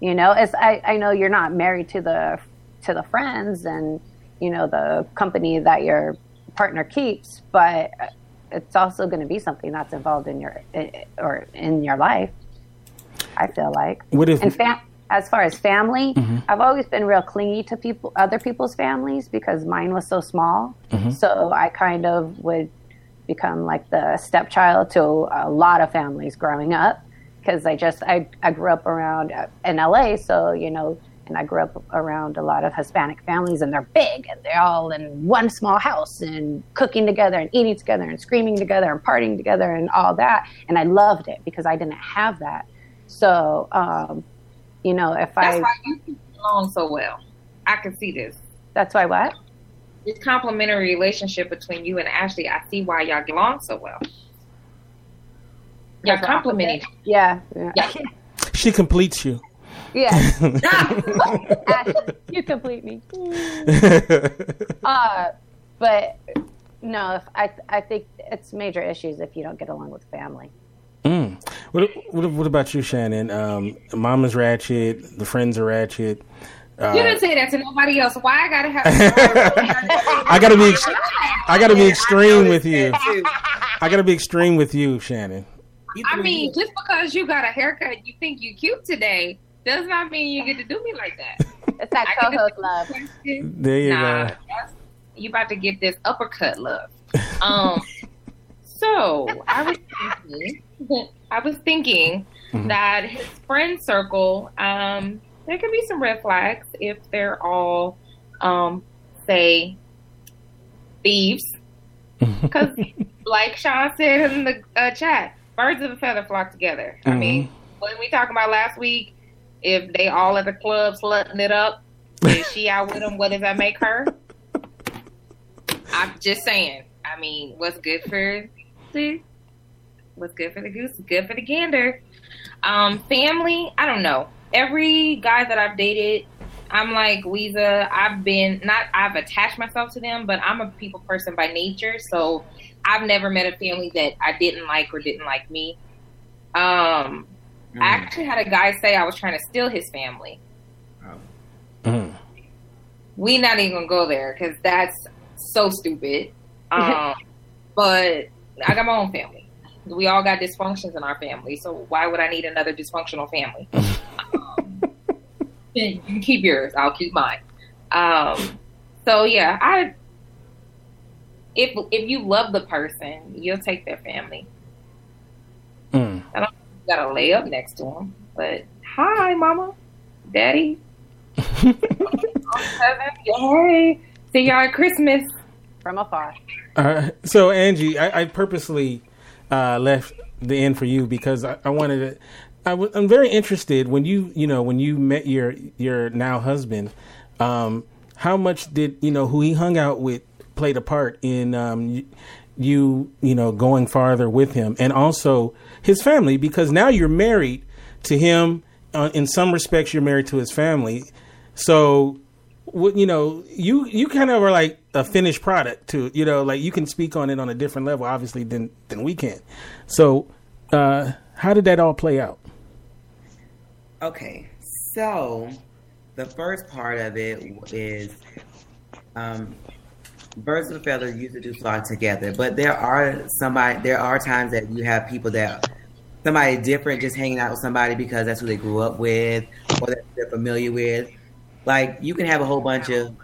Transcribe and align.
You 0.00 0.14
know, 0.14 0.32
as 0.32 0.54
I, 0.54 0.80
I 0.84 0.96
know 0.96 1.10
you're 1.10 1.28
not 1.28 1.52
married 1.52 1.88
to 1.90 2.00
the 2.00 2.38
to 2.84 2.94
the 2.94 3.02
friends 3.04 3.66
and 3.66 4.00
you 4.40 4.48
know 4.50 4.66
the 4.66 5.06
company 5.14 5.58
that 5.58 5.82
your 5.82 6.16
partner 6.56 6.84
keeps, 6.84 7.42
but 7.52 7.90
it's 8.50 8.74
also 8.74 9.06
going 9.06 9.20
to 9.20 9.26
be 9.26 9.38
something 9.38 9.70
that's 9.72 9.92
involved 9.92 10.26
in 10.26 10.40
your 10.40 10.62
or 11.18 11.46
in 11.54 11.84
your 11.84 11.96
life. 11.96 12.30
I 13.36 13.46
feel 13.48 13.72
like. 13.74 14.02
What 14.10 14.28
if- 14.28 14.42
and 14.42 14.54
fam- 14.54 14.80
as 15.10 15.28
far 15.28 15.42
as 15.42 15.58
family, 15.58 16.14
Mm-hmm. 16.14 16.38
I've 16.48 16.60
always 16.60 16.86
been 16.86 17.04
real 17.04 17.22
clingy 17.22 17.64
to 17.64 17.76
people, 17.76 18.12
other 18.14 18.38
people's 18.38 18.76
families, 18.76 19.28
because 19.28 19.64
mine 19.64 19.92
was 19.92 20.06
so 20.06 20.20
small. 20.20 20.76
Mm-hmm. 20.92 21.10
So 21.10 21.50
I 21.52 21.68
kind 21.68 22.06
of 22.06 22.38
would 22.38 22.70
become 23.26 23.64
like 23.64 23.90
the 23.90 24.16
stepchild 24.16 24.90
to 24.90 25.02
a 25.02 25.50
lot 25.50 25.80
of 25.80 25.90
families 25.90 26.36
growing 26.36 26.74
up, 26.74 27.04
because 27.40 27.66
I 27.66 27.76
just 27.76 28.02
I 28.04 28.28
I 28.42 28.50
grew 28.52 28.72
up 28.72 28.86
around 28.86 29.32
uh, 29.32 29.46
in 29.64 29.76
LA, 29.76 30.16
so 30.16 30.52
you 30.52 30.70
know. 30.70 30.98
And 31.26 31.38
I 31.38 31.44
grew 31.44 31.62
up 31.62 31.80
around 31.92 32.38
a 32.38 32.42
lot 32.42 32.64
of 32.64 32.74
Hispanic 32.74 33.22
families, 33.22 33.62
and 33.62 33.72
they're 33.72 33.86
big, 33.94 34.26
and 34.28 34.42
they're 34.42 34.60
all 34.60 34.90
in 34.90 35.24
one 35.24 35.48
small 35.48 35.78
house, 35.78 36.22
and 36.22 36.60
cooking 36.74 37.06
together, 37.06 37.38
and 37.38 37.48
eating 37.52 37.76
together, 37.76 38.02
and 38.02 38.20
screaming 38.20 38.56
together, 38.56 38.90
and 38.90 39.00
partying 39.00 39.36
together, 39.36 39.72
and 39.72 39.90
all 39.90 40.12
that. 40.16 40.48
And 40.68 40.76
I 40.76 40.82
loved 40.82 41.28
it 41.28 41.38
because 41.44 41.66
I 41.66 41.76
didn't 41.76 41.92
have 41.92 42.40
that. 42.40 42.66
So, 43.06 43.68
um, 43.70 44.24
you 44.82 44.92
know, 44.92 45.12
if 45.12 45.32
That's 45.36 45.58
I 45.58 45.60
why 45.60 45.72
you 45.84 46.00
get 46.04 46.16
along 46.40 46.70
so 46.70 46.90
well. 46.90 47.20
I 47.66 47.76
can 47.76 47.96
see 47.96 48.10
this. 48.12 48.36
That's 48.74 48.94
why 48.94 49.06
what? 49.06 49.34
This 50.04 50.18
complementary 50.18 50.94
relationship 50.94 51.50
between 51.50 51.84
you 51.84 51.98
and 51.98 52.08
Ashley, 52.08 52.48
I 52.48 52.62
see 52.70 52.82
why 52.82 53.02
y'all 53.02 53.22
get 53.22 53.34
along 53.34 53.60
so 53.60 53.76
well. 53.76 54.00
You're 56.04 56.18
complimenting. 56.18 56.82
Yeah. 57.04 57.40
Yeah. 57.54 57.72
Yeah. 57.76 57.90
She 58.54 58.72
completes 58.72 59.24
you. 59.24 59.40
yeah. 59.94 60.10
Ashley, 61.68 62.14
you 62.30 62.42
complete 62.42 62.84
me. 62.84 63.00
Uh, 64.84 65.26
but 65.78 66.18
no, 66.82 67.14
if 67.16 67.22
I 67.34 67.50
I 67.68 67.80
think 67.80 68.06
it's 68.18 68.52
major 68.52 68.82
issues 68.82 69.20
if 69.20 69.36
you 69.36 69.42
don't 69.42 69.58
get 69.58 69.68
along 69.68 69.90
with 69.90 70.04
family. 70.10 70.50
Mm. 71.04 71.42
What, 71.72 71.88
what, 72.12 72.30
what 72.30 72.46
about 72.46 72.74
you, 72.74 72.82
Shannon? 72.82 73.30
Um, 73.30 73.76
Mama's 73.92 74.34
ratchet. 74.34 75.18
The 75.18 75.24
friends 75.24 75.56
are 75.58 75.64
ratchet. 75.64 76.22
Uh, 76.78 76.92
you 76.94 77.02
didn't 77.02 77.20
say 77.20 77.34
that 77.34 77.50
to 77.50 77.58
nobody 77.58 78.00
else. 78.00 78.14
Why 78.20 78.46
I 78.46 78.48
gotta 78.48 78.70
have? 78.70 78.82
I 80.26 80.38
gotta 80.40 80.56
be. 80.56 80.70
Ex- 80.70 80.86
I 81.48 81.58
gotta 81.58 81.74
be 81.74 81.86
extreme 81.88 82.48
with 82.48 82.64
you. 82.64 82.92
I 82.94 83.88
gotta 83.88 84.02
be 84.04 84.12
extreme 84.12 84.56
with 84.56 84.74
you, 84.74 84.98
Shannon. 85.00 85.44
You 85.96 86.04
I 86.08 86.16
mean, 86.16 86.44
years. 86.44 86.56
just 86.56 86.72
because 86.74 87.14
you 87.14 87.26
got 87.26 87.44
a 87.44 87.48
haircut, 87.48 88.06
you 88.06 88.14
think 88.20 88.40
you 88.40 88.54
cute 88.54 88.84
today, 88.84 89.38
does 89.66 89.86
not 89.86 90.10
mean 90.10 90.28
you 90.28 90.44
get 90.44 90.56
to 90.58 90.64
do 90.64 90.82
me 90.84 90.92
like 90.94 91.16
that. 91.18 91.46
It's 91.80 91.90
that 91.92 92.06
co-host 92.20 92.54
to- 92.56 92.60
love. 92.60 92.88
There 93.24 93.78
you 93.80 93.88
Nah, 93.90 94.28
go. 94.28 94.34
you 95.16 95.30
about 95.30 95.48
to 95.48 95.56
get 95.56 95.80
this 95.80 95.96
uppercut 96.04 96.58
love. 96.58 96.90
Um, 97.42 97.80
so 98.62 99.42
I 99.48 99.62
was 99.62 99.78
thinking, 100.28 100.62
I 101.30 101.38
was 101.40 101.56
thinking 101.64 102.26
Mhm. 102.52 102.68
that 102.68 103.04
his 103.04 103.26
friend 103.46 103.82
circle, 103.82 104.50
um, 104.58 105.20
there 105.46 105.56
could 105.58 105.72
be 105.72 105.84
some 105.86 106.02
red 106.02 106.20
flags 106.20 106.66
if 106.80 106.98
they're 107.10 107.42
all, 107.42 107.96
um, 108.42 108.82
say, 109.26 109.76
thieves. 111.02 111.44
Because, 112.42 112.76
like 113.24 113.56
Sean 113.56 113.90
said 113.96 114.32
in 114.32 114.44
the 114.44 114.62
uh, 114.76 114.90
chat, 114.90 115.34
birds 115.60 115.82
of 115.82 115.90
a 115.90 115.96
feather 115.96 116.24
flock 116.24 116.50
together. 116.50 116.98
I 117.04 117.10
Mhm. 117.10 117.18
mean, 117.18 117.48
what 117.80 117.98
we 117.98 118.08
talking 118.08 118.30
about 118.34 118.50
last 118.50 118.78
week? 118.78 119.14
If 119.62 119.92
they 119.92 120.08
all 120.08 120.38
at 120.38 120.46
the 120.46 120.54
club 120.54 120.94
slutting 120.94 121.38
it 121.38 121.52
up, 121.52 121.82
is 122.26 122.46
she 122.52 122.68
out 122.68 122.88
with 122.88 123.00
them, 123.00 123.18
What 123.18 123.30
does 123.30 123.42
that 123.42 123.58
make 123.58 123.78
her? 123.78 124.06
I'm 125.92 126.14
just 126.20 126.42
saying. 126.44 126.84
I 127.04 127.18
mean, 127.20 127.54
what's 127.58 127.78
good 127.78 128.02
for 128.08 128.48
the 128.92 129.20
what's 130.14 130.32
good 130.34 130.52
for 130.52 130.60
the 130.60 130.68
goose 130.70 130.92
is 130.92 131.00
good 131.00 131.26
for 131.26 131.34
the 131.34 131.42
gander. 131.42 132.00
Um, 132.62 132.98
family, 133.08 133.72
I 133.76 133.86
don't 133.86 134.02
know. 134.02 134.28
Every 134.52 135.16
guy 135.16 135.44
that 135.44 135.58
I've 135.58 135.76
dated, 135.76 136.26
I'm 136.70 136.92
like 136.92 137.24
Weeza. 137.24 137.88
I've 137.90 138.22
been 138.24 138.60
not. 138.64 138.84
I've 138.94 139.16
attached 139.16 139.58
myself 139.58 139.92
to 139.94 140.00
them, 140.00 140.26
but 140.26 140.40
I'm 140.42 140.60
a 140.60 140.68
people 140.68 141.00
person 141.00 141.34
by 141.34 141.48
nature. 141.48 141.98
So 141.98 142.44
I've 142.84 143.06
never 143.06 143.30
met 143.30 143.46
a 143.52 143.56
family 143.56 143.90
that 143.94 144.14
I 144.20 144.36
didn't 144.38 144.66
like 144.66 144.92
or 144.92 144.98
didn't 145.00 145.26
like 145.26 145.50
me. 145.50 145.76
Um, 146.54 147.26
Mm. 147.74 147.82
I 147.82 147.86
actually 147.86 148.24
had 148.24 148.44
a 148.44 148.50
guy 148.50 148.72
say 148.80 148.96
I 148.96 149.04
was 149.04 149.14
trying 149.14 149.38
to 149.38 149.44
steal 149.44 149.68
his 149.68 149.88
family. 149.90 150.40
Mhm. 151.84 152.14
we 153.16 153.38
not 153.38 153.58
even 153.58 153.74
gonna 153.74 153.86
go 153.86 154.06
there 154.06 154.36
because 154.38 154.56
that's 154.62 154.96
so 155.36 155.70
stupid. 155.70 156.32
Um, 156.72 157.14
but 157.74 158.28
I 158.66 158.74
got 158.74 158.86
my 158.86 158.96
own 158.96 159.10
family. 159.10 159.48
We 159.86 160.06
all 160.06 160.22
got 160.22 160.38
dysfunctions 160.38 160.96
in 160.96 161.02
our 161.02 161.18
family, 161.18 161.56
so 161.56 161.84
why 161.88 162.06
would 162.06 162.20
I 162.20 162.28
need 162.28 162.44
another 162.44 162.72
dysfunctional 162.72 163.28
family? 163.30 163.68
um, 163.72 164.82
you 165.74 165.98
can 166.00 166.20
keep 166.20 166.44
yours. 166.44 166.72
I'll 166.76 166.92
keep 166.92 167.12
mine. 167.12 167.40
Um, 167.90 168.58
so 169.04 169.24
yeah, 169.24 169.58
I 169.60 169.94
if 171.54 171.70
if 171.90 172.08
you 172.08 172.24
love 172.24 172.52
the 172.52 172.60
person, 172.62 173.34
you'll 173.34 173.58
take 173.58 173.84
their 173.84 173.98
family. 173.98 174.46
Mm. 175.92 176.22
I 176.34 176.40
don't 176.40 176.54
gotta 176.86 177.12
lay 177.12 177.32
up 177.32 177.46
next 177.46 177.74
to 177.74 177.84
them, 177.84 178.14
but 178.36 178.64
hi, 178.84 179.34
mama, 179.34 179.74
daddy. 180.32 180.78
Yay! 183.26 184.00
See 184.32 184.46
y'all 184.46 184.60
at 184.60 184.72
Christmas. 184.72 185.30
From 185.80 185.98
afar. 185.98 186.34
Uh, 186.76 187.10
so 187.24 187.50
Angie, 187.50 187.98
I, 187.98 188.22
I 188.22 188.24
purposely 188.26 189.02
uh, 189.50 189.78
left 189.78 190.12
the 190.40 190.56
end 190.56 190.78
for 190.78 190.84
you 190.84 191.06
because 191.06 191.44
I, 191.44 191.58
I 191.64 191.70
wanted 191.70 191.98
to. 191.98 192.18
I 192.66 192.70
w- 192.70 192.90
I'm 192.94 193.08
very 193.08 193.30
interested 193.30 193.88
when 193.88 194.04
you 194.04 194.30
you 194.34 194.46
know 194.46 194.62
when 194.62 194.78
you 194.78 194.98
met 194.98 195.26
your 195.26 195.54
your 195.78 196.10
now 196.10 196.38
husband. 196.38 196.90
Um, 197.38 197.84
how 198.16 198.36
much 198.36 198.72
did 198.72 198.98
you 199.00 199.10
know 199.10 199.26
who 199.26 199.40
he 199.40 199.54
hung 199.54 199.78
out 199.78 200.00
with 200.00 200.22
played 200.54 200.76
a 200.76 200.80
part 200.80 201.18
in 201.22 201.54
um, 201.54 202.04
you 202.56 203.12
you 203.20 203.34
know 203.34 203.52
going 203.52 203.86
farther 203.86 204.28
with 204.28 204.52
him 204.54 204.76
and 204.78 204.92
also 204.92 205.54
his 205.82 206.02
family 206.02 206.36
because 206.36 206.70
now 206.70 206.88
you're 206.88 207.08
married 207.08 207.64
to 208.04 208.18
him. 208.18 208.62
Uh, 208.92 209.08
in 209.14 209.24
some 209.26 209.52
respects, 209.52 209.94
you're 209.94 210.02
married 210.02 210.26
to 210.26 210.36
his 210.36 210.50
family. 210.50 211.04
So 211.54 212.18
you 212.74 213.06
know 213.06 213.44
you 213.48 213.86
you 213.86 214.08
kind 214.08 214.30
of 214.30 214.42
are 214.42 214.50
like 214.50 214.78
a 214.94 215.04
finished 215.04 215.42
product 215.42 215.88
to 215.88 216.10
you 216.14 216.24
know 216.24 216.42
like 216.42 216.60
you 216.60 216.70
can 216.70 216.86
speak 216.86 217.16
on 217.16 217.30
it 217.30 217.40
on 217.40 217.48
a 217.48 217.54
different 217.54 217.84
level 217.84 218.06
obviously 218.06 218.44
than 218.44 218.70
than 218.86 219.02
we 219.02 219.12
can 219.12 219.40
so 219.88 220.24
uh 220.72 221.10
how 221.34 221.52
did 221.52 221.64
that 221.64 221.80
all 221.80 221.92
play 221.92 222.20
out 222.20 222.38
Okay, 224.02 224.48
so 224.94 225.50
the 226.14 226.24
first 226.24 226.66
part 226.68 226.98
of 226.98 227.18
it 227.18 227.42
is 227.70 228.16
um, 229.14 229.54
birds 230.36 230.70
of 230.70 230.80
a 230.80 230.84
feather 230.84 231.10
usually 231.10 231.40
do 231.40 231.54
flock 231.54 231.86
together, 231.86 232.32
but 232.34 232.56
there 232.56 232.76
are 232.76 233.24
somebody. 233.28 233.80
There 233.80 233.98
are 233.98 234.18
times 234.18 234.52
that 234.52 234.70
you 234.70 234.84
have 234.84 235.08
people 235.08 235.30
that 235.32 235.70
somebody 236.24 236.56
different 236.56 237.00
just 237.00 237.16
hanging 237.16 237.38
out 237.38 237.50
with 237.50 237.60
somebody 237.60 237.94
because 237.94 238.26
that's 238.26 238.40
who 238.40 238.46
they 238.46 238.56
grew 238.56 238.80
up 238.80 238.98
with 238.98 239.44
or 239.80 239.88
that 239.88 240.04
they're 240.16 240.30
familiar 240.30 240.72
with. 240.72 241.10
Like 241.64 241.98
you 242.00 242.14
can 242.14 242.26
have 242.26 242.40
a 242.40 242.44
whole 242.44 242.60
bunch 242.60 242.88
of 242.90 243.14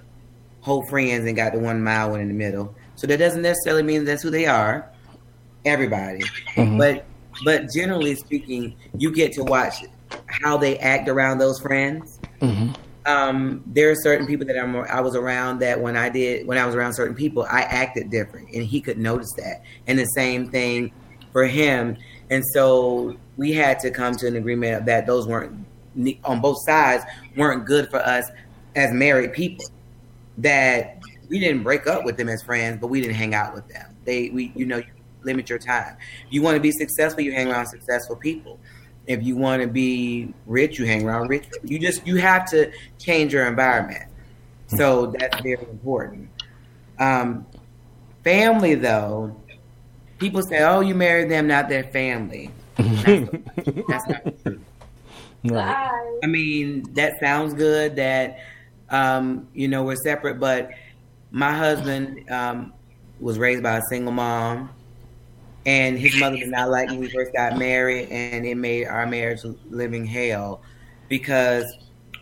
whole 0.60 0.84
friends 0.86 1.26
and 1.26 1.36
got 1.36 1.52
the 1.52 1.58
one 1.58 1.82
mile 1.82 2.10
one 2.10 2.20
in 2.20 2.28
the 2.28 2.34
middle. 2.34 2.74
So 2.96 3.06
that 3.06 3.18
doesn't 3.18 3.42
necessarily 3.42 3.82
mean 3.82 4.04
that's 4.04 4.22
who 4.22 4.30
they 4.30 4.46
are. 4.46 4.90
Everybody, 5.64 6.22
mm-hmm. 6.54 6.78
but 6.78 7.06
but 7.44 7.70
generally 7.72 8.14
speaking, 8.14 8.76
you 8.96 9.12
get 9.12 9.32
to 9.32 9.42
watch 9.42 9.84
how 10.28 10.56
they 10.56 10.78
act 10.78 11.08
around 11.08 11.38
those 11.38 11.58
friends. 11.60 12.20
Mm-hmm. 12.40 12.72
Um, 13.06 13.62
there 13.66 13.90
are 13.90 13.94
certain 13.94 14.26
people 14.26 14.46
that 14.46 14.58
I'm, 14.58 14.76
I 14.76 15.00
was 15.00 15.14
around 15.14 15.60
that 15.60 15.80
when 15.80 15.96
I 15.96 16.08
did 16.08 16.46
when 16.46 16.58
I 16.58 16.66
was 16.66 16.74
around 16.74 16.94
certain 16.94 17.14
people, 17.14 17.46
I 17.48 17.62
acted 17.62 18.10
different, 18.10 18.50
and 18.52 18.64
he 18.64 18.80
could 18.80 18.98
notice 18.98 19.32
that. 19.36 19.62
And 19.86 19.98
the 19.98 20.06
same 20.06 20.50
thing 20.50 20.92
for 21.32 21.46
him. 21.46 21.96
And 22.30 22.42
so 22.52 23.16
we 23.36 23.52
had 23.52 23.78
to 23.80 23.90
come 23.90 24.16
to 24.16 24.26
an 24.26 24.36
agreement 24.36 24.86
that 24.86 25.06
those 25.06 25.26
weren't 25.26 25.66
on 26.24 26.40
both 26.40 26.58
sides 26.66 27.04
weren't 27.36 27.64
good 27.64 27.88
for 27.90 27.98
us 27.98 28.28
as 28.74 28.92
married 28.92 29.32
people. 29.32 29.64
That 30.38 30.98
we 31.28 31.38
didn't 31.38 31.62
break 31.62 31.86
up 31.86 32.04
with 32.04 32.16
them 32.16 32.28
as 32.28 32.42
friends, 32.42 32.78
but 32.80 32.88
we 32.88 33.00
didn't 33.00 33.16
hang 33.16 33.34
out 33.34 33.54
with 33.54 33.68
them. 33.68 33.96
They 34.04 34.30
we 34.30 34.52
you 34.56 34.66
know 34.66 34.78
you 34.78 34.84
limit 35.22 35.48
your 35.48 35.58
time. 35.58 35.96
You 36.30 36.42
want 36.42 36.56
to 36.56 36.60
be 36.60 36.72
successful, 36.72 37.22
you 37.22 37.32
hang 37.32 37.50
around 37.50 37.66
successful 37.66 38.16
people 38.16 38.58
if 39.06 39.22
you 39.22 39.36
want 39.36 39.62
to 39.62 39.68
be 39.68 40.32
rich, 40.46 40.78
you 40.78 40.86
hang 40.86 41.06
around 41.06 41.28
rich. 41.28 41.44
You 41.62 41.78
just 41.78 42.06
you 42.06 42.16
have 42.16 42.48
to 42.50 42.72
change 42.98 43.32
your 43.32 43.46
environment. 43.46 44.04
So 44.68 45.14
that's 45.18 45.40
very 45.40 45.62
important. 45.70 46.28
Um, 46.98 47.46
family, 48.24 48.74
though, 48.74 49.36
people 50.18 50.42
say, 50.42 50.62
"Oh, 50.62 50.80
you 50.80 50.94
married 50.94 51.30
them, 51.30 51.46
not 51.46 51.68
their 51.68 51.84
family." 51.84 52.50
That's, 52.76 53.30
that's 53.88 54.08
not 54.08 54.22
true. 54.42 54.60
right 55.44 56.18
I 56.22 56.26
mean, 56.26 56.92
that 56.94 57.18
sounds 57.20 57.54
good. 57.54 57.96
That 57.96 58.40
um, 58.90 59.48
you 59.54 59.68
know 59.68 59.84
we're 59.84 59.96
separate, 59.96 60.40
but 60.40 60.70
my 61.30 61.52
husband 61.52 62.30
um, 62.30 62.72
was 63.20 63.38
raised 63.38 63.62
by 63.62 63.78
a 63.78 63.82
single 63.88 64.12
mom, 64.12 64.70
and 65.66 65.98
his 65.98 66.16
mother 66.18 66.36
did 66.36 66.48
not 66.48 66.70
like 66.70 66.88
when 66.88 67.01
we 67.01 67.10
first 67.10 67.32
got 67.34 67.59
married, 67.59 68.09
and 68.10 68.47
it 68.47 68.55
made 68.55 68.86
our 68.86 69.06
marriage 69.06 69.40
living 69.68 70.06
hell. 70.06 70.62
because 71.09 71.64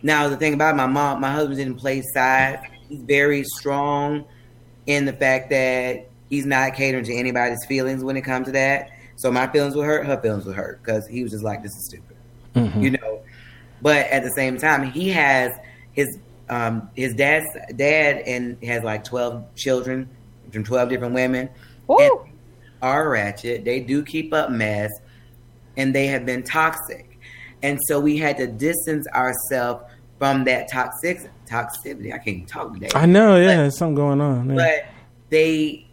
now 0.03 0.27
the 0.27 0.37
thing 0.37 0.53
about 0.53 0.75
my 0.75 0.85
mom, 0.85 1.19
my 1.21 1.31
husband 1.31 1.57
didn't 1.57 1.75
play 1.77 2.03
sides. 2.13 2.61
He's 2.89 3.01
very 3.01 3.43
strong 3.43 4.25
in 4.85 5.05
the 5.05 5.13
fact 5.13 5.49
that 5.49 6.07
he's 6.29 6.45
not 6.45 6.75
catering 6.75 7.03
to 7.05 7.15
anybody's 7.15 7.65
feelings 7.65 8.03
when 8.03 8.15
it 8.15 8.21
comes 8.21 8.45
to 8.45 8.51
that. 8.51 8.89
So 9.15 9.31
my 9.31 9.47
feelings 9.47 9.75
were 9.75 9.85
hurt, 9.85 10.05
her 10.05 10.21
feelings 10.21 10.45
were 10.45 10.53
hurt 10.53 10.83
because 10.83 11.07
he 11.07 11.23
was 11.23 11.31
just 11.31 11.43
like, 11.43 11.63
"This 11.63 11.71
is 11.71 11.85
stupid," 11.87 12.17
Mhm. 12.55 12.81
you 12.83 12.91
know. 12.91 13.21
But 13.81 14.07
at 14.11 14.21
the 14.23 14.29
same 14.31 14.57
time, 14.57 14.83
he 14.91 15.09
has 15.09 15.51
his 15.93 16.17
um, 16.49 16.87
his 16.95 17.15
dad's 17.15 17.47
dad 17.75 18.17
and 18.27 18.57
has 18.63 18.83
like 18.83 19.03
twelve 19.03 19.43
children 19.55 20.07
from 20.51 20.63
twelve 20.63 20.89
different 20.89 21.15
women. 21.15 21.49
And 21.89 22.11
are 22.81 23.09
ratchet. 23.09 23.65
They 23.65 23.79
do 23.79 24.03
keep 24.03 24.33
up 24.33 24.51
mess, 24.51 24.91
and 25.77 25.93
they 25.93 26.07
have 26.07 26.25
been 26.25 26.43
toxic. 26.43 27.19
And 27.63 27.79
so 27.87 27.99
we 27.99 28.17
had 28.17 28.37
to 28.37 28.47
distance 28.47 29.07
ourselves 29.13 29.83
from 30.19 30.43
that 30.45 30.71
toxic 30.71 31.29
toxicity. 31.45 32.13
I 32.13 32.17
can't 32.17 32.47
talk 32.47 32.73
today. 32.73 32.89
I 32.95 33.05
know, 33.05 33.37
yeah, 33.37 33.57
there's 33.57 33.77
something 33.77 33.95
going 33.95 34.21
on. 34.21 34.49
yeah. 34.49 34.55
But 34.55 34.85
they, 35.29 35.87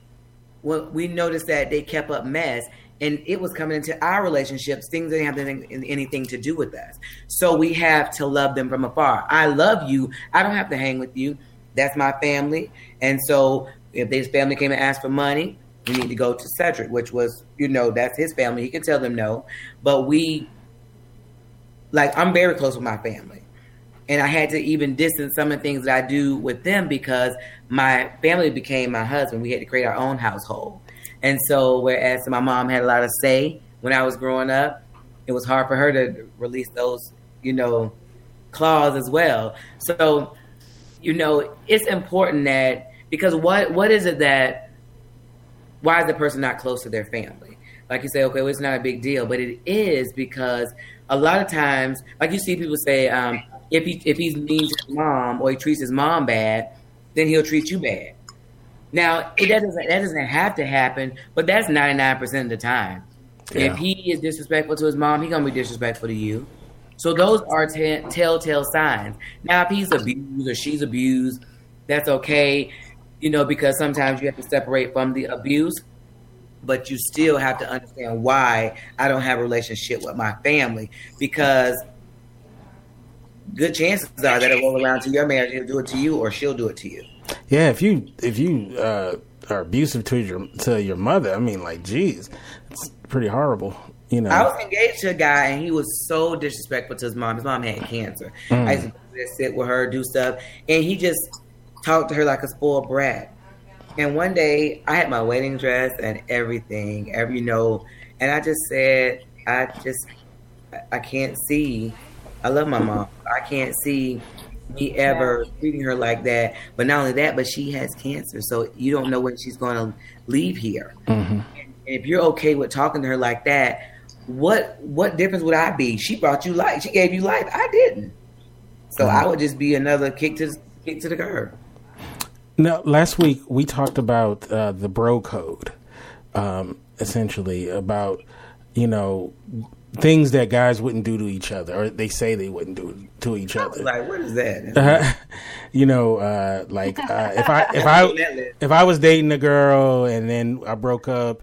well, 0.62 0.86
we 0.86 1.08
noticed 1.08 1.46
that 1.46 1.70
they 1.70 1.82
kept 1.82 2.10
up 2.10 2.24
mess, 2.24 2.64
and 3.00 3.22
it 3.26 3.40
was 3.40 3.52
coming 3.52 3.76
into 3.76 4.02
our 4.04 4.22
relationships. 4.22 4.88
Things 4.90 5.10
that 5.10 5.18
didn't 5.18 5.26
have 5.26 5.38
anything, 5.38 5.84
anything 5.84 6.24
to 6.26 6.38
do 6.38 6.54
with 6.54 6.74
us. 6.74 6.98
So 7.28 7.56
we 7.56 7.72
have 7.74 8.10
to 8.16 8.26
love 8.26 8.54
them 8.54 8.68
from 8.68 8.84
afar. 8.84 9.26
I 9.28 9.46
love 9.46 9.90
you. 9.90 10.10
I 10.32 10.42
don't 10.42 10.54
have 10.54 10.70
to 10.70 10.76
hang 10.76 10.98
with 10.98 11.16
you. 11.16 11.36
That's 11.74 11.96
my 11.96 12.12
family. 12.22 12.70
And 13.00 13.18
so 13.26 13.68
if 13.92 14.10
this 14.10 14.28
family 14.28 14.56
came 14.56 14.72
and 14.72 14.80
asked 14.80 15.00
for 15.02 15.08
money, 15.08 15.58
we 15.86 15.94
need 15.94 16.08
to 16.08 16.14
go 16.14 16.34
to 16.34 16.44
Cedric, 16.56 16.90
which 16.90 17.12
was, 17.12 17.44
you 17.58 17.68
know, 17.68 17.90
that's 17.90 18.16
his 18.16 18.32
family. 18.34 18.62
He 18.62 18.68
can 18.68 18.82
tell 18.82 18.98
them 18.98 19.14
no. 19.14 19.46
But 19.82 20.02
we, 20.02 20.48
like, 21.90 22.16
I'm 22.16 22.32
very 22.32 22.54
close 22.54 22.74
with 22.74 22.84
my 22.84 22.98
family 22.98 23.42
and 24.08 24.20
I 24.20 24.26
had 24.26 24.50
to 24.50 24.58
even 24.58 24.94
distance 24.94 25.34
some 25.34 25.52
of 25.52 25.58
the 25.58 25.62
things 25.62 25.84
that 25.84 26.04
I 26.04 26.06
do 26.06 26.36
with 26.36 26.64
them 26.64 26.88
because 26.88 27.34
my 27.68 28.10
family 28.20 28.50
became 28.50 28.90
my 28.92 29.04
husband. 29.04 29.42
We 29.42 29.52
had 29.52 29.60
to 29.60 29.66
create 29.66 29.84
our 29.84 29.94
own 29.94 30.18
household, 30.18 30.80
and 31.22 31.38
so 31.46 31.80
whereas 31.80 32.28
my 32.28 32.40
mom 32.40 32.68
had 32.68 32.82
a 32.82 32.86
lot 32.86 33.02
of 33.02 33.10
say 33.20 33.60
when 33.80 33.92
I 33.92 34.02
was 34.02 34.16
growing 34.16 34.50
up, 34.50 34.82
it 35.26 35.32
was 35.32 35.44
hard 35.44 35.68
for 35.68 35.76
her 35.76 35.92
to 35.92 36.28
release 36.38 36.68
those, 36.74 37.12
you 37.42 37.52
know, 37.52 37.92
claws 38.50 38.96
as 38.96 39.08
well. 39.08 39.54
So, 39.78 40.36
you 41.00 41.12
know, 41.12 41.54
it's 41.66 41.86
important 41.86 42.44
that 42.44 42.92
because 43.08 43.34
what 43.34 43.72
what 43.72 43.90
is 43.90 44.04
it 44.04 44.18
that 44.18 44.71
why 45.82 46.00
is 46.00 46.06
the 46.06 46.14
person 46.14 46.40
not 46.40 46.58
close 46.58 46.82
to 46.82 46.88
their 46.88 47.04
family? 47.04 47.58
Like 47.90 48.02
you 48.02 48.08
say, 48.08 48.24
okay, 48.24 48.40
well, 48.40 48.48
it's 48.48 48.60
not 48.60 48.80
a 48.80 48.82
big 48.82 49.02
deal, 49.02 49.26
but 49.26 49.38
it 49.38 49.60
is 49.66 50.12
because 50.14 50.72
a 51.10 51.16
lot 51.16 51.42
of 51.42 51.48
times, 51.48 52.02
like 52.20 52.32
you 52.32 52.38
see 52.38 52.56
people 52.56 52.76
say, 52.76 53.08
um, 53.08 53.42
if 53.70 53.84
he 53.84 54.00
if 54.04 54.16
he's 54.16 54.36
mean 54.36 54.60
to 54.60 54.74
his 54.86 54.88
mom 54.88 55.42
or 55.42 55.50
he 55.50 55.56
treats 55.56 55.80
his 55.80 55.90
mom 55.90 56.26
bad, 56.26 56.70
then 57.14 57.26
he'll 57.26 57.42
treat 57.42 57.70
you 57.70 57.78
bad. 57.78 58.14
Now, 58.92 59.32
it 59.36 59.48
that 59.48 59.62
doesn't 59.62 59.88
that 59.88 60.00
doesn't 60.00 60.26
have 60.26 60.54
to 60.56 60.66
happen, 60.66 61.18
but 61.34 61.46
that's 61.46 61.68
ninety 61.68 61.96
nine 61.98 62.18
percent 62.18 62.50
of 62.52 62.58
the 62.58 62.62
time. 62.62 63.02
Yeah. 63.52 63.72
If 63.72 63.78
he 63.78 64.12
is 64.12 64.20
disrespectful 64.20 64.76
to 64.76 64.86
his 64.86 64.96
mom, 64.96 65.22
he's 65.22 65.30
gonna 65.30 65.44
be 65.44 65.50
disrespectful 65.50 66.08
to 66.08 66.14
you. 66.14 66.46
So 66.96 67.14
those 67.14 67.42
are 67.42 67.66
t- 67.66 68.00
telltale 68.10 68.64
signs. 68.64 69.16
Now, 69.42 69.62
if 69.62 69.70
he's 69.70 69.90
abused 69.90 70.48
or 70.48 70.54
she's 70.54 70.82
abused, 70.82 71.44
that's 71.86 72.08
okay, 72.08 72.70
you 73.22 73.30
know, 73.30 73.44
because 73.44 73.78
sometimes 73.78 74.20
you 74.20 74.26
have 74.26 74.36
to 74.36 74.42
separate 74.42 74.92
from 74.92 75.12
the 75.12 75.26
abuse, 75.26 75.74
but 76.64 76.90
you 76.90 76.98
still 76.98 77.38
have 77.38 77.56
to 77.58 77.70
understand 77.70 78.22
why 78.22 78.76
I 78.98 79.06
don't 79.06 79.22
have 79.22 79.38
a 79.38 79.42
relationship 79.42 80.02
with 80.02 80.16
my 80.16 80.34
family 80.42 80.90
because 81.20 81.80
good 83.54 83.74
chances 83.74 84.10
are 84.18 84.40
that 84.40 84.50
it 84.50 84.56
will 84.56 84.72
roll 84.72 84.84
around 84.84 85.02
to 85.02 85.10
your 85.10 85.26
marriage, 85.26 85.52
he'll 85.52 85.66
do 85.66 85.78
it 85.78 85.86
to 85.86 85.98
you 85.98 86.18
or 86.18 86.32
she'll 86.32 86.52
do 86.52 86.66
it 86.68 86.76
to 86.78 86.88
you. 86.88 87.04
Yeah, 87.48 87.70
if 87.70 87.80
you 87.80 88.08
if 88.22 88.38
you 88.40 88.76
uh, 88.76 89.16
are 89.48 89.60
abusive 89.60 90.02
to 90.04 90.16
your 90.16 90.48
to 90.60 90.82
your 90.82 90.96
mother, 90.96 91.32
I 91.32 91.38
mean, 91.38 91.62
like, 91.62 91.84
geez, 91.84 92.28
it's 92.70 92.90
pretty 93.08 93.28
horrible. 93.28 93.76
You 94.10 94.22
know, 94.22 94.30
I 94.30 94.42
was 94.42 94.60
engaged 94.60 94.98
to 95.00 95.10
a 95.10 95.14
guy 95.14 95.46
and 95.46 95.62
he 95.62 95.70
was 95.70 96.08
so 96.08 96.34
disrespectful 96.34 96.96
to 96.96 97.04
his 97.06 97.14
mom. 97.14 97.36
His 97.36 97.44
mom 97.44 97.62
had 97.62 97.82
cancer. 97.84 98.32
Mm. 98.48 98.68
I 98.68 98.72
used 98.74 98.94
to 99.14 99.26
sit 99.36 99.54
with 99.54 99.68
her, 99.68 99.88
do 99.88 100.02
stuff, 100.02 100.42
and 100.68 100.82
he 100.82 100.96
just 100.96 101.41
talked 101.84 102.08
to 102.10 102.14
her 102.14 102.24
like 102.24 102.42
a 102.42 102.48
spoiled 102.48 102.88
brat. 102.88 103.34
And 103.98 104.16
one 104.16 104.32
day, 104.32 104.82
I 104.86 104.94
had 104.94 105.10
my 105.10 105.20
wedding 105.20 105.58
dress 105.58 105.92
and 106.02 106.22
everything, 106.28 107.14
every 107.14 107.38
you 107.38 107.44
know, 107.44 107.84
and 108.20 108.30
I 108.30 108.40
just 108.40 108.60
said, 108.68 109.24
I 109.46 109.66
just, 109.82 110.06
I 110.90 110.98
can't 110.98 111.36
see. 111.46 111.92
I 112.42 112.48
love 112.48 112.68
my 112.68 112.78
mom. 112.78 113.08
I 113.26 113.40
can't 113.40 113.74
see 113.82 114.20
me 114.74 114.96
ever 114.96 115.44
treating 115.60 115.82
her 115.82 115.94
like 115.94 116.24
that. 116.24 116.54
But 116.76 116.86
not 116.86 117.00
only 117.00 117.12
that, 117.12 117.36
but 117.36 117.46
she 117.46 117.70
has 117.72 117.94
cancer, 117.94 118.40
so 118.40 118.70
you 118.76 118.92
don't 118.92 119.10
know 119.10 119.20
when 119.20 119.36
she's 119.36 119.56
going 119.56 119.76
to 119.76 119.92
leave 120.26 120.56
here. 120.56 120.94
Mhm. 121.06 121.44
And 121.56 121.74
if 121.84 122.06
you're 122.06 122.22
okay 122.22 122.54
with 122.54 122.70
talking 122.70 123.02
to 123.02 123.08
her 123.08 123.16
like 123.16 123.44
that, 123.44 123.90
what 124.26 124.78
what 124.80 125.16
difference 125.16 125.44
would 125.44 125.54
I 125.54 125.72
be? 125.72 125.96
She 125.96 126.16
brought 126.16 126.46
you 126.46 126.54
life. 126.54 126.82
She 126.82 126.90
gave 126.90 127.12
you 127.12 127.20
life. 127.20 127.48
I 127.52 127.68
didn't. 127.70 128.12
So 128.90 129.06
I 129.06 129.26
would 129.26 129.38
just 129.38 129.58
be 129.58 129.74
another 129.74 130.10
kick 130.10 130.36
to 130.36 130.54
kick 130.84 131.00
to 131.00 131.08
the 131.08 131.16
curb. 131.16 131.56
Now, 132.58 132.82
last 132.84 133.18
week 133.18 133.40
we 133.48 133.64
talked 133.64 133.98
about 133.98 134.50
uh, 134.50 134.72
the 134.72 134.88
bro 134.88 135.20
code, 135.20 135.72
um, 136.34 136.78
essentially 136.98 137.68
about 137.68 138.22
you 138.74 138.86
know 138.86 139.32
things 139.94 140.30
that 140.30 140.48
guys 140.48 140.80
wouldn't 140.80 141.04
do 141.04 141.18
to 141.18 141.28
each 141.28 141.52
other, 141.52 141.74
or 141.74 141.90
they 141.90 142.08
say 142.08 142.34
they 142.34 142.48
wouldn't 142.48 142.76
do 142.76 143.08
to 143.20 143.36
each 143.36 143.56
other. 143.56 143.82
Like 143.82 144.08
what 144.08 144.20
is 144.20 144.34
that? 144.34 144.76
Uh, 144.76 145.12
you 145.72 145.86
know, 145.86 146.16
uh, 146.16 146.66
like 146.68 146.98
uh, 146.98 147.32
if 147.36 147.48
I 147.48 147.66
if 147.74 147.86
I 147.86 148.04
if 148.60 148.70
I 148.70 148.82
was 148.84 148.98
dating 148.98 149.32
a 149.32 149.38
girl 149.38 150.04
and 150.04 150.28
then 150.28 150.62
I 150.66 150.74
broke 150.74 151.08
up, 151.08 151.42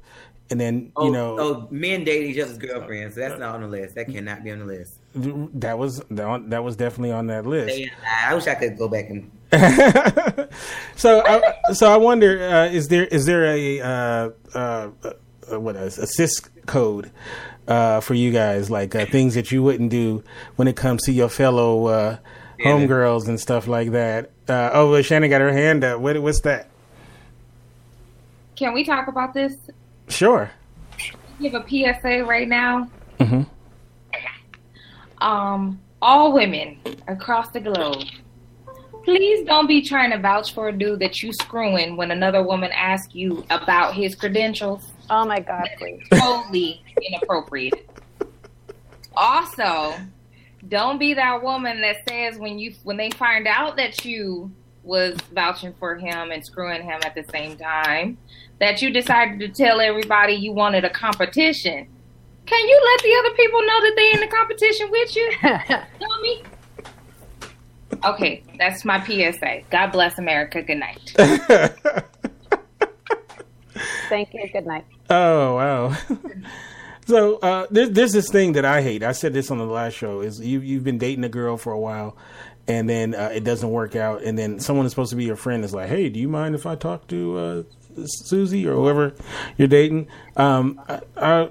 and 0.51 0.59
then 0.59 0.91
Oh, 0.95 1.05
you 1.05 1.11
know 1.11 1.39
oh, 1.39 1.67
men 1.71 2.03
date 2.03 2.29
each 2.29 2.39
other's 2.39 2.57
girlfriends. 2.57 3.15
That's 3.15 3.39
not 3.39 3.55
on 3.55 3.61
the 3.61 3.67
list. 3.67 3.95
That 3.95 4.07
cannot 4.07 4.43
be 4.43 4.51
on 4.51 4.59
the 4.59 4.65
list. 4.65 4.98
That 5.15 5.77
was 5.79 6.01
that 6.11 6.63
was 6.63 6.75
definitely 6.75 7.11
on 7.11 7.27
that 7.27 7.45
list. 7.45 7.75
They- 7.75 7.91
I 8.25 8.33
wish 8.35 8.47
I 8.47 8.55
could 8.55 8.77
go 8.77 8.87
back 8.87 9.09
and. 9.09 9.31
so 10.95 11.23
I, 11.25 11.73
so 11.73 11.91
I 11.91 11.97
wonder 11.97 12.39
uh, 12.39 12.65
is 12.67 12.87
there 12.89 13.05
is 13.05 13.25
there 13.25 13.45
a 13.45 13.81
uh, 13.81 14.29
uh, 14.53 14.89
uh, 15.51 15.59
what 15.59 15.75
is 15.75 15.97
a 15.97 16.05
sis 16.05 16.39
code 16.67 17.09
uh, 17.67 17.99
for 18.01 18.13
you 18.13 18.31
guys 18.31 18.69
like 18.69 18.93
uh, 18.93 19.07
things 19.07 19.33
that 19.33 19.51
you 19.51 19.63
wouldn't 19.63 19.89
do 19.89 20.23
when 20.55 20.67
it 20.67 20.75
comes 20.75 21.01
to 21.05 21.11
your 21.11 21.29
fellow 21.29 21.87
uh, 21.87 22.17
homegirls 22.63 23.27
and 23.27 23.39
stuff 23.39 23.67
like 23.67 23.91
that. 23.91 24.29
Uh, 24.47 24.69
oh, 24.73 24.91
well, 24.91 25.01
Shannon 25.01 25.29
got 25.31 25.41
her 25.41 25.51
hand 25.53 25.83
up. 25.83 25.99
What, 25.99 26.19
what's 26.21 26.41
that? 26.41 26.69
Can 28.55 28.73
we 28.73 28.83
talk 28.83 29.07
about 29.07 29.33
this? 29.33 29.55
Sure. 30.09 30.51
Give 31.41 31.53
a 31.53 31.65
PSA 31.67 32.23
right 32.25 32.47
now. 32.47 32.89
hmm 33.19 33.43
Um, 35.21 35.79
all 36.01 36.33
women 36.33 36.79
across 37.07 37.49
the 37.51 37.59
globe, 37.59 38.03
please 39.03 39.45
don't 39.45 39.67
be 39.67 39.81
trying 39.81 40.11
to 40.11 40.17
vouch 40.17 40.53
for 40.53 40.69
a 40.69 40.77
dude 40.77 40.99
that 40.99 41.21
you 41.21 41.33
screwing 41.33 41.97
when 41.97 42.11
another 42.11 42.43
woman 42.43 42.71
asks 42.73 43.13
you 43.13 43.45
about 43.49 43.93
his 43.93 44.15
credentials. 44.15 44.91
Oh 45.09 45.25
my 45.25 45.39
god, 45.39 45.67
please. 45.77 46.03
Totally 46.11 46.83
inappropriate. 47.07 47.89
Also, 49.15 49.95
don't 50.67 50.99
be 50.99 51.13
that 51.13 51.41
woman 51.43 51.81
that 51.81 51.97
says 52.07 52.37
when 52.37 52.59
you 52.59 52.73
when 52.83 52.97
they 52.97 53.09
find 53.11 53.47
out 53.47 53.77
that 53.77 54.05
you 54.05 54.51
was 54.83 55.17
vouching 55.33 55.73
for 55.79 55.95
him 55.95 56.31
and 56.31 56.45
screwing 56.45 56.81
him 56.81 56.99
at 57.03 57.13
the 57.13 57.23
same 57.31 57.57
time 57.57 58.17
that 58.59 58.81
you 58.81 58.91
decided 58.91 59.39
to 59.39 59.49
tell 59.49 59.79
everybody 59.79 60.33
you 60.33 60.51
wanted 60.51 60.83
a 60.83 60.89
competition. 60.89 61.87
Can 62.49 62.67
you 62.67 62.81
let 62.83 63.03
the 63.03 63.15
other 63.19 63.35
people 63.35 63.61
know 63.61 63.81
that 63.81 63.93
they're 63.95 64.13
in 64.15 64.21
the 64.21 64.27
competition 64.27 64.89
with 64.89 65.15
you? 65.15 65.31
Dummy. 65.99 66.43
Okay, 68.03 68.41
that's 68.57 68.83
my 68.83 68.99
PSA. 69.05 69.61
God 69.69 69.91
bless 69.91 70.17
America. 70.17 70.63
Good 70.63 70.79
night. 70.79 71.13
Thank 74.09 74.33
you. 74.33 74.49
Good 74.51 74.65
night. 74.65 74.85
Oh 75.11 75.55
wow. 75.57 75.95
so 77.05 77.37
uh, 77.37 77.67
there's 77.69 77.91
there's 77.91 78.13
this 78.13 78.31
thing 78.31 78.53
that 78.53 78.65
I 78.65 78.81
hate. 78.81 79.03
I 79.03 79.11
said 79.11 79.31
this 79.33 79.51
on 79.51 79.59
the 79.59 79.65
last 79.65 79.93
show. 79.93 80.21
Is 80.21 80.39
you 80.39 80.61
you've 80.61 80.83
been 80.83 80.97
dating 80.97 81.25
a 81.25 81.29
girl 81.29 81.55
for 81.55 81.71
a 81.71 81.79
while, 81.79 82.17
and 82.67 82.89
then 82.89 83.13
uh, 83.13 83.29
it 83.31 83.43
doesn't 83.43 83.69
work 83.69 83.95
out, 83.95 84.23
and 84.23 84.35
then 84.35 84.59
someone 84.59 84.87
is 84.87 84.91
supposed 84.91 85.11
to 85.11 85.15
be 85.15 85.25
your 85.25 85.35
friend 85.35 85.63
is 85.63 85.71
like, 85.71 85.87
hey, 85.89 86.09
do 86.09 86.19
you 86.19 86.29
mind 86.29 86.55
if 86.55 86.65
I 86.65 86.73
talk 86.75 87.05
to 87.09 87.37
uh, 87.37 87.63
Susie 88.05 88.65
or 88.67 88.73
whoever 88.73 89.13
you're 89.55 89.67
dating? 89.67 90.07
Um, 90.35 90.81
I, 90.89 91.01
I, 91.15 91.49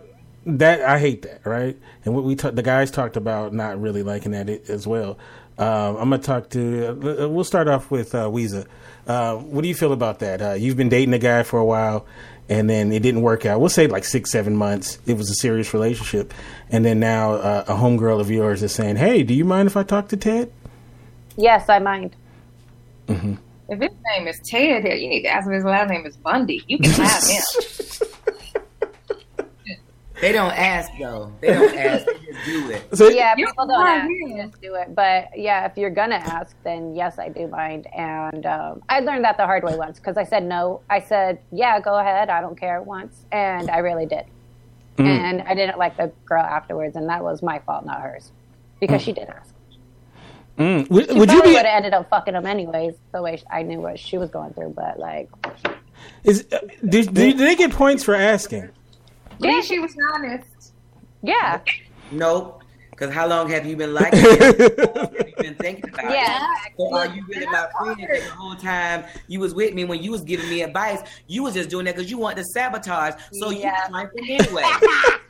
that 0.48 0.80
I 0.82 0.98
hate 0.98 1.22
that, 1.22 1.44
right? 1.44 1.76
And 2.04 2.14
what 2.14 2.24
we 2.24 2.34
ta- 2.36 2.50
the 2.50 2.62
guys 2.62 2.90
talked 2.90 3.16
about 3.16 3.52
not 3.52 3.80
really 3.80 4.02
liking 4.02 4.32
that 4.32 4.48
i- 4.48 4.60
as 4.68 4.86
well. 4.86 5.18
Um, 5.58 5.96
I'm 5.96 6.10
gonna 6.10 6.18
talk 6.18 6.50
to. 6.50 7.22
Uh, 7.24 7.28
we'll 7.28 7.44
start 7.44 7.68
off 7.68 7.90
with 7.90 8.14
uh, 8.14 8.26
Weeza. 8.28 8.66
Uh, 9.06 9.36
what 9.36 9.62
do 9.62 9.68
you 9.68 9.74
feel 9.74 9.92
about 9.92 10.20
that? 10.20 10.40
Uh, 10.42 10.52
you've 10.52 10.76
been 10.76 10.88
dating 10.88 11.14
a 11.14 11.18
guy 11.18 11.42
for 11.42 11.58
a 11.58 11.64
while, 11.64 12.06
and 12.48 12.70
then 12.70 12.92
it 12.92 13.00
didn't 13.02 13.22
work 13.22 13.44
out. 13.44 13.58
We'll 13.60 13.68
say 13.68 13.86
like 13.88 14.04
six, 14.04 14.30
seven 14.30 14.54
months. 14.56 14.98
It 15.06 15.16
was 15.16 15.28
a 15.30 15.34
serious 15.34 15.74
relationship, 15.74 16.32
and 16.70 16.84
then 16.84 17.00
now 17.00 17.32
uh, 17.32 17.64
a 17.68 17.74
homegirl 17.74 18.20
of 18.20 18.30
yours 18.30 18.62
is 18.62 18.72
saying, 18.72 18.96
"Hey, 18.96 19.22
do 19.24 19.34
you 19.34 19.44
mind 19.44 19.66
if 19.66 19.76
I 19.76 19.82
talk 19.82 20.08
to 20.08 20.16
Ted?" 20.16 20.52
Yes, 21.36 21.68
I 21.68 21.78
mind. 21.80 22.14
Mm-hmm. 23.08 23.34
If 23.70 23.80
his 23.80 23.90
name 24.16 24.28
is 24.28 24.40
Ted, 24.46 24.84
you 24.84 25.08
need 25.08 25.22
to 25.22 25.28
ask 25.28 25.46
him 25.46 25.52
if 25.52 25.56
his 25.56 25.64
last 25.64 25.90
name 25.90 26.06
is 26.06 26.16
Bundy. 26.16 26.62
You 26.68 26.78
can 26.78 26.90
have 26.92 27.22
him. 27.24 27.42
They 30.20 30.32
don't 30.32 30.52
ask 30.52 30.90
though. 30.98 31.32
They 31.40 31.48
don't 31.48 31.76
ask. 31.76 32.06
They 32.06 32.12
just 32.12 32.44
do 32.44 32.70
it. 32.70 32.96
So, 32.96 33.08
yeah, 33.08 33.34
people 33.34 33.66
don't 33.66 33.86
ask, 33.86 34.10
yeah. 34.10 34.36
they 34.36 34.42
just 34.42 34.60
do 34.60 34.74
it. 34.74 34.94
But 34.94 35.28
yeah, 35.36 35.66
if 35.66 35.76
you're 35.76 35.90
gonna 35.90 36.16
ask, 36.16 36.56
then 36.64 36.94
yes, 36.94 37.18
I 37.18 37.28
do 37.28 37.46
mind. 37.46 37.86
And 37.94 38.44
um, 38.46 38.82
I 38.88 39.00
learned 39.00 39.24
that 39.24 39.36
the 39.36 39.46
hard 39.46 39.64
way 39.64 39.76
once 39.76 39.98
because 39.98 40.16
I 40.16 40.24
said 40.24 40.44
no. 40.44 40.80
I 40.90 41.00
said 41.00 41.40
yeah, 41.52 41.80
go 41.80 41.98
ahead, 41.98 42.30
I 42.30 42.40
don't 42.40 42.58
care 42.58 42.82
once, 42.82 43.24
and 43.32 43.70
I 43.70 43.78
really 43.78 44.06
did. 44.06 44.24
Mm. 44.96 45.06
And 45.06 45.42
I 45.42 45.54
didn't 45.54 45.78
like 45.78 45.96
the 45.96 46.10
girl 46.24 46.42
afterwards, 46.42 46.96
and 46.96 47.08
that 47.08 47.22
was 47.22 47.42
my 47.42 47.60
fault, 47.60 47.86
not 47.86 48.00
hers, 48.00 48.32
because 48.80 49.00
she 49.00 49.12
did 49.12 49.28
ask. 49.28 49.54
Mm. 50.58 50.90
Would, 50.90 51.06
She 51.08 51.18
would 51.18 51.30
you 51.30 51.36
probably 51.36 51.52
be? 51.52 51.56
would 51.56 51.66
have 51.66 51.76
ended 51.76 51.94
up 51.94 52.10
fucking 52.10 52.34
him 52.34 52.44
anyways, 52.44 52.94
the 53.12 53.22
way 53.22 53.40
I 53.48 53.62
knew 53.62 53.80
what 53.80 53.98
she 54.00 54.18
was 54.18 54.28
going 54.30 54.52
through. 54.54 54.70
But 54.70 54.98
like, 54.98 55.30
Is 56.24 56.46
uh, 56.52 56.58
did, 56.84 57.14
did 57.14 57.38
they 57.38 57.54
get 57.54 57.70
points 57.70 58.02
for 58.02 58.16
asking? 58.16 58.68
At 59.38 59.42
least 59.42 59.68
she 59.68 59.78
was 59.78 59.94
honest. 60.14 60.72
yeah, 61.22 61.60
Nope. 62.10 62.62
Because 62.90 63.14
how 63.14 63.28
long 63.28 63.48
have 63.50 63.64
you 63.64 63.76
been 63.76 63.94
like 63.94 64.10
this? 64.10 64.76
How 64.76 64.92
long 64.92 65.14
have 65.14 65.28
you 65.28 65.34
been 65.38 65.54
thinking 65.54 65.88
about 65.88 66.10
yeah. 66.10 66.48
it? 66.66 66.72
So 66.76 66.96
are 66.96 67.06
you 67.06 67.24
really 67.28 67.46
my 67.46 67.68
friend? 67.78 68.00
The 68.00 68.30
whole 68.36 68.56
time 68.56 69.04
you 69.28 69.38
was 69.38 69.54
with 69.54 69.72
me 69.72 69.84
when 69.84 70.02
you 70.02 70.10
was 70.10 70.22
giving 70.22 70.48
me 70.48 70.62
advice, 70.62 71.00
you 71.28 71.44
was 71.44 71.54
just 71.54 71.70
doing 71.70 71.84
that 71.84 71.94
because 71.94 72.10
you 72.10 72.18
wanted 72.18 72.38
to 72.38 72.44
sabotage. 72.46 73.14
So 73.34 73.50
Yeah. 73.50 73.58
you 73.58 73.70
was 73.70 73.90
my 73.90 74.06
friend 74.06 74.30
anyway. 74.30 74.62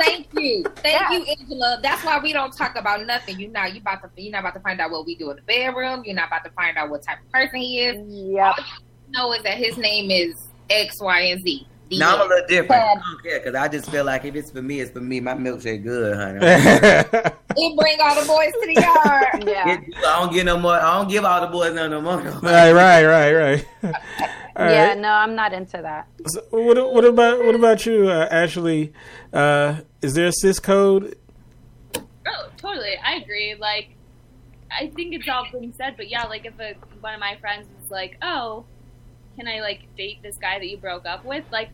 Thank 0.00 0.28
you, 0.32 0.64
thank 0.76 1.00
Yeah. 1.00 1.10
you, 1.12 1.24
Angela. 1.38 1.80
That's 1.82 2.02
why 2.04 2.18
we 2.18 2.32
don't 2.32 2.54
talk 2.56 2.76
about 2.76 3.04
nothing. 3.06 3.38
You 3.38 3.48
not 3.48 3.74
you 3.74 3.80
about 3.80 4.02
to 4.02 4.22
you're 4.22 4.32
not 4.32 4.40
about 4.40 4.54
to 4.54 4.60
find 4.60 4.80
out 4.80 4.90
what 4.90 5.04
we 5.04 5.16
do 5.16 5.30
in 5.30 5.36
the 5.36 5.42
bedroom. 5.42 6.02
You're 6.04 6.14
not 6.14 6.28
about 6.28 6.44
to 6.44 6.50
find 6.52 6.76
out 6.78 6.88
what 6.90 7.02
type 7.02 7.18
of 7.24 7.30
person 7.30 7.56
he 7.60 7.80
is. 7.80 7.96
Yep. 8.08 8.54
Know 9.10 9.32
is 9.32 9.42
that 9.42 9.58
his 9.58 9.76
name 9.76 10.10
is 10.10 10.48
X, 10.70 11.00
Y, 11.00 11.20
and 11.20 11.42
Z. 11.42 11.66
The 11.90 11.98
now 11.98 12.14
I'm 12.14 12.20
a 12.20 12.24
little 12.24 12.46
different. 12.46 12.82
I 12.82 12.94
don't 12.94 13.22
care 13.22 13.38
because 13.40 13.54
I 13.56 13.68
just 13.68 13.90
feel 13.90 14.04
like 14.04 14.24
if 14.24 14.34
it's 14.36 14.50
for 14.50 14.62
me, 14.62 14.80
it's 14.80 14.92
for 14.92 15.00
me. 15.00 15.18
My 15.20 15.34
milkshake 15.34 15.82
good, 15.82 16.16
honey. 16.16 16.38
It 17.56 17.76
bring 17.76 17.98
all 18.00 18.14
the 18.14 18.26
boys 18.28 18.52
to 18.52 18.66
the 18.66 18.74
yard. 18.80 19.44
Yeah. 19.48 19.72
It- 19.72 19.94
I 19.96 20.20
don't 20.20 20.32
get 20.32 20.46
no 20.46 20.56
more. 20.56 20.74
I 20.74 20.98
don't 20.98 21.08
give 21.08 21.24
all 21.24 21.40
the 21.40 21.48
boys 21.48 21.74
no, 21.74 21.88
no 21.88 22.00
more. 22.00 22.18
right, 22.42 22.72
right, 22.72 23.04
right, 23.04 23.32
right. 23.34 23.66
All 24.56 24.70
yeah, 24.70 24.88
right. 24.88 24.98
no, 24.98 25.08
I'm 25.08 25.34
not 25.34 25.52
into 25.52 25.82
that. 25.82 26.06
So 26.26 26.42
what, 26.50 26.92
what 26.92 27.04
about 27.04 27.44
what 27.44 27.54
about 27.56 27.84
you, 27.86 28.08
uh, 28.08 28.28
Ashley? 28.30 28.92
Uh, 29.32 29.80
is 30.00 30.14
there 30.14 30.26
a 30.28 30.32
sis 30.32 30.60
code? 30.60 31.16
Oh, 31.96 32.48
totally. 32.56 32.96
I 33.04 33.16
agree. 33.16 33.56
Like, 33.58 33.96
I 34.70 34.88
think 34.94 35.14
it's 35.14 35.28
all 35.28 35.46
been 35.50 35.72
said, 35.74 35.96
but 35.96 36.08
yeah, 36.08 36.24
like 36.26 36.44
if 36.46 36.58
a, 36.60 36.74
one 37.00 37.14
of 37.14 37.20
my 37.20 37.36
friends 37.40 37.66
was 37.80 37.90
like, 37.90 38.16
"Oh, 38.22 38.64
can 39.36 39.48
I 39.48 39.60
like 39.60 39.82
date 39.96 40.22
this 40.22 40.36
guy 40.36 40.58
that 40.58 40.68
you 40.68 40.76
broke 40.76 41.06
up 41.06 41.24
with?" 41.24 41.44
Like, 41.50 41.70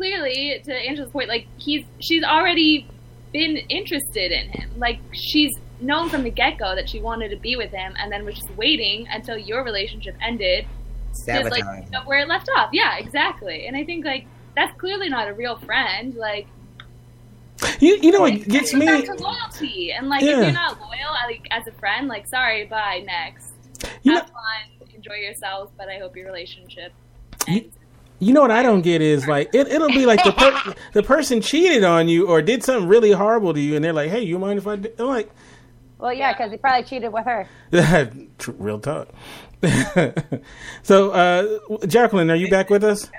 clearly, 0.00 0.60
to 0.64 0.74
Angela's 0.74 1.10
point, 1.12 1.28
like 1.28 1.46
he's 1.58 1.84
she's 2.00 2.24
already 2.24 2.86
been 3.32 3.58
interested 3.68 4.32
in 4.32 4.48
him. 4.48 4.70
Like 4.78 4.98
she's 5.12 5.52
known 5.80 6.08
from 6.08 6.22
the 6.24 6.30
get 6.30 6.58
go 6.58 6.74
that 6.74 6.88
she 6.88 7.00
wanted 7.00 7.28
to 7.30 7.36
be 7.36 7.56
with 7.56 7.70
him, 7.70 7.94
and 7.98 8.10
then 8.10 8.24
was 8.24 8.34
just 8.36 8.50
waiting 8.56 9.06
until 9.12 9.36
your 9.36 9.62
relationship 9.62 10.14
ended 10.22 10.64
to 10.64 11.20
Sabotage. 11.24 11.50
like 11.60 11.84
pick 11.84 11.94
up 11.94 12.06
where 12.06 12.20
it 12.20 12.28
left 12.28 12.48
off. 12.56 12.70
Yeah, 12.72 12.96
exactly. 12.96 13.66
And 13.66 13.76
I 13.76 13.84
think 13.84 14.04
like 14.06 14.26
that's 14.56 14.72
clearly 14.80 15.08
not 15.10 15.28
a 15.28 15.34
real 15.34 15.56
friend. 15.58 16.14
Like 16.14 16.46
You 17.78 17.98
you 18.00 18.10
know 18.10 18.20
what 18.20 18.32
like, 18.32 18.48
gets 18.48 18.72
it's 18.72 18.74
me? 18.74 18.86
back 18.86 19.04
to 19.04 19.14
loyalty. 19.22 19.92
And 19.92 20.08
like, 20.08 20.22
Yeah. 20.22 20.38
if 20.38 20.44
you're 20.44 20.52
not 20.52 20.80
loyal, 20.80 21.12
like 21.26 21.46
as 21.50 21.66
a 21.66 21.72
friend, 21.72 22.08
like, 22.08 22.26
sorry, 22.26 22.64
bye, 22.66 23.02
next. 23.04 23.52
You 24.02 24.14
Have 24.14 24.28
know- 24.28 24.32
fun, 24.34 24.88
enjoy 24.94 25.14
yourselves, 25.14 25.70
but 25.76 25.88
I 25.88 25.98
hope 25.98 26.16
your 26.16 26.26
relationship. 26.26 26.92
You- 27.46 27.54
ends. 27.56 27.76
You 28.20 28.34
know 28.34 28.42
what 28.42 28.50
I 28.50 28.62
don't 28.62 28.82
get 28.82 29.00
is 29.00 29.26
like 29.26 29.54
it, 29.54 29.68
it'll 29.68 29.88
be 29.88 30.04
like 30.04 30.22
the 30.22 30.32
per, 30.32 30.74
the 30.92 31.02
person 31.02 31.40
cheated 31.40 31.84
on 31.84 32.06
you 32.06 32.28
or 32.28 32.42
did 32.42 32.62
something 32.62 32.86
really 32.86 33.12
horrible 33.12 33.54
to 33.54 33.60
you, 33.60 33.76
and 33.76 33.84
they're 33.84 33.94
like, 33.94 34.10
"Hey, 34.10 34.20
you 34.22 34.38
mind 34.38 34.58
if 34.58 34.66
I?" 34.66 34.76
Do? 34.76 34.92
I'm 34.98 35.06
like, 35.06 35.30
Well, 35.98 36.12
yeah, 36.12 36.32
because 36.32 36.52
he 36.52 36.58
probably 36.58 36.84
cheated 36.84 37.12
with 37.12 37.24
her. 37.24 37.48
Real 38.58 38.78
talk. 38.78 39.08
so, 40.82 41.10
uh, 41.10 41.86
Jacqueline, 41.86 42.30
are 42.30 42.36
you 42.36 42.48
back 42.48 42.70
with 42.70 42.84
us? 42.84 43.10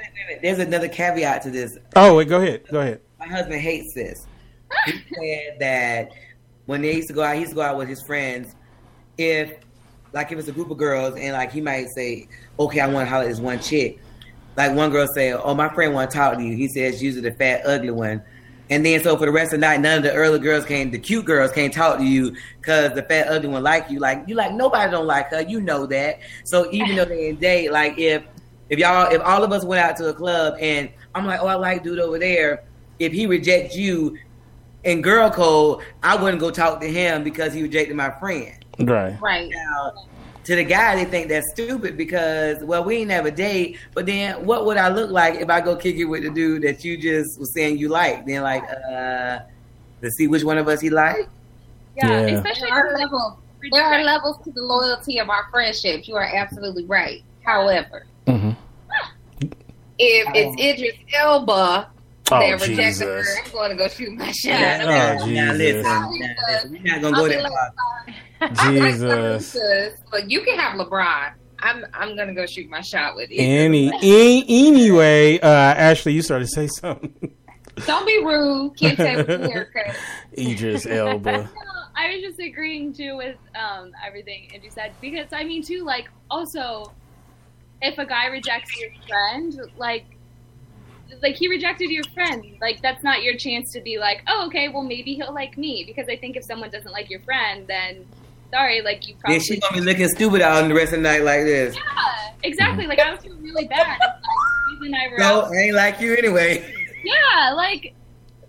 There's 0.41 0.60
another 0.60 0.88
caveat 0.88 1.44
to 1.44 1.52
this. 1.52 1.78
Oh, 1.95 2.15
wait, 2.15 2.30
go 2.30 2.41
ahead, 2.41 2.64
go 2.72 2.80
ahead. 2.82 3.02
My 3.19 3.28
husband 3.28 3.61
hates 3.61 3.94
this. 3.94 4.26
He 4.86 4.94
said 4.94 5.60
that 5.60 6.11
when 6.65 6.82
they 6.82 6.95
used 6.95 7.07
to 7.10 7.14
go 7.14 7.23
out, 7.23 7.36
he 7.36 7.41
used 7.41 7.52
to 7.52 7.56
go 7.56 7.61
out 7.61 7.78
with 7.78 7.88
his 7.88 8.02
friends. 8.03 8.56
If, 9.18 9.53
like, 10.14 10.32
if 10.32 10.40
it's 10.40 10.48
a 10.48 10.52
group 10.52 10.72
of 10.72 10.78
girls, 10.78 11.15
and 11.15 11.34
like 11.34 11.52
he 11.52 11.61
might 11.61 11.88
say, 11.95 12.28
"Okay, 12.60 12.80
I 12.80 12.88
want 12.88 13.06
to 13.06 13.10
holler 13.10 13.23
at 13.23 13.30
this 13.30 13.40
one 13.40 13.60
chick." 13.60 13.99
Like 14.57 14.76
one 14.76 14.90
girl 14.90 15.07
say, 15.07 15.34
"Oh, 15.34 15.53
my 15.53 15.69
friend 15.69 15.94
want 15.94 16.11
to 16.11 16.18
talk 16.18 16.38
to 16.38 16.44
you." 16.44 16.56
He 16.56 16.68
says, 16.68 17.02
"Usually 17.02 17.22
the 17.22 17.36
fat, 17.36 17.61
ugly 17.65 17.91
one." 17.91 18.22
And 18.69 18.86
then 18.86 19.03
so 19.03 19.18
for 19.18 19.26
the 19.26 19.32
rest 19.32 19.53
of 19.53 19.60
the 19.60 19.68
night, 19.68 19.82
none 19.82 19.98
of 19.98 20.03
the 20.03 20.14
early 20.14 20.40
girls 20.40 20.65
came. 20.65 20.91
The 20.91 20.99
cute 20.99 21.26
girls 21.26 21.52
can't 21.52 21.73
talk 21.73 21.98
to 21.98 22.06
you 22.06 22.36
because 22.60 22.94
the 22.94 23.03
fat, 23.03 23.28
ugly 23.28 23.49
one 23.49 23.64
like 23.64 23.90
you. 23.90 23.99
Like 23.99 24.23
you, 24.28 24.36
like 24.36 24.53
nobody 24.53 24.90
don't 24.90 25.07
like 25.07 25.30
her. 25.32 25.41
You 25.41 25.60
know 25.61 25.86
that. 25.88 26.19
So 26.45 26.72
even 26.72 26.95
though 26.95 27.06
they 27.06 27.30
in 27.30 27.36
date, 27.36 27.72
like 27.72 27.98
if 27.98 28.23
if 28.69 28.80
y'all, 28.80 29.11
if 29.14 29.22
all 29.22 29.44
of 29.44 29.52
us 29.52 29.65
went 29.65 29.84
out 29.84 29.98
to 29.98 30.07
a 30.07 30.14
club 30.14 30.56
and 30.61 30.90
I'm 31.14 31.26
like, 31.26 31.41
oh, 31.41 31.48
I 31.48 31.56
like 31.56 31.84
dude 31.84 31.99
over 31.99 32.18
there. 32.18 32.64
If 32.99 33.11
he 33.11 33.28
rejects 33.28 33.76
you 33.76 34.18
in 34.86 35.02
girl 35.02 35.30
code, 35.30 35.84
I 36.02 36.15
wouldn't 36.15 36.40
go 36.40 36.52
talk 36.52 36.80
to 36.80 36.88
him 36.88 37.23
because 37.23 37.53
he 37.53 37.61
rejected 37.61 37.95
my 37.98 38.11
friend. 38.11 38.53
Right. 38.80 39.19
Right. 39.22 39.49
Now, 39.49 39.94
to 40.43 40.55
the 40.55 40.63
guy, 40.63 40.95
they 40.95 41.05
think 41.05 41.30
that's 41.30 41.49
stupid 41.51 41.97
because, 41.97 42.63
well, 42.63 42.84
we 42.84 42.97
ain't 42.97 43.11
have 43.11 43.26
a 43.26 43.31
date. 43.31 43.77
But 43.93 44.05
then, 44.05 44.45
what 44.45 44.65
would 44.65 44.77
I 44.77 44.89
look 44.89 45.11
like 45.11 45.35
if 45.35 45.49
I 45.49 45.61
go 45.61 45.76
kick 45.76 45.95
it 45.97 46.05
with 46.05 46.23
the 46.23 46.30
dude 46.30 46.63
that 46.63 46.84
you 46.84 46.97
just 46.97 47.39
was 47.39 47.53
saying 47.53 47.77
you 47.77 47.89
like? 47.89 48.26
Then, 48.26 48.41
like, 48.41 48.63
uh, 48.63 49.39
to 50.01 50.09
see 50.18 50.27
which 50.27 50.43
one 50.43 50.57
of 50.57 50.68
us 50.68 50.81
he 50.81 50.89
like. 50.89 51.30
Yeah, 51.95 52.07
Yeah. 52.26 52.38
especially 52.38 52.69
There 52.69 52.80
are 52.80 52.88
for, 52.88 52.93
like, 52.93 53.01
levels. 53.11 53.34
There 53.72 53.84
are 53.84 54.03
levels 54.03 54.38
to 54.43 54.51
the 54.51 54.61
loyalty 54.63 55.19
of 55.19 55.30
our 55.30 55.45
friendships. 55.51 56.07
You 56.07 56.15
are 56.15 56.23
absolutely 56.35 56.85
right. 56.85 57.22
However, 57.43 58.05
Mhm. 58.26 58.55
if 59.99 60.27
it's 60.34 60.61
Idris 60.61 60.97
Elba 61.13 61.89
Oh, 62.32 62.40
that 62.40 62.52
rejected 62.62 62.78
Jesus. 62.78 63.02
her, 63.02 63.44
I'm 63.45 63.52
going 63.52 63.70
to 63.72 63.76
go 63.78 63.88
shoot 63.88 64.12
my 64.14 64.32
shot. 64.32 64.49
Now, 64.60 64.84
Oh, 64.84 65.26
now, 65.26 65.26
Jesus. 65.26 65.58
listen, 65.58 65.84
now, 65.84 66.10
listen, 66.12 66.72
we're 66.72 66.82
not 66.84 67.02
gonna 67.02 67.16
go 67.16 67.24
I'll 67.24 68.72
be 68.72 68.80
like, 68.80 68.95
far. 68.98 69.38
Jesus. 69.38 69.56
But 70.10 70.30
you 70.32 70.41
can 70.41 70.58
have 70.60 70.80
LeBron. 70.80 71.34
I'm 71.60 71.86
I'm 71.94 72.16
gonna 72.18 72.34
go 72.34 72.45
shoot 72.48 72.70
my 72.70 72.82
shot 72.82 73.16
with 73.16 73.30
Idris. 73.32 73.45
Any, 73.48 73.90
a- 74.02 74.45
anyway, 74.48 75.40
uh, 75.40 75.48
Ashley, 75.48 76.14
you 76.14 76.22
started 76.24 76.45
to 76.45 76.52
say 76.52 76.68
something. 76.68 77.14
Don't 77.86 78.06
be 78.06 78.18
rude. 78.24 78.76
Can't 78.78 78.98
say 78.98 79.16
with 79.16 79.30
your 79.30 79.48
haircut. 79.49 79.95
Idris 80.38 80.86
Elba. 80.88 81.49
I 81.95 82.14
was 82.16 82.22
just 82.22 82.40
agreeing 82.40 82.94
too 82.94 83.18
with 83.18 83.36
um, 83.53 83.91
everything 84.06 84.49
Andrew 84.53 84.72
said 84.72 84.94
because 85.02 85.28
I 85.34 85.44
mean 85.44 85.62
too 85.64 85.84
like 85.84 86.10
also 86.32 86.91
if 87.82 87.98
a 87.99 88.06
guy 88.06 88.26
rejects 88.28 88.80
your 88.80 88.90
friend 89.08 89.53
like 89.78 90.06
like 91.21 91.35
he 91.35 91.47
rejected 91.47 91.89
your 91.89 92.03
friend 92.13 92.43
like 92.61 92.81
that's 92.81 93.03
not 93.03 93.21
your 93.23 93.35
chance 93.35 93.71
to 93.73 93.81
be 93.81 93.97
like 93.99 94.21
oh 94.27 94.45
okay 94.47 94.69
well 94.69 94.81
maybe 94.83 95.13
he'll 95.13 95.33
like 95.33 95.57
me 95.57 95.83
because 95.85 96.07
I 96.09 96.15
think 96.15 96.35
if 96.38 96.43
someone 96.43 96.69
doesn't 96.69 96.91
like 96.91 97.09
your 97.09 97.19
friend 97.21 97.65
then 97.67 98.05
sorry 98.51 98.81
like 98.81 99.07
you 99.07 99.15
probably 99.19 99.38
Then 99.38 99.45
she 99.45 99.59
gonna 99.59 99.73
be 99.75 99.81
looking 99.81 100.07
stupid 100.09 100.41
out 100.41 100.67
the 100.67 100.73
rest 100.73 100.93
of 100.93 100.99
the 100.99 101.03
night 101.03 101.23
like 101.23 101.43
this. 101.43 101.75
yeah 101.75 102.31
exactly 102.43 102.88
like 102.88 102.99
I 102.99 103.11
was 103.11 103.21
feeling 103.21 103.41
really 103.43 103.67
bad 103.67 103.99
like, 103.99 104.81
and 104.81 104.95
I 104.95 105.07
were 105.11 105.17
No, 105.19 105.41
out 105.43 105.51
I 105.51 105.57
ain't 105.57 105.75
like 105.75 105.99
you 106.01 106.15
anyway. 106.15 106.73
yeah 107.03 107.53
like 107.55 107.93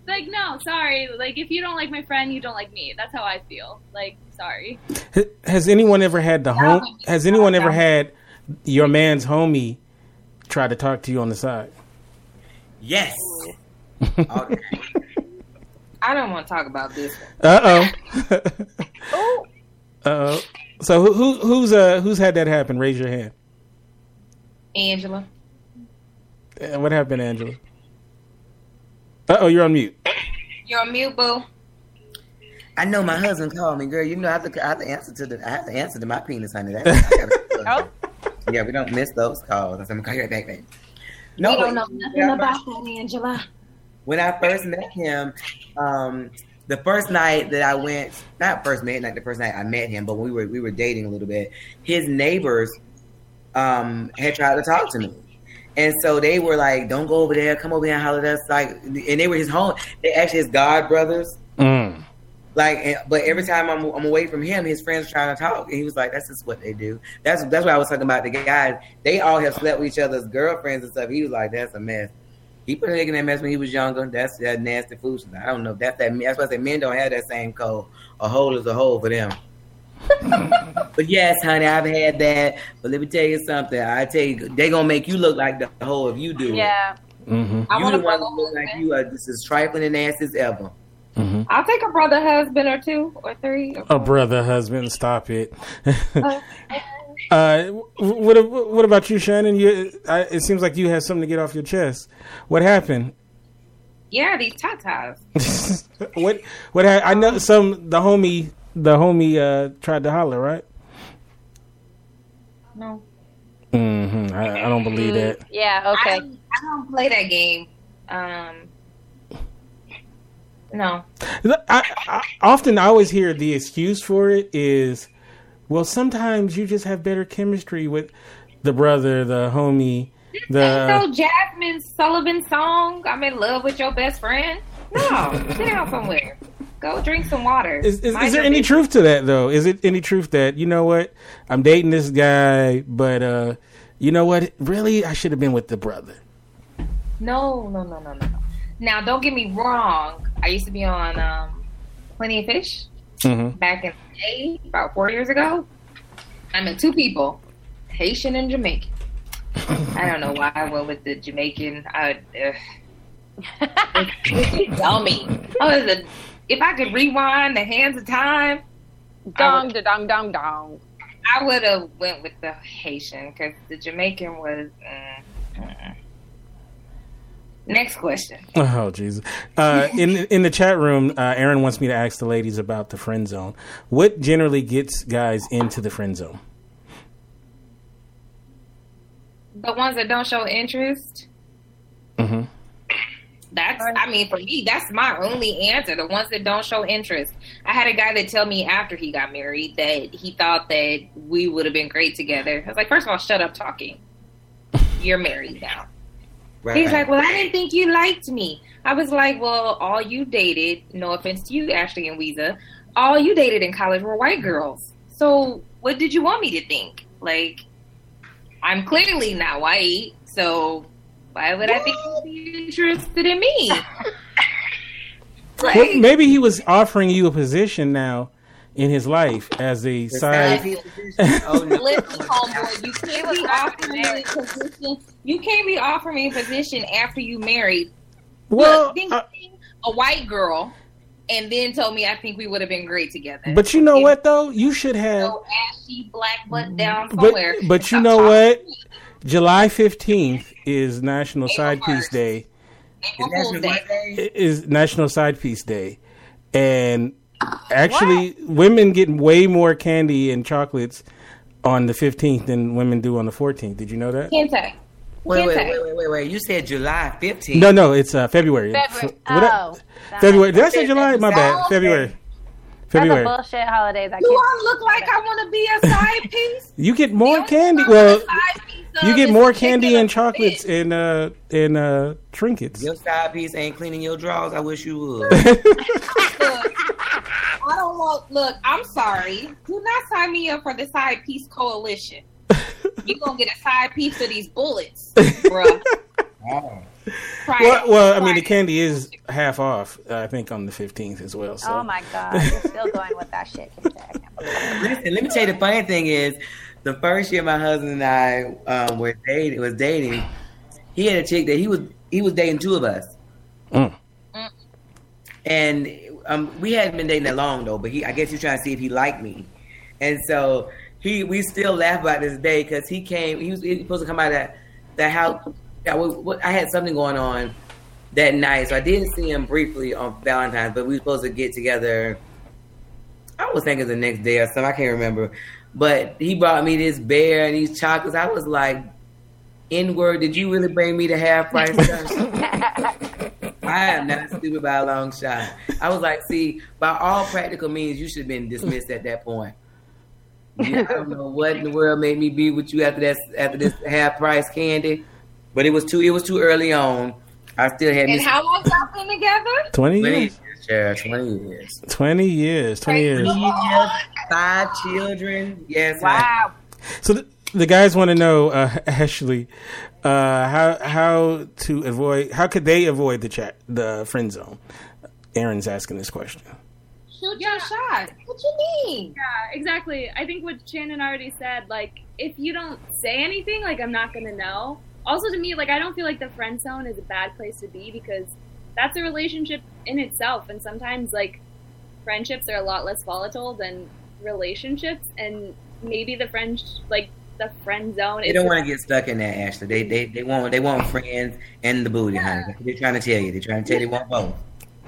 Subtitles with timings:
[0.07, 3.13] like no sorry like if you don't like my friend you don't like me that's
[3.13, 4.79] how I feel like sorry
[5.45, 6.81] Has anyone ever had the home?
[7.07, 8.11] Has anyone ever had
[8.65, 9.77] your man's homie
[10.49, 11.71] try to talk to you on the side?
[12.83, 13.17] Yes.
[14.19, 14.57] Okay.
[16.01, 17.15] I don't want to talk about this.
[17.41, 17.87] Uh
[19.13, 19.45] oh.
[20.05, 20.41] Uh oh.
[20.81, 22.77] So who, who who's uh who's had that happen?
[22.77, 23.31] Raise your hand.
[24.75, 25.23] Angela.
[26.59, 27.53] Uh, What happened, Angela?
[29.29, 29.95] Uh oh, you're on mute.
[30.67, 31.43] You're on mute, boo.
[32.75, 34.05] I know my husband called me, girl.
[34.05, 35.99] You know I have to, I have to answer to the, I have to answer
[35.99, 36.73] to my penis, honey.
[36.73, 37.43] That, I gotta-
[38.25, 38.51] Oh.
[38.51, 39.79] Yeah, we don't miss those calls.
[39.79, 40.63] I said, I'm gonna call you right back, baby.
[41.37, 43.45] No, we don't know nothing about first- that, Angela.
[44.05, 45.33] When I first met him,
[45.77, 46.29] um,
[46.67, 49.89] the first night that I went, not first night, not the first night I met
[49.89, 51.51] him, but we were we were dating a little bit.
[51.83, 52.71] His neighbors
[53.55, 55.13] um, had tried to talk to me.
[55.75, 57.55] And so they were like, "Don't go over there.
[57.55, 59.73] Come over here and holler at us." Like, and they were his home.
[60.03, 61.37] They actually his god brothers.
[61.57, 62.03] Mm.
[62.55, 65.65] Like, and- but every time I'm, I'm away from him, his friends trying to talk,
[65.69, 68.03] and he was like, "That's just what they do." That's that's what I was talking
[68.03, 68.23] about.
[68.23, 71.09] The guys, they all have slept with each other's girlfriends and stuff.
[71.09, 72.09] He was like, "That's a mess."
[72.65, 74.05] He put a nigga in that mess when he was younger.
[74.05, 75.35] That's that nasty foolishness.
[75.41, 75.73] I don't know.
[75.73, 76.17] That's that.
[76.17, 77.85] That's why I say men don't have that same code.
[78.19, 79.33] A hole is a hole for them.
[80.95, 82.57] but yes, honey, I've had that.
[82.81, 83.79] But let me tell you something.
[83.81, 86.55] I tell you, they gonna make you look like the hole if you do it.
[86.55, 86.95] Yeah.
[87.27, 87.63] Mm-hmm.
[87.69, 89.93] I You want the a one that look like you are just as trifling and
[89.93, 90.71] nasty as ever.
[91.15, 91.43] Mm-hmm.
[91.49, 93.75] I'll take a brother husband or two or three.
[93.89, 95.53] A brother, husband, stop it.
[97.29, 97.67] uh,
[97.99, 99.55] what what about you, Shannon?
[99.55, 102.09] You, I, it seems like you had something to get off your chest.
[102.47, 103.13] What happened?
[104.09, 105.87] Yeah, these tatas.
[106.15, 106.41] what
[106.71, 110.65] what ha- I know some the homie the homie uh, tried to holler right.
[112.75, 113.03] No.
[113.71, 115.45] hmm I, I don't believe that.
[115.51, 115.95] Yeah.
[116.01, 116.15] Okay.
[116.15, 117.67] I, I don't play that game.
[118.09, 118.67] Um,
[120.73, 121.03] no.
[121.69, 125.07] I, I, often I always hear the excuse for it is,
[125.69, 128.11] well, sometimes you just have better chemistry with
[128.63, 130.09] the brother, the homie,
[130.49, 130.87] the.
[130.87, 134.59] so Jazmine Sullivan song, I'm in love with your best friend.
[134.93, 136.37] No, sit down somewhere.
[136.79, 137.79] Go drink some water.
[137.79, 138.67] Is, is, is there any business.
[138.67, 139.49] truth to that though?
[139.49, 141.13] Is it any truth that you know what
[141.49, 143.55] I'm dating this guy, but uh,
[143.99, 144.51] you know what?
[144.59, 146.15] Really, I should have been with the brother.
[147.19, 148.42] No, no, no, no, no, no.
[148.83, 150.27] Now, don't get me wrong.
[150.43, 151.63] I used to be on um,
[152.17, 152.85] Plenty of Fish
[153.23, 153.57] Mm-hmm.
[153.57, 155.65] back in the day, about four years ago.
[156.53, 157.39] I met two people,
[157.87, 158.91] Haitian and Jamaican.
[159.95, 161.85] I don't know why I went with the Jamaican.
[161.87, 162.19] I,
[163.61, 164.05] uh,
[164.75, 165.25] dummy.
[165.61, 166.03] I was a,
[166.49, 168.63] if I could rewind the hands of time,
[169.37, 170.81] Dong, da, dong, dong, dong.
[171.33, 174.69] I would have went with the Haitian because the Jamaican was.
[174.85, 175.93] Uh, uh.
[177.65, 178.39] Next question.
[178.55, 179.23] Oh Jesus!
[179.55, 182.89] Uh, in in the chat room, uh, Aaron wants me to ask the ladies about
[182.89, 183.55] the friend zone.
[183.89, 186.39] What generally gets guys into the friend zone?
[189.55, 191.27] The ones that don't show interest.
[192.17, 192.43] Mm-hmm.
[193.53, 195.95] That's, I mean, for me, that's my only answer.
[195.95, 197.33] The ones that don't show interest.
[197.65, 201.01] I had a guy that tell me after he got married that he thought that
[201.15, 202.63] we would have been great together.
[202.65, 203.99] I was like, first of all, shut up talking.
[205.01, 205.85] You're married now.
[206.63, 206.77] Right.
[206.77, 208.61] He's like, well, I didn't think you liked me.
[208.85, 212.57] I was like, well, all you dated, no offense to you, Ashley and Weeza,
[212.95, 214.93] all you dated in college were white girls.
[215.09, 217.05] So what did you want me to think?
[217.19, 217.61] Like,
[218.61, 220.85] I'm clearly not white, so
[221.33, 223.71] why would I think you'd be interested in me?
[225.61, 228.31] Like, Well, maybe he was offering you a position now
[228.75, 230.61] in his life as a side.
[231.47, 231.75] oh, no.
[231.75, 234.97] Listen, homeboy, you can't be offering me a position.
[235.23, 237.91] You can't be offering me a position after you married.
[238.49, 239.23] Well, Look, then uh,
[239.85, 240.73] a white girl,
[241.29, 243.53] and then told me I think we would have been great together.
[243.53, 244.49] but you know what though?
[244.49, 245.27] You should have.
[245.27, 247.55] So ashy black butt down But somewhere.
[247.67, 248.63] but you know what?
[249.25, 252.47] July fifteenth is National Side April Piece Day.
[253.13, 253.79] April Fool's Day.
[254.17, 255.99] It is National Side Piece Day,
[256.53, 257.13] and
[257.71, 261.03] actually, women get way more candy and chocolates
[261.63, 263.77] on the fifteenth than women do on the fourteenth.
[263.77, 264.31] Did you know that?
[264.31, 264.73] Kinte.
[265.25, 266.31] Wait, wait, wait, wait, wait, wait.
[266.31, 267.55] You said July 15th.
[267.55, 268.73] No, no, it's uh, February.
[268.73, 269.15] February.
[269.25, 269.77] F- what I- Oh,
[270.19, 270.51] February.
[270.51, 271.15] Did I say July?
[271.15, 271.55] My bad.
[271.65, 272.07] Oh, February.
[272.07, 272.17] That's
[272.87, 273.23] a February.
[273.23, 274.09] bullshit holiday.
[274.09, 276.73] That Do kids- I look like I want to be a side piece?
[276.75, 277.83] You get more candy.
[277.85, 278.21] thing I Well,
[278.93, 280.71] want a side piece of you get more candy and chocolates fish.
[280.71, 282.83] and uh and uh trinkets.
[282.83, 284.53] Your side piece ain't cleaning your drawers.
[284.53, 285.31] I wish you would.
[285.31, 286.73] Look,
[287.65, 288.31] I don't want.
[288.31, 289.49] Look, I'm sorry.
[289.65, 292.23] Do not sign me up for the side piece coalition.
[293.05, 295.13] You gonna get a side piece of these bullets,
[295.43, 295.65] bro?
[297.45, 299.99] Try Well, well, I mean, the candy is half off.
[300.09, 301.57] Uh, I think on the fifteenth as well.
[301.57, 301.71] So.
[301.73, 303.71] Oh my god, you're still going with that shit.
[303.75, 303.97] Kinte.
[303.97, 304.83] I can't believe it.
[304.83, 306.37] Listen, let me tell you the funny thing is,
[306.83, 310.23] the first year my husband and I um, were dating, was dating,
[310.93, 311.79] he had a chick that he was
[312.11, 313.05] he was dating two of us,
[313.71, 313.95] Mm.
[315.45, 317.77] and um, we hadn't been dating that long though.
[317.77, 319.45] But he, I guess he was trying to see if he liked me,
[319.99, 320.69] and so
[320.99, 323.39] he we still laugh about this day because he came.
[323.39, 324.57] He was, he was supposed to come out of that
[324.97, 325.41] that house.
[325.85, 327.53] I, was, I had something going on
[328.13, 331.29] that night, so I didn't see him briefly on Valentine's, but we were supposed to
[331.29, 332.17] get together.
[333.39, 334.65] I was thinking the next day or something.
[334.65, 335.31] I can't remember.
[335.75, 338.15] But he brought me this bear and these chocolates.
[338.15, 338.83] I was like,
[339.71, 341.75] N word, did you really bring me to half price?
[343.63, 345.51] I am not stupid by a long shot.
[345.81, 349.23] I was like, see, by all practical means, you should have been dismissed at that
[349.23, 349.55] point.
[350.59, 353.17] Yeah, I don't know what in the world made me be with you after that
[353.35, 355.03] after this half price candy,
[355.55, 357.15] but it was too it was too early on.
[357.57, 358.07] I still had.
[358.09, 359.49] And how long y'all been together?
[359.71, 360.39] Twenty years.
[360.69, 361.81] Yeah, twenty years.
[361.89, 362.79] Twenty years.
[362.79, 363.27] Twenty years.
[364.33, 365.63] Five children.
[365.67, 366.01] Yes.
[366.01, 366.53] Wow.
[367.01, 369.47] So the, the guys want to know, uh, Ashley,
[370.03, 374.57] uh, how how to avoid how could they avoid the chat the friend zone?
[375.35, 376.41] Aaron's asking this question.
[377.19, 378.11] Shoot your shot.
[378.25, 379.13] What you mean?
[379.15, 380.11] Yeah, exactly.
[380.15, 384.13] I think what Shannon already said, like, if you don't say anything, like, I'm not
[384.13, 384.79] going to know.
[385.05, 387.61] Also, to me, like, I don't feel like the friend zone is a bad place
[387.61, 388.27] to be because
[388.75, 390.49] that's a relationship in itself.
[390.49, 391.39] And sometimes, like,
[392.03, 393.89] friendships are a lot less volatile than
[394.23, 395.07] relationships.
[395.17, 399.17] And maybe the friend, like, the friend zone They don't want to get stuck in
[399.17, 399.67] that, Ashley.
[399.67, 402.55] They they they want they want friends and the booty, honey.
[402.61, 403.31] They're trying to tell you.
[403.31, 404.33] They're trying to tell you they want both.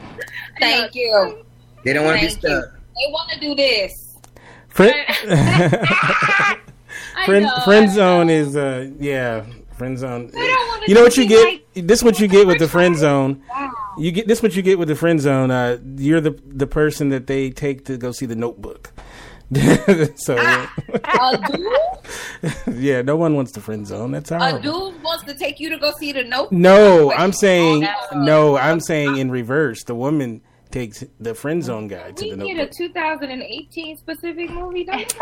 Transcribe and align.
Thank 0.59 0.95
you. 0.95 1.43
They 1.83 1.93
don't 1.93 2.05
want 2.05 2.19
to 2.19 2.25
be 2.25 2.31
Thank 2.31 2.43
you. 2.43 2.49
stuck. 2.49 2.73
They 2.73 3.11
want 3.11 3.31
to 3.31 3.39
do 3.39 3.55
this. 3.55 4.17
Friend, 4.69 4.93
friend, 7.25 7.45
know, 7.45 7.59
friend 7.63 7.91
zone 7.91 8.29
is 8.29 8.55
uh 8.55 8.91
yeah 8.99 9.45
friend 9.75 9.97
zone. 9.97 10.27
They 10.27 10.39
don't 10.39 10.67
want 10.67 10.83
to 10.83 10.89
You 10.89 10.95
know 10.95 11.03
what 11.03 11.17
you 11.17 11.23
be 11.23 11.63
get? 11.73 11.87
This 11.87 12.03
what 12.03 12.19
you 12.19 12.27
get 12.27 12.47
with 12.47 12.59
the 12.59 12.67
friend 12.67 12.95
zone. 12.95 13.41
Wow. 13.49 13.71
You 13.97 14.11
get 14.11 14.27
this 14.27 14.43
what 14.43 14.55
you 14.55 14.61
get 14.61 14.77
with 14.77 14.89
the 14.89 14.95
friend 14.95 15.21
zone. 15.21 15.51
Uh, 15.51 15.77
you're 15.95 16.21
the 16.21 16.39
the 16.45 16.67
person 16.67 17.09
that 17.09 17.27
they 17.27 17.49
take 17.49 17.85
to 17.85 17.97
go 17.97 18.11
see 18.11 18.25
the 18.25 18.35
Notebook. 18.35 18.91
so 20.15 20.35
A 20.37 21.39
dude, 21.51 22.77
yeah, 22.83 23.01
no 23.01 23.15
one 23.15 23.35
wants 23.35 23.51
the 23.51 23.61
friend 23.61 23.85
zone. 23.85 24.11
That's 24.11 24.29
how 24.31 24.55
a 24.55 24.59
dude 24.59 25.01
wants 25.03 25.23
to 25.25 25.35
take 25.35 25.59
you 25.59 25.69
to 25.69 25.77
go 25.77 25.91
see 25.99 26.11
the 26.11 26.23
note. 26.23 26.51
No, 26.51 27.11
I'm 27.11 27.31
saying 27.31 27.85
Oh, 27.85 28.19
no. 28.19 28.57
I'm 28.57 28.79
saying 28.79 29.17
in 29.17 29.29
reverse. 29.29 29.83
The 29.83 29.95
woman 29.95 30.41
takes 30.75 31.05
the 31.21 31.33
friend 31.33 31.63
zone 31.63 31.87
guy 31.87 32.11
to 32.11 32.25
We 32.25 32.31
the 32.31 32.35
need 32.43 32.59
a 32.59 32.67
2018 32.67 33.95
specific 33.95 34.49
movie. 34.49 34.83
Don't 34.83 35.15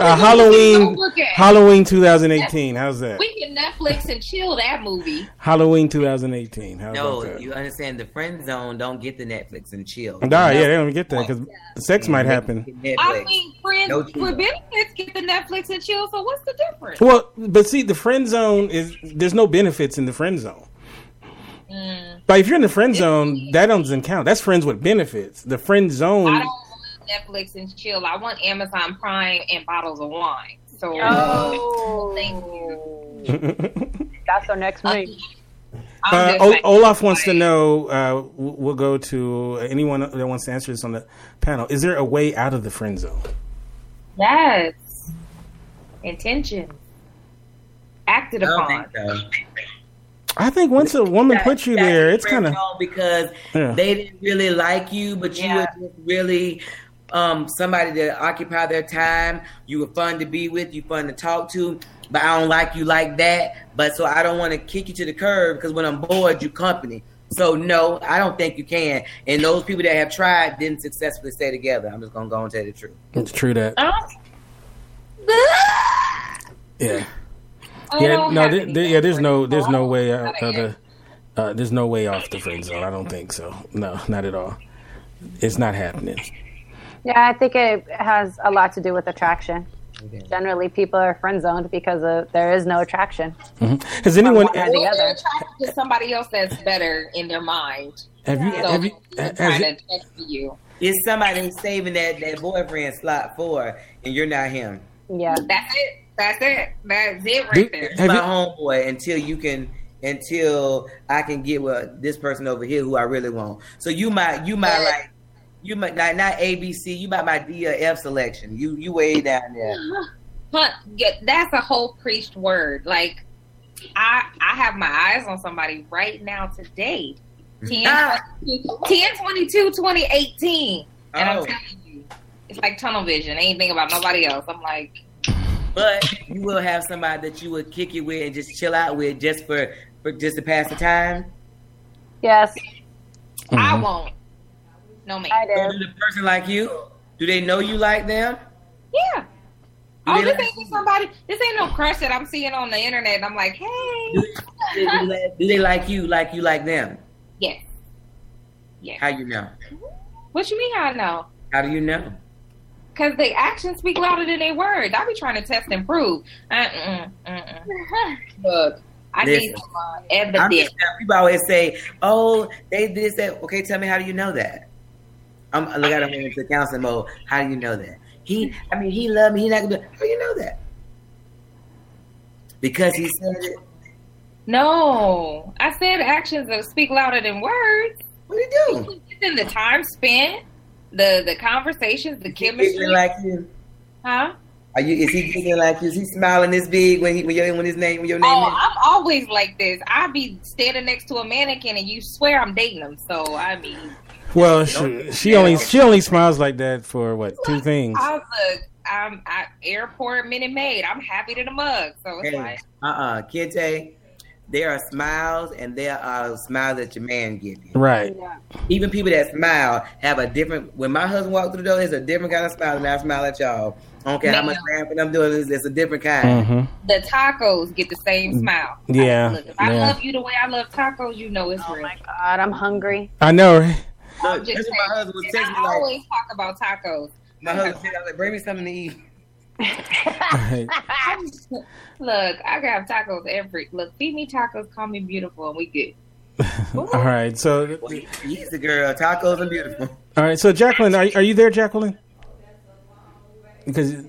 Uh, 0.00 0.16
Halloween, 0.16 0.96
Halloween 1.34 1.84
2018. 1.84 2.74
How's 2.74 3.00
that? 3.00 3.18
we 3.18 3.38
can 3.38 3.54
Netflix 3.54 4.08
and 4.08 4.22
chill 4.22 4.56
that 4.56 4.82
movie. 4.82 5.28
Halloween 5.36 5.90
2018. 5.90 6.78
How's 6.78 6.94
No, 6.94 7.22
that? 7.22 7.42
you 7.42 7.52
understand 7.52 8.00
the 8.00 8.06
friend 8.06 8.42
zone. 8.46 8.78
Don't 8.78 8.98
get 8.98 9.18
the 9.18 9.26
Netflix 9.26 9.74
and 9.74 9.86
chill. 9.86 10.18
Nah, 10.20 10.48
yeah, 10.48 10.62
they 10.62 10.68
don't 10.68 10.90
get 10.94 11.10
that 11.10 11.28
because 11.28 11.46
sex 11.76 12.08
might 12.08 12.24
happen. 12.24 12.64
Netflix. 12.82 12.94
I 12.98 13.24
mean, 13.24 13.54
friends 13.60 13.88
No 13.90 14.04
for 14.04 14.34
benefits 14.34 14.94
get 14.96 15.12
the 15.12 15.20
Netflix 15.20 15.68
and 15.68 15.82
chill. 15.82 16.08
So 16.10 16.22
what's 16.22 16.42
the 16.44 16.54
difference? 16.54 16.98
Well, 16.98 17.30
but 17.36 17.66
see, 17.66 17.82
the 17.82 17.94
friend 17.94 18.26
zone 18.26 18.70
is 18.70 18.96
there's 19.02 19.34
no 19.34 19.46
benefits 19.46 19.98
in 19.98 20.06
the 20.06 20.14
friend 20.14 20.38
zone. 20.38 20.66
Mm. 21.70 22.11
But 22.26 22.40
if 22.40 22.46
you're 22.46 22.56
in 22.56 22.62
the 22.62 22.68
friend 22.68 22.94
zone, 22.94 23.50
that 23.52 23.66
doesn't 23.66 24.02
count. 24.02 24.24
That's 24.24 24.40
friends 24.40 24.64
with 24.64 24.82
benefits. 24.82 25.42
The 25.42 25.58
friend 25.58 25.90
zone. 25.90 26.28
I 26.28 26.38
zone. 26.38 26.40
don't 26.40 26.46
want 26.46 27.10
Netflix 27.10 27.54
and 27.56 27.76
chill. 27.76 28.06
I 28.06 28.16
want 28.16 28.42
Amazon 28.42 28.94
Prime 28.96 29.40
and 29.50 29.66
bottles 29.66 30.00
of 30.00 30.08
wine. 30.08 30.56
So 30.78 30.98
Oh, 31.02 32.12
thank 32.14 32.44
you. 32.44 34.08
that's 34.26 34.48
our 34.50 34.56
next 34.56 34.82
move. 34.84 35.08
I'm 36.04 36.40
Uh, 36.40 36.44
o- 36.44 36.60
Olaf 36.76 37.02
wants 37.02 37.22
to 37.24 37.32
know. 37.34 37.86
Uh, 37.86 38.24
we'll 38.36 38.74
go 38.74 38.98
to 38.98 39.58
anyone 39.68 40.00
that 40.00 40.26
wants 40.26 40.44
to 40.46 40.52
answer 40.52 40.72
this 40.72 40.84
on 40.84 40.92
the 40.92 41.06
panel. 41.40 41.66
Is 41.70 41.82
there 41.82 41.96
a 41.96 42.04
way 42.04 42.34
out 42.34 42.54
of 42.54 42.64
the 42.64 42.70
friend 42.70 42.98
zone? 42.98 43.20
Yes. 44.18 44.74
Intention. 46.02 46.68
Acted 48.08 48.42
I 48.42 48.46
don't 48.46 48.60
upon. 48.62 49.30
Think 50.34 50.38
so. 50.38 50.44
I 50.46 50.50
think 50.50 50.70
once 50.70 50.94
a 50.94 51.04
woman 51.04 51.38
puts 51.44 51.66
you 51.66 51.76
there, 51.76 52.10
it's 52.10 52.24
kind 52.24 52.46
of 52.46 52.54
because 52.78 53.30
Yeah. 53.54 53.72
they 53.72 53.94
didn't 53.94 54.20
really 54.22 54.50
like 54.50 54.92
you, 54.92 55.16
but 55.16 55.36
you 55.38 55.44
Yeah. 55.44 55.56
were 55.56 55.88
just 55.88 55.94
really 56.04 56.60
um, 57.12 57.46
somebody 57.46 57.92
to 57.92 58.18
occupy 58.18 58.64
their 58.64 58.82
time. 58.82 59.42
You 59.66 59.80
were 59.80 59.86
fun 59.88 60.18
to 60.18 60.24
be 60.24 60.48
with, 60.48 60.72
you 60.72 60.80
fun 60.80 61.06
to 61.08 61.12
talk 61.12 61.50
to, 61.52 61.78
but 62.10 62.22
I 62.22 62.40
don't 62.40 62.48
like 62.48 62.74
you 62.74 62.86
like 62.86 63.18
that. 63.18 63.54
But 63.76 63.94
so 63.96 64.06
I 64.06 64.22
don't 64.22 64.38
want 64.38 64.52
to 64.52 64.58
kick 64.58 64.88
you 64.88 64.94
to 64.94 65.04
the 65.04 65.12
curb 65.12 65.58
because 65.58 65.74
when 65.74 65.84
I'm 65.84 66.00
bored, 66.00 66.42
you 66.42 66.48
company. 66.48 67.02
So 67.32 67.54
no, 67.54 67.98
I 68.00 68.18
don't 68.18 68.38
think 68.38 68.56
you 68.56 68.64
can. 68.64 69.04
And 69.26 69.44
those 69.44 69.62
people 69.62 69.82
that 69.82 69.94
have 69.94 70.10
tried 70.10 70.58
didn't 70.58 70.80
successfully 70.80 71.32
stay 71.32 71.50
together. 71.50 71.90
I'm 71.92 72.00
just 72.00 72.14
gonna 72.14 72.30
go 72.30 72.42
and 72.44 72.50
tell 72.50 72.64
the 72.64 72.72
truth. 72.72 72.92
it's 73.12 73.30
true 73.32 73.52
that. 73.54 73.74
Oh. 73.76 73.92
Yeah. 76.78 77.04
I 77.92 77.98
Yeah, 78.00 78.08
don't 78.08 78.34
no, 78.34 78.42
have 78.42 78.50
there, 78.52 78.60
any 78.62 78.72
there- 78.72 78.84
yeah. 78.84 79.00
There's 79.00 79.18
no, 79.20 79.46
there's 79.46 79.68
no 79.68 79.86
way 79.86 80.12
out 80.12 80.42
of 80.42 80.54
the. 80.54 80.76
Uh, 81.36 81.52
there's 81.54 81.72
no 81.72 81.86
way 81.86 82.06
off 82.08 82.28
the 82.30 82.38
friend 82.38 82.62
zone. 82.64 82.82
I 82.84 82.90
don't 82.90 83.08
think 83.08 83.32
so. 83.32 83.54
No, 83.72 83.98
not 84.08 84.24
at 84.26 84.34
all. 84.34 84.56
It's 85.40 85.56
not 85.58 85.74
happening. 85.74 86.18
Yeah, 87.04 87.28
I 87.28 87.32
think 87.32 87.54
it 87.54 87.86
has 87.90 88.38
a 88.44 88.50
lot 88.50 88.72
to 88.74 88.80
do 88.80 88.92
with 88.92 89.06
attraction. 89.06 89.66
Generally, 90.28 90.70
people 90.70 90.98
are 90.98 91.14
friend 91.20 91.40
zoned 91.40 91.70
because 91.70 92.02
of, 92.02 92.30
there 92.32 92.52
is 92.52 92.66
no 92.66 92.80
attraction. 92.80 93.34
Has 94.04 94.18
anyone 94.18 94.46
one 94.46 94.58
or 94.58 94.62
Or 94.62 94.70
the 94.72 94.84
other. 94.86 95.02
attracted 95.14 95.66
to 95.66 95.72
somebody 95.72 96.12
else 96.12 96.26
that's 96.30 96.60
better 96.64 97.10
in 97.14 97.28
their 97.28 97.40
mind. 97.40 98.04
have 98.26 98.40
you 98.42 98.52
So 98.52 98.68
have 98.72 98.84
you 98.84 98.90
they're 99.12 99.26
has, 99.28 99.36
trying 99.36 99.60
to 99.76 99.82
test 99.88 100.06
you. 100.16 100.58
It's 100.80 101.04
somebody 101.04 101.40
who's 101.42 101.60
saving 101.60 101.92
that, 101.94 102.18
that 102.20 102.40
boyfriend 102.40 102.94
slot 102.96 103.36
for, 103.36 103.78
and 104.04 104.12
you're 104.14 104.26
not 104.26 104.50
him. 104.50 104.80
Yeah. 105.08 105.36
That's 105.46 105.74
it. 105.76 106.01
That's 106.18 106.38
it. 106.40 106.70
That's 106.84 107.24
it 107.24 107.44
right 107.46 107.54
Do- 107.54 107.68
there. 107.70 107.90
have 107.98 108.08
my 108.08 108.14
you- 108.14 108.20
homeboy 108.20 108.86
until 108.88 109.18
you 109.18 109.36
can 109.36 109.70
until 110.04 110.88
I 111.08 111.22
can 111.22 111.42
get 111.42 111.62
with 111.62 112.02
this 112.02 112.16
person 112.16 112.46
over 112.48 112.64
here 112.64 112.82
who 112.82 112.96
I 112.96 113.02
really 113.02 113.30
want. 113.30 113.60
So 113.78 113.88
you 113.90 114.10
might 114.10 114.44
you 114.46 114.56
might 114.56 114.78
Yeah. 114.78 114.84
like 114.84 115.10
you 115.62 115.76
might 115.76 115.94
not 115.96 116.16
not 116.16 116.34
ABC, 116.38 116.98
you 116.98 117.08
might 117.08 117.24
my 117.24 117.38
D 117.38 117.66
or 117.68 117.74
F 117.76 117.98
selection. 118.00 118.56
You 118.58 118.76
you 118.76 118.92
way 118.92 119.20
down 119.20 119.54
there. 119.54 119.76
Hunt, 120.52 120.72
yeah, 120.96 121.12
that's 121.22 121.52
a 121.54 121.60
whole 121.60 121.96
preached 122.02 122.36
word. 122.36 122.84
Like 122.84 123.24
I 123.96 124.24
I 124.40 124.54
have 124.56 124.74
my 124.74 124.86
eyes 124.90 125.26
on 125.26 125.38
somebody 125.38 125.86
right 125.90 126.22
now 126.22 126.46
today. 126.48 127.16
10, 127.66 127.84
Ah. 127.86 128.18
10 128.86 129.16
22, 129.16 129.70
2018. 129.70 130.84
And 131.14 131.28
Oh. 131.28 131.32
I'm 131.40 131.46
telling 131.46 131.60
you, 131.86 132.04
it's 132.48 132.58
like 132.60 132.76
tunnel 132.78 133.04
vision. 133.04 133.38
Ain't 133.38 133.58
think 133.58 133.70
about 133.70 133.90
nobody 133.92 134.26
else. 134.26 134.44
I'm 134.48 134.60
like, 134.60 134.92
But 135.74 136.28
you 136.28 136.42
will 136.42 136.60
have 136.60 136.84
somebody 136.84 137.28
that 137.30 137.42
you 137.42 137.50
would 137.52 137.70
kick 137.70 137.94
it 137.94 138.02
with 138.02 138.22
and 138.22 138.34
just 138.34 138.58
chill 138.58 138.74
out 138.74 138.96
with 138.96 139.20
just 139.20 139.46
for, 139.46 139.74
for 140.02 140.12
just 140.12 140.36
to 140.36 140.42
pass 140.42 140.68
the 140.68 140.74
time. 140.76 141.32
Yes, 142.22 142.54
I 143.50 143.54
mm-hmm. 143.56 143.82
won't. 143.82 144.14
No 145.06 145.18
man. 145.18 145.32
I 145.32 145.46
So 145.46 145.72
do. 145.72 145.78
do 145.78 145.86
the 145.86 145.94
person 145.98 146.24
like 146.24 146.46
you? 146.46 146.70
Do 147.18 147.26
they 147.26 147.40
know 147.40 147.58
you 147.58 147.76
like 147.76 148.06
them? 148.06 148.36
Yeah. 148.92 149.24
Do 150.06 150.12
Oh, 150.12 150.22
this 150.22 150.36
like 150.36 150.46
ain't 150.46 150.58
just 150.58 150.70
somebody. 150.70 151.10
This 151.28 151.40
ain't 151.40 151.56
no 151.56 151.68
crush 151.68 151.98
that 151.98 152.12
I'm 152.12 152.26
seeing 152.26 152.52
on 152.52 152.70
the 152.70 152.78
internet. 152.78 153.16
And 153.16 153.24
I'm 153.24 153.36
like, 153.36 153.54
hey, 153.54 154.12
do, 154.14 154.22
they, 154.74 154.84
do, 154.84 155.06
they, 155.06 155.32
do 155.38 155.46
they 155.46 155.58
like 155.58 155.88
you 155.88 156.06
like 156.06 156.34
you 156.34 156.42
like 156.42 156.64
them? 156.64 156.98
yes, 157.38 157.62
yes. 158.80 158.98
How 159.00 159.08
you 159.08 159.26
know? 159.26 159.48
What 160.32 160.50
you 160.50 160.58
mean? 160.58 160.74
How 160.74 160.82
I 160.84 160.92
know? 160.92 161.26
How 161.52 161.62
do 161.62 161.70
you 161.70 161.80
know? 161.80 162.12
Because 162.92 163.16
the 163.16 163.32
actions 163.34 163.78
speak 163.78 163.96
louder 163.98 164.26
than 164.26 164.38
their 164.38 164.54
words. 164.54 164.94
I 164.94 165.06
be 165.06 165.14
trying 165.14 165.36
to 165.36 165.42
test 165.42 165.68
and 165.70 165.86
prove. 165.86 166.24
Uh-uh, 166.50 167.08
uh-uh. 167.26 168.16
Look, 168.44 168.82
I 169.14 169.24
need 169.24 169.32
Listen. 169.52 169.56
some 169.56 169.70
uh, 169.76 170.00
evidence. 170.10 170.70
people 170.98 171.14
always 171.14 171.40
say, 171.48 171.80
"Oh, 172.02 172.48
they 172.70 172.88
did 172.88 172.94
this, 172.94 173.14
that." 173.16 173.42
Okay, 173.42 173.62
tell 173.62 173.78
me 173.78 173.86
how 173.86 173.98
do 173.98 174.04
you 174.04 174.12
know 174.12 174.32
that? 174.32 174.68
I'm 175.54 175.66
I 175.68 175.76
look 175.78 175.90
at 175.90 176.02
him 176.02 176.10
into 176.12 176.44
counseling 176.44 176.82
mode. 176.82 177.06
How 177.26 177.42
do 177.42 177.50
you 177.50 177.56
know 177.56 177.76
that? 177.76 177.98
He, 178.24 178.54
I 178.70 178.78
mean, 178.78 178.90
he 178.90 179.08
loved 179.08 179.34
me. 179.34 179.42
He 179.42 179.48
not 179.48 179.62
gonna. 179.62 179.78
do- 179.78 179.84
How 179.92 179.98
do 179.98 180.06
you 180.06 180.18
know 180.18 180.34
that? 180.42 180.58
Because 182.60 182.94
he 182.94 183.08
said 183.20 183.34
it. 183.40 183.56
No, 184.46 185.52
I 185.60 185.72
said 185.78 186.00
actions 186.00 186.48
that 186.48 186.64
speak 186.64 186.90
louder 186.90 187.20
than 187.20 187.40
words. 187.40 188.00
What 188.26 188.36
do 188.36 188.42
you 188.42 188.50
do? 188.84 189.00
It's 189.10 189.22
in 189.22 189.34
the 189.36 189.44
time 189.44 189.82
spent, 189.84 190.44
the 190.92 191.22
the 191.26 191.36
conversations, 191.36 192.22
the 192.22 192.28
He 192.28 192.34
chemistry. 192.34 192.86
like 192.88 193.12
you. 193.24 193.48
huh? 194.04 194.34
Are 194.74 194.80
you? 194.80 195.04
Is 195.04 195.10
he 195.10 195.30
getting 195.32 195.56
like? 195.58 195.82
You? 195.82 195.88
Is 195.88 195.94
he 195.94 196.04
smiling 196.06 196.50
this 196.50 196.66
big 196.66 197.02
when 197.02 197.14
he 197.16 197.24
when, 197.24 197.36
your, 197.36 197.54
when 197.54 197.66
his 197.66 197.76
name 197.76 198.00
when 198.00 198.08
your 198.08 198.18
name? 198.18 198.30
Oh, 198.32 198.48
is? 198.48 198.54
I'm 198.56 198.76
always 198.84 199.28
like 199.28 199.58
this. 199.58 199.80
I 199.86 200.06
be 200.08 200.38
standing 200.42 200.86
next 200.86 201.06
to 201.08 201.16
a 201.16 201.24
mannequin 201.24 201.76
and 201.76 201.86
you 201.86 202.00
swear 202.00 202.40
I'm 202.40 202.54
dating 202.54 202.78
him. 202.80 202.96
So 202.96 203.36
I 203.36 203.58
mean, 203.60 203.78
Well, 204.34 204.64
she, 204.64 205.12
she 205.12 205.34
only 205.34 205.58
she 205.58 205.80
only 205.80 206.00
smiles 206.00 206.38
like 206.38 206.56
that 206.56 206.86
for 206.86 207.16
what 207.16 207.34
two 207.44 207.60
things. 207.60 207.98
I 208.00 208.14
look. 208.14 208.60
I'm 208.90 209.22
at 209.26 209.48
airport 209.62 210.26
Minute 210.28 210.52
Maid. 210.52 210.84
I'm 210.84 211.00
happy 211.00 211.34
to 211.34 211.44
the 211.44 211.50
mug. 211.52 211.92
So 212.04 212.18
it's 212.20 212.30
Hey, 212.30 212.36
like 212.36 212.60
uh-uh, 212.82 213.22
Kinte. 213.22 213.92
There 214.52 214.70
are 214.70 214.78
smiles 214.90 215.50
and 215.52 215.74
there 215.74 215.98
are 215.98 216.36
smiles 216.36 216.76
that 216.76 216.94
your 216.94 217.04
man 217.04 217.38
give 217.38 217.64
you. 217.64 217.72
Right. 217.74 218.14
Even 218.68 218.90
people 218.90 219.10
that 219.10 219.30
smile 219.34 219.82
have 220.00 220.18
a 220.18 220.26
different. 220.26 220.76
When 220.76 220.92
my 220.92 221.06
husband 221.06 221.32
walked 221.32 221.54
through 221.54 221.62
the 221.62 221.70
door, 221.70 221.80
it's 221.80 221.94
a 221.94 222.00
different 222.00 222.34
kind 222.34 222.44
of 222.44 222.52
smile 222.52 222.78
than 222.78 222.84
I 222.84 222.98
smile 222.98 223.24
at 223.24 223.40
y'all. 223.40 223.78
I 224.04 224.10
don't 224.10 224.20
care 224.20 224.34
how 224.34 224.42
much 224.42 224.58
laughing 224.70 225.00
I'm 225.00 225.10
doing. 225.10 225.32
It's, 225.32 225.50
it's 225.50 225.64
a 225.64 225.70
different 225.70 226.02
kind. 226.02 226.46
Mm-hmm. 226.46 226.86
the 226.86 227.00
tacos 227.08 227.74
get 227.74 227.88
the 227.88 227.96
same 227.96 228.38
smile. 228.40 228.76
Yeah, 228.88 229.30
Look, 229.30 229.46
if 229.46 229.54
I 229.58 229.72
love 229.74 230.02
you 230.02 230.12
the 230.12 230.20
way 230.20 230.34
I 230.40 230.48
love 230.48 230.68
tacos, 230.68 231.16
you 231.16 231.30
know 231.30 231.48
it's 231.48 231.62
real. 231.70 231.78
Oh 231.78 231.82
my 231.82 231.96
god, 232.04 232.38
I'm 232.40 232.52
hungry. 232.52 233.10
I 233.22 233.32
know. 233.32 233.60
Right? 233.60 233.86
I'm 234.22 234.38
Look, 234.38 234.46
just 234.46 234.56
that's 234.56 234.70
what 234.70 234.88
my 234.88 234.94
husband 234.96 235.14
was 235.14 235.24
texting 235.26 235.48
me 235.48 235.54
I 235.56 235.62
like. 235.62 235.76
always 235.76 236.06
talk 236.08 236.26
about 236.30 236.60
tacos. 236.60 237.10
My 237.40 237.54
husband 237.54 237.78
said, 237.82 237.92
like, 238.04 238.16
bring 238.18 238.32
me 238.32 238.38
something 238.38 238.66
to 238.66 238.70
eat." 238.70 238.96
Look, 239.58 239.70
I 242.44 242.60
can 242.60 242.64
have 242.64 242.86
tacos 242.86 243.26
every. 243.28 243.68
Look, 243.72 243.94
feed 243.96 244.14
me 244.14 244.26
tacos, 244.26 244.70
call 244.74 244.86
me 244.86 245.00
beautiful, 245.00 245.48
and 245.48 245.56
we 245.56 245.66
good. 245.66 245.94
All 246.76 246.86
right. 247.04 247.36
So 247.38 247.78
Well, 247.80 247.90
he- 247.92 248.08
he's 248.24 248.50
the 248.50 248.58
girl. 248.58 248.92
Tacos 248.94 249.40
and 249.40 249.50
beautiful. 249.50 249.88
all 250.16 250.24
right. 250.24 250.38
So 250.38 250.52
Jacqueline, 250.52 250.94
are, 250.94 251.08
are 251.14 251.22
you 251.22 251.34
there, 251.34 251.50
Jacqueline? 251.50 251.98
Because 253.66 254.04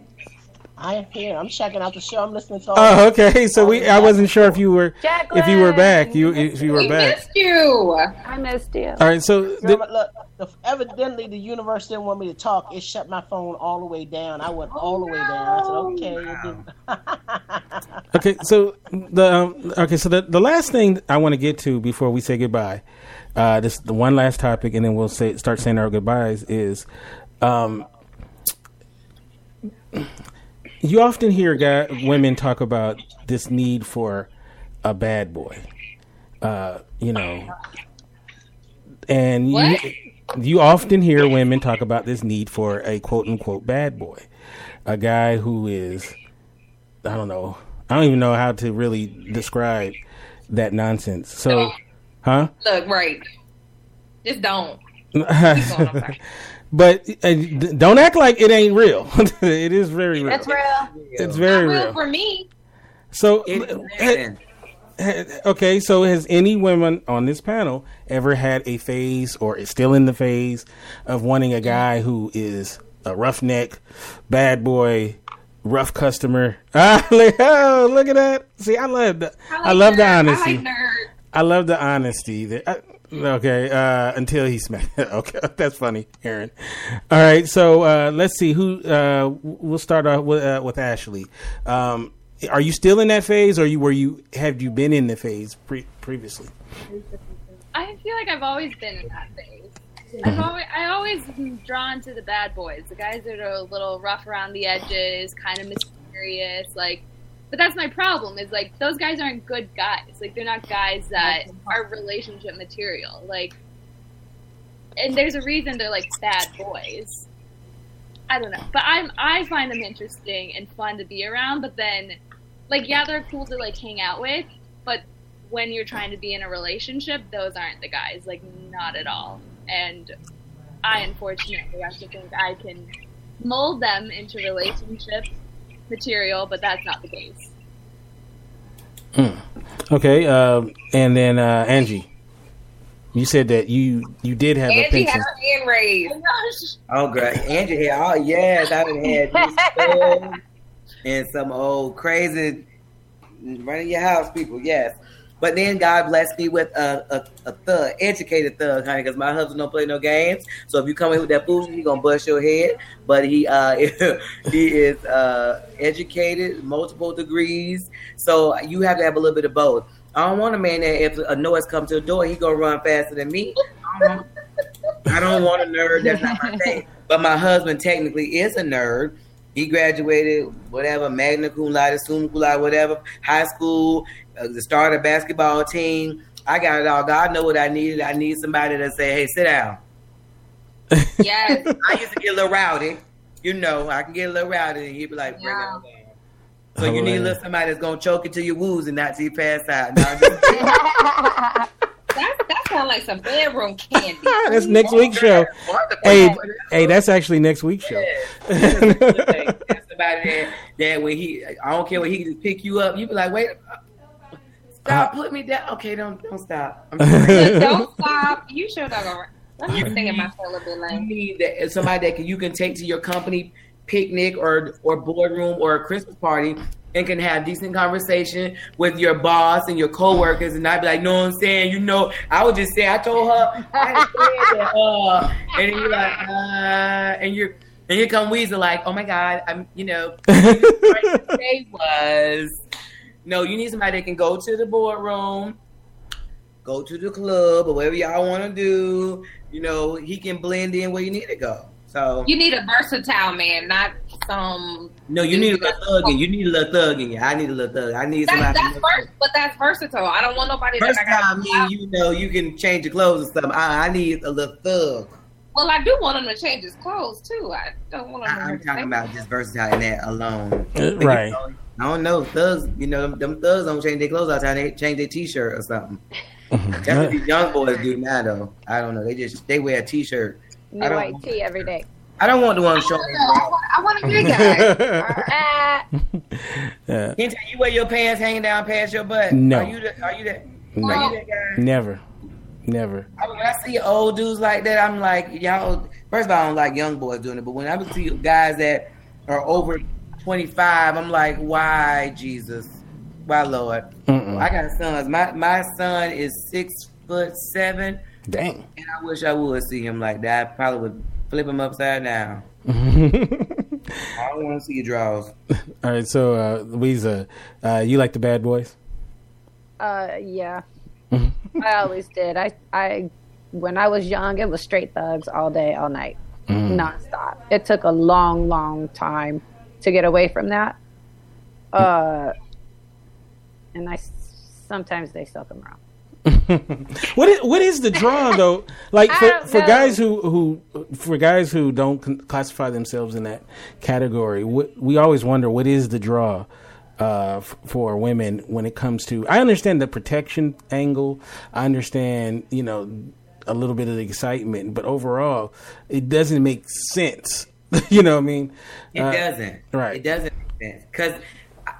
I 0.83 0.95
am 0.95 1.05
here. 1.11 1.37
I'm 1.37 1.47
checking 1.47 1.81
out 1.81 1.93
the 1.93 2.01
show. 2.01 2.21
I'm 2.21 2.33
listening 2.33 2.59
to 2.61 2.71
all 2.71 2.75
oh, 2.77 3.07
okay. 3.07 3.47
So 3.47 3.65
we 3.65 3.87
I 3.87 3.99
wasn't 3.99 4.29
sure 4.29 4.43
if 4.49 4.57
you 4.57 4.69
were 4.69 4.93
if 5.33 5.47
you 5.47 5.59
were 5.61 5.71
back. 5.71 6.13
You 6.13 6.33
if 6.33 6.61
you 6.61 6.73
were 6.73 6.79
We 6.79 6.89
back. 6.89 7.15
missed 7.15 7.29
you. 7.35 7.93
I 8.25 8.37
missed 8.37 8.75
you. 8.75 8.89
All 8.99 9.07
right. 9.07 9.23
So 9.23 9.43
Girl, 9.43 9.59
the, 9.61 9.77
look, 9.77 10.09
the, 10.37 10.49
evidently 10.65 11.27
the 11.27 11.37
universe 11.37 11.87
didn't 11.87 12.03
want 12.03 12.19
me 12.19 12.27
to 12.27 12.33
talk. 12.33 12.75
It 12.75 12.83
shut 12.83 13.07
my 13.07 13.21
phone 13.21 13.55
all 13.55 13.79
the 13.79 13.85
way 13.85 14.03
down. 14.03 14.41
I 14.41 14.49
went 14.49 14.71
all 14.73 14.99
the 14.99 15.05
way 15.05 15.19
down. 15.19 15.31
I 15.31 15.61
said, 15.61 15.71
okay. 15.71 16.57
It 16.89 18.15
okay. 18.15 18.37
So 18.43 18.75
the 18.91 19.33
um, 19.33 19.73
okay. 19.77 19.95
So 19.95 20.09
the 20.09 20.23
the 20.23 20.41
last 20.41 20.73
thing 20.73 20.99
I 21.07 21.15
want 21.15 21.31
to 21.31 21.37
get 21.37 21.59
to 21.59 21.79
before 21.79 22.09
we 22.09 22.19
say 22.19 22.37
goodbye, 22.37 22.83
uh, 23.37 23.61
this 23.61 23.79
the 23.79 23.93
one 23.93 24.17
last 24.17 24.41
topic, 24.41 24.73
and 24.73 24.83
then 24.83 24.95
we'll 24.95 25.07
say 25.07 25.37
start 25.37 25.61
saying 25.61 25.77
our 25.77 25.89
goodbyes 25.89 26.43
is. 26.43 26.85
Um, 27.41 27.85
you 30.83 31.01
often 31.01 31.31
hear 31.31 31.55
guy, 31.55 31.87
women 32.03 32.35
talk 32.35 32.61
about 32.61 33.01
this 33.25 33.49
need 33.49 33.85
for 33.85 34.29
a 34.83 34.93
bad 34.93 35.33
boy, 35.33 35.57
uh, 36.41 36.79
you 36.99 37.13
know, 37.13 37.49
and 39.07 39.49
you, 39.49 39.77
you 40.39 40.59
often 40.59 41.01
hear 41.01 41.27
women 41.27 41.61
talk 41.61 41.79
about 41.81 42.05
this 42.05 42.21
need 42.23 42.49
for 42.49 42.81
a 42.81 42.99
quote 42.99 43.27
unquote 43.27 43.65
bad 43.65 43.97
boy, 43.97 44.17
a 44.85 44.97
guy 44.97 45.37
who 45.37 45.67
is, 45.67 46.13
I 47.05 47.15
don't 47.15 47.29
know, 47.29 47.57
I 47.89 47.95
don't 47.95 48.03
even 48.03 48.19
know 48.19 48.33
how 48.33 48.51
to 48.51 48.73
really 48.73 49.07
describe 49.31 49.93
that 50.49 50.73
nonsense. 50.73 51.33
So, 51.33 51.71
huh? 52.21 52.49
Look, 52.65 52.87
right. 52.87 53.21
Just 54.25 54.41
don't. 54.41 54.79
Going, 55.13 55.25
I'm 55.29 55.61
sorry. 55.61 56.19
But 56.73 57.07
uh, 57.23 57.33
don't 57.77 57.97
act 57.99 58.15
like 58.17 58.41
it 58.41 58.51
ain't 58.51 58.75
real. 58.75 59.07
it 59.41 59.71
is 59.71 59.89
very 59.89 60.21
real. 60.23 60.33
It's 60.33 60.47
real. 60.47 60.89
It's 61.11 61.35
very 61.37 61.67
Not 61.67 61.71
real 61.73 61.83
real. 61.85 61.93
for 61.93 62.07
me. 62.07 62.49
So, 63.11 63.43
It- 63.47 64.37
uh, 64.99 65.23
okay, 65.49 65.79
so 65.79 66.03
has 66.03 66.27
any 66.29 66.55
woman 66.55 67.01
on 67.07 67.25
this 67.25 67.41
panel 67.41 67.83
ever 68.07 68.35
had 68.35 68.61
a 68.67 68.77
phase 68.77 69.35
or 69.37 69.57
is 69.57 69.69
still 69.69 69.93
in 69.95 70.05
the 70.05 70.13
phase 70.13 70.65
of 71.07 71.23
wanting 71.23 71.51
a 71.53 71.61
guy 71.61 72.01
who 72.01 72.29
is 72.33 72.77
a 73.05 73.15
roughneck, 73.15 73.79
bad 74.29 74.63
boy, 74.63 75.15
rough 75.63 75.93
customer? 75.93 76.57
Ah, 76.75 77.07
look, 77.11 77.35
oh, 77.39 77.87
look 77.91 78.07
at 78.07 78.15
that! 78.15 78.47
See, 78.57 78.77
I 78.77 78.85
love 78.87 79.19
the, 79.19 79.33
I, 79.51 79.73
like 79.73 79.75
love 79.75 79.97
the 79.97 80.05
honesty. 80.07 80.51
I 80.51 80.55
like 80.55 80.65
nerd. 80.65 81.05
I 81.33 81.41
love 81.41 81.67
the 81.67 81.83
honesty. 81.83 82.45
That- 82.45 82.67
I- 82.69 82.81
okay, 83.13 83.69
uh, 83.69 84.13
until 84.15 84.45
he 84.45 84.57
smacked. 84.57 84.89
okay, 84.99 85.39
that's 85.55 85.77
funny, 85.77 86.07
Aaron. 86.23 86.51
All 87.11 87.19
right, 87.19 87.47
so 87.47 87.83
uh, 87.83 88.11
let's 88.13 88.37
see 88.37 88.53
who. 88.53 88.81
Uh, 88.81 89.33
we'll 89.41 89.79
start 89.79 90.07
off 90.07 90.23
with, 90.23 90.43
uh, 90.43 90.61
with 90.63 90.77
Ashley. 90.77 91.25
Um, 91.65 92.13
are 92.49 92.61
you 92.61 92.71
still 92.71 92.99
in 92.99 93.07
that 93.09 93.23
phase, 93.23 93.57
or 93.57 93.65
you 93.65 93.79
were 93.79 93.91
you 93.91 94.23
have 94.33 94.61
you 94.61 94.69
been 94.71 94.93
in 94.93 95.07
the 95.07 95.15
phase 95.15 95.55
pre- 95.55 95.85
previously? 96.01 96.49
I 97.75 97.95
feel 98.03 98.15
like 98.15 98.27
I've 98.27 98.43
always 98.43 98.75
been 98.75 98.97
in 98.97 99.07
that 99.09 99.29
phase. 99.35 99.71
I've 100.23 100.39
always, 100.39 100.65
I 100.75 100.85
always 100.85 101.23
drawn 101.65 102.01
to 102.01 102.13
the 102.13 102.21
bad 102.21 102.53
boys, 102.53 102.83
the 102.87 102.95
guys 102.95 103.23
that 103.23 103.39
are 103.39 103.53
a 103.53 103.63
little 103.63 103.99
rough 103.99 104.27
around 104.27 104.53
the 104.53 104.65
edges, 104.65 105.33
kind 105.33 105.59
of 105.59 105.67
mysterious, 105.67 106.75
like. 106.75 107.03
But 107.53 107.59
that's 107.59 107.75
my 107.75 107.87
problem. 107.87 108.39
Is 108.39 108.51
like 108.51 108.79
those 108.79 108.97
guys 108.97 109.21
aren't 109.21 109.45
good 109.45 109.69
guys. 109.75 110.19
Like 110.19 110.33
they're 110.33 110.43
not 110.43 110.67
guys 110.67 111.07
that 111.09 111.43
are 111.67 111.83
relationship 111.83 112.57
material. 112.57 113.21
Like, 113.27 113.53
and 114.97 115.15
there's 115.15 115.35
a 115.35 115.41
reason 115.43 115.77
they're 115.77 115.91
like 115.91 116.09
bad 116.19 116.47
boys. 116.57 117.27
I 118.27 118.39
don't 118.39 118.49
know, 118.49 118.63
but 118.73 118.81
I'm 118.83 119.11
I 119.19 119.45
find 119.45 119.69
them 119.69 119.83
interesting 119.83 120.55
and 120.55 120.67
fun 120.69 120.97
to 120.97 121.05
be 121.05 121.27
around. 121.27 121.61
But 121.61 121.75
then, 121.75 122.13
like, 122.69 122.89
yeah, 122.89 123.05
they're 123.05 123.23
cool 123.29 123.45
to 123.45 123.55
like 123.55 123.77
hang 123.77 124.01
out 124.01 124.19
with, 124.19 124.47
but 124.83 125.01
when 125.51 125.71
you're 125.71 125.85
trying 125.85 126.09
to 126.09 126.17
be 126.17 126.33
in 126.33 126.41
a 126.41 126.49
relationship, 126.49 127.21
those 127.31 127.53
aren't 127.55 127.81
the 127.81 127.87
guys. 127.87 128.23
Like, 128.25 128.41
not 128.71 128.95
at 128.95 129.05
all. 129.05 129.39
And 129.69 130.11
I 130.83 131.01
unfortunately 131.01 131.81
have 131.81 131.99
to 131.99 132.07
think 132.07 132.33
I 132.33 132.55
can 132.55 132.87
mold 133.43 133.79
them 133.79 134.09
into 134.09 134.39
relationship 134.39 135.25
material, 135.89 136.45
but 136.45 136.61
that's 136.61 136.85
not 136.85 137.01
the 137.01 137.07
case. 137.07 137.49
Okay, 139.91 140.25
um, 140.25 140.73
and 140.93 141.15
then 141.15 141.37
uh, 141.37 141.65
Angie, 141.67 142.09
you 143.13 143.25
said 143.25 143.47
that 143.49 143.69
you 143.69 144.15
you 144.23 144.33
did 144.33 144.57
have 144.57 144.71
a 144.71 144.73
Angie 144.73 144.89
pink. 144.89 145.09
had 145.09 145.19
her 145.19 145.37
hand 145.37 145.67
raised. 145.67 146.15
Oh, 146.89 147.07
great. 147.11 147.37
Andrew 147.37 147.77
here. 147.77 147.95
Oh, 147.95 148.15
yes. 148.15 148.71
I 148.71 148.83
done 148.83 149.03
had 149.03 149.31
this 149.31 149.53
stuff 149.73 150.39
and 151.05 151.27
some 151.29 151.51
old 151.51 151.95
crazy 151.95 152.65
running 153.41 153.89
your 153.89 154.01
house 154.01 154.31
people. 154.31 154.59
Yes. 154.59 154.95
But 155.43 155.57
then 155.57 155.77
God 155.77 156.07
blessed 156.07 156.39
me 156.39 156.47
with 156.47 156.69
a, 156.73 157.05
a, 157.09 157.49
a 157.49 157.51
thug, 157.51 157.91
educated 157.99 158.57
thug, 158.57 158.85
honey, 158.85 159.03
because 159.03 159.17
my 159.17 159.33
husband 159.33 159.59
don't 159.59 159.69
play 159.69 159.85
no 159.85 159.99
games. 159.99 160.45
So 160.67 160.79
if 160.79 160.87
you 160.87 160.95
come 160.95 161.11
in 161.11 161.19
with 161.19 161.27
that 161.31 161.45
food, 161.45 161.69
he 161.69 161.83
gonna 161.83 162.01
bust 162.01 162.25
your 162.25 162.41
head. 162.41 162.77
But 163.05 163.27
he 163.27 163.45
uh, 163.45 163.75
he 164.51 164.67
is 164.69 165.03
uh, 165.03 165.67
educated, 165.79 166.63
multiple 166.63 167.11
degrees. 167.13 167.91
So 168.15 168.57
you 168.61 168.79
have 168.83 168.97
to 168.99 169.03
have 169.03 169.17
a 169.17 169.19
little 169.19 169.35
bit 169.35 169.43
of 169.43 169.53
both. 169.53 169.85
I 170.15 170.29
don't 170.29 170.39
want 170.39 170.55
a 170.55 170.59
man 170.59 170.79
that 170.79 171.03
if 171.03 171.17
a 171.17 171.35
noise 171.35 171.65
comes 171.65 171.89
to 171.89 171.95
the 171.95 172.07
door, 172.07 172.25
he 172.25 172.35
gonna 172.35 172.55
run 172.55 172.79
faster 172.79 173.13
than 173.13 173.27
me. 173.27 173.53
I 173.95 173.99
don't, 173.99 174.27
I 175.07 175.19
don't 175.19 175.43
want 175.43 175.61
a 175.61 175.65
nerd. 175.65 176.05
That's 176.05 176.21
not 176.21 176.41
my 176.41 176.57
thing. 176.59 176.87
But 177.09 177.19
my 177.19 177.35
husband 177.35 177.81
technically 177.81 178.39
is 178.39 178.55
a 178.55 178.63
nerd. 178.63 179.17
He 179.55 179.67
graduated 179.67 180.45
whatever 180.71 181.09
magna 181.09 181.49
cum 181.49 181.71
laude, 181.71 181.99
summa 181.99 182.27
cum 182.27 182.41
laude, 182.41 182.61
whatever, 182.61 183.01
high 183.21 183.45
school, 183.45 184.05
uh, 184.39 184.47
the 184.47 184.61
start 184.61 184.93
of 184.93 185.03
basketball 185.03 185.63
team. 185.63 186.23
I 186.45 186.59
got 186.59 186.81
it 186.81 186.87
all. 186.87 187.03
God 187.03 187.33
know 187.33 187.43
what 187.43 187.57
I 187.57 187.67
needed. 187.69 188.01
I 188.01 188.13
need 188.13 188.37
somebody 188.37 188.77
to 188.77 188.91
say, 188.91 189.13
"Hey, 189.13 189.27
sit 189.27 189.45
down." 189.45 189.77
Yes. 191.19 191.65
I 191.89 191.93
used 191.99 192.11
to 192.13 192.19
get 192.19 192.33
a 192.33 192.35
little 192.35 192.51
rowdy. 192.51 192.97
You 193.41 193.53
know, 193.53 193.89
I 193.89 194.03
can 194.03 194.13
get 194.13 194.29
a 194.29 194.33
little 194.33 194.49
rowdy, 194.49 194.87
and 194.87 194.95
he'd 194.95 195.09
be 195.09 195.15
like, 195.15 195.41
"Bring 195.41 195.55
it 195.55 195.59
on 195.59 195.81
down." 195.81 195.91
So 196.77 196.85
you 196.91 197.01
need 197.01 197.17
a 197.17 197.19
little 197.19 197.41
somebody 197.41 197.67
that's 197.71 197.79
gonna 197.79 197.99
choke 197.99 198.25
it 198.25 198.33
to 198.33 198.43
your 198.43 198.55
woos 198.55 198.87
and 198.87 198.95
not 198.95 199.15
till 199.15 199.25
you 199.25 199.31
pass 199.31 199.67
out. 199.69 199.95
No, 199.95 200.03
just- 200.19 201.69
That, 202.15 202.37
that 202.47 202.63
sounds 202.69 202.87
like 202.89 203.01
some 203.03 203.19
bedroom 203.21 203.75
candy. 203.75 204.19
that's 204.49 204.67
next 204.67 204.91
week's 204.93 205.17
show. 205.17 205.45
Hey, 206.03 206.29
hey, 206.69 206.85
that's 206.85 207.09
actually 207.09 207.39
next 207.39 207.63
week's 207.63 207.85
show. 207.85 208.03
That's 208.47 208.69
somebody 209.89 209.97
that, 209.97 210.53
that 210.77 211.01
when 211.01 211.17
he, 211.17 211.43
I 211.63 211.71
don't 211.71 211.89
care 211.89 212.01
when 212.01 212.11
he 212.11 212.23
just 212.23 212.41
pick 212.41 212.63
you 212.63 212.79
up, 212.81 212.97
you 212.97 213.07
be 213.07 213.13
like, 213.15 213.31
wait, 213.31 213.49
stop, 214.85 215.13
put 215.13 215.33
me 215.33 215.43
down. 215.43 215.69
Okay, 215.71 215.95
don't 215.95 216.21
don't 216.21 216.39
stop. 216.39 216.87
I'm 216.91 216.99
sorry. 217.25 217.59
Don't 217.59 217.93
stop. 217.93 218.49
You 218.49 218.69
sure 218.69 218.87
not 218.87 219.03
gonna. 219.03 219.27
Let 219.59 219.69
me 219.69 219.81
sing 219.81 220.07
in 220.07 220.17
my 220.17 220.29
soul 220.31 220.55
a 220.55 220.59
bit 220.59 220.77
you 220.93 220.99
need 221.01 221.39
that 221.39 221.71
somebody 221.71 222.07
that 222.07 222.17
can, 222.17 222.25
you 222.25 222.37
can 222.37 222.51
take 222.51 222.75
to 222.75 222.85
your 222.85 222.99
company 222.99 223.53
picnic 223.85 224.37
or 224.37 224.79
or 224.83 224.97
boardroom 224.97 225.57
or 225.61 225.75
a 225.75 225.83
Christmas 225.85 226.15
party 226.15 226.55
and 226.95 227.07
can 227.07 227.19
have 227.19 227.45
decent 227.45 227.73
conversation 227.73 228.55
with 228.77 228.99
your 228.99 229.15
boss 229.15 229.67
and 229.67 229.77
your 229.77 229.87
coworkers 229.87 230.53
and 230.53 230.63
not 230.63 230.81
be 230.81 230.87
like, 230.87 231.01
no, 231.01 231.25
I'm 231.25 231.33
saying, 231.33 231.71
you 231.71 231.79
know, 231.79 232.11
I 232.29 232.43
would 232.43 232.55
just 232.55 232.73
say, 232.75 232.87
I 232.87 232.97
told 232.97 233.29
her, 233.29 233.67
I 233.73 234.05
said 234.05 234.59
that, 234.59 234.75
uh, 234.75 235.33
and 235.57 235.71
you're 235.71 235.89
like, 235.89 236.27
uh, 236.27 237.17
and 237.21 237.35
you're 237.35 237.55
And 237.89 237.97
here 237.99 238.07
come 238.07 238.29
Weeza 238.29 238.57
like, 238.57 238.83
oh 238.85 238.93
my 238.93 239.03
God, 239.03 239.41
I'm, 239.47 239.67
you 239.75 239.85
know, 239.85 240.15
day 240.27 241.67
was, 241.71 242.61
no, 243.25 243.43
you 243.43 243.57
need 243.57 243.69
somebody 243.71 243.99
that 243.99 244.05
can 244.05 244.15
go 244.15 244.37
to 244.37 244.57
the 244.57 244.65
boardroom, 244.65 245.57
go 246.63 246.81
to 246.81 246.97
the 246.97 247.09
club 247.09 247.67
or 247.67 247.73
whatever 247.73 247.95
y'all 247.95 248.27
want 248.27 248.43
to 248.43 248.49
do. 248.49 249.25
You 249.51 249.61
know, 249.61 249.95
he 249.95 250.17
can 250.17 250.37
blend 250.37 250.75
in 250.75 250.91
where 250.91 251.03
you 251.03 251.11
need 251.11 251.27
to 251.27 251.35
go. 251.35 251.69
So 251.93 252.25
you 252.27 252.35
need 252.35 252.55
a 252.55 252.65
versatile 252.65 253.33
man, 253.33 253.67
not 253.67 253.91
some. 254.25 254.89
No, 255.09 255.21
you 255.21 255.37
need 255.37 255.53
a 255.53 255.63
little 255.63 256.01
thugging. 256.01 256.17
You 256.17 256.27
need 256.27 256.47
a 256.47 256.49
little 256.49 256.73
thugging. 256.73 257.21
I 257.21 257.35
need 257.35 257.51
a 257.51 257.53
little 257.53 257.73
thug. 257.73 257.93
I 257.93 258.05
need 258.07 258.27
somebody. 258.27 258.57
that's 258.57 258.73
vers- 258.79 259.07
but 259.19 259.29
that's 259.35 259.55
versatile. 259.57 260.07
I 260.07 260.21
don't 260.21 260.35
want 260.35 260.49
nobody 260.49 260.79
First 260.79 260.99
that 260.99 261.07
I 261.07 261.21
time, 261.21 261.43
got. 261.43 261.69
me, 261.69 261.75
you 261.77 261.87
know, 261.91 262.09
you 262.09 262.29
can 262.29 262.57
change 262.57 262.85
your 262.85 262.93
clothes 262.93 263.21
and 263.21 263.29
stuff. 263.29 263.51
I, 263.53 263.85
I 263.87 263.91
need 263.91 264.23
a 264.23 264.31
little 264.31 264.55
thug. 264.63 265.07
Well, 265.55 265.69
I 265.69 265.83
do 265.83 265.97
want 266.01 266.17
him 266.17 266.33
to 266.33 266.39
change 266.39 266.63
his 266.63 266.75
clothes 266.75 267.21
too. 267.21 267.51
I 267.53 267.73
don't 267.91 268.09
want 268.09 268.25
him. 268.25 268.31
I, 268.31 268.35
to 268.35 268.41
I'm 268.53 268.59
talking 268.59 268.83
about 268.85 269.11
just 269.11 269.27
versatile 269.27 269.73
in 269.73 269.79
that 269.81 270.03
alone. 270.07 270.65
Uh, 270.75 270.95
right. 270.97 271.33
I 271.79 271.83
don't 271.85 272.03
know. 272.03 272.23
Thugs, 272.23 272.67
you 272.77 272.87
know, 272.87 273.01
them, 273.01 273.19
them 273.19 273.41
thugs 273.41 273.65
don't 273.65 273.81
change 273.81 273.99
their 273.99 274.09
clothes 274.09 274.29
all 274.29 274.39
the 274.39 274.45
time. 274.45 274.55
They 274.55 274.71
change 274.71 274.97
their 274.97 275.07
t-shirt 275.07 275.53
or 275.57 275.61
something. 275.61 275.99
That's 276.51 276.87
what 276.87 277.11
these 277.11 277.25
young 277.27 277.51
boys 277.51 277.77
do 277.77 277.97
now, 277.97 278.21
though. 278.21 278.53
I 278.67 278.79
don't 278.81 278.93
know. 278.95 279.03
They 279.03 279.15
just 279.15 279.47
they 279.47 279.59
wear 279.59 279.79
a 279.79 279.85
t-shirt. 279.85 280.39
New 280.71 280.85
I 280.85 280.89
don't- 280.89 280.97
white 281.13 281.23
tee 281.23 281.41
every 281.41 281.63
day. 281.63 281.85
I 282.19 282.27
don't 282.27 282.41
want 282.41 282.55
the 282.57 282.61
one 282.61 282.79
showing. 282.79 283.01
No, 283.11 283.19
I 283.19 283.49
want, 283.49 283.63
I 283.77 283.81
want 283.81 284.03
a 284.03 284.07
good 284.07 284.27
guy. 284.27 285.23
Ah, 285.31 285.85
Yeah. 286.87 287.15
Can't 287.15 287.35
you 287.51 287.57
wear 287.57 287.69
your 287.69 287.85
pants 287.87 288.21
hanging 288.21 288.43
down 288.43 288.65
past 288.65 288.93
your 288.93 289.03
butt? 289.03 289.33
No. 289.33 289.57
Are 289.59 289.63
you 289.63 289.79
the, 289.79 290.01
are 290.03 290.13
you 290.13 290.23
that? 290.25 290.45
No. 290.75 290.87
Are 290.93 291.09
you 291.11 291.15
that 291.19 291.27
guy? 291.27 291.61
Never. 291.61 291.99
Never. 292.65 293.07
I 293.21 293.27
mean, 293.27 293.37
when 293.37 293.45
I 293.45 293.53
see 293.65 293.79
old 293.79 294.15
dudes 294.15 294.39
like 294.39 294.63
that, 294.63 294.77
I'm 294.89 294.99
like, 294.99 295.41
y'all. 295.41 295.87
First 296.09 296.25
of 296.25 296.31
all, 296.31 296.43
I 296.43 296.45
don't 296.47 296.55
like 296.55 296.75
young 296.75 296.97
boys 296.97 297.19
doing 297.19 297.37
it, 297.37 297.45
but 297.45 297.51
when 297.51 297.67
I 297.67 297.83
see 297.91 298.09
guys 298.09 298.57
that 298.57 298.91
are 299.27 299.45
over 299.45 299.79
25, 300.23 300.95
I'm 300.97 301.09
like, 301.09 301.37
why, 301.37 302.13
Jesus? 302.15 302.67
Why, 303.25 303.43
Lord? 303.43 303.83
Mm-mm. 304.07 304.37
I 304.37 304.49
got 304.49 304.71
sons. 304.77 305.07
My 305.09 305.31
my 305.33 305.63
son 305.77 306.11
is 306.11 306.47
six 306.51 306.73
foot 307.07 307.35
seven, 307.53 307.99
Dang. 308.29 308.65
and 308.77 308.85
I 308.99 309.03
wish 309.03 309.23
I 309.23 309.33
would 309.33 309.63
see 309.63 309.85
him 309.85 309.99
like 309.99 310.21
that. 310.21 310.47
I 310.47 310.49
probably 310.55 310.79
would 310.81 311.03
flip 311.29 311.47
him 311.47 311.59
upside 311.59 312.03
down. 312.03 312.43
I 312.67 314.29
don't 314.29 314.45
want 314.45 314.59
to 314.61 314.65
see 314.65 314.75
your 314.75 314.85
draws. 314.85 315.33
All 315.83 315.91
right, 315.91 316.07
so 316.07 316.33
uh, 316.35 316.63
Louisa, 316.65 317.27
uh, 317.63 317.79
you 317.85 317.97
like 317.97 318.13
the 318.13 318.19
bad 318.19 318.41
boys? 318.43 318.75
uh, 319.79 320.17
yeah. 320.21 320.61
I 321.61 321.75
always 321.75 322.07
did. 322.09 322.37
I, 322.37 322.51
I, 322.71 323.09
when 323.51 323.77
I 323.77 323.87
was 323.87 324.07
young, 324.07 324.39
it 324.39 324.49
was 324.49 324.61
straight 324.61 324.93
thugs 324.93 325.27
all 325.27 325.49
day, 325.49 325.75
all 325.75 325.89
night, 325.89 326.17
nonstop. 326.47 327.37
It 327.51 327.65
took 327.65 327.83
a 327.83 327.91
long, 327.91 328.47
long 328.47 328.89
time 328.89 329.41
to 329.81 329.91
get 329.91 330.05
away 330.05 330.27
from 330.27 330.49
that. 330.49 330.75
Uh, 331.71 332.33
and 333.73 333.89
I 333.89 333.97
sometimes 334.67 335.11
they 335.11 335.25
still 335.25 335.45
come 335.45 335.63
around. 335.63 335.79
What 337.15 337.29
is 337.29 337.39
what 337.41 337.61
is 337.61 337.81
the 337.81 337.91
draw 337.91 338.35
though? 338.35 338.63
Like 338.91 339.11
for, 339.19 339.41
for 339.45 339.59
guys 339.59 339.97
who 339.97 340.21
who 340.21 340.61
for 340.95 341.17
guys 341.17 341.51
who 341.51 341.71
don't 341.71 342.27
classify 342.27 342.69
themselves 342.69 343.15
in 343.15 343.23
that 343.23 343.43
category, 343.81 344.43
what, 344.43 344.77
we 344.77 344.97
always 344.97 345.23
wonder 345.23 345.49
what 345.49 345.67
is 345.67 345.89
the 345.89 345.99
draw 345.99 346.45
uh, 347.03 347.37
f- 347.37 347.57
for 347.65 347.97
women 347.97 348.39
when 348.47 348.65
it 348.65 348.75
comes 348.75 349.05
to. 349.07 349.27
I 349.27 349.39
understand 349.41 349.81
the 349.81 349.87
protection 349.87 350.55
angle. 350.71 351.19
I 351.53 351.65
understand 351.65 352.43
you 352.49 352.63
know 352.63 352.89
a 353.45 353.53
little 353.53 353.75
bit 353.75 353.87
of 353.89 353.95
the 353.95 354.01
excitement, 354.03 354.73
but 354.73 354.85
overall, 354.85 355.53
it 355.89 356.07
doesn't 356.07 356.41
make 356.41 356.63
sense. 356.69 357.45
you 357.89 358.01
know 358.03 358.15
what 358.15 358.23
I 358.23 358.27
mean? 358.33 358.51
It 358.93 359.01
Uh, 359.01 359.11
doesn't. 359.11 359.59
right. 359.73 359.95
It 359.97 360.03
doesn't 360.03 360.33
make 360.59 360.71
sense. 360.71 360.83
Because 360.91 361.13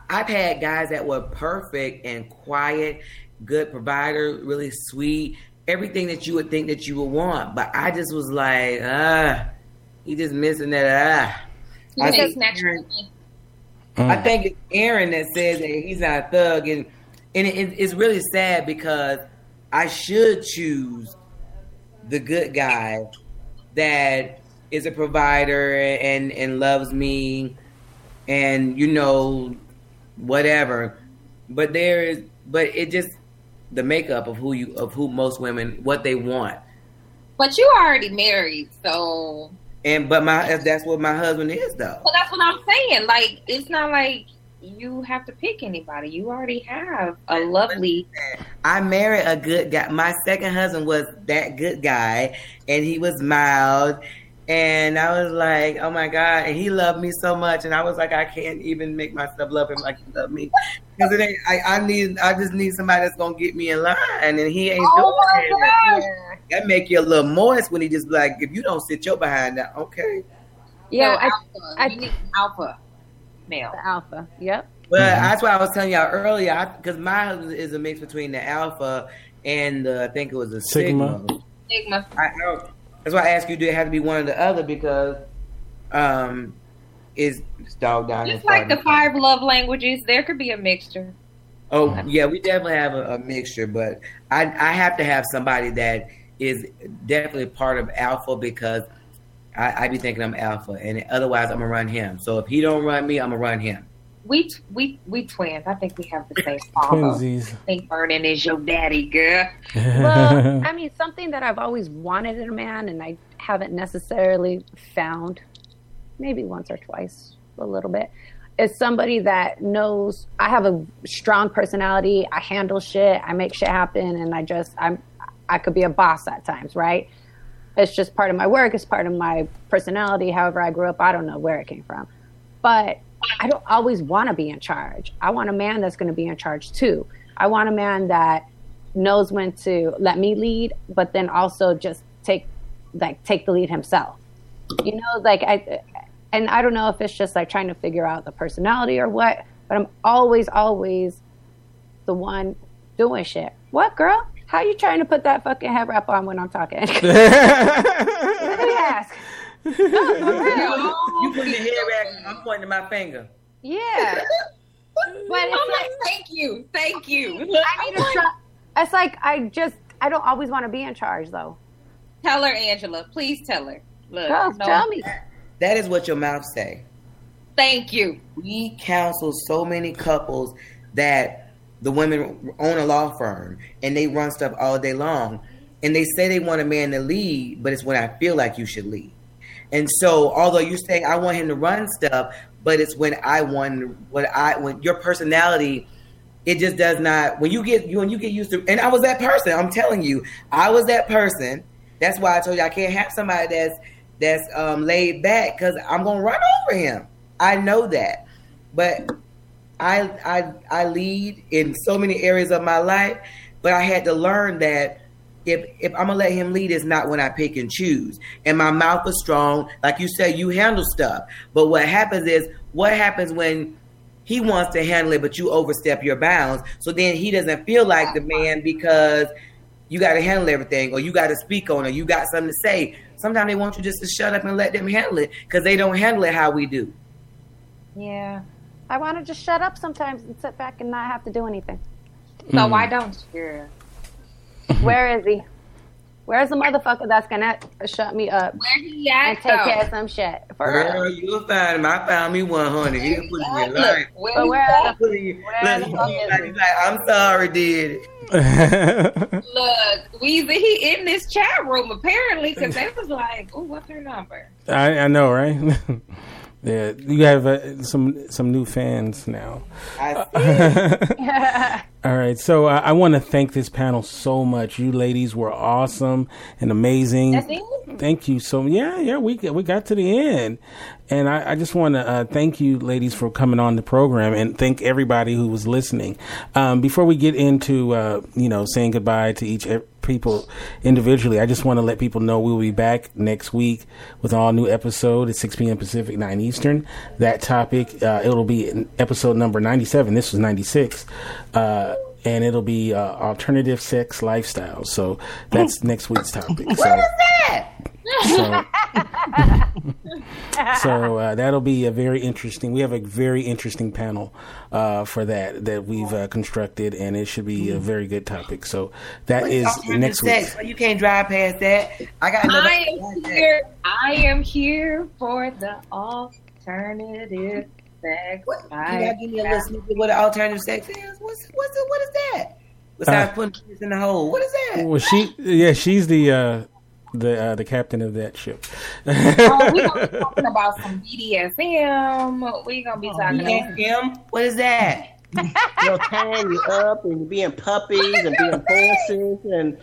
I've 0.10 0.28
had 0.28 0.60
guys 0.60 0.90
that 0.90 1.06
were 1.06 1.22
perfect 1.22 2.06
and 2.06 2.30
quiet, 2.30 3.02
good 3.46 3.72
provider, 3.72 4.40
really 4.44 4.72
sweet, 4.72 5.38
everything 5.68 6.08
that 6.08 6.28
you 6.28 6.34
would 6.36 6.50
think 6.52 6.68
that 6.68 6.86
you 6.88 6.96
would 7.00 7.12
want. 7.12 7.56
But 7.56 7.72
I 7.74 7.92
just 7.92 8.14
was 8.14 8.30
like, 8.32 8.82
ah, 8.84 9.46
he 10.04 10.16
just 10.16 10.34
missing 10.34 10.72
that 10.72 10.86
ah. 10.86 12.04
I 12.04 12.12
He 12.12 12.18
think, 12.18 12.34
snatched 12.34 12.64
Aaron, 12.64 12.86
me. 13.98 14.06
I 14.06 14.22
think 14.22 14.46
it's 14.46 14.58
Aaron 14.72 15.12
that 15.12 15.26
says 15.36 15.60
that 15.60 15.68
he's 15.68 16.00
not 16.00 16.26
a 16.26 16.28
thug, 16.32 16.68
and 16.68 16.86
and 17.36 17.48
it, 17.48 17.74
it's 17.78 17.94
really 17.94 18.22
sad 18.32 18.66
because 18.66 19.20
I 19.72 19.88
should 19.88 20.44
choose 20.44 21.16
the 22.10 22.20
good 22.20 22.54
guy 22.54 23.06
that 23.76 24.40
is 24.72 24.86
a 24.86 24.92
provider 24.92 25.76
and 25.76 26.32
and 26.32 26.60
loves 26.60 26.94
me 26.94 27.56
and 28.28 28.78
you 28.78 28.88
know 28.88 29.56
whatever 30.18 30.98
but 31.50 31.74
there 31.74 32.04
is 32.04 32.24
but 32.48 32.68
it 32.76 32.92
just 32.92 33.10
the 33.72 33.84
makeup 33.84 34.28
of 34.28 34.38
who 34.38 34.54
you 34.54 34.74
of 34.76 34.94
who 34.94 35.08
most 35.08 35.40
women 35.40 35.80
what 35.84 36.04
they 36.04 36.16
want 36.16 36.58
But 37.38 37.58
you 37.58 37.66
are 37.78 37.88
already 37.88 38.10
married, 38.10 38.70
so 38.84 39.52
and 39.86 40.08
but 40.08 40.24
my 40.24 40.58
that's 40.58 40.86
what 40.86 41.00
my 41.00 41.16
husband 41.16 41.52
is 41.52 41.76
though 41.76 42.00
well, 42.04 42.14
that's 42.14 42.32
what 42.32 42.42
I'm 42.42 42.60
saying. 42.68 43.08
Like, 43.08 43.42
it's 43.48 43.70
not 43.70 43.92
like 43.92 44.28
you 44.62 45.02
have 45.02 45.26
to 45.26 45.32
pick 45.32 45.64
anybody. 45.64 46.10
You 46.10 46.30
already 46.30 46.60
have 46.60 47.18
a 47.28 47.40
lovely. 47.40 48.08
I 48.64 48.82
married 48.82 49.26
a 49.26 49.36
good 49.36 49.72
guy. 49.72 49.90
My 49.90 50.14
second 50.26 50.54
husband 50.54 50.88
was 50.88 51.06
that 51.26 51.58
good 51.58 51.82
guy, 51.82 52.38
and 52.68 52.84
he 52.84 53.00
was 53.00 53.22
mild. 53.22 53.98
And 54.48 55.00
I 55.00 55.24
was 55.24 55.32
like, 55.32 55.78
oh 55.78 55.90
my 55.90 56.08
God. 56.10 56.48
And 56.48 56.56
he 56.58 56.70
loved 56.70 57.00
me 57.00 57.12
so 57.22 57.36
much. 57.36 57.64
And 57.64 57.74
I 57.74 57.82
was 57.82 57.98
like, 57.98 58.12
I 58.12 58.26
can't 58.26 58.62
even 58.62 58.96
make 58.96 59.14
myself 59.14 59.52
love 59.52 59.72
him 59.72 59.78
like 59.78 59.98
he 59.98 60.12
loved 60.14 60.34
me. 60.34 60.52
Because 60.98 61.14
it 61.14 61.22
ain't, 61.22 61.38
I, 61.48 61.60
I 61.78 61.86
need, 61.86 62.20
I 62.20 62.34
just 62.34 62.52
need 62.52 62.74
somebody 62.74 63.06
that's 63.06 63.16
going 63.16 63.36
to 63.36 63.40
get 63.40 63.56
me 63.56 63.70
in 63.70 63.82
line. 63.82 63.96
And 64.22 64.38
he 64.38 64.70
ain't 64.72 64.84
Oh 64.84 65.18
my 65.34 65.42
doing 65.48 65.60
that. 65.62 66.40
That 66.52 66.68
make 66.68 66.90
you 66.90 67.00
a 67.00 67.02
little 67.02 67.32
moist 67.32 67.72
when 67.72 67.82
he 67.82 67.88
just 67.88 68.10
like, 68.10 68.34
if 68.40 68.52
you 68.52 68.62
don't 68.62 68.82
sit 68.82 69.06
your 69.06 69.16
behind 69.16 69.56
down, 69.56 69.70
okay. 69.78 70.24
Yeah, 70.92 71.14
so 71.14 71.20
I, 71.20 71.24
alpha. 71.26 71.76
I- 71.78 71.88
you 71.88 72.00
need 72.02 72.12
alpha 72.36 72.78
male. 73.48 73.72
the 73.72 73.88
alpha. 73.88 74.28
Yep. 74.40 74.70
But 74.90 75.00
mm-hmm. 75.00 75.22
that's 75.24 75.42
why 75.42 75.50
I 75.50 75.58
was 75.58 75.72
telling 75.74 75.94
y'all 75.94 76.12
earlier, 76.12 76.74
because 76.78 76.98
my 77.00 77.26
husband 77.28 77.54
is 77.54 77.74
a 77.74 77.80
mix 77.80 78.00
between 78.02 78.34
the 78.34 78.46
alpha 78.46 79.10
and 79.46 79.86
the, 79.86 80.04
I 80.04 80.08
think 80.10 80.34
it 80.34 80.36
was 80.36 80.54
a 80.54 80.62
Sigma. 80.62 81.20
sigma. 81.22 81.44
Stigma. 81.66 82.08
I, 82.18 82.26
I 82.26 82.32
don't, 82.44 82.73
that's 83.04 83.14
why 83.14 83.28
I 83.28 83.30
ask 83.30 83.50
you, 83.50 83.58
do 83.58 83.66
it 83.66 83.74
have 83.74 83.88
to 83.88 83.92
be 83.92 84.00
one 84.00 84.18
or 84.18 84.24
the 84.24 84.40
other? 84.40 84.64
Because 84.64 85.18
um, 85.92 86.54
is 87.16 87.42
it's 87.60 87.76
dog 87.76 88.08
down 88.08 88.28
Just 88.28 88.46
like 88.46 88.68
the 88.68 88.78
five 88.78 89.16
love 89.16 89.42
languages, 89.42 90.04
there 90.04 90.24
could 90.24 90.38
be 90.38 90.52
a 90.52 90.58
mixture. 90.58 91.14
Oh 91.72 92.00
yeah, 92.06 92.26
we 92.26 92.40
definitely 92.40 92.74
have 92.74 92.94
a, 92.94 93.16
a 93.16 93.20
mixture, 93.20 93.68
but 93.68 94.00
I 94.32 94.44
I 94.46 94.72
have 94.72 94.98
to 94.98 95.04
have 95.04 95.26
somebody 95.32 95.70
that 95.72 96.10
is 96.40 96.68
definitely 97.06 97.48
part 97.48 97.78
of 97.80 97.90
alpha 97.96 98.36
because 98.36 98.84
I, 99.56 99.86
I 99.86 99.88
be 99.88 99.98
thinking 99.98 100.24
I'm 100.24 100.36
alpha, 100.36 100.74
and 100.74 101.04
otherwise 101.10 101.50
I'm 101.50 101.58
gonna 101.58 101.68
run 101.68 101.88
him. 101.88 102.20
So 102.20 102.40
if 102.40 102.48
he 102.48 102.62
don't 102.62 102.84
run 102.84 103.08
me, 103.08 103.20
I'm 103.20 103.30
gonna 103.30 103.40
run 103.40 103.60
him. 103.60 103.86
We 104.26 104.50
we 104.72 105.00
we 105.06 105.26
twins. 105.26 105.66
I 105.68 105.74
think 105.76 105.98
we 105.98 106.06
have 106.06 106.28
the 106.30 106.42
same 106.42 106.60
father. 106.74 106.98
Twinsies. 106.98 107.52
I 107.52 107.56
think 107.66 107.90
Vernon 107.90 108.24
is 108.26 108.46
your 108.46 108.60
daddy, 108.60 109.06
girl. 109.10 109.50
Well, 109.76 110.62
I 110.66 110.72
mean, 110.74 110.92
something 110.96 111.32
that 111.32 111.44
I've 111.44 111.58
always 111.58 111.90
wanted 111.90 112.38
in 112.38 112.50
a 112.50 112.54
man, 112.54 112.90
and 112.90 113.02
I 113.04 113.18
haven't 113.38 113.74
necessarily 113.74 114.64
found, 114.96 115.42
maybe 116.20 116.44
once 116.44 116.72
or 116.72 116.78
twice, 116.78 117.36
a 117.58 117.66
little 117.66 117.90
bit, 117.90 118.10
is 118.58 118.78
somebody 118.78 119.20
that 119.20 119.62
knows 119.62 120.28
I 120.40 120.50
have 120.50 120.66
a 120.66 120.86
strong 121.06 121.50
personality. 121.50 122.28
I 122.32 122.40
handle 122.40 122.80
shit. 122.80 123.22
I 123.26 123.34
make 123.34 123.54
shit 123.54 123.68
happen, 123.70 124.16
and 124.16 124.34
I 124.34 124.44
just 124.44 124.74
I'm 124.78 125.02
I 125.50 125.58
could 125.58 125.74
be 125.74 125.84
a 125.84 125.90
boss 125.90 126.28
at 126.28 126.46
times, 126.46 126.76
right? 126.76 127.10
It's 127.76 127.96
just 127.96 128.16
part 128.16 128.30
of 128.30 128.36
my 128.36 128.48
work. 128.48 128.74
It's 128.74 128.86
part 128.86 129.08
of 129.08 129.14
my 129.14 129.48
personality. 129.70 130.32
However, 130.32 130.62
I 130.62 130.72
grew 130.72 130.88
up. 130.88 131.02
I 131.02 131.12
don't 131.12 131.26
know 131.26 131.40
where 131.40 131.60
it 131.60 131.68
came 131.68 131.84
from, 131.84 132.08
but 132.62 133.00
I 133.40 133.48
don't 133.48 133.64
always 133.68 134.02
want 134.02 134.28
to 134.30 134.34
be 134.34 134.50
in 134.50 134.60
charge. 134.60 135.14
I 135.22 135.32
want 135.32 135.50
a 135.50 135.54
man 135.54 135.82
that's 135.82 135.96
going 135.96 136.08
to 136.08 136.14
be 136.14 136.28
in 136.28 136.38
charge 136.38 136.72
too. 136.72 137.06
I 137.38 137.48
want 137.48 137.70
a 137.70 137.72
man 137.72 138.08
that 138.10 138.48
knows 138.96 139.32
when 139.32 139.52
to 139.54 139.94
let 140.00 140.18
me 140.18 140.36
lead, 140.36 140.74
but 140.90 141.14
then 141.14 141.30
also 141.30 141.74
just 141.74 142.04
take 142.24 142.46
like 142.94 143.24
take 143.24 143.46
the 143.46 143.52
lead 143.52 143.70
himself. 143.70 144.20
You 144.84 144.96
know, 144.96 145.22
like 145.22 145.44
I 145.44 145.82
and 146.32 146.50
I 146.50 146.62
don't 146.62 146.74
know 146.74 146.90
if 146.90 147.02
it's 147.02 147.14
just 147.14 147.36
like 147.36 147.50
trying 147.50 147.68
to 147.68 147.76
figure 147.76 148.06
out 148.06 148.26
the 148.26 148.32
personality 148.32 149.00
or 149.00 149.10
what, 149.10 149.46
but 149.68 149.76
I'm 149.76 149.88
always 150.04 150.48
always 150.50 151.22
the 152.06 152.14
one 152.14 152.56
doing 152.98 153.24
shit. 153.24 153.54
What 153.72 153.96
girl? 153.96 154.28
How 154.46 154.62
you 154.62 154.76
trying 154.76 155.00
to 155.00 155.06
put 155.06 155.24
that 155.24 155.44
fucking 155.44 155.72
head 155.72 155.88
wrap 155.88 156.10
on 156.10 156.26
when 156.26 156.38
I'm 156.38 156.50
talking? 156.50 156.80
Let 157.02 158.60
me 158.60 158.74
ask. 158.74 159.16
No, 159.66 159.72
for 159.72 160.44
real. 160.44 160.96
You 161.22 161.32
put 161.34 161.46
the 161.46 161.52
head 161.52 161.74
back. 161.90 162.26
I'm 162.26 162.44
pointing 162.44 162.70
my 162.70 162.88
finger. 162.90 163.28
Yeah. 163.62 164.22
But 164.96 165.16
it's 165.16 165.30
I'm 165.30 165.30
like, 165.30 165.82
like, 165.82 165.92
thank 166.04 166.26
you, 166.30 166.68
thank 166.74 167.08
you. 167.08 167.36
I 167.36 167.90
need 167.90 167.98
to 167.98 168.10
try. 168.14 168.34
It's 168.78 168.94
like 168.94 169.18
I 169.24 169.48
just 169.50 169.76
I 170.02 170.10
don't 170.10 170.24
always 170.24 170.50
want 170.50 170.66
to 170.66 170.70
be 170.70 170.84
in 170.84 170.94
charge 170.94 171.32
though. 171.32 171.58
Tell 172.24 172.44
her, 172.44 172.54
Angela. 172.54 173.08
Please 173.12 173.46
tell 173.46 173.66
her. 173.66 173.82
Look, 174.10 174.28
Girl, 174.28 174.54
no, 174.54 174.66
tell 174.66 174.88
me. 174.88 175.04
That 175.60 175.78
is 175.78 175.88
what 175.88 176.08
your 176.08 176.16
mouth 176.18 176.46
say. 176.46 176.84
Thank 177.56 177.94
you. 177.94 178.20
We 178.36 178.76
counsel 178.80 179.32
so 179.48 179.66
many 179.66 179.94
couples 179.94 180.56
that 180.94 181.54
the 181.82 181.92
women 181.92 182.54
own 182.60 182.78
a 182.78 182.86
law 182.86 183.16
firm 183.18 183.58
and 183.82 183.96
they 183.96 184.08
run 184.08 184.32
stuff 184.32 184.54
all 184.60 184.80
day 184.80 184.94
long. 184.94 185.42
And 185.84 185.96
they 185.96 186.06
say 186.16 186.30
they 186.30 186.40
want 186.40 186.62
a 186.62 186.66
man 186.66 186.92
to 186.92 187.00
lead, 187.00 187.62
but 187.62 187.74
it's 187.74 187.84
when 187.84 187.98
I 187.98 188.18
feel 188.18 188.36
like 188.36 188.58
you 188.58 188.66
should 188.66 188.86
lead. 188.86 189.12
And 189.74 189.90
so, 189.90 190.32
although 190.34 190.60
you 190.60 190.78
say 190.78 191.04
I 191.04 191.18
want 191.18 191.36
him 191.36 191.48
to 191.48 191.56
run 191.56 191.88
stuff, 191.90 192.36
but 192.64 192.80
it's 192.80 192.96
when 192.96 193.16
I 193.24 193.42
want 193.42 193.98
what 194.12 194.30
I 194.30 194.56
when 194.58 194.82
your 194.84 194.96
personality, 194.96 195.88
it 196.46 196.60
just 196.60 196.78
does 196.78 197.00
not. 197.00 197.42
When 197.42 197.52
you 197.52 197.64
get 197.64 197.90
when 197.90 198.10
you 198.10 198.20
get 198.20 198.32
used 198.32 198.52
to, 198.52 198.64
and 198.68 198.80
I 198.80 198.88
was 198.88 199.02
that 199.02 199.20
person. 199.20 199.52
I'm 199.52 199.72
telling 199.72 200.04
you, 200.04 200.24
I 200.52 200.70
was 200.70 200.86
that 200.86 201.08
person. 201.08 201.64
That's 202.00 202.20
why 202.20 202.38
I 202.38 202.42
told 202.42 202.58
you 202.58 202.64
I 202.64 202.70
can't 202.70 202.94
have 202.94 203.12
somebody 203.12 203.48
that's 203.48 203.76
that's 204.22 204.48
um, 204.56 204.86
laid 204.86 205.24
back 205.24 205.58
because 205.58 205.76
I'm 205.90 206.04
gonna 206.04 206.22
run 206.22 206.40
over 206.68 206.78
him. 206.78 207.08
I 207.40 207.56
know 207.56 207.88
that, 207.88 208.28
but 208.76 209.10
I 209.80 210.02
I 210.24 210.54
I 210.70 210.86
lead 210.86 211.44
in 211.50 211.74
so 211.74 211.98
many 211.98 212.22
areas 212.22 212.52
of 212.52 212.62
my 212.62 212.78
life, 212.78 213.18
but 213.64 213.74
I 213.74 213.82
had 213.82 214.06
to 214.06 214.14
learn 214.14 214.60
that 214.60 215.03
if 215.46 215.66
if 215.80 215.94
I'm 215.94 216.08
gonna 216.08 216.16
let 216.16 216.32
him 216.32 216.54
lead, 216.54 216.72
it's 216.72 216.86
not 216.86 217.10
when 217.10 217.20
I 217.20 217.30
pick 217.30 217.58
and 217.58 217.70
choose. 217.70 218.20
And 218.46 218.58
my 218.58 218.72
mouth 218.72 219.08
is 219.08 219.20
strong, 219.20 219.70
like 219.84 220.00
you 220.00 220.08
said, 220.08 220.38
you 220.38 220.50
handle 220.50 220.86
stuff. 220.86 221.24
But 221.54 221.68
what 221.68 221.86
happens 221.86 222.28
is, 222.28 222.48
what 222.72 222.94
happens 222.94 223.34
when 223.34 223.78
he 224.24 224.40
wants 224.40 224.74
to 224.74 224.86
handle 224.86 225.14
it, 225.14 225.22
but 225.22 225.38
you 225.38 225.50
overstep 225.52 226.04
your 226.04 226.16
bounds? 226.16 226.64
So 226.80 226.92
then 226.92 227.16
he 227.16 227.32
doesn't 227.32 227.66
feel 227.66 227.86
like 227.86 228.14
the 228.14 228.22
man 228.22 228.62
because 228.62 229.28
you 229.90 230.00
got 230.00 230.14
to 230.14 230.22
handle 230.22 230.50
everything, 230.50 230.94
or 230.94 231.00
you 231.00 231.12
got 231.12 231.28
to 231.28 231.36
speak 231.36 231.70
on 231.70 231.86
it, 231.86 231.94
you 231.94 232.06
got 232.06 232.28
something 232.32 232.50
to 232.50 232.58
say. 232.64 232.96
Sometimes 233.18 233.48
they 233.48 233.56
want 233.56 233.78
you 233.78 233.84
just 233.84 234.02
to 234.02 234.08
shut 234.08 234.34
up 234.34 234.44
and 234.44 234.58
let 234.58 234.74
them 234.74 234.88
handle 234.88 235.20
it 235.20 235.32
because 235.46 235.64
they 235.64 235.76
don't 235.76 235.98
handle 235.98 236.24
it 236.24 236.34
how 236.34 236.52
we 236.52 236.66
do. 236.66 236.92
Yeah. 237.96 238.42
I 238.90 238.98
want 238.98 239.18
to 239.18 239.24
just 239.24 239.42
shut 239.44 239.62
up 239.62 239.78
sometimes 239.78 240.24
and 240.24 240.40
sit 240.40 240.58
back 240.58 240.82
and 240.82 240.90
not 240.92 241.08
have 241.12 241.24
to 241.26 241.32
do 241.32 241.48
anything. 241.48 241.80
Hmm. 242.50 242.58
So 242.58 242.68
why 242.68 242.88
don't 242.88 243.26
you? 243.34 243.66
Where 244.82 245.18
is 245.20 245.26
he? 245.26 245.42
Where's 246.26 246.50
the 246.50 246.56
motherfucker 246.56 247.06
that's 247.10 247.28
gonna 247.28 247.60
shut 247.86 248.16
me 248.16 248.30
up 248.30 248.54
Where 248.54 248.80
he 248.82 249.10
and 249.10 249.38
take 249.40 249.44
though? 249.44 249.66
care 249.66 249.84
of 249.84 249.90
some 249.90 250.08
shit? 250.08 250.42
For 250.56 250.72
Girl, 250.72 251.02
real. 251.04 251.10
you'll 251.14 251.46
find 251.46 251.76
him. 251.80 251.86
I 251.86 252.06
found 252.08 252.32
me 252.32 252.44
one, 252.44 252.72
honey. 252.72 253.00
He'll 253.02 253.28
put 253.30 253.42
it 253.42 253.48
in 253.48 253.56
your 253.58 253.68
Look, 253.70 253.78
life. 253.78 254.08
But 254.16 254.44
he 254.44 254.50
where 254.50 254.62
at? 254.62 254.98
the, 255.00 255.06
Put 255.06 255.14
it 255.16 255.18
in 255.22 255.42
where 255.44 255.80
the 255.80 255.86
fuck 255.88 256.10
is 256.10 256.30
like, 256.30 256.56
like, 256.56 256.78
I'm 256.82 257.06
sorry, 257.06 257.50
did 257.50 258.08
Look, 258.32 260.22
Weezy, 260.22 260.52
he 260.54 260.94
in 260.96 261.04
this 261.06 261.30
chat 261.32 261.66
room 261.66 261.92
apparently 261.92 262.54
because 262.54 262.74
they 262.74 262.90
was 262.96 263.10
like, 263.10 263.50
"Oh, 263.54 263.62
what's 263.64 263.90
her 263.90 264.02
number?" 264.02 264.48
I, 264.70 265.00
I 265.00 265.08
know, 265.10 265.30
right? 265.32 265.60
yeah, 266.64 266.94
you 266.98 267.26
have 267.26 267.46
uh, 267.46 267.84
some 267.84 268.30
some 268.30 268.52
new 268.52 268.64
fans 268.64 269.28
now. 269.28 269.64
All 272.06 272.18
right, 272.18 272.38
so 272.38 272.68
uh, 272.68 272.82
I 272.84 272.94
want 272.94 273.14
to 273.16 273.20
thank 273.20 273.54
this 273.54 273.70
panel 273.70 274.02
so 274.02 274.46
much. 274.46 274.80
You 274.80 274.92
ladies 274.92 275.36
were 275.36 275.52
awesome 275.52 276.30
and 276.62 276.72
amazing. 276.72 277.62
Thank 277.98 278.28
you 278.28 278.40
so. 278.40 278.66
Yeah, 278.66 279.00
yeah, 279.00 279.18
we 279.18 279.36
we 279.36 279.64
got 279.64 279.86
to 279.88 279.96
the 279.96 280.20
end, 280.20 280.58
and 281.10 281.30
I, 281.30 281.52
I 281.52 281.56
just 281.56 281.76
want 281.76 281.96
to 281.96 282.08
uh, 282.08 282.26
thank 282.26 282.62
you, 282.62 282.80
ladies, 282.80 283.14
for 283.14 283.30
coming 283.30 283.60
on 283.60 283.76
the 283.76 283.84
program, 283.84 284.34
and 284.34 284.58
thank 284.58 284.82
everybody 284.82 285.36
who 285.36 285.48
was 285.48 285.68
listening. 285.68 286.18
Um, 286.56 286.80
before 286.80 287.04
we 287.04 287.16
get 287.16 287.36
into 287.36 287.94
uh, 287.94 288.22
you 288.36 288.48
know 288.48 288.66
saying 288.66 288.92
goodbye 288.92 289.34
to 289.34 289.46
each 289.46 289.68
people 290.04 290.48
individually, 290.84 291.40
I 291.40 291.46
just 291.46 291.66
want 291.66 291.78
to 291.78 291.82
let 291.82 291.98
people 291.98 292.22
know 292.22 292.40
we'll 292.40 292.60
be 292.60 292.72
back 292.72 293.16
next 293.16 293.54
week 293.54 293.86
with 294.22 294.34
an 294.34 294.40
all 294.40 294.54
new 294.54 294.68
episode 294.68 295.30
at 295.30 295.36
6 295.36 295.56
p.m. 295.56 295.78
Pacific, 295.78 296.18
9 296.18 296.40
Eastern. 296.40 296.88
That 297.18 297.42
topic 297.42 298.04
uh, 298.04 298.22
it'll 298.24 298.44
be 298.44 298.70
in 298.70 298.90
episode 299.00 299.38
number 299.38 299.60
97. 299.60 300.14
This 300.14 300.32
was 300.32 300.40
96. 300.40 301.06
Uh, 301.54 301.96
and 302.26 302.44
it'll 302.44 302.62
be 302.62 302.94
uh, 302.94 303.00
alternative 303.16 303.82
sex 303.82 304.22
lifestyles. 304.22 304.88
So 304.88 305.20
that's 305.52 305.84
next 305.84 306.10
week's 306.10 306.32
topic. 306.32 306.68
So, 306.78 307.02
so, 308.24 308.64
so 310.82 311.18
uh, 311.18 311.36
that'll 311.36 311.62
be 311.62 311.86
a 311.86 311.92
very 311.92 312.22
interesting. 312.22 312.72
We 312.72 312.82
have 312.82 312.94
a 312.94 313.00
very 313.00 313.42
interesting 313.42 313.92
panel 313.92 314.34
uh, 314.72 315.06
for 315.06 315.26
that 315.26 315.66
that 315.66 315.86
we've 315.86 316.12
uh, 316.14 316.28
constructed, 316.28 316.94
and 316.94 317.16
it 317.18 317.26
should 317.26 317.46
be 317.46 317.72
a 317.72 317.80
very 317.80 318.08
good 318.08 318.26
topic. 318.26 318.66
So 318.66 318.92
that 319.26 319.44
is 319.48 319.66
Alternative 319.66 320.00
next 320.00 320.24
week. 320.24 320.32
sex. 320.46 320.56
You 320.64 320.76
can't 320.76 321.00
drive 321.00 321.28
past 321.28 321.60
that. 321.60 321.92
I 322.22 322.32
got 322.32 322.44
another. 322.46 322.70
I 322.70 322.98
am 323.00 323.24
here. 323.24 323.62
I 323.84 324.14
am 324.14 324.42
here 324.44 325.08
for 325.20 325.52
the 325.52 325.82
alternative 325.92 327.68
sex. 328.02 328.42
What? 328.46 328.64
You 328.64 328.70
gotta 328.70 329.18
give 329.20 329.32
me 329.32 329.40
a 329.40 329.44
little 329.44 329.62
snippet 329.62 329.92
of 329.92 329.98
what 329.98 330.10
an 330.10 330.18
alternative 330.18 330.62
sex 330.62 330.90
is. 330.90 330.96
What's 331.20 331.48
what's 331.54 331.78
it, 331.78 331.90
what 331.90 332.02
is 332.02 332.10
that? 332.14 332.58
Besides 333.00 333.32
Uh, 333.32 333.34
putting 333.34 333.52
penis 333.66 333.82
in 333.82 333.90
the 333.90 333.98
hole, 334.00 334.32
what 334.32 334.44
is 334.44 334.52
that? 334.52 334.86
Well, 334.86 335.00
she, 335.00 335.34
yeah, 335.40 335.74
she's 335.74 336.06
the 336.08 336.32
uh, 336.32 336.62
the 337.14 337.42
uh, 337.42 337.56
the 337.56 337.64
captain 337.64 338.02
of 338.02 338.14
that 338.16 338.36
ship. 338.38 338.66
Oh, 339.06 339.72
we 339.72 339.82
gonna 339.82 340.08
be 340.08 340.18
talking 340.20 340.46
about 340.46 340.82
some 340.82 341.02
BDSM. 341.02 342.66
We 342.66 342.84
gonna 342.84 343.00
be 343.00 343.10
talking 343.12 343.40
about 343.40 343.78
BDSM? 343.78 344.24
What 344.32 344.44
is 344.44 344.56
that? 344.58 345.10
You 345.36 345.44
know, 345.90 345.98
tying 345.98 346.52
you 346.52 346.62
up 346.70 347.06
and 347.06 347.28
being 347.28 347.52
puppies 347.52 348.24
and 348.24 348.36
being 348.38 348.64
horses 348.68 349.40
and 349.46 349.78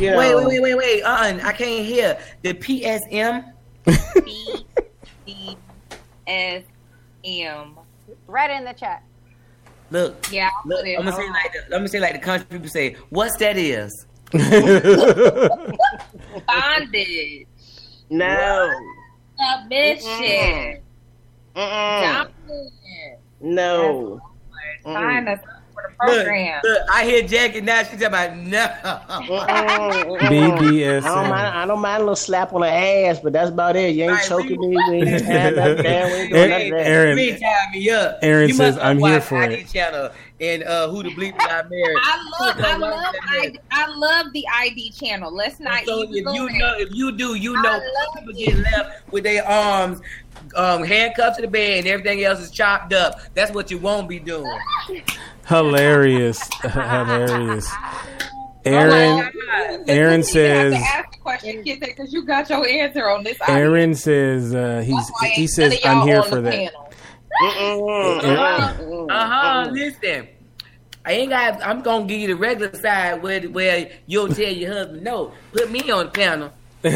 you 0.00 0.10
know. 0.10 0.18
Wait, 0.18 0.34
wait, 0.34 0.46
wait, 0.46 0.60
wait, 0.60 0.74
wait. 0.74 1.02
Uh, 1.02 1.38
I 1.44 1.52
can't 1.52 1.84
hear 1.86 2.18
the 2.42 2.54
PSM. 2.54 3.52
BDSM. 6.26 7.76
Right 8.26 8.50
in 8.50 8.64
the 8.64 8.72
chat. 8.72 9.02
Look, 9.90 10.32
Yeah, 10.32 10.50
look. 10.64 10.80
put 10.80 10.88
it 10.88 10.98
I'm 10.98 11.04
gonna 11.04 11.16
say 11.16 11.30
like 11.30 11.52
the, 11.52 11.62
I'm 11.66 11.70
gonna 11.70 11.88
say 11.88 12.00
like 12.00 12.14
the 12.14 12.18
country 12.18 12.46
people 12.50 12.68
say. 12.68 12.96
What's 13.10 13.36
that 13.36 13.56
is? 13.56 14.05
Bondage, 16.46 17.46
No. 18.10 18.70
submission, 19.38 20.80
Mm-mm. 21.54 22.02
dominance. 22.02 22.32
No. 23.40 24.20
Sign 24.84 25.28
us 25.28 25.40
for 25.40 25.92
the 25.98 26.06
Look, 26.06 26.16
program. 26.24 26.60
look, 26.64 26.78
I 26.92 27.04
hear 27.04 27.22
Jackie 27.26 27.60
now. 27.60 27.78
She's 27.82 27.88
talking 28.00 28.06
about 28.06 28.36
no. 28.36 28.66
BDSM. 30.28 31.02
I 31.04 31.14
don't, 31.14 31.28
mind, 31.28 31.46
I 31.56 31.66
don't 31.66 31.80
mind 31.80 31.96
a 31.96 32.00
little 32.00 32.16
slap 32.16 32.52
on 32.52 32.60
the 32.62 32.70
ass, 32.70 33.18
but 33.22 33.32
that's 33.32 33.50
about 33.50 33.74
it. 33.76 33.94
You 33.96 34.04
ain't 34.04 34.12
Right, 34.12 34.28
choking 34.28 34.60
me. 34.60 34.68
We 34.68 35.02
ain't 35.02 35.24
tying 35.24 35.54
nothing. 35.56 35.82
We 35.84 35.88
ain't 35.88 36.30
doing 36.32 36.50
none 36.50 36.60
of 36.62 36.70
that. 36.70 36.86
Aaron- 36.86 37.18
you 37.18 37.24
ain't 37.24 37.40
tying 37.40 37.70
me 37.72 37.90
up. 37.90 38.18
Aaron 38.22 38.48
you 38.48 38.54
says, 38.54 38.78
"I'm 38.78 38.98
here 38.98 39.20
for 39.20 39.38
ID 39.42 39.54
it." 39.54 39.68
Channel 39.68 40.10
and 40.40 40.62
uh, 40.64 40.88
who 40.88 41.02
the 41.02 41.10
bleep 41.10 41.36
got 41.38 41.70
married. 41.70 41.96
I 42.02 42.30
love, 42.40 42.56
I 42.58 42.76
love, 42.76 43.12
that 43.14 43.20
I. 43.30 43.54
I 43.72 43.86
love 43.96 44.32
the 44.32 44.44
ID 44.54 44.90
channel. 44.90 45.32
Let's 45.34 45.60
not 45.60 45.84
So 45.84 46.02
even 46.04 46.16
if 46.16 46.24
go 46.24 46.32
you 46.34 46.48
there. 46.48 46.58
know, 46.58 46.74
if 46.78 46.88
you 46.92 47.12
do, 47.12 47.34
you 47.34 47.54
know, 47.62 47.80
people 48.14 48.30
it. 48.30 48.36
get 48.36 48.56
left 48.58 49.12
with 49.12 49.24
their 49.24 49.46
arms 49.46 50.00
um, 50.54 50.84
handcuffed 50.84 51.36
to 51.36 51.42
the 51.42 51.48
bed 51.48 51.78
and 51.78 51.86
everything 51.86 52.22
else 52.22 52.40
is 52.40 52.50
chopped 52.50 52.92
up. 52.92 53.20
That's 53.34 53.52
what 53.52 53.70
you 53.70 53.78
won't 53.78 54.08
be 54.08 54.18
doing. 54.18 54.50
Hilarious, 55.48 56.40
hilarious. 56.62 57.68
Oh 57.70 58.72
Aaron, 58.72 59.16
my 59.18 59.30
God. 59.78 59.88
Aaron 59.88 60.18
You 60.18 60.24
says- 60.24 60.74
have 60.74 60.82
to 60.82 60.96
ask 60.98 61.12
the 61.12 61.18
question, 61.18 61.62
Kid, 61.64 61.78
because 61.80 62.12
you 62.12 62.26
got 62.26 62.50
your 62.50 62.66
answer 62.66 63.08
on 63.08 63.22
this. 63.22 63.38
Aaron 63.46 63.94
says 63.94 64.52
uh, 64.54 64.82
he's 64.84 65.08
he 65.34 65.46
says 65.46 65.70
none 65.70 65.78
of 65.78 65.84
y'all 65.84 66.02
I'm 66.02 66.08
here 66.08 66.20
on 66.20 66.28
for 66.28 66.40
the 66.40 66.50
that. 66.50 66.72
Uh, 67.38 69.28
Listen, 69.72 70.28
I 71.04 71.12
ain't 71.12 71.30
got. 71.30 71.62
I'm 71.62 71.82
gonna 71.82 72.06
give 72.06 72.20
you 72.20 72.28
the 72.28 72.36
regular 72.36 72.74
side 72.74 73.22
where 73.22 73.42
where 73.42 73.90
you'll 74.06 74.28
tell 74.28 74.52
your 74.52 74.72
husband 74.72 75.02
no. 75.04 75.32
Put 75.52 75.70
me 75.70 75.90
on 75.90 76.06
the 76.06 76.12
panel. 76.12 76.52
you 76.86 76.90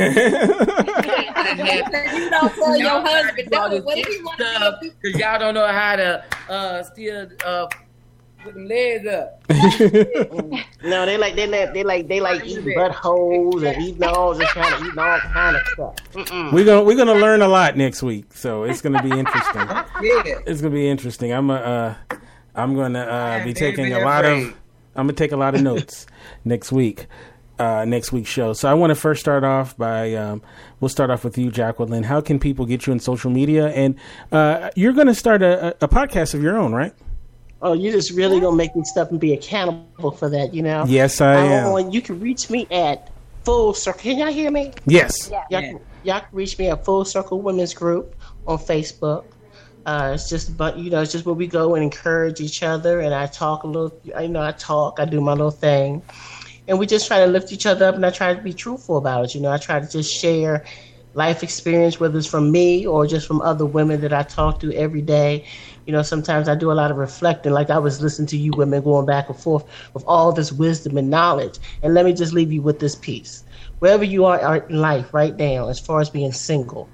don't 2.30 2.54
tell 2.54 2.76
your 2.76 2.88
Y'all 2.88 3.02
trying 3.02 3.24
to 3.24 3.32
husband 3.32 3.50
no. 3.50 3.80
What 3.80 3.98
if 3.98 4.06
he 4.06 4.14
extra 4.14 4.24
want 4.24 4.38
to 4.38 4.90
Cause 5.02 5.20
y'all 5.20 5.38
don't 5.38 5.54
know 5.54 5.66
how 5.66 5.96
to 5.96 6.24
uh 6.48 6.82
still 6.84 7.28
uh 7.44 7.66
put 8.42 8.54
them 8.54 8.66
legs 8.66 9.06
up. 9.06 9.42
No, 10.82 11.04
they 11.04 11.18
like 11.18 11.36
they 11.36 11.46
like 11.46 11.74
they 11.74 11.84
like 11.84 12.08
they 12.08 12.20
like 12.20 12.44
eating 12.44 12.64
buttholes 12.64 13.68
and 13.68 13.82
eating 13.82 14.02
all 14.02 14.34
this 14.34 14.50
kind 14.52 14.74
of 14.74 14.80
eating 14.82 14.98
all 14.98 15.18
kind 15.18 15.56
of 15.56 15.66
stuff. 15.68 15.94
Mm-mm. 16.12 16.52
we're 16.52 16.64
gonna 16.64 16.82
we're 16.82 16.96
gonna 16.96 17.14
learn 17.14 17.42
a 17.42 17.48
lot 17.48 17.76
next 17.76 18.02
week, 18.02 18.32
so 18.32 18.64
it's 18.64 18.80
gonna 18.80 19.02
be 19.02 19.10
interesting. 19.10 19.68
Yeah. 20.02 20.38
It's 20.46 20.62
gonna 20.62 20.72
be 20.72 20.88
interesting. 20.88 21.30
I'm 21.30 21.50
a, 21.50 21.54
uh, 21.54 21.94
I'm 22.62 22.74
gonna 22.74 23.00
uh, 23.00 23.44
be 23.44 23.52
taking 23.52 23.92
a 23.92 23.98
I'm 23.98 24.04
lot 24.04 24.24
of. 24.24 24.38
I'm 24.94 25.06
gonna 25.06 25.12
take 25.12 25.32
a 25.32 25.36
lot 25.36 25.54
of 25.54 25.62
notes 25.62 26.06
next 26.44 26.72
week. 26.72 27.06
Uh, 27.58 27.84
next 27.84 28.10
week's 28.10 28.30
show. 28.30 28.54
So 28.54 28.70
I 28.70 28.74
want 28.74 28.90
to 28.90 28.94
first 28.94 29.20
start 29.20 29.44
off 29.44 29.76
by 29.76 30.14
um, 30.14 30.40
we'll 30.80 30.88
start 30.88 31.10
off 31.10 31.24
with 31.24 31.36
you, 31.36 31.50
Jacqueline. 31.50 32.04
How 32.04 32.22
can 32.22 32.38
people 32.38 32.64
get 32.64 32.86
you 32.86 32.94
on 32.94 33.00
social 33.00 33.30
media? 33.30 33.68
And 33.68 33.96
uh, 34.32 34.70
you're 34.76 34.94
going 34.94 35.08
to 35.08 35.14
start 35.14 35.42
a, 35.42 35.68
a 35.82 35.84
a 35.84 35.88
podcast 35.88 36.32
of 36.32 36.42
your 36.42 36.56
own, 36.56 36.72
right? 36.72 36.94
Oh, 37.62 37.74
you 37.74 37.92
just 37.92 38.12
really 38.12 38.40
gonna 38.40 38.56
make 38.56 38.74
me 38.74 38.82
stuff 38.84 39.10
and 39.10 39.20
be 39.20 39.34
accountable 39.34 40.10
for 40.12 40.30
that, 40.30 40.54
you 40.54 40.62
know? 40.62 40.84
Yes, 40.88 41.20
I 41.20 41.34
am. 41.36 41.74
And 41.76 41.92
you 41.92 42.00
can 42.00 42.18
reach 42.18 42.48
me 42.48 42.66
at 42.70 43.10
full 43.44 43.74
circle. 43.74 44.00
Can 44.00 44.16
y'all 44.18 44.32
hear 44.32 44.50
me? 44.50 44.72
Yes. 44.86 45.28
Yeah. 45.30 45.44
Y'all 45.50 45.60
can- 45.60 45.80
y'all 46.02 46.20
can 46.20 46.28
reach 46.32 46.58
me 46.58 46.68
at 46.68 46.82
Full 46.86 47.04
Circle 47.04 47.42
Women's 47.42 47.74
Group 47.74 48.14
on 48.46 48.56
Facebook. 48.56 49.24
Uh, 49.90 50.12
it's 50.14 50.28
just, 50.28 50.56
but 50.56 50.78
you 50.78 50.88
know, 50.88 51.02
it's 51.02 51.10
just 51.10 51.26
where 51.26 51.34
we 51.34 51.48
go 51.48 51.74
and 51.74 51.82
encourage 51.82 52.40
each 52.40 52.62
other. 52.62 53.00
And 53.00 53.12
I 53.12 53.26
talk 53.26 53.64
a 53.64 53.66
little, 53.66 53.92
you 54.04 54.28
know, 54.28 54.40
I 54.40 54.52
talk, 54.52 55.00
I 55.00 55.04
do 55.04 55.20
my 55.20 55.32
little 55.32 55.50
thing, 55.50 56.04
and 56.68 56.78
we 56.78 56.86
just 56.86 57.08
try 57.08 57.18
to 57.18 57.26
lift 57.26 57.52
each 57.52 57.66
other 57.66 57.86
up. 57.86 57.96
And 57.96 58.06
I 58.06 58.10
try 58.10 58.32
to 58.32 58.40
be 58.40 58.52
truthful 58.52 58.98
about 58.98 59.24
it. 59.24 59.34
You 59.34 59.40
know, 59.40 59.50
I 59.50 59.58
try 59.58 59.80
to 59.80 59.88
just 59.90 60.14
share 60.14 60.64
life 61.14 61.42
experience, 61.42 61.98
whether 61.98 62.16
it's 62.16 62.28
from 62.28 62.52
me 62.52 62.86
or 62.86 63.04
just 63.04 63.26
from 63.26 63.42
other 63.42 63.66
women 63.66 64.00
that 64.02 64.12
I 64.12 64.22
talk 64.22 64.60
to 64.60 64.72
every 64.74 65.02
day. 65.02 65.44
You 65.86 65.92
know, 65.92 66.02
sometimes 66.02 66.48
I 66.48 66.54
do 66.54 66.70
a 66.70 66.78
lot 66.80 66.92
of 66.92 66.96
reflecting, 66.96 67.50
like 67.50 67.70
I 67.70 67.78
was 67.78 68.00
listening 68.00 68.28
to 68.28 68.36
you 68.36 68.52
women 68.56 68.84
going 68.84 69.06
back 69.06 69.28
and 69.28 69.36
forth 69.36 69.64
with 69.92 70.04
all 70.06 70.30
this 70.30 70.52
wisdom 70.52 70.98
and 70.98 71.10
knowledge. 71.10 71.58
And 71.82 71.94
let 71.94 72.04
me 72.04 72.12
just 72.12 72.32
leave 72.32 72.52
you 72.52 72.62
with 72.62 72.78
this 72.78 72.94
piece. 72.94 73.42
Wherever 73.80 74.04
you 74.04 74.24
are 74.24 74.58
in 74.58 74.80
life 74.80 75.12
right 75.12 75.36
now, 75.36 75.68
as 75.68 75.80
far 75.80 76.00
as 76.00 76.10
being 76.10 76.30
single, 76.32 76.92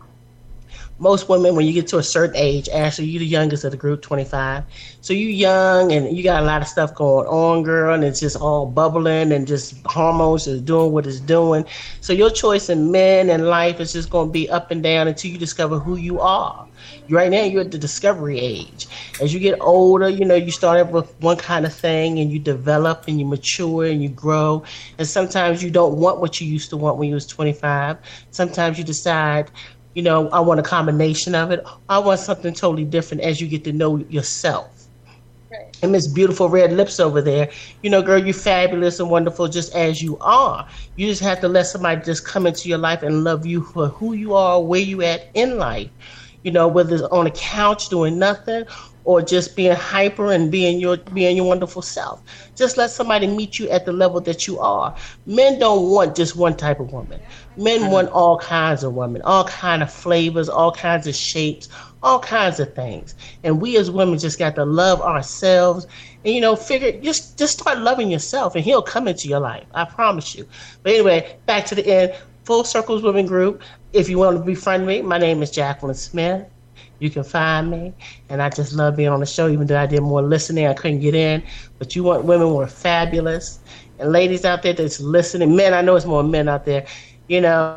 most 0.99 1.29
women, 1.29 1.55
when 1.55 1.67
you 1.67 1.73
get 1.73 1.87
to 1.89 1.99
a 1.99 2.03
certain 2.03 2.37
age, 2.37 2.69
Ashley, 2.71 3.05
you're 3.05 3.21
the 3.21 3.27
youngest 3.27 3.65
of 3.65 3.71
the 3.71 3.77
group, 3.77 4.01
25. 4.01 4.65
So 5.03 5.13
you 5.13 5.29
young 5.29 5.93
and 5.93 6.17
you 6.17 6.23
got 6.23 6.43
a 6.43 6.47
lot 6.47 6.63
of 6.63 6.69
stuff 6.69 6.95
going 6.95 7.27
on, 7.27 7.63
girl, 7.63 7.95
and 7.95 8.03
it's 8.03 8.21
just 8.21 8.37
all 8.37 8.67
bubbling 8.67 9.33
and 9.33 9.47
just 9.47 9.75
hormones 9.87 10.47
is 10.47 10.63
doing 10.63 10.93
what 10.93 11.07
it's 11.07 11.21
doing. 11.21 11.67
So 12.01 12.13
your 12.13 12.31
choice 12.31 12.71
in 12.71 12.91
men 12.91 13.29
and 13.29 13.47
life 13.47 13.79
is 13.79 13.93
just 13.93 14.09
going 14.11 14.29
to 14.29 14.33
be 14.33 14.49
up 14.49 14.71
and 14.71 14.83
down 14.83 15.07
until 15.07 15.31
you 15.31 15.39
discover 15.39 15.79
who 15.79 15.97
you 15.97 16.21
are. 16.21 16.67
Right 17.09 17.31
now, 17.31 17.43
you're 17.43 17.63
at 17.63 17.71
the 17.71 17.79
discovery 17.79 18.41
age. 18.41 18.87
As 19.21 19.33
you 19.33 19.41
get 19.41 19.61
older, 19.61 20.09
you 20.09 20.25
know, 20.25 20.35
you 20.35 20.51
start 20.51 20.79
out 20.79 20.91
with 20.91 21.15
one 21.21 21.37
kind 21.37 21.65
of 21.65 21.73
thing 21.73 22.19
and 22.19 22.31
you 22.31 22.39
develop 22.39 23.05
and 23.07 23.21
you 23.21 23.27
mature 23.27 23.85
and 23.85 24.03
you 24.03 24.09
grow. 24.09 24.63
And 24.99 25.07
sometimes 25.07 25.63
you 25.63 25.71
don't 25.71 25.97
want 25.99 26.21
what 26.21 26.41
you 26.41 26.47
used 26.47 26.71
to 26.71 26.77
want 26.77 26.99
when 26.99 27.09
you 27.09 27.15
was 27.15 27.27
25. 27.27 27.99
Sometimes 28.31 28.79
you 28.79 28.85
decide, 28.85 29.51
you 29.97 30.03
know, 30.03 30.29
I 30.29 30.41
want 30.41 30.61
a 30.61 30.63
combination 30.63 31.35
of 31.35 31.51
it. 31.51 31.65
I 31.89 31.99
want 31.99 32.21
something 32.21 32.53
totally 32.53 32.85
different 32.85 33.23
as 33.23 33.41
you 33.41 33.49
get 33.49 33.65
to 33.65 33.73
know 33.73 33.97
yourself. 34.11 34.89
Right. 35.51 35.75
And 35.83 35.91
Miss 35.91 36.07
Beautiful 36.07 36.51
Red 36.51 36.75
Lips 36.75 37.01
over 37.01 37.23
there, 37.23 37.51
you 37.83 37.89
know, 37.89 38.03
girl, 38.03 38.23
you're 38.23 38.35
fabulous 38.35 39.01
and 39.01 39.09
wonderful 39.09 39.49
just 39.49 39.75
as 39.75 40.03
you 40.03 40.19
are. 40.21 40.69
You 40.97 41.07
just 41.07 41.23
have 41.23 41.41
to 41.41 41.49
let 41.49 41.67
somebody 41.67 42.03
just 42.03 42.27
come 42.27 42.47
into 42.47 42.69
your 42.69 42.77
life 42.77 43.03
and 43.03 43.25
love 43.25 43.47
you 43.47 43.63
for 43.63 43.89
who 43.89 44.13
you 44.13 44.35
are, 44.35 44.63
where 44.63 44.83
you 44.83 45.01
at 45.01 45.29
in 45.33 45.57
life. 45.57 45.89
You 46.43 46.53
know, 46.53 46.69
whether 46.69 46.95
it's 46.95 47.05
on 47.05 47.27
a 47.27 47.31
couch 47.31 47.89
doing 47.89 48.19
nothing 48.19 48.67
or 49.07 49.23
just 49.23 49.55
being 49.55 49.75
hyper 49.75 50.33
and 50.33 50.51
being 50.51 50.81
your 50.81 50.97
being 50.97 51.37
your 51.37 51.47
wonderful 51.47 51.81
self. 51.81 52.21
Just 52.57 52.77
let 52.77 52.91
somebody 52.91 53.29
meet 53.29 53.57
you 53.57 53.69
at 53.71 53.87
the 53.87 53.93
level 53.93 54.21
that 54.23 54.49
you 54.49 54.59
are. 54.59 54.95
Men 55.27 55.61
don't 55.61 55.91
want 55.91 56.17
just 56.17 56.35
one 56.35 56.57
type 56.57 56.81
of 56.81 56.93
woman. 56.93 57.21
Men 57.57 57.83
mm-hmm. 57.83 57.93
want 57.93 58.09
all 58.11 58.39
kinds 58.39 58.83
of 58.83 58.95
women, 58.95 59.23
all 59.23 59.45
kind 59.45 59.83
of 59.83 59.93
flavors, 59.93 60.49
all 60.49 60.73
kinds 60.73 61.07
of 61.07 61.15
shapes, 61.15 61.69
all 62.03 62.19
kinds 62.19 62.59
of 62.59 62.75
things. 62.75 63.15
And 63.45 63.61
we 63.61 63.77
as 63.77 63.93
women 63.93 64.19
just 64.19 64.41
got 64.41 64.57
to 64.57 64.65
love 64.65 65.01
ourselves 65.01 65.87
and 66.25 66.35
you 66.35 66.41
know, 66.41 66.57
figure 66.57 67.01
just 67.01 67.39
just 67.39 67.61
start 67.61 67.79
loving 67.79 68.11
yourself 68.11 68.57
and 68.57 68.65
he'll 68.65 68.83
come 68.83 69.07
into 69.07 69.29
your 69.29 69.41
life. 69.41 69.67
I 69.73 69.85
promise 69.85 70.35
you. 70.35 70.49
But 70.83 70.95
anyway, 70.95 71.37
back 71.47 71.65
to 71.67 71.77
the 71.77 71.87
end. 71.87 72.15
Full 72.43 72.65
Circles 72.65 73.03
Women 73.03 73.27
Group. 73.27 73.63
If 73.93 74.09
you 74.09 74.19
want 74.19 74.37
to 74.37 74.43
befriend 74.43 74.85
me, 74.85 75.01
my 75.03 75.19
name 75.19 75.43
is 75.43 75.51
Jacqueline 75.53 75.95
Smith. 75.95 76.47
You 76.99 77.11
can 77.11 77.25
find 77.25 77.71
me, 77.71 77.95
and 78.29 78.41
I 78.43 78.49
just 78.49 78.73
love 78.73 78.97
being 78.97 79.09
on 79.09 79.21
the 79.21 79.27
show. 79.27 79.49
Even 79.49 79.67
though 79.67 79.79
I 79.79 79.87
did 79.87 80.01
more 80.03 80.23
listening, 80.23 80.67
I 80.67 80.75
couldn't 80.75 81.01
get 81.01 81.15
in. 81.15 81.43
But 81.79 81.95
you 81.95 82.03
want 82.05 82.25
women 82.25 82.53
were 82.55 82.67
fabulous, 82.67 83.61
and 83.99 84.13
ladies 84.13 84.45
out 84.45 84.63
there 84.63 84.73
that's 84.75 85.01
listening, 85.01 85.55
men. 85.57 85.75
I 85.75 85.83
know 85.83 85.97
it's 85.97 86.07
more 86.07 86.23
men 86.23 86.49
out 86.49 86.65
there. 86.65 86.87
You 87.29 87.41
know, 87.41 87.69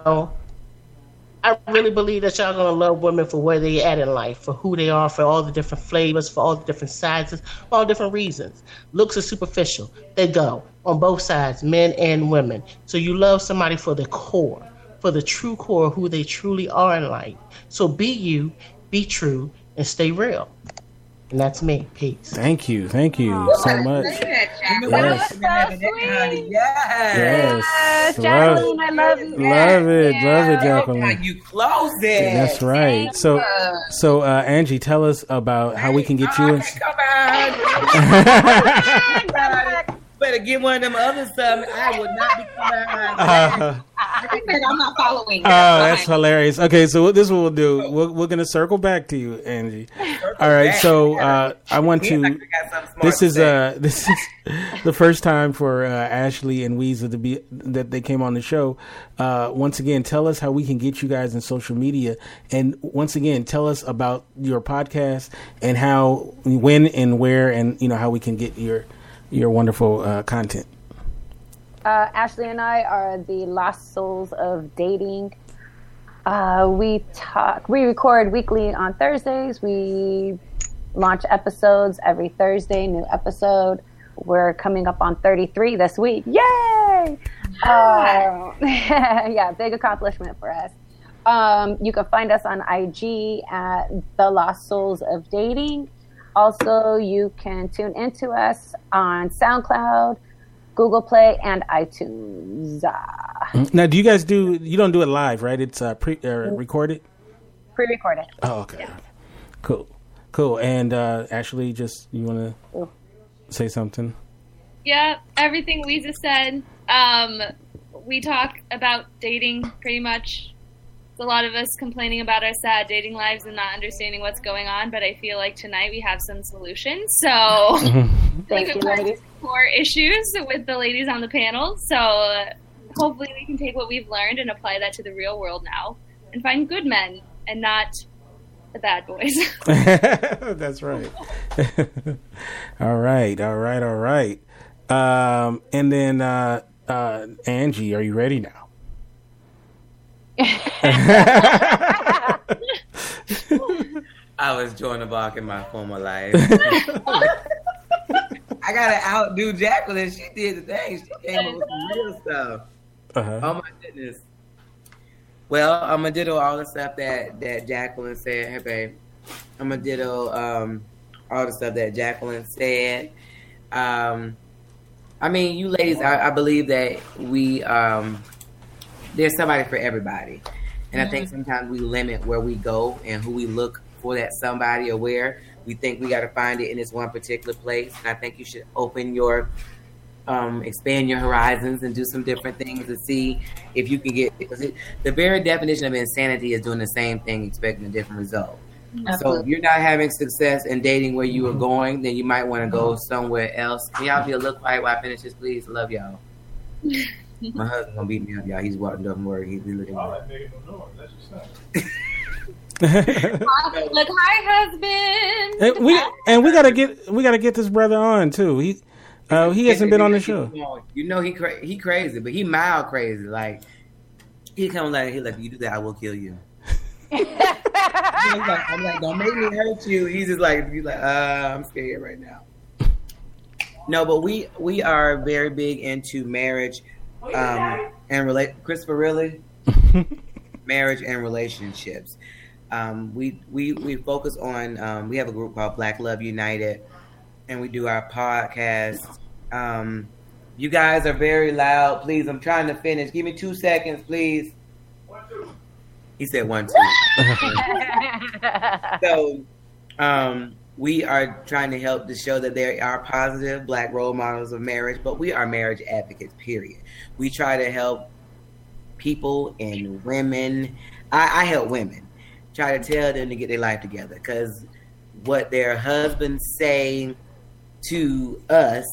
I 1.44 1.60
really 1.68 1.92
believe 1.92 2.22
that 2.22 2.38
y'all 2.38 2.54
gonna 2.54 2.72
love 2.72 3.00
women 3.02 3.26
for 3.26 3.42
where 3.42 3.60
they 3.60 3.82
at 3.84 3.98
in 4.00 4.14
life, 4.14 4.38
for 4.38 4.54
who 4.54 4.76
they 4.76 4.90
are, 4.90 5.10
for 5.10 5.24
all 5.24 5.42
the 5.44 5.52
different 5.52 5.84
flavors, 5.84 6.30
for 6.30 6.42
all 6.42 6.56
the 6.56 6.66
different 6.66 6.92
sizes, 6.92 7.42
for 7.52 7.76
all 7.78 7.86
different 7.86 8.12
reasons. 8.14 8.64
Looks 8.92 9.16
are 9.18 9.22
superficial. 9.22 9.92
They 10.16 10.28
go 10.28 10.64
on 10.86 11.00
both 11.00 11.22
sides, 11.22 11.64
men 11.64 11.94
and 11.98 12.30
women. 12.30 12.64
So 12.86 12.98
you 12.98 13.16
love 13.18 13.42
somebody 13.42 13.76
for 13.76 13.96
the 13.96 14.06
core, 14.06 14.68
for 15.00 15.12
the 15.12 15.22
true 15.22 15.56
core 15.56 15.86
of 15.88 15.94
who 15.94 16.08
they 16.10 16.24
truly 16.24 16.70
are 16.70 16.96
in 16.98 17.10
life. 17.10 17.38
So 17.70 17.88
be 17.88 18.08
you, 18.08 18.54
be 18.90 19.06
true, 19.06 19.52
and 19.78 19.86
stay 19.86 20.12
real. 20.12 20.50
And 21.32 21.40
that's 21.40 21.62
me. 21.62 21.86
Peace. 21.94 22.34
Thank 22.34 22.68
you. 22.68 22.90
Thank 22.90 23.20
you 23.20 23.36
oh, 23.36 23.54
so 23.64 23.84
much. 23.84 24.04
Yes. 24.06 24.50
yes. 24.90 25.38
Yes. 26.50 28.16
Jacqueline, 28.18 28.78
love, 28.78 28.80
I 28.80 28.90
love 28.90 29.20
you. 29.20 29.38
Love 29.38 29.88
it. 29.88 30.24
Love 30.24 30.50
it, 30.50 30.60
Jacqueline. 30.62 31.22
You 31.22 31.40
close 31.40 31.92
it. 32.02 32.34
That's 32.34 32.64
right. 32.64 33.14
So, 33.16 33.44
so 33.92 34.22
uh, 34.22 34.44
Angie, 34.48 34.80
tell 34.80 35.06
us 35.06 35.24
about 35.30 35.76
how 35.76 35.92
we 35.92 36.02
can 36.02 36.16
get 36.16 36.36
you. 36.40 36.56
In- 36.56 36.62
come 36.62 36.96
on. 39.86 39.96
better 40.20 40.40
get 40.40 40.62
one 40.62 40.76
of 40.76 40.82
them 40.82 40.96
other 40.96 41.26
stuff. 41.26 41.66
I 41.74 42.00
would 42.00 42.10
not 42.12 42.38
be 42.38 42.44
coming 42.56 42.86
out. 42.90 43.20
Uh, 43.20 43.80
I 43.98 44.42
said 44.50 44.62
I'm 44.68 44.78
not 44.78 44.96
following. 44.98 45.42
Oh, 45.46 45.50
that's 45.50 46.04
hilarious. 46.04 46.60
Okay, 46.60 46.88
so 46.88 47.12
this 47.12 47.28
is 47.28 47.32
what 47.32 47.40
we'll 47.42 47.52
do. 47.52 47.92
We're, 47.92 48.12
we're 48.12 48.28
going 48.28 48.40
to 48.40 48.46
circle 48.46 48.78
back 48.78 49.08
to 49.10 49.18
you, 49.18 49.36
Angie. 49.40 49.88
Circle 49.98 50.36
All 50.40 50.50
right. 50.50 50.72
Back. 50.72 50.82
So 50.82 51.18
uh, 51.18 51.54
I 51.70 51.80
want 51.80 52.04
to. 52.06 52.40
This 53.02 53.22
is 53.22 53.38
uh 53.38 53.76
this 53.80 54.08
is 54.08 54.18
the 54.84 54.94
first 54.94 55.24
time 55.24 55.54
for 55.54 55.86
uh, 55.86 55.90
Ashley 55.90 56.64
and 56.64 56.80
Weeza 56.80 57.10
to 57.12 57.18
be 57.18 57.40
that 57.52 57.92
they 57.92 58.02
came 58.02 58.22
on 58.22 58.34
the 58.34 58.42
show. 58.42 58.78
Uh, 59.18 59.52
once 59.54 59.80
again, 59.80 60.04
tell 60.04 60.28
us 60.28 60.40
how 60.40 60.52
we 60.52 60.66
can 60.66 60.78
get 60.78 61.02
you 61.02 61.10
guys 61.10 61.36
in 61.36 61.42
social 61.42 61.76
media, 61.76 62.16
and 62.52 62.78
once 62.82 63.16
again, 63.16 63.44
tell 63.44 63.68
us 63.68 63.84
about 63.84 64.26
your 64.40 64.62
podcast 64.62 65.30
and 65.62 65.78
how, 65.78 66.34
when, 66.44 66.88
and 66.88 67.20
where, 67.20 67.52
and 67.52 67.82
you 67.82 67.88
know 67.88 67.98
how 67.98 68.10
we 68.10 68.20
can 68.20 68.38
get 68.38 68.58
your 68.58 68.86
your 69.32 69.50
wonderful 69.50 70.02
uh, 70.02 70.24
content. 70.24 70.66
Uh, 71.86 72.08
Ashley 72.14 72.50
and 72.50 72.60
I 72.60 72.84
are 72.84 73.18
the 73.18 73.46
Lost 73.46 73.94
Souls 73.94 74.34
of 74.34 74.76
Dating. 74.76 75.34
Uh, 76.26 76.68
we 76.70 77.04
talk. 77.14 77.70
We 77.70 77.84
record 77.84 78.32
weekly 78.32 78.74
on 78.74 78.94
Thursdays. 78.96 79.62
We 79.62 80.38
launch 80.94 81.24
episodes 81.30 82.00
every 82.06 82.30
Thursday. 82.30 82.88
New 82.88 83.06
episode. 83.12 83.80
We're 84.18 84.54
coming 84.54 84.88
up 84.88 85.02
on 85.02 85.16
33 85.18 85.78
this 85.78 85.98
week. 85.98 86.26
Yay! 86.26 87.18
Uh, 87.64 88.52
yeah, 88.62 89.52
big 89.58 89.74
accomplishment 89.74 90.38
for 90.40 90.52
us. 90.52 90.72
Um, 91.26 91.78
you 91.82 91.92
can 91.92 92.06
find 92.06 92.32
us 92.32 92.46
on 92.46 92.62
IG 92.70 93.44
at 93.50 93.88
The 94.18 94.30
Lost 94.30 94.68
Souls 94.68 95.02
of 95.02 95.30
Dating. 95.30 95.90
Also, 96.40 96.96
you 96.96 97.34
can 97.36 97.68
tune 97.68 97.94
into 97.98 98.30
us 98.30 98.74
on 98.94 99.30
SoundCloud, 99.30 100.16
Google 100.74 101.02
Play, 101.02 101.38
and 101.44 101.66
iTunes. 101.68 102.82
Now, 103.74 103.88
do 103.88 103.98
you 103.98 104.04
guys 104.04 104.24
do? 104.24 104.54
You 104.54 104.78
don't 104.78 104.94
do 104.94 105.02
it 105.02 105.08
live, 105.08 105.44
right? 105.44 105.60
It's 105.60 105.82
uh, 105.82 105.96
pre 105.96 106.18
uh, 106.24 106.56
recorded. 106.56 107.02
Pre-recorded. 107.76 108.28
Oh, 108.42 108.62
okay. 108.62 108.78
Yeah. 108.80 108.98
Cool, 109.64 109.90
cool. 110.32 110.60
And 110.60 110.94
uh, 110.94 111.28
Ashley, 111.30 111.74
just 111.74 112.08
you 112.14 112.24
want 112.24 112.56
to 112.74 112.88
say 113.50 113.68
something? 113.68 114.16
Yeah, 114.86 115.20
everything 115.36 115.84
Lisa 115.86 116.14
said. 116.14 116.64
Um, 116.88 117.42
we 118.06 118.22
talk 118.22 118.62
about 118.72 119.08
dating 119.20 119.64
pretty 119.82 120.00
much 120.00 120.54
a 121.20 121.26
lot 121.26 121.46
of 121.46 121.54
us 121.54 121.68
complaining 121.78 122.22
about 122.22 122.44
our 122.44 122.54
sad 122.62 122.88
dating 122.88 123.14
lives 123.14 123.46
and 123.46 123.56
not 123.56 123.74
understanding 123.74 124.22
what's 124.22 124.40
going 124.40 124.68
on, 124.68 124.90
but 124.90 125.04
I 125.04 125.16
feel 125.16 125.38
like 125.38 125.56
tonight 125.56 125.92
we 125.92 126.00
have 126.00 126.20
some 126.22 126.44
solutions. 126.44 127.18
So, 127.20 127.78
thank 128.48 128.74
you, 128.74 128.82
ladies. 128.82 129.20
More 129.42 129.64
issues 129.64 130.34
with 130.48 130.66
the 130.66 130.78
ladies 130.78 131.08
on 131.08 131.22
the 131.22 131.28
panel. 131.28 131.78
So, 131.78 132.46
hopefully, 132.96 133.34
we 133.40 133.46
can 133.46 133.58
take 133.58 133.76
what 133.76 133.88
we've 133.88 134.10
learned 134.10 134.40
and 134.40 134.50
apply 134.50 134.80
that 134.80 134.94
to 134.94 135.04
the 135.04 135.14
real 135.14 135.40
world 135.40 135.66
now 135.66 135.98
and 136.34 136.42
find 136.42 136.68
good 136.70 136.86
men 136.86 137.22
and 137.48 137.62
not 137.62 137.94
the 138.74 138.80
bad 138.80 139.06
boys. 139.06 139.34
That's 139.66 140.82
right. 140.82 141.12
all 142.80 142.98
right, 142.98 143.40
all 143.40 143.58
right, 143.58 143.84
all 143.84 143.96
right. 143.96 144.42
Um, 144.90 145.62
and 145.74 145.92
then, 145.92 146.22
uh, 146.22 146.62
uh, 146.88 147.28
Angie, 147.46 147.94
are 147.94 148.02
you 148.02 148.14
ready 148.14 148.40
now? 148.40 148.69
I 154.40 154.56
was 154.56 154.74
Joan 154.74 155.02
of 155.02 155.12
Arc 155.12 155.36
in 155.36 155.44
my 155.44 155.64
former 155.66 156.00
life. 156.00 156.34
I 158.64 158.74
gotta 158.74 159.06
outdo 159.06 159.52
Jacqueline. 159.52 160.10
She 160.12 160.30
did 160.34 160.58
the 160.58 160.62
thing. 160.62 161.00
She 161.00 161.28
came 161.28 161.40
up 161.40 161.56
with 161.56 161.64
some 161.68 161.88
real 161.94 162.22
stuff. 162.22 162.62
Uh-huh. 163.16 163.40
Oh 163.44 163.54
my 163.56 163.70
goodness. 163.82 164.20
Well, 165.50 165.84
I'm 165.84 166.04
gonna 166.04 166.12
ditto 166.12 166.38
all 166.38 166.58
the 166.58 166.66
stuff 166.66 166.96
that 166.96 167.42
that 167.42 167.68
Jacqueline 167.68 168.16
said. 168.16 168.48
Hey, 168.48 168.60
babe. 168.60 168.96
I'm 169.60 169.68
gonna 169.70 169.82
ditto 169.82 170.32
um, 170.34 170.86
all 171.30 171.46
the 171.46 171.52
stuff 171.52 171.76
that 171.76 171.94
Jacqueline 171.94 172.46
said. 172.46 173.12
Um, 173.74 174.38
I 175.20 175.28
mean, 175.28 175.58
you 175.58 175.68
ladies, 175.68 176.00
I, 176.00 176.28
I 176.28 176.30
believe 176.30 176.68
that 176.68 177.02
we 177.18 177.62
um, 177.64 178.24
there's 179.16 179.36
somebody 179.36 179.64
for 179.64 179.78
everybody. 179.78 180.42
And 180.92 181.02
I 181.02 181.08
think 181.08 181.28
mm-hmm. 181.28 181.44
sometimes 181.44 181.70
we 181.70 181.80
limit 181.80 182.26
where 182.26 182.40
we 182.40 182.56
go 182.56 183.00
and 183.06 183.24
who 183.24 183.32
we 183.32 183.46
look 183.46 183.82
for 184.02 184.16
that 184.16 184.34
somebody 184.34 184.92
or 184.92 184.98
where 184.98 185.42
we 185.66 185.74
think 185.76 186.00
we 186.00 186.10
got 186.10 186.22
to 186.22 186.30
find 186.30 186.62
it 186.62 186.72
in 186.72 186.78
this 186.78 186.92
one 186.92 187.10
particular 187.12 187.54
place. 187.54 187.94
And 188.00 188.08
I 188.08 188.14
think 188.14 188.40
you 188.40 188.46
should 188.46 188.64
open 188.76 189.14
your, 189.14 189.50
um, 190.28 190.64
expand 190.64 191.10
your 191.10 191.20
horizons 191.20 191.84
and 191.84 191.94
do 191.94 192.06
some 192.06 192.24
different 192.24 192.58
things 192.58 192.88
to 192.88 192.98
see 192.98 193.40
if 193.76 193.90
you 193.90 194.00
can 194.00 194.16
get. 194.16 194.38
Because 194.40 194.62
it, 194.62 194.74
the 195.04 195.12
very 195.12 195.42
definition 195.44 195.86
of 195.86 195.94
insanity 195.94 196.54
is 196.54 196.62
doing 196.62 196.80
the 196.80 196.88
same 196.88 197.20
thing, 197.20 197.46
expecting 197.46 197.86
a 197.86 197.90
different 197.90 198.20
result. 198.20 198.58
Absolutely. 199.06 199.20
So 199.20 199.42
if 199.42 199.48
you're 199.48 199.62
not 199.62 199.74
having 199.74 200.10
success 200.10 200.66
in 200.66 200.82
dating 200.82 201.14
where 201.14 201.26
you 201.26 201.46
are 201.46 201.52
mm-hmm. 201.52 201.60
going, 201.60 202.02
then 202.02 202.16
you 202.16 202.24
might 202.24 202.44
want 202.44 202.64
to 202.64 202.70
go 202.70 202.96
somewhere 202.96 203.56
else. 203.56 203.88
Can 203.94 204.06
y'all 204.06 204.26
be 204.26 204.32
a 204.32 204.38
little 204.38 204.60
quiet 204.60 204.82
while 204.82 204.98
I 204.98 205.02
finish 205.02 205.22
this, 205.22 205.34
please? 205.36 205.68
Love 205.68 205.92
y'all. 205.92 206.20
My 207.42 207.66
husband 207.66 207.96
gonna 207.96 208.08
beat 208.08 208.28
me 208.28 208.38
up, 208.38 208.46
y'all. 208.46 208.62
He's 208.62 208.78
walking 208.78 209.04
down 209.04 209.24
work. 209.24 209.48
He's 209.48 209.62
looking. 209.66 209.98
All 209.98 210.12
that 210.12 210.28
nigga 210.28 210.52
no 210.66 210.78
noise. 210.78 210.90
That's 210.98 211.12
what's. 211.30 211.92
Look, 213.92 214.08
hi, 214.10 214.70
husband. 214.72 215.62
and 215.62 215.86
we 215.86 216.02
and 216.28 216.44
we 216.44 216.52
gotta 216.52 216.72
get 216.72 217.12
we 217.12 217.24
gotta 217.24 217.38
get 217.38 217.54
this 217.56 217.70
brother 217.70 217.98
on 217.98 218.30
too. 218.30 218.60
He 218.60 218.82
uh, 219.30 219.52
he 219.52 219.68
hasn't 219.68 219.92
been 219.92 220.02
on 220.02 220.12
the 220.12 220.20
show. 220.20 220.52
You 220.94 221.04
know 221.04 221.22
he 221.22 221.34
cra- 221.34 221.64
he 221.66 221.78
crazy, 221.78 222.20
but 222.20 222.32
he 222.32 222.44
mild 222.44 222.88
crazy. 222.88 223.26
Like 223.26 223.62
he 224.56 224.70
come 224.70 224.92
like 224.92 225.14
he 225.14 225.20
like 225.20 225.38
you 225.38 225.50
do 225.50 225.58
that, 225.60 225.74
I 225.74 225.78
will 225.78 225.94
kill 225.94 226.16
you. 226.16 226.38
Like, 228.30 228.70
I'm 228.70 228.84
like, 228.84 229.02
don't 229.02 229.18
make 229.18 229.34
me 229.34 229.46
hurt 229.56 229.88
you. 229.88 230.06
He's 230.06 230.28
just 230.28 230.40
like, 230.40 230.72
he's 230.72 230.84
like, 230.84 231.00
uh, 231.00 231.54
I'm 231.56 231.64
scared 231.64 232.02
right 232.02 232.20
now. 232.20 232.42
No, 233.88 234.06
but 234.06 234.22
we 234.22 234.48
we 234.60 234.84
are 234.84 235.18
very 235.24 235.50
big 235.50 235.80
into 235.80 236.24
marriage, 236.26 236.84
um, 237.24 237.92
and 238.10 238.26
relate. 238.26 238.64
Christopher, 238.64 238.96
really, 238.96 239.42
marriage 240.66 241.02
and 241.02 241.22
relationships. 241.22 242.18
Um, 242.72 243.14
we 243.16 243.42
we 243.52 243.74
we 243.74 243.96
focus 243.96 244.38
on. 244.38 244.80
Um, 244.80 245.10
we 245.10 245.18
have 245.18 245.28
a 245.28 245.32
group 245.32 245.56
called 245.56 245.76
Black 245.76 246.00
Love 246.00 246.22
United, 246.22 246.82
and 247.48 247.60
we 247.60 247.68
do 247.68 247.88
our 247.88 248.10
podcast. 248.10 249.18
Um, 249.52 250.08
you 250.58 250.70
guys 250.70 251.06
are 251.06 251.14
very 251.14 251.52
loud. 251.52 252.02
Please, 252.02 252.28
I'm 252.28 252.40
trying 252.40 252.68
to 252.68 252.76
finish. 252.76 253.12
Give 253.12 253.26
me 253.26 253.34
two 253.34 253.56
seconds, 253.56 254.04
please. 254.06 254.54
One, 255.08 255.24
two. 255.30 255.50
He 256.18 256.26
said 256.26 256.48
one 256.48 256.68
two. 256.68 256.74
so, 259.02 259.46
um, 259.98 260.56
we 260.80 261.04
are 261.04 261.44
trying 261.46 261.70
to 261.72 261.80
help 261.80 262.08
to 262.08 262.16
show 262.16 262.40
that 262.40 262.56
there 262.56 262.82
are 262.82 263.00
positive 263.00 263.68
black 263.68 263.92
role 263.94 264.14
models 264.14 264.54
of 264.54 264.62
marriage, 264.62 265.02
but 265.04 265.20
we 265.20 265.34
are 265.34 265.46
marriage 265.46 265.82
advocates. 265.82 266.34
Period. 266.38 266.80
We 267.18 267.30
try 267.30 267.58
to 267.58 267.70
help 267.70 268.10
people 268.98 269.54
and 269.60 270.02
women. 270.06 270.78
I, 271.12 271.42
I 271.42 271.46
help 271.46 271.68
women 271.68 272.08
try 272.54 272.78
to 272.78 272.94
tell 272.94 273.12
them 273.12 273.28
to 273.28 273.36
get 273.36 273.50
their 273.50 273.60
life 273.60 273.82
together 273.82 274.16
because 274.16 274.66
what 275.26 275.52
their 275.52 275.78
husbands 275.78 276.56
say 276.58 277.14
to 277.90 278.42
us 278.50 278.86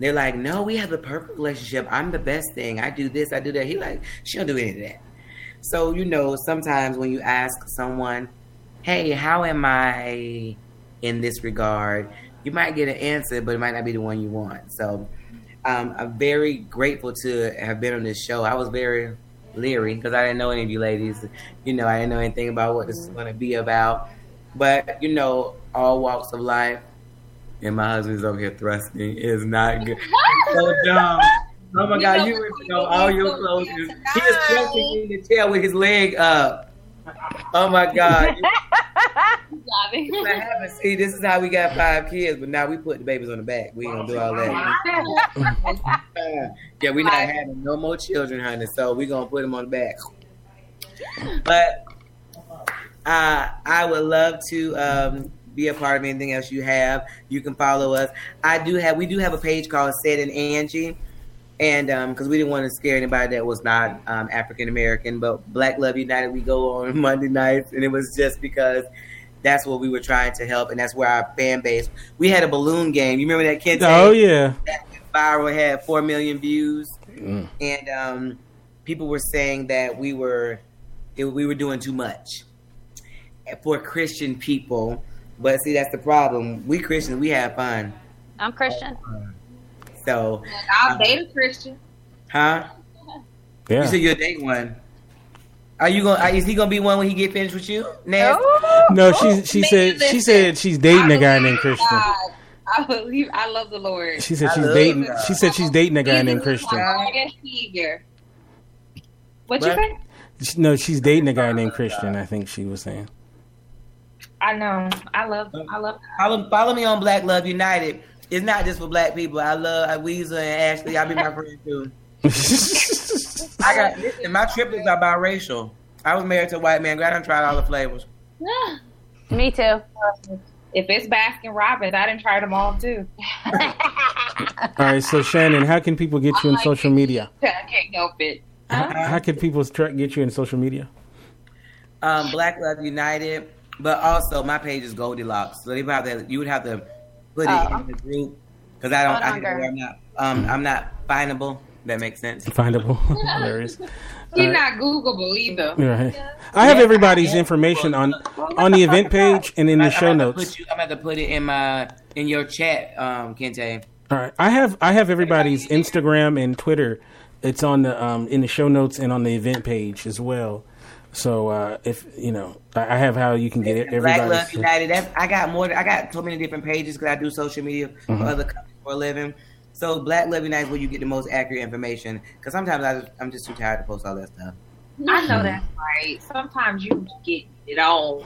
they're 0.00 0.12
like, 0.12 0.36
no, 0.36 0.62
we 0.62 0.76
have 0.76 0.90
the 0.90 0.98
perfect 0.98 1.36
relationship. 1.36 1.88
I'm 1.90 2.12
the 2.12 2.20
best 2.20 2.54
thing. 2.54 2.78
I 2.78 2.88
do 2.88 3.08
this, 3.08 3.32
I 3.32 3.40
do 3.40 3.50
that. 3.50 3.66
He 3.66 3.76
like, 3.76 4.00
she 4.22 4.38
don't 4.38 4.46
do 4.46 4.56
any 4.56 4.70
of 4.70 4.88
that. 4.88 5.02
So 5.60 5.92
you 5.92 6.04
know, 6.04 6.36
sometimes 6.46 6.96
when 6.96 7.10
you 7.10 7.20
ask 7.20 7.56
someone, 7.76 8.28
"Hey, 8.82 9.10
how 9.10 9.42
am 9.42 9.64
I 9.64 10.56
in 11.02 11.20
this 11.20 11.44
regard?" 11.44 12.08
you 12.44 12.52
might 12.52 12.74
get 12.74 12.88
an 12.88 12.96
answer, 12.96 13.40
but 13.42 13.54
it 13.54 13.58
might 13.58 13.74
not 13.74 13.84
be 13.84 13.92
the 13.92 14.00
one 14.00 14.20
you 14.20 14.28
want. 14.28 14.72
So 14.72 15.06
um, 15.64 15.94
I'm 15.98 16.18
very 16.18 16.54
grateful 16.56 17.12
to 17.12 17.52
have 17.58 17.80
been 17.80 17.94
on 17.94 18.02
this 18.02 18.24
show. 18.24 18.44
I 18.44 18.54
was 18.54 18.68
very 18.68 19.16
leery 19.54 19.94
because 19.94 20.14
I 20.14 20.22
didn't 20.24 20.38
know 20.38 20.50
any 20.50 20.62
of 20.62 20.70
you 20.70 20.78
ladies. 20.78 21.26
You 21.64 21.74
know, 21.74 21.86
I 21.86 21.98
didn't 21.98 22.10
know 22.10 22.20
anything 22.20 22.48
about 22.48 22.74
what 22.74 22.86
this 22.86 22.96
is 22.96 23.08
going 23.08 23.26
to 23.26 23.34
be 23.34 23.54
about. 23.54 24.08
But 24.54 25.02
you 25.02 25.12
know, 25.12 25.56
all 25.74 26.00
walks 26.00 26.32
of 26.32 26.40
life. 26.40 26.80
And 27.60 27.76
my 27.76 27.88
husband's 27.88 28.24
over 28.24 28.38
here 28.38 28.54
thrusting 28.56 29.18
is 29.18 29.44
not 29.44 29.84
good. 29.84 29.98
so 30.54 30.74
dumb. 30.84 31.20
Oh 31.76 31.86
my 31.86 32.00
God, 32.00 32.26
you 32.26 32.50
know 32.68 32.86
all 32.86 33.10
your 33.10 33.36
clothes. 33.36 33.68
He 33.68 33.82
is 33.82 34.36
thrusting 34.48 35.02
in 35.02 35.08
the 35.08 35.22
chair 35.28 35.50
with 35.50 35.62
his 35.62 35.74
leg 35.74 36.14
up. 36.16 36.72
Oh 37.52 37.68
my 37.68 37.92
God. 37.92 38.36
I 39.70 40.68
see 40.68 40.96
this 40.96 41.14
is 41.14 41.24
how 41.24 41.40
we 41.40 41.48
got 41.48 41.76
five 41.76 42.08
kids, 42.10 42.38
but 42.40 42.48
now 42.48 42.66
we 42.66 42.76
put 42.76 42.98
the 42.98 43.04
babies 43.04 43.28
on 43.28 43.38
the 43.38 43.42
back. 43.42 43.72
We 43.74 43.86
ain't 43.86 43.96
gonna 43.96 44.08
do 44.08 44.18
all 44.18 44.34
that. 44.34 45.92
yeah, 46.82 46.90
we 46.90 47.02
not 47.02 47.12
having 47.12 47.62
no 47.62 47.76
more 47.76 47.96
children, 47.96 48.40
honey. 48.40 48.66
So 48.66 48.94
we 48.94 49.06
gonna 49.06 49.26
put 49.26 49.42
them 49.42 49.54
on 49.54 49.64
the 49.64 49.70
back. 49.70 49.96
But 51.44 51.84
uh, 53.06 53.48
I 53.64 53.86
would 53.86 54.04
love 54.04 54.40
to 54.50 54.76
um, 54.76 55.32
be 55.54 55.68
a 55.68 55.74
part 55.74 55.98
of 55.98 56.04
anything 56.04 56.32
else 56.32 56.50
you 56.50 56.62
have. 56.62 57.06
You 57.28 57.40
can 57.40 57.54
follow 57.54 57.94
us. 57.94 58.10
I 58.44 58.58
do 58.62 58.76
have. 58.76 58.96
We 58.96 59.06
do 59.06 59.18
have 59.18 59.32
a 59.32 59.38
page 59.38 59.68
called 59.68 59.94
Said 60.02 60.18
and 60.18 60.30
Angie. 60.30 60.96
And 61.60 61.88
because 61.88 62.26
um, 62.26 62.30
we 62.30 62.38
didn't 62.38 62.50
want 62.50 62.64
to 62.66 62.70
scare 62.70 62.96
anybody 62.96 63.34
that 63.34 63.44
was 63.44 63.64
not 63.64 64.00
um, 64.06 64.28
African 64.30 64.68
American, 64.68 65.18
but 65.18 65.44
Black 65.52 65.78
Love 65.78 65.96
United, 65.96 66.28
we 66.28 66.40
go 66.40 66.70
on 66.70 66.96
Monday 67.00 67.28
nights, 67.28 67.72
and 67.72 67.82
it 67.82 67.88
was 67.88 68.14
just 68.16 68.40
because 68.40 68.84
that's 69.48 69.66
what 69.66 69.80
we 69.80 69.88
were 69.88 70.00
trying 70.00 70.32
to 70.34 70.46
help, 70.46 70.70
and 70.70 70.78
that's 70.78 70.94
where 70.94 71.08
our 71.08 71.32
fan 71.36 71.60
base. 71.60 71.88
We 72.18 72.28
had 72.28 72.44
a 72.44 72.48
balloon 72.48 72.92
game. 72.92 73.18
You 73.18 73.26
remember 73.26 73.50
that 73.50 73.62
kid? 73.62 73.82
Oh 73.82 74.10
yeah. 74.10 74.52
That 74.66 74.86
viral 75.14 75.52
had 75.52 75.84
four 75.84 76.02
million 76.02 76.38
views, 76.38 76.86
mm. 77.10 77.48
and 77.60 77.88
um, 77.88 78.38
people 78.84 79.08
were 79.08 79.20
saying 79.32 79.68
that 79.68 79.96
we 79.96 80.12
were 80.12 80.60
it, 81.16 81.24
we 81.24 81.46
were 81.46 81.54
doing 81.54 81.80
too 81.80 81.92
much 81.92 82.44
for 83.62 83.78
Christian 83.78 84.38
people. 84.38 85.02
But 85.38 85.60
see, 85.62 85.72
that's 85.72 85.90
the 85.92 85.98
problem. 85.98 86.66
We 86.66 86.78
Christians, 86.78 87.18
we 87.18 87.30
have 87.30 87.56
fun. 87.56 87.92
I'm 88.38 88.52
Christian. 88.52 88.96
So 90.04 90.42
I'll 90.70 90.98
date 90.98 91.28
a 91.28 91.32
Christian. 91.32 91.78
Huh? 92.30 92.68
Yeah. 93.68 93.82
You 93.82 93.88
said 93.88 94.00
you'll 94.00 94.14
date 94.14 94.42
one. 94.42 94.76
Are 95.80 95.88
you 95.88 96.02
gonna? 96.02 96.24
Is 96.30 96.44
he 96.44 96.54
gonna 96.54 96.70
be 96.70 96.80
one 96.80 96.98
when 96.98 97.08
he 97.08 97.14
get 97.14 97.32
finished 97.32 97.54
with 97.54 97.68
you? 97.68 97.86
Nasty? 98.04 98.42
No, 98.90 99.12
she 99.12 99.44
she 99.44 99.62
said 99.62 100.02
she 100.02 100.20
said 100.20 100.58
she's 100.58 100.78
dating 100.78 101.10
a 101.10 101.18
guy 101.18 101.38
named 101.38 101.58
Christian. 101.58 101.86
God. 101.90 102.32
I 102.76 102.84
believe 102.84 103.30
I 103.32 103.48
love 103.50 103.70
the 103.70 103.78
Lord. 103.78 104.22
She 104.22 104.34
said 104.34 104.50
she's 104.54 104.66
dating. 104.66 105.04
God. 105.04 105.24
She 105.26 105.34
said 105.34 105.54
she's 105.54 105.70
dating 105.70 105.96
a 105.96 106.02
guy 106.02 106.22
named 106.22 106.42
Christian. 106.42 106.78
What 109.46 109.62
you 109.62 109.74
say? 109.74 109.98
No, 110.56 110.76
she's 110.76 111.00
dating 111.00 111.28
a 111.28 111.32
guy 111.32 111.52
named 111.52 111.72
Christian. 111.72 112.16
I 112.16 112.26
think 112.26 112.48
she 112.48 112.64
was 112.64 112.82
saying. 112.82 113.08
I 114.40 114.54
know. 114.54 114.88
I 115.14 115.26
love. 115.26 115.54
I 115.70 115.78
love. 115.78 116.00
Follow, 116.18 116.48
follow 116.50 116.74
me 116.74 116.84
on 116.84 117.00
Black 117.00 117.24
Love 117.24 117.46
United. 117.46 118.02
It's 118.30 118.44
not 118.44 118.64
just 118.64 118.78
for 118.78 118.86
black 118.86 119.14
people. 119.14 119.40
I 119.40 119.54
love 119.54 120.02
Weeza 120.02 120.38
and 120.38 120.78
Ashley. 120.78 120.96
I'll 120.96 121.08
be 121.08 121.14
my 121.14 121.32
friend 121.32 121.58
too. 121.64 121.90
I 123.60 123.74
got 123.74 123.98
listen, 123.98 124.32
my 124.32 124.46
triplets 124.46 124.86
are 124.86 125.00
biracial. 125.00 125.70
I 126.04 126.14
was 126.14 126.24
married 126.24 126.48
to 126.50 126.56
a 126.56 126.60
white 126.60 126.82
man. 126.82 126.96
Go 126.96 127.04
I 127.04 127.20
tried 127.20 127.44
all 127.44 127.56
the 127.56 127.62
flavors. 127.62 128.06
Me 129.30 129.50
too. 129.50 129.82
If 130.74 130.86
it's 130.88 131.06
Baskin 131.06 131.54
Robbins, 131.54 131.94
I 131.94 132.06
didn't 132.06 132.20
try 132.20 132.40
them 132.40 132.52
all 132.54 132.76
too. 132.78 133.06
all 133.46 133.52
right, 134.78 135.02
so 135.02 135.22
Shannon, 135.22 135.64
how 135.64 135.80
can 135.80 135.96
people 135.96 136.18
get 136.18 136.34
you 136.44 136.50
in 136.50 136.58
social 136.58 136.90
media? 136.90 137.30
I 137.42 137.46
can't 137.68 137.94
help 137.94 138.12
it. 138.20 138.42
How, 138.70 138.92
how 139.06 139.18
can 139.18 139.36
people 139.36 139.64
get 139.64 140.16
you 140.16 140.22
in 140.22 140.30
social 140.30 140.58
media? 140.58 140.88
Um, 142.02 142.30
Black 142.30 142.60
Love 142.60 142.84
United, 142.84 143.48
but 143.80 143.98
also 143.98 144.42
my 144.42 144.58
page 144.58 144.82
is 144.82 144.94
Goldilocks. 144.94 145.64
So 145.64 145.72
you 145.72 145.84
would 145.84 145.92
have 145.92 146.04
to, 146.04 146.26
you 146.28 146.38
would 146.38 146.48
have 146.48 146.64
to 146.64 146.82
put 147.34 147.44
it 147.44 147.50
Oh. 147.50 147.78
in 147.78 147.86
the 147.86 147.92
group 147.94 148.38
because 148.78 148.92
I 148.92 149.04
don't. 149.04 149.22
I 149.22 149.32
think 149.32 149.46
I'm 149.46 149.76
not. 149.76 149.98
Um, 150.16 150.44
I'm 150.46 150.62
not 150.62 150.92
findable. 151.08 151.58
That 151.86 152.00
makes 152.00 152.20
sense. 152.20 152.44
Findable, 152.46 152.98
hilarious. 153.38 153.78
He's 154.34 154.52
not 154.52 154.74
Googleable 154.74 155.36
either. 155.36 155.74
Right. 155.76 156.14
I 156.54 156.66
have 156.66 156.78
everybody's 156.78 157.34
information 157.34 157.94
on 157.94 158.12
on 158.58 158.72
the 158.72 158.82
event 158.82 159.10
page 159.10 159.52
and 159.56 159.70
in 159.70 159.78
the 159.78 159.86
I'm 159.86 159.90
show 159.90 160.00
gonna 160.08 160.16
notes. 160.16 160.44
Put 160.50 160.58
you, 160.58 160.66
I'm 160.70 160.74
about 160.80 160.88
to 160.90 160.96
put 160.96 161.18
it 161.18 161.30
in 161.30 161.44
my 161.44 161.88
in 162.14 162.28
your 162.28 162.44
chat, 162.44 162.92
um, 162.98 163.34
Kinte. 163.34 163.84
All 164.10 164.18
right, 164.18 164.32
I 164.38 164.50
have 164.50 164.76
I 164.80 164.92
have 164.92 165.08
everybody's 165.10 165.66
Instagram 165.68 166.42
and 166.42 166.58
Twitter. 166.58 167.00
It's 167.42 167.62
on 167.62 167.82
the 167.82 168.02
um, 168.04 168.26
in 168.28 168.40
the 168.42 168.48
show 168.48 168.68
notes 168.68 168.98
and 168.98 169.12
on 169.12 169.22
the 169.22 169.34
event 169.34 169.64
page 169.64 170.06
as 170.06 170.20
well. 170.20 170.64
So 171.12 171.48
uh, 171.48 171.78
if 171.84 172.04
you 172.18 172.32
know, 172.32 172.60
I 172.76 172.94
I 172.94 172.96
have 172.98 173.16
how 173.16 173.34
you 173.34 173.50
can 173.50 173.62
get 173.62 173.76
it. 173.76 173.88
Black 174.02 174.28
Love. 174.28 174.52
United. 174.52 174.90
I 175.16 175.26
got 175.26 175.50
more. 175.50 175.72
I 175.74 175.82
got 175.84 176.12
so 176.12 176.20
many 176.20 176.36
different 176.36 176.64
pages 176.64 176.98
because 176.98 177.16
I 177.16 177.20
do 177.20 177.30
social 177.30 177.64
media 177.64 177.88
for 178.06 178.12
Mhm. 178.16 178.26
other 178.26 178.44
companies 178.44 178.74
for 178.82 178.92
a 178.92 178.96
living. 178.96 179.32
So 179.78 180.00
Black 180.00 180.26
Love 180.28 180.42
United 180.42 180.64
is 180.64 180.70
where 180.70 180.80
you 180.80 180.88
get 180.88 180.98
the 180.98 181.06
most 181.06 181.28
accurate 181.30 181.62
information. 181.62 182.20
Because 182.36 182.52
sometimes 182.52 182.82
I, 182.82 183.08
I'm 183.22 183.30
just 183.30 183.46
too 183.46 183.54
tired 183.54 183.76
to 183.78 183.84
post 183.84 184.04
all 184.04 184.16
that 184.16 184.28
stuff. 184.34 184.52
I 185.08 185.24
know 185.28 185.40
that's 185.40 185.64
right. 185.76 186.20
Sometimes 186.20 186.84
you 186.84 187.06
get 187.24 187.44
it 187.68 187.78
all. 187.78 188.24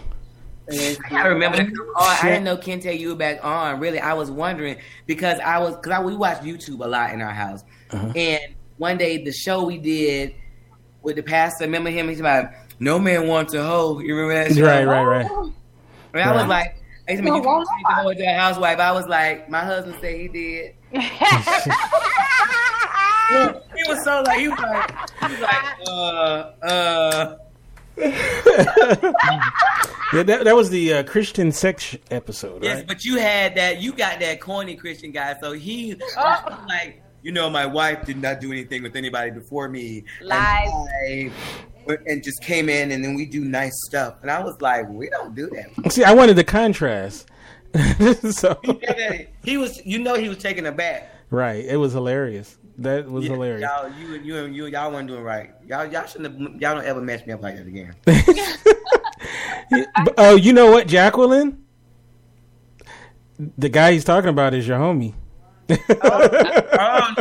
I 0.71 0.97
gotta 1.11 1.29
remember 1.29 1.59
to 1.59 1.65
come 1.65 1.89
on. 1.97 2.17
I 2.23 2.29
didn't 2.31 2.45
know 2.45 2.57
Kinte 2.57 2.99
you 2.99 3.11
were 3.11 3.15
back 3.17 3.45
on. 3.45 3.81
Really, 3.81 4.01
I 4.01 4.15
was 4.15 4.31
wondering 4.31 4.79
because 5.07 5.39
I 5.41 5.59
was 5.59 5.77
because 5.77 5.93
I, 5.93 6.03
we 6.03 6.17
watch 6.17 6.39
YouTube 6.39 6.83
a 6.83 6.89
lot 6.89 7.13
in 7.13 7.21
our 7.21 7.33
house, 7.35 7.65
Uh-huh. 7.91 8.13
and 8.17 8.41
one 8.79 8.97
day 8.97 9.23
the 9.23 9.33
show 9.33 9.65
we 9.65 9.77
did 9.77 10.35
with 11.03 11.17
the 11.17 11.23
pastor. 11.23 11.65
Remember 11.65 11.91
him? 11.91 12.09
He's 12.09 12.21
about 12.21 12.47
no 12.79 12.99
man 12.99 13.27
wants 13.29 13.53
a 13.53 13.63
hoe. 13.63 13.99
You 13.99 14.15
remember 14.17 14.49
that? 14.49 14.57
Show? 14.57 14.65
Right, 14.65 14.85
right, 14.87 15.05
right. 15.05 15.53
And 16.15 16.23
I 16.23 16.35
was 16.35 16.47
like, 16.47 16.77
I 17.07 17.13
used 17.13 17.25
to 17.25 17.31
make 17.31 17.43
you 17.43 17.65
take 17.77 17.87
the 17.87 17.95
hoe 17.95 18.15
to 18.15 18.23
a 18.23 18.33
housewife. 18.39 18.79
I 18.79 18.93
was 18.93 19.07
like, 19.07 19.51
my 19.51 19.61
husband 19.61 19.97
said 20.01 20.15
he 20.19 20.29
did. 20.29 20.75
he 23.75 23.83
was 23.89 24.05
so 24.05 24.23
like, 24.27 24.39
he 24.41 24.49
was 24.49 24.59
like, 24.59 24.91
he 25.21 25.27
was 25.27 25.41
like, 25.41 25.65
uh, 25.89 26.51
uh. 26.63 27.37
Yeah, 30.15 30.23
that, 30.25 30.45
that 30.45 30.55
was 30.55 30.69
the 30.69 30.93
uh, 30.93 31.03
Christian 31.05 31.51
sex 31.53 31.97
episode, 32.11 32.63
Yes, 32.63 32.77
right? 32.77 32.87
but 32.87 33.03
you 33.03 33.17
had 33.17 33.55
that. 33.55 33.81
You 33.81 33.93
got 33.95 34.21
that 34.21 34.43
corny 34.43 34.77
Christian 34.77 35.11
guy. 35.11 35.35
So 35.41 35.53
he 35.53 35.95
was 35.95 36.67
like, 36.69 37.03
you 37.23 37.33
know, 37.33 37.49
my 37.49 37.65
wife 37.65 38.05
did 38.05 38.19
not 38.21 38.39
do 38.39 38.53
anything 38.53 38.83
with 38.83 38.95
anybody 38.95 39.31
before 39.31 39.71
me. 39.71 40.05
And 40.21 40.29
Lies. 40.29 40.69
I- 40.69 41.31
And 42.07 42.23
just 42.23 42.43
came 42.43 42.69
in, 42.69 42.93
and 42.93 43.03
then 43.03 43.15
we 43.15 43.25
do 43.25 43.41
nice 43.45 43.73
stuff. 43.87 44.17
And 44.21 44.31
I 44.31 44.41
was 44.43 44.55
like, 44.61 44.87
we 44.91 45.09
don't 45.09 45.35
do 45.35 45.49
that. 45.51 45.91
See, 45.93 46.05
I 46.05 46.13
wanted 46.13 46.37
the 46.37 46.45
contrast. 46.45 47.27
so 48.31 48.61
he 49.45 49.57
was, 49.57 49.85
you 49.85 49.99
know, 49.99 50.15
he 50.15 50.29
was 50.29 50.39
taken 50.39 50.67
aback. 50.67 51.11
right, 51.31 51.65
it 51.65 51.77
was 51.77 51.93
hilarious. 51.93 52.59
That 52.79 53.09
was 53.09 53.27
hilarious. 53.27 53.63
Y'all, 53.63 53.91
you 53.99 54.15
and 54.15 54.27
you 54.27 54.37
and 54.37 54.57
you, 54.57 54.67
y'all 54.67 54.91
weren't 54.91 55.09
doing 55.09 55.23
right. 55.23 55.51
Y'all, 55.67 55.87
y'all 55.87 56.07
shouldn't 56.07 56.33
have. 56.33 56.61
Y'all 56.61 56.75
don't 56.77 56.85
ever 56.85 57.01
match 57.01 57.27
me 57.27 57.33
up 57.33 57.43
like 57.43 57.57
that 57.57 57.67
again. 57.67 57.95
But, 59.71 60.15
oh, 60.19 60.37
you 60.37 60.53
know 60.53 60.71
what, 60.71 60.87
Jacqueline? 60.87 61.65
The 63.57 63.69
guy 63.69 63.93
he's 63.93 64.05
talking 64.05 64.29
about 64.29 64.55
is 64.55 64.69
your 64.69 64.79
homie. 64.79 65.15
oh, 65.71 65.77
oh 65.99 67.15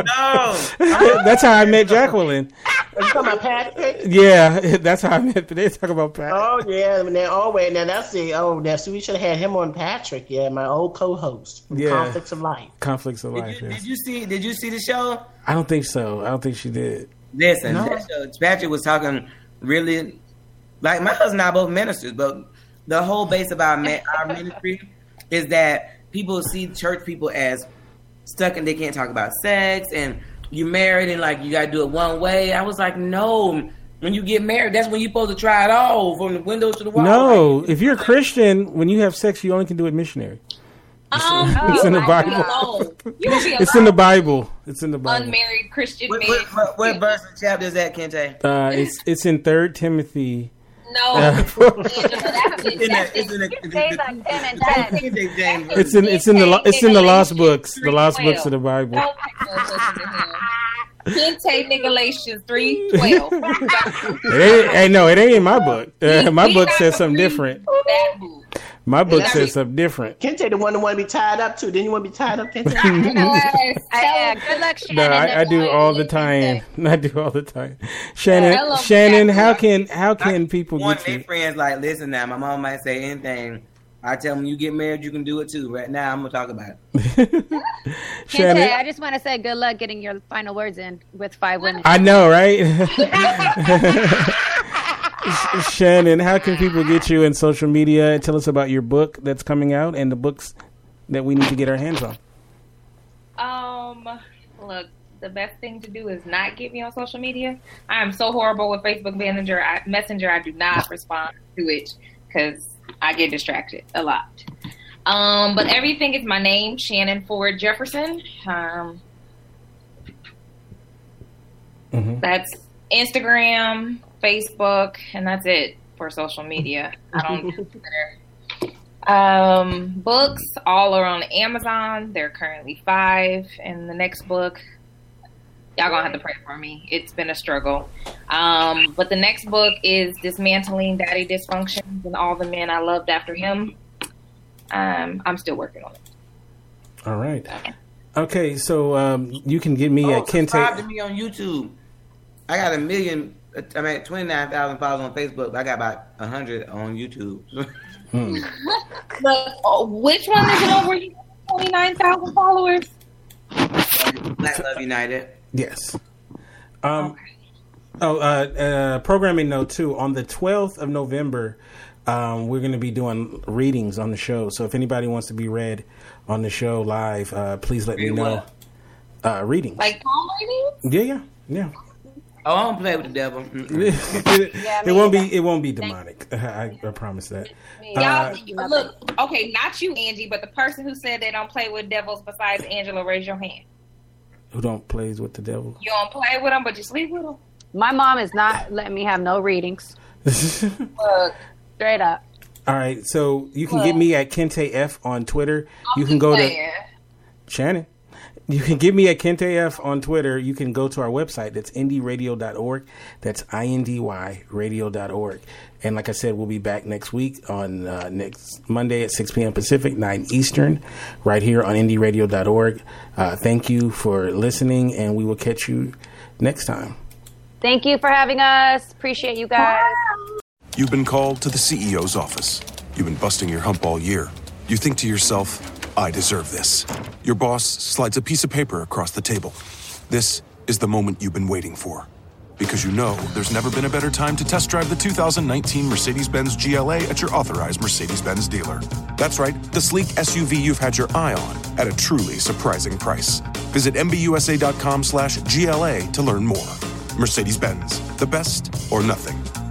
no! 0.78 1.22
that's 1.24 1.42
how 1.42 1.52
I 1.52 1.62
oh, 1.62 1.66
met 1.66 1.88
Jacqueline. 1.88 2.52
You 2.98 3.06
talking 3.08 3.20
about 3.20 3.40
Patrick? 3.40 4.02
Yeah, 4.06 4.60
that's 4.78 5.02
how 5.02 5.16
I 5.16 5.18
met. 5.20 5.48
They 5.48 5.68
talk 5.68 5.90
about 5.90 6.14
Pat. 6.14 6.32
Oh 6.34 6.62
yeah, 6.66 7.02
now 7.02 7.28
oh 7.30 7.50
wait, 7.50 7.72
now 7.72 7.84
that's 7.84 8.12
the 8.12 8.34
oh 8.34 8.58
now 8.58 8.76
so 8.76 8.92
we 8.92 9.00
should 9.00 9.16
have 9.16 9.28
had 9.30 9.38
him 9.38 9.56
on 9.56 9.72
Patrick, 9.72 10.26
yeah, 10.28 10.48
my 10.48 10.66
old 10.66 10.94
co-host 10.94 11.66
from 11.68 11.78
Yeah. 11.78 11.90
Conflicts 11.90 12.32
of 12.32 12.40
Life. 12.42 12.70
Conflicts 12.80 13.24
of 13.24 13.32
life. 13.34 13.60
Did 13.60 13.70
yes. 13.70 13.84
you 13.86 13.96
see? 13.96 14.26
Did 14.26 14.44
you 14.44 14.52
see 14.54 14.70
the 14.70 14.78
show? 14.80 15.24
I 15.46 15.54
don't 15.54 15.68
think 15.68 15.84
so. 15.84 16.20
I 16.20 16.30
don't 16.30 16.42
think 16.42 16.56
she 16.56 16.70
did. 16.70 17.08
Listen, 17.34 17.74
No. 17.74 17.84
that 17.84 18.06
show, 18.10 18.26
Patrick 18.40 18.70
was 18.70 18.82
talking 18.82 19.26
really 19.60 20.18
like 20.82 21.00
my 21.02 21.14
husband 21.14 21.40
and 21.40 21.48
I 21.48 21.50
both 21.50 21.70
ministers, 21.70 22.12
but 22.12 22.44
the 22.86 23.02
whole 23.02 23.26
base 23.26 23.50
of 23.50 23.60
our 23.60 23.78
our 24.18 24.26
ministry 24.26 24.88
is 25.30 25.46
that 25.46 25.96
people 26.10 26.42
see 26.42 26.66
church 26.66 27.06
people 27.06 27.30
as 27.30 27.66
stuck 28.24 28.56
and 28.56 28.66
they 28.66 28.74
can't 28.74 28.94
talk 28.94 29.08
about 29.08 29.32
sex 29.42 29.88
and 29.92 30.20
you 30.52 30.66
married 30.66 31.08
and 31.08 31.20
like 31.20 31.42
you 31.42 31.50
gotta 31.50 31.70
do 31.70 31.82
it 31.82 31.88
one 31.88 32.20
way. 32.20 32.52
I 32.52 32.62
was 32.62 32.78
like, 32.78 32.96
no. 32.96 33.70
When 34.00 34.12
you 34.14 34.22
get 34.22 34.42
married, 34.42 34.74
that's 34.74 34.88
when 34.88 35.00
you're 35.00 35.10
supposed 35.10 35.30
to 35.30 35.36
try 35.36 35.64
it 35.64 35.70
all 35.70 36.16
from 36.16 36.34
the 36.34 36.40
window 36.42 36.72
to 36.72 36.84
the 36.84 36.90
wall. 36.90 37.04
No, 37.04 37.64
if 37.68 37.80
you're 37.80 37.94
a 37.94 37.96
Christian, 37.96 38.72
when 38.74 38.88
you 38.88 39.00
have 39.00 39.14
sex, 39.14 39.44
you 39.44 39.52
only 39.52 39.64
can 39.64 39.76
do 39.76 39.86
it 39.86 39.94
missionary. 39.94 40.40
Um, 41.12 41.54
It's 41.74 41.84
in 41.84 41.92
the 41.92 42.00
Bible. 42.00 42.32
alone. 42.32 42.96
You 43.20 43.30
will 43.30 43.44
be 43.44 43.50
It's 43.60 43.76
in 43.76 43.84
the. 43.84 43.92
Bible. 43.92 44.50
It's 44.66 44.82
in 44.82 44.90
the 44.90 44.98
Bible. 44.98 45.24
Unmarried 45.26 45.70
Christian 45.70 46.08
What, 46.08 46.20
man. 46.20 46.28
what, 46.30 46.46
what, 46.54 46.78
what 46.78 47.00
verse 47.00 47.20
and 47.28 47.38
chapter 47.38 47.66
is 47.66 47.74
that, 47.74 47.94
Kinte? 47.94 48.42
Uh, 48.44 48.70
it's 48.74 48.98
it's 49.06 49.24
in 49.26 49.42
Third 49.42 49.74
Timothy. 49.74 50.50
No, 50.92 51.16
Angela, 51.16 51.82
that's 51.82 52.64
It's 52.64 52.82
in 52.82 52.88
the, 52.90 53.10
it's 53.14 53.32
in 53.32 53.40
the, 53.40 53.50
You 53.62 53.70
say 53.70 53.90
like 53.96 54.24
10 54.28 54.44
and 54.44 54.60
10. 54.60 54.98
King 54.98 55.14
James 55.36 55.66
version. 55.68 56.04
It's 56.06 56.26
in 56.28 56.36
the 56.38 56.46
lo- 56.46 56.62
it's 56.64 56.82
in 56.82 56.92
the 56.92 57.02
lost 57.02 57.36
books, 57.36 57.74
the 57.80 57.90
lost 57.92 58.18
books 58.22 58.44
of 58.44 58.50
the 58.52 58.58
Bible. 58.58 58.92
Don't 58.94 59.16
listen. 59.40 61.38
Kinte 61.44 61.68
Nicolations 61.68 62.42
three 62.46 62.88
twelve. 62.90 63.32
Hey, 64.22 64.88
no, 64.90 65.08
it 65.08 65.18
ain't 65.18 65.34
in 65.34 65.42
my 65.42 65.58
book. 65.58 65.92
Uh, 66.00 66.30
my 66.30 66.52
book 66.52 66.68
says 66.70 66.96
something 66.96 67.16
different. 67.16 67.64
That 67.64 68.14
book. 68.20 68.41
My 68.84 69.04
book 69.04 69.18
That's- 69.20 69.32
says 69.32 69.52
something 69.52 69.76
different. 69.76 70.18
Kinte 70.18 70.50
the 70.50 70.56
one 70.56 70.72
that 70.72 70.80
want 70.80 70.98
to 70.98 71.04
be 71.04 71.08
tied 71.08 71.38
up 71.38 71.56
too. 71.56 71.66
Didn't 71.66 71.84
you 71.84 71.90
want 71.92 72.04
to 72.04 72.10
be 72.10 72.16
tied 72.16 72.40
up, 72.40 72.52
Kinte? 72.52 72.72
Yes. 73.14 73.84
Yeah, 73.92 74.34
good 74.34 74.60
luck, 74.60 74.78
Shannon. 74.78 74.96
No, 74.96 75.16
I, 75.16 75.40
I 75.40 75.44
do 75.44 75.68
all 75.68 75.94
the 75.94 76.04
time. 76.04 76.62
I 76.86 76.96
do 76.96 77.20
all 77.20 77.30
the 77.30 77.42
time. 77.42 77.78
Shannon, 78.14 78.54
hello, 78.56 78.76
Shannon, 78.76 79.28
Jack. 79.28 79.36
how 79.36 79.54
can 79.54 79.86
how 79.86 80.14
can 80.16 80.48
people 80.48 80.78
One 80.78 80.94
get 80.96 81.00
of 81.00 81.06
their 81.06 81.18
you? 81.18 81.24
friends 81.24 81.56
like, 81.56 81.80
listen 81.80 82.10
now, 82.10 82.26
my 82.26 82.36
mom 82.36 82.62
might 82.62 82.80
say 82.80 83.02
anything. 83.04 83.64
I 84.04 84.16
tell 84.16 84.34
them 84.34 84.44
you 84.44 84.56
get 84.56 84.74
married, 84.74 85.04
you 85.04 85.12
can 85.12 85.22
do 85.22 85.38
it 85.40 85.48
too. 85.48 85.72
Right 85.72 85.88
now, 85.88 86.10
I'm 86.12 86.18
gonna 86.18 86.30
talk 86.30 86.48
about 86.48 86.70
it. 86.70 86.78
Kinte, 87.48 87.94
Shannon, 88.26 88.68
I 88.70 88.82
just 88.82 88.98
want 88.98 89.14
to 89.14 89.20
say 89.20 89.38
good 89.38 89.54
luck 89.54 89.78
getting 89.78 90.02
your 90.02 90.20
final 90.28 90.56
words 90.56 90.78
in 90.78 91.00
with 91.12 91.36
five 91.36 91.62
women. 91.62 91.82
I 91.84 91.98
know, 91.98 92.28
right? 92.28 92.58
Shannon, 95.70 96.18
how 96.18 96.38
can 96.38 96.56
people 96.56 96.82
get 96.84 97.08
you 97.08 97.22
in 97.22 97.34
social 97.34 97.68
media? 97.68 98.18
Tell 98.18 98.36
us 98.36 98.46
about 98.46 98.70
your 98.70 98.82
book 98.82 99.18
that's 99.22 99.42
coming 99.42 99.72
out 99.72 99.94
and 99.94 100.10
the 100.10 100.16
books 100.16 100.54
that 101.08 101.24
we 101.24 101.34
need 101.34 101.48
to 101.48 101.56
get 101.56 101.68
our 101.68 101.76
hands 101.76 102.02
on. 102.02 102.16
Um, 103.38 104.18
look, 104.60 104.86
the 105.20 105.28
best 105.28 105.58
thing 105.60 105.80
to 105.82 105.90
do 105.90 106.08
is 106.08 106.24
not 106.26 106.56
get 106.56 106.72
me 106.72 106.82
on 106.82 106.92
social 106.92 107.20
media. 107.20 107.58
I 107.88 108.02
am 108.02 108.12
so 108.12 108.32
horrible 108.32 108.70
with 108.70 108.82
Facebook 108.82 109.14
Messenger. 109.16 109.62
I, 109.62 109.82
Messenger, 109.86 110.30
I 110.30 110.40
do 110.40 110.52
not 110.52 110.88
respond 110.90 111.36
to 111.56 111.68
it 111.68 111.94
because 112.26 112.68
I 113.00 113.12
get 113.12 113.30
distracted 113.30 113.84
a 113.94 114.02
lot. 114.02 114.44
Um, 115.06 115.54
but 115.54 115.66
everything 115.66 116.14
is 116.14 116.24
my 116.24 116.40
name, 116.40 116.78
Shannon 116.78 117.24
Ford 117.26 117.58
Jefferson. 117.58 118.22
Um, 118.46 119.00
Mhm. 121.92 122.20
that's 122.20 122.56
Instagram, 122.90 123.98
Facebook, 124.22 124.96
and 125.14 125.26
that's 125.26 125.46
it 125.46 125.76
for 125.96 126.10
social 126.10 126.44
media. 126.44 126.92
I 127.12 127.22
don't. 127.22 127.68
Um, 129.04 129.94
books 129.96 130.42
all 130.64 130.94
are 130.94 131.04
on 131.04 131.24
Amazon. 131.24 132.12
There 132.12 132.26
are 132.26 132.30
currently 132.30 132.80
five, 132.86 133.48
and 133.60 133.88
the 133.90 133.94
next 133.94 134.28
book, 134.28 134.60
y'all 135.76 135.90
gonna 135.90 136.04
have 136.04 136.12
to 136.12 136.20
pray 136.20 136.34
for 136.46 136.56
me. 136.56 136.86
It's 136.88 137.12
been 137.12 137.28
a 137.28 137.34
struggle. 137.34 137.90
Um, 138.28 138.94
but 138.96 139.08
the 139.08 139.16
next 139.16 139.46
book 139.46 139.74
is 139.82 140.16
Dismantling 140.22 140.98
Daddy 140.98 141.26
Dysfunctions 141.26 142.04
and 142.04 142.14
All 142.14 142.36
the 142.36 142.44
Men 142.46 142.70
I 142.70 142.78
Loved 142.78 143.10
After 143.10 143.34
Him. 143.34 143.74
Um, 144.70 145.20
I'm 145.26 145.36
still 145.36 145.56
working 145.56 145.82
on 145.82 145.92
it. 145.94 146.00
All 147.04 147.16
right. 147.16 147.44
Okay, 148.16 148.56
so 148.56 148.96
um, 148.96 149.32
you 149.44 149.58
can 149.58 149.74
get 149.74 149.90
me 149.90 150.04
Oh, 150.04 150.20
at 150.20 150.28
subscribe 150.28 150.76
to 150.76 150.84
me 150.84 151.00
on 151.00 151.16
YouTube. 151.16 151.70
I 152.48 152.56
got 152.56 152.72
a 152.74 152.78
million. 152.78 153.34
I 153.76 153.80
mean, 153.80 154.00
twenty 154.04 154.24
nine 154.24 154.50
thousand 154.50 154.78
followers 154.78 155.04
on 155.10 155.14
Facebook. 155.14 155.52
But 155.52 155.56
I 155.56 155.62
got 155.64 155.74
about 155.74 156.04
hundred 156.18 156.68
on 156.68 156.96
YouTube. 156.96 157.42
Hmm. 158.10 158.36
But 159.22 159.54
oh, 159.64 159.86
which 159.86 160.26
one 160.26 160.50
is 160.50 160.62
it 160.62 160.70
on 160.70 160.86
where 160.86 160.96
you 160.96 161.14
29,000 161.48 162.34
followers? 162.34 162.84
Black 163.50 164.58
Love 164.58 164.80
United. 164.80 165.28
Yes. 165.52 165.96
Um, 166.82 167.16
Oh, 168.00 168.18
uh, 168.18 168.20
uh, 168.20 168.98
programming 169.00 169.48
note 169.48 169.70
too. 169.70 169.96
On 169.98 170.14
the 170.14 170.22
twelfth 170.22 170.78
of 170.78 170.88
November, 170.88 171.58
um, 172.06 172.48
we're 172.48 172.60
going 172.60 172.72
to 172.72 172.78
be 172.78 172.90
doing 172.90 173.44
readings 173.46 173.98
on 173.98 174.10
the 174.10 174.16
show. 174.16 174.48
So 174.48 174.64
if 174.64 174.74
anybody 174.74 175.06
wants 175.06 175.28
to 175.28 175.34
be 175.34 175.46
read 175.46 175.84
on 176.26 176.42
the 176.42 176.50
show 176.50 176.80
live, 176.80 177.32
uh, 177.34 177.58
please 177.58 177.86
let 177.86 177.98
me 177.98 178.08
Read 178.08 178.16
know. 178.16 178.42
Uh, 179.22 179.42
readings. 179.44 179.76
Like 179.76 180.02
palm 180.02 180.28
readings? 180.40 180.94
yeah, 180.94 181.02
yeah, 181.02 181.20
yeah. 181.48 181.70
Oh, 182.44 182.54
I 182.56 182.62
don't 182.64 182.78
play 182.80 182.96
with 182.96 183.06
the 183.06 183.12
devil. 183.12 183.42
Mm-mm. 183.44 183.70
it, 184.40 184.86
it 184.88 184.92
won't 184.92 185.12
be. 185.12 185.32
It 185.32 185.40
won't 185.40 185.62
be 185.62 185.70
demonic. 185.72 186.26
I, 186.32 186.76
I 186.82 186.90
promise 186.90 187.28
that. 187.28 187.48
Uh, 187.96 188.34
Y'all, 188.46 188.68
look, 188.68 188.96
okay, 189.20 189.52
not 189.52 189.80
you, 189.80 189.94
Angie, 189.94 190.28
but 190.28 190.40
the 190.40 190.48
person 190.48 190.88
who 190.88 190.94
said 190.94 191.20
they 191.20 191.30
don't 191.30 191.48
play 191.50 191.68
with 191.68 191.88
devils 191.88 192.22
besides 192.22 192.64
Angela, 192.64 193.04
raise 193.04 193.26
your 193.26 193.36
hand. 193.36 193.64
who 194.50 194.60
don't 194.60 194.86
plays 194.88 195.20
with 195.20 195.34
the 195.34 195.42
devil? 195.42 195.76
You 195.80 195.90
don't 195.90 196.10
play 196.10 196.38
with 196.42 196.52
them, 196.52 196.64
but 196.64 196.76
you 196.76 196.82
sleep 196.82 197.10
with 197.10 197.22
them. 197.22 197.36
My 197.74 197.92
mom 197.92 198.18
is 198.18 198.34
not 198.34 198.72
letting 198.72 198.94
me 198.94 199.04
have 199.04 199.20
no 199.20 199.38
readings. 199.40 199.94
Look, 200.24 201.34
Straight 201.76 202.00
up. 202.00 202.24
All 202.66 202.74
right, 202.74 203.04
so 203.06 203.48
you 203.52 203.66
can 203.66 203.82
get 203.82 203.96
me 203.96 204.14
at 204.14 204.30
Kinte 204.30 204.70
F 204.72 204.98
on 205.04 205.24
Twitter. 205.24 205.66
You 205.96 206.04
can 206.06 206.18
go 206.18 206.36
to. 206.36 206.70
Shannon. 207.48 207.86
You 208.48 208.60
can 208.60 208.76
get 208.76 208.94
me 208.94 209.08
at 209.08 209.18
Kinte 209.18 209.56
F 209.56 209.78
on 209.82 210.00
Twitter. 210.00 210.36
You 210.38 210.54
can 210.54 210.72
go 210.72 210.88
to 210.88 211.00
our 211.00 211.08
website. 211.08 211.52
That's 211.52 211.70
indyradio.org. 211.70 212.86
That's 213.20 213.44
I-N-D-Y 213.52 214.44
radio.org. 214.50 215.40
And 215.84 215.96
like 215.96 216.08
I 216.08 216.12
said, 216.12 216.34
we'll 216.34 216.46
be 216.46 216.58
back 216.58 216.84
next 216.84 217.12
week 217.12 217.48
on 217.48 217.86
uh, 217.86 218.08
next 218.08 218.68
Monday 218.68 219.04
at 219.04 219.10
6 219.12 219.30
p.m. 219.30 219.52
Pacific, 219.52 219.96
9 219.96 220.26
Eastern, 220.30 220.82
right 221.24 221.42
here 221.42 221.62
on 221.62 221.76
indyradio.org. 221.76 222.82
Uh, 223.16 223.36
thank 223.36 223.70
you 223.70 223.90
for 223.90 224.30
listening, 224.30 224.94
and 224.94 225.16
we 225.16 225.24
will 225.24 225.36
catch 225.36 225.68
you 225.68 225.92
next 226.40 226.66
time. 226.66 226.96
Thank 227.60 227.84
you 227.84 227.98
for 227.98 228.10
having 228.10 228.40
us. 228.40 228.90
Appreciate 228.92 229.38
you 229.38 229.46
guys. 229.46 229.84
You've 230.76 230.90
been 230.90 231.04
called 231.04 231.40
to 231.42 231.48
the 231.48 231.58
CEO's 231.58 232.16
office. 232.16 232.60
You've 232.96 233.06
been 233.06 233.14
busting 233.16 233.48
your 233.48 233.60
hump 233.60 233.86
all 233.86 233.98
year. 233.98 234.30
You 234.68 234.76
think 234.76 234.96
to 234.98 235.08
yourself, 235.08 235.71
I 235.96 236.10
deserve 236.10 236.50
this. 236.50 236.86
Your 237.24 237.34
boss 237.34 237.64
slides 237.64 238.16
a 238.16 238.22
piece 238.22 238.44
of 238.44 238.50
paper 238.50 238.82
across 238.82 239.10
the 239.10 239.20
table. 239.20 239.52
This 240.10 240.42
is 240.66 240.78
the 240.78 240.88
moment 240.88 241.20
you've 241.20 241.32
been 241.32 241.48
waiting 241.48 241.74
for. 241.74 242.06
Because 242.58 242.84
you 242.84 242.92
know 242.92 243.14
there's 243.34 243.52
never 243.52 243.70
been 243.70 243.84
a 243.84 243.88
better 243.88 244.10
time 244.10 244.36
to 244.36 244.44
test 244.44 244.70
drive 244.70 244.88
the 244.88 244.96
2019 244.96 245.88
Mercedes 245.88 246.28
Benz 246.28 246.56
GLA 246.56 246.98
at 246.98 247.20
your 247.20 247.34
authorized 247.34 247.80
Mercedes 247.80 248.22
Benz 248.22 248.48
dealer. 248.48 248.80
That's 249.18 249.38
right, 249.38 249.60
the 249.72 249.80
sleek 249.80 250.06
SUV 250.06 250.58
you've 250.60 250.78
had 250.78 250.96
your 250.96 251.08
eye 251.14 251.34
on 251.34 251.56
at 251.78 251.86
a 251.88 251.96
truly 251.96 252.38
surprising 252.38 252.98
price. 252.98 253.40
Visit 253.72 253.94
MBUSA.com 253.94 255.02
slash 255.02 255.38
GLA 255.38 256.00
to 256.12 256.22
learn 256.22 256.44
more. 256.44 256.76
Mercedes 257.18 257.58
Benz, 257.58 258.00
the 258.16 258.26
best 258.26 258.74
or 258.90 259.02
nothing. 259.02 259.61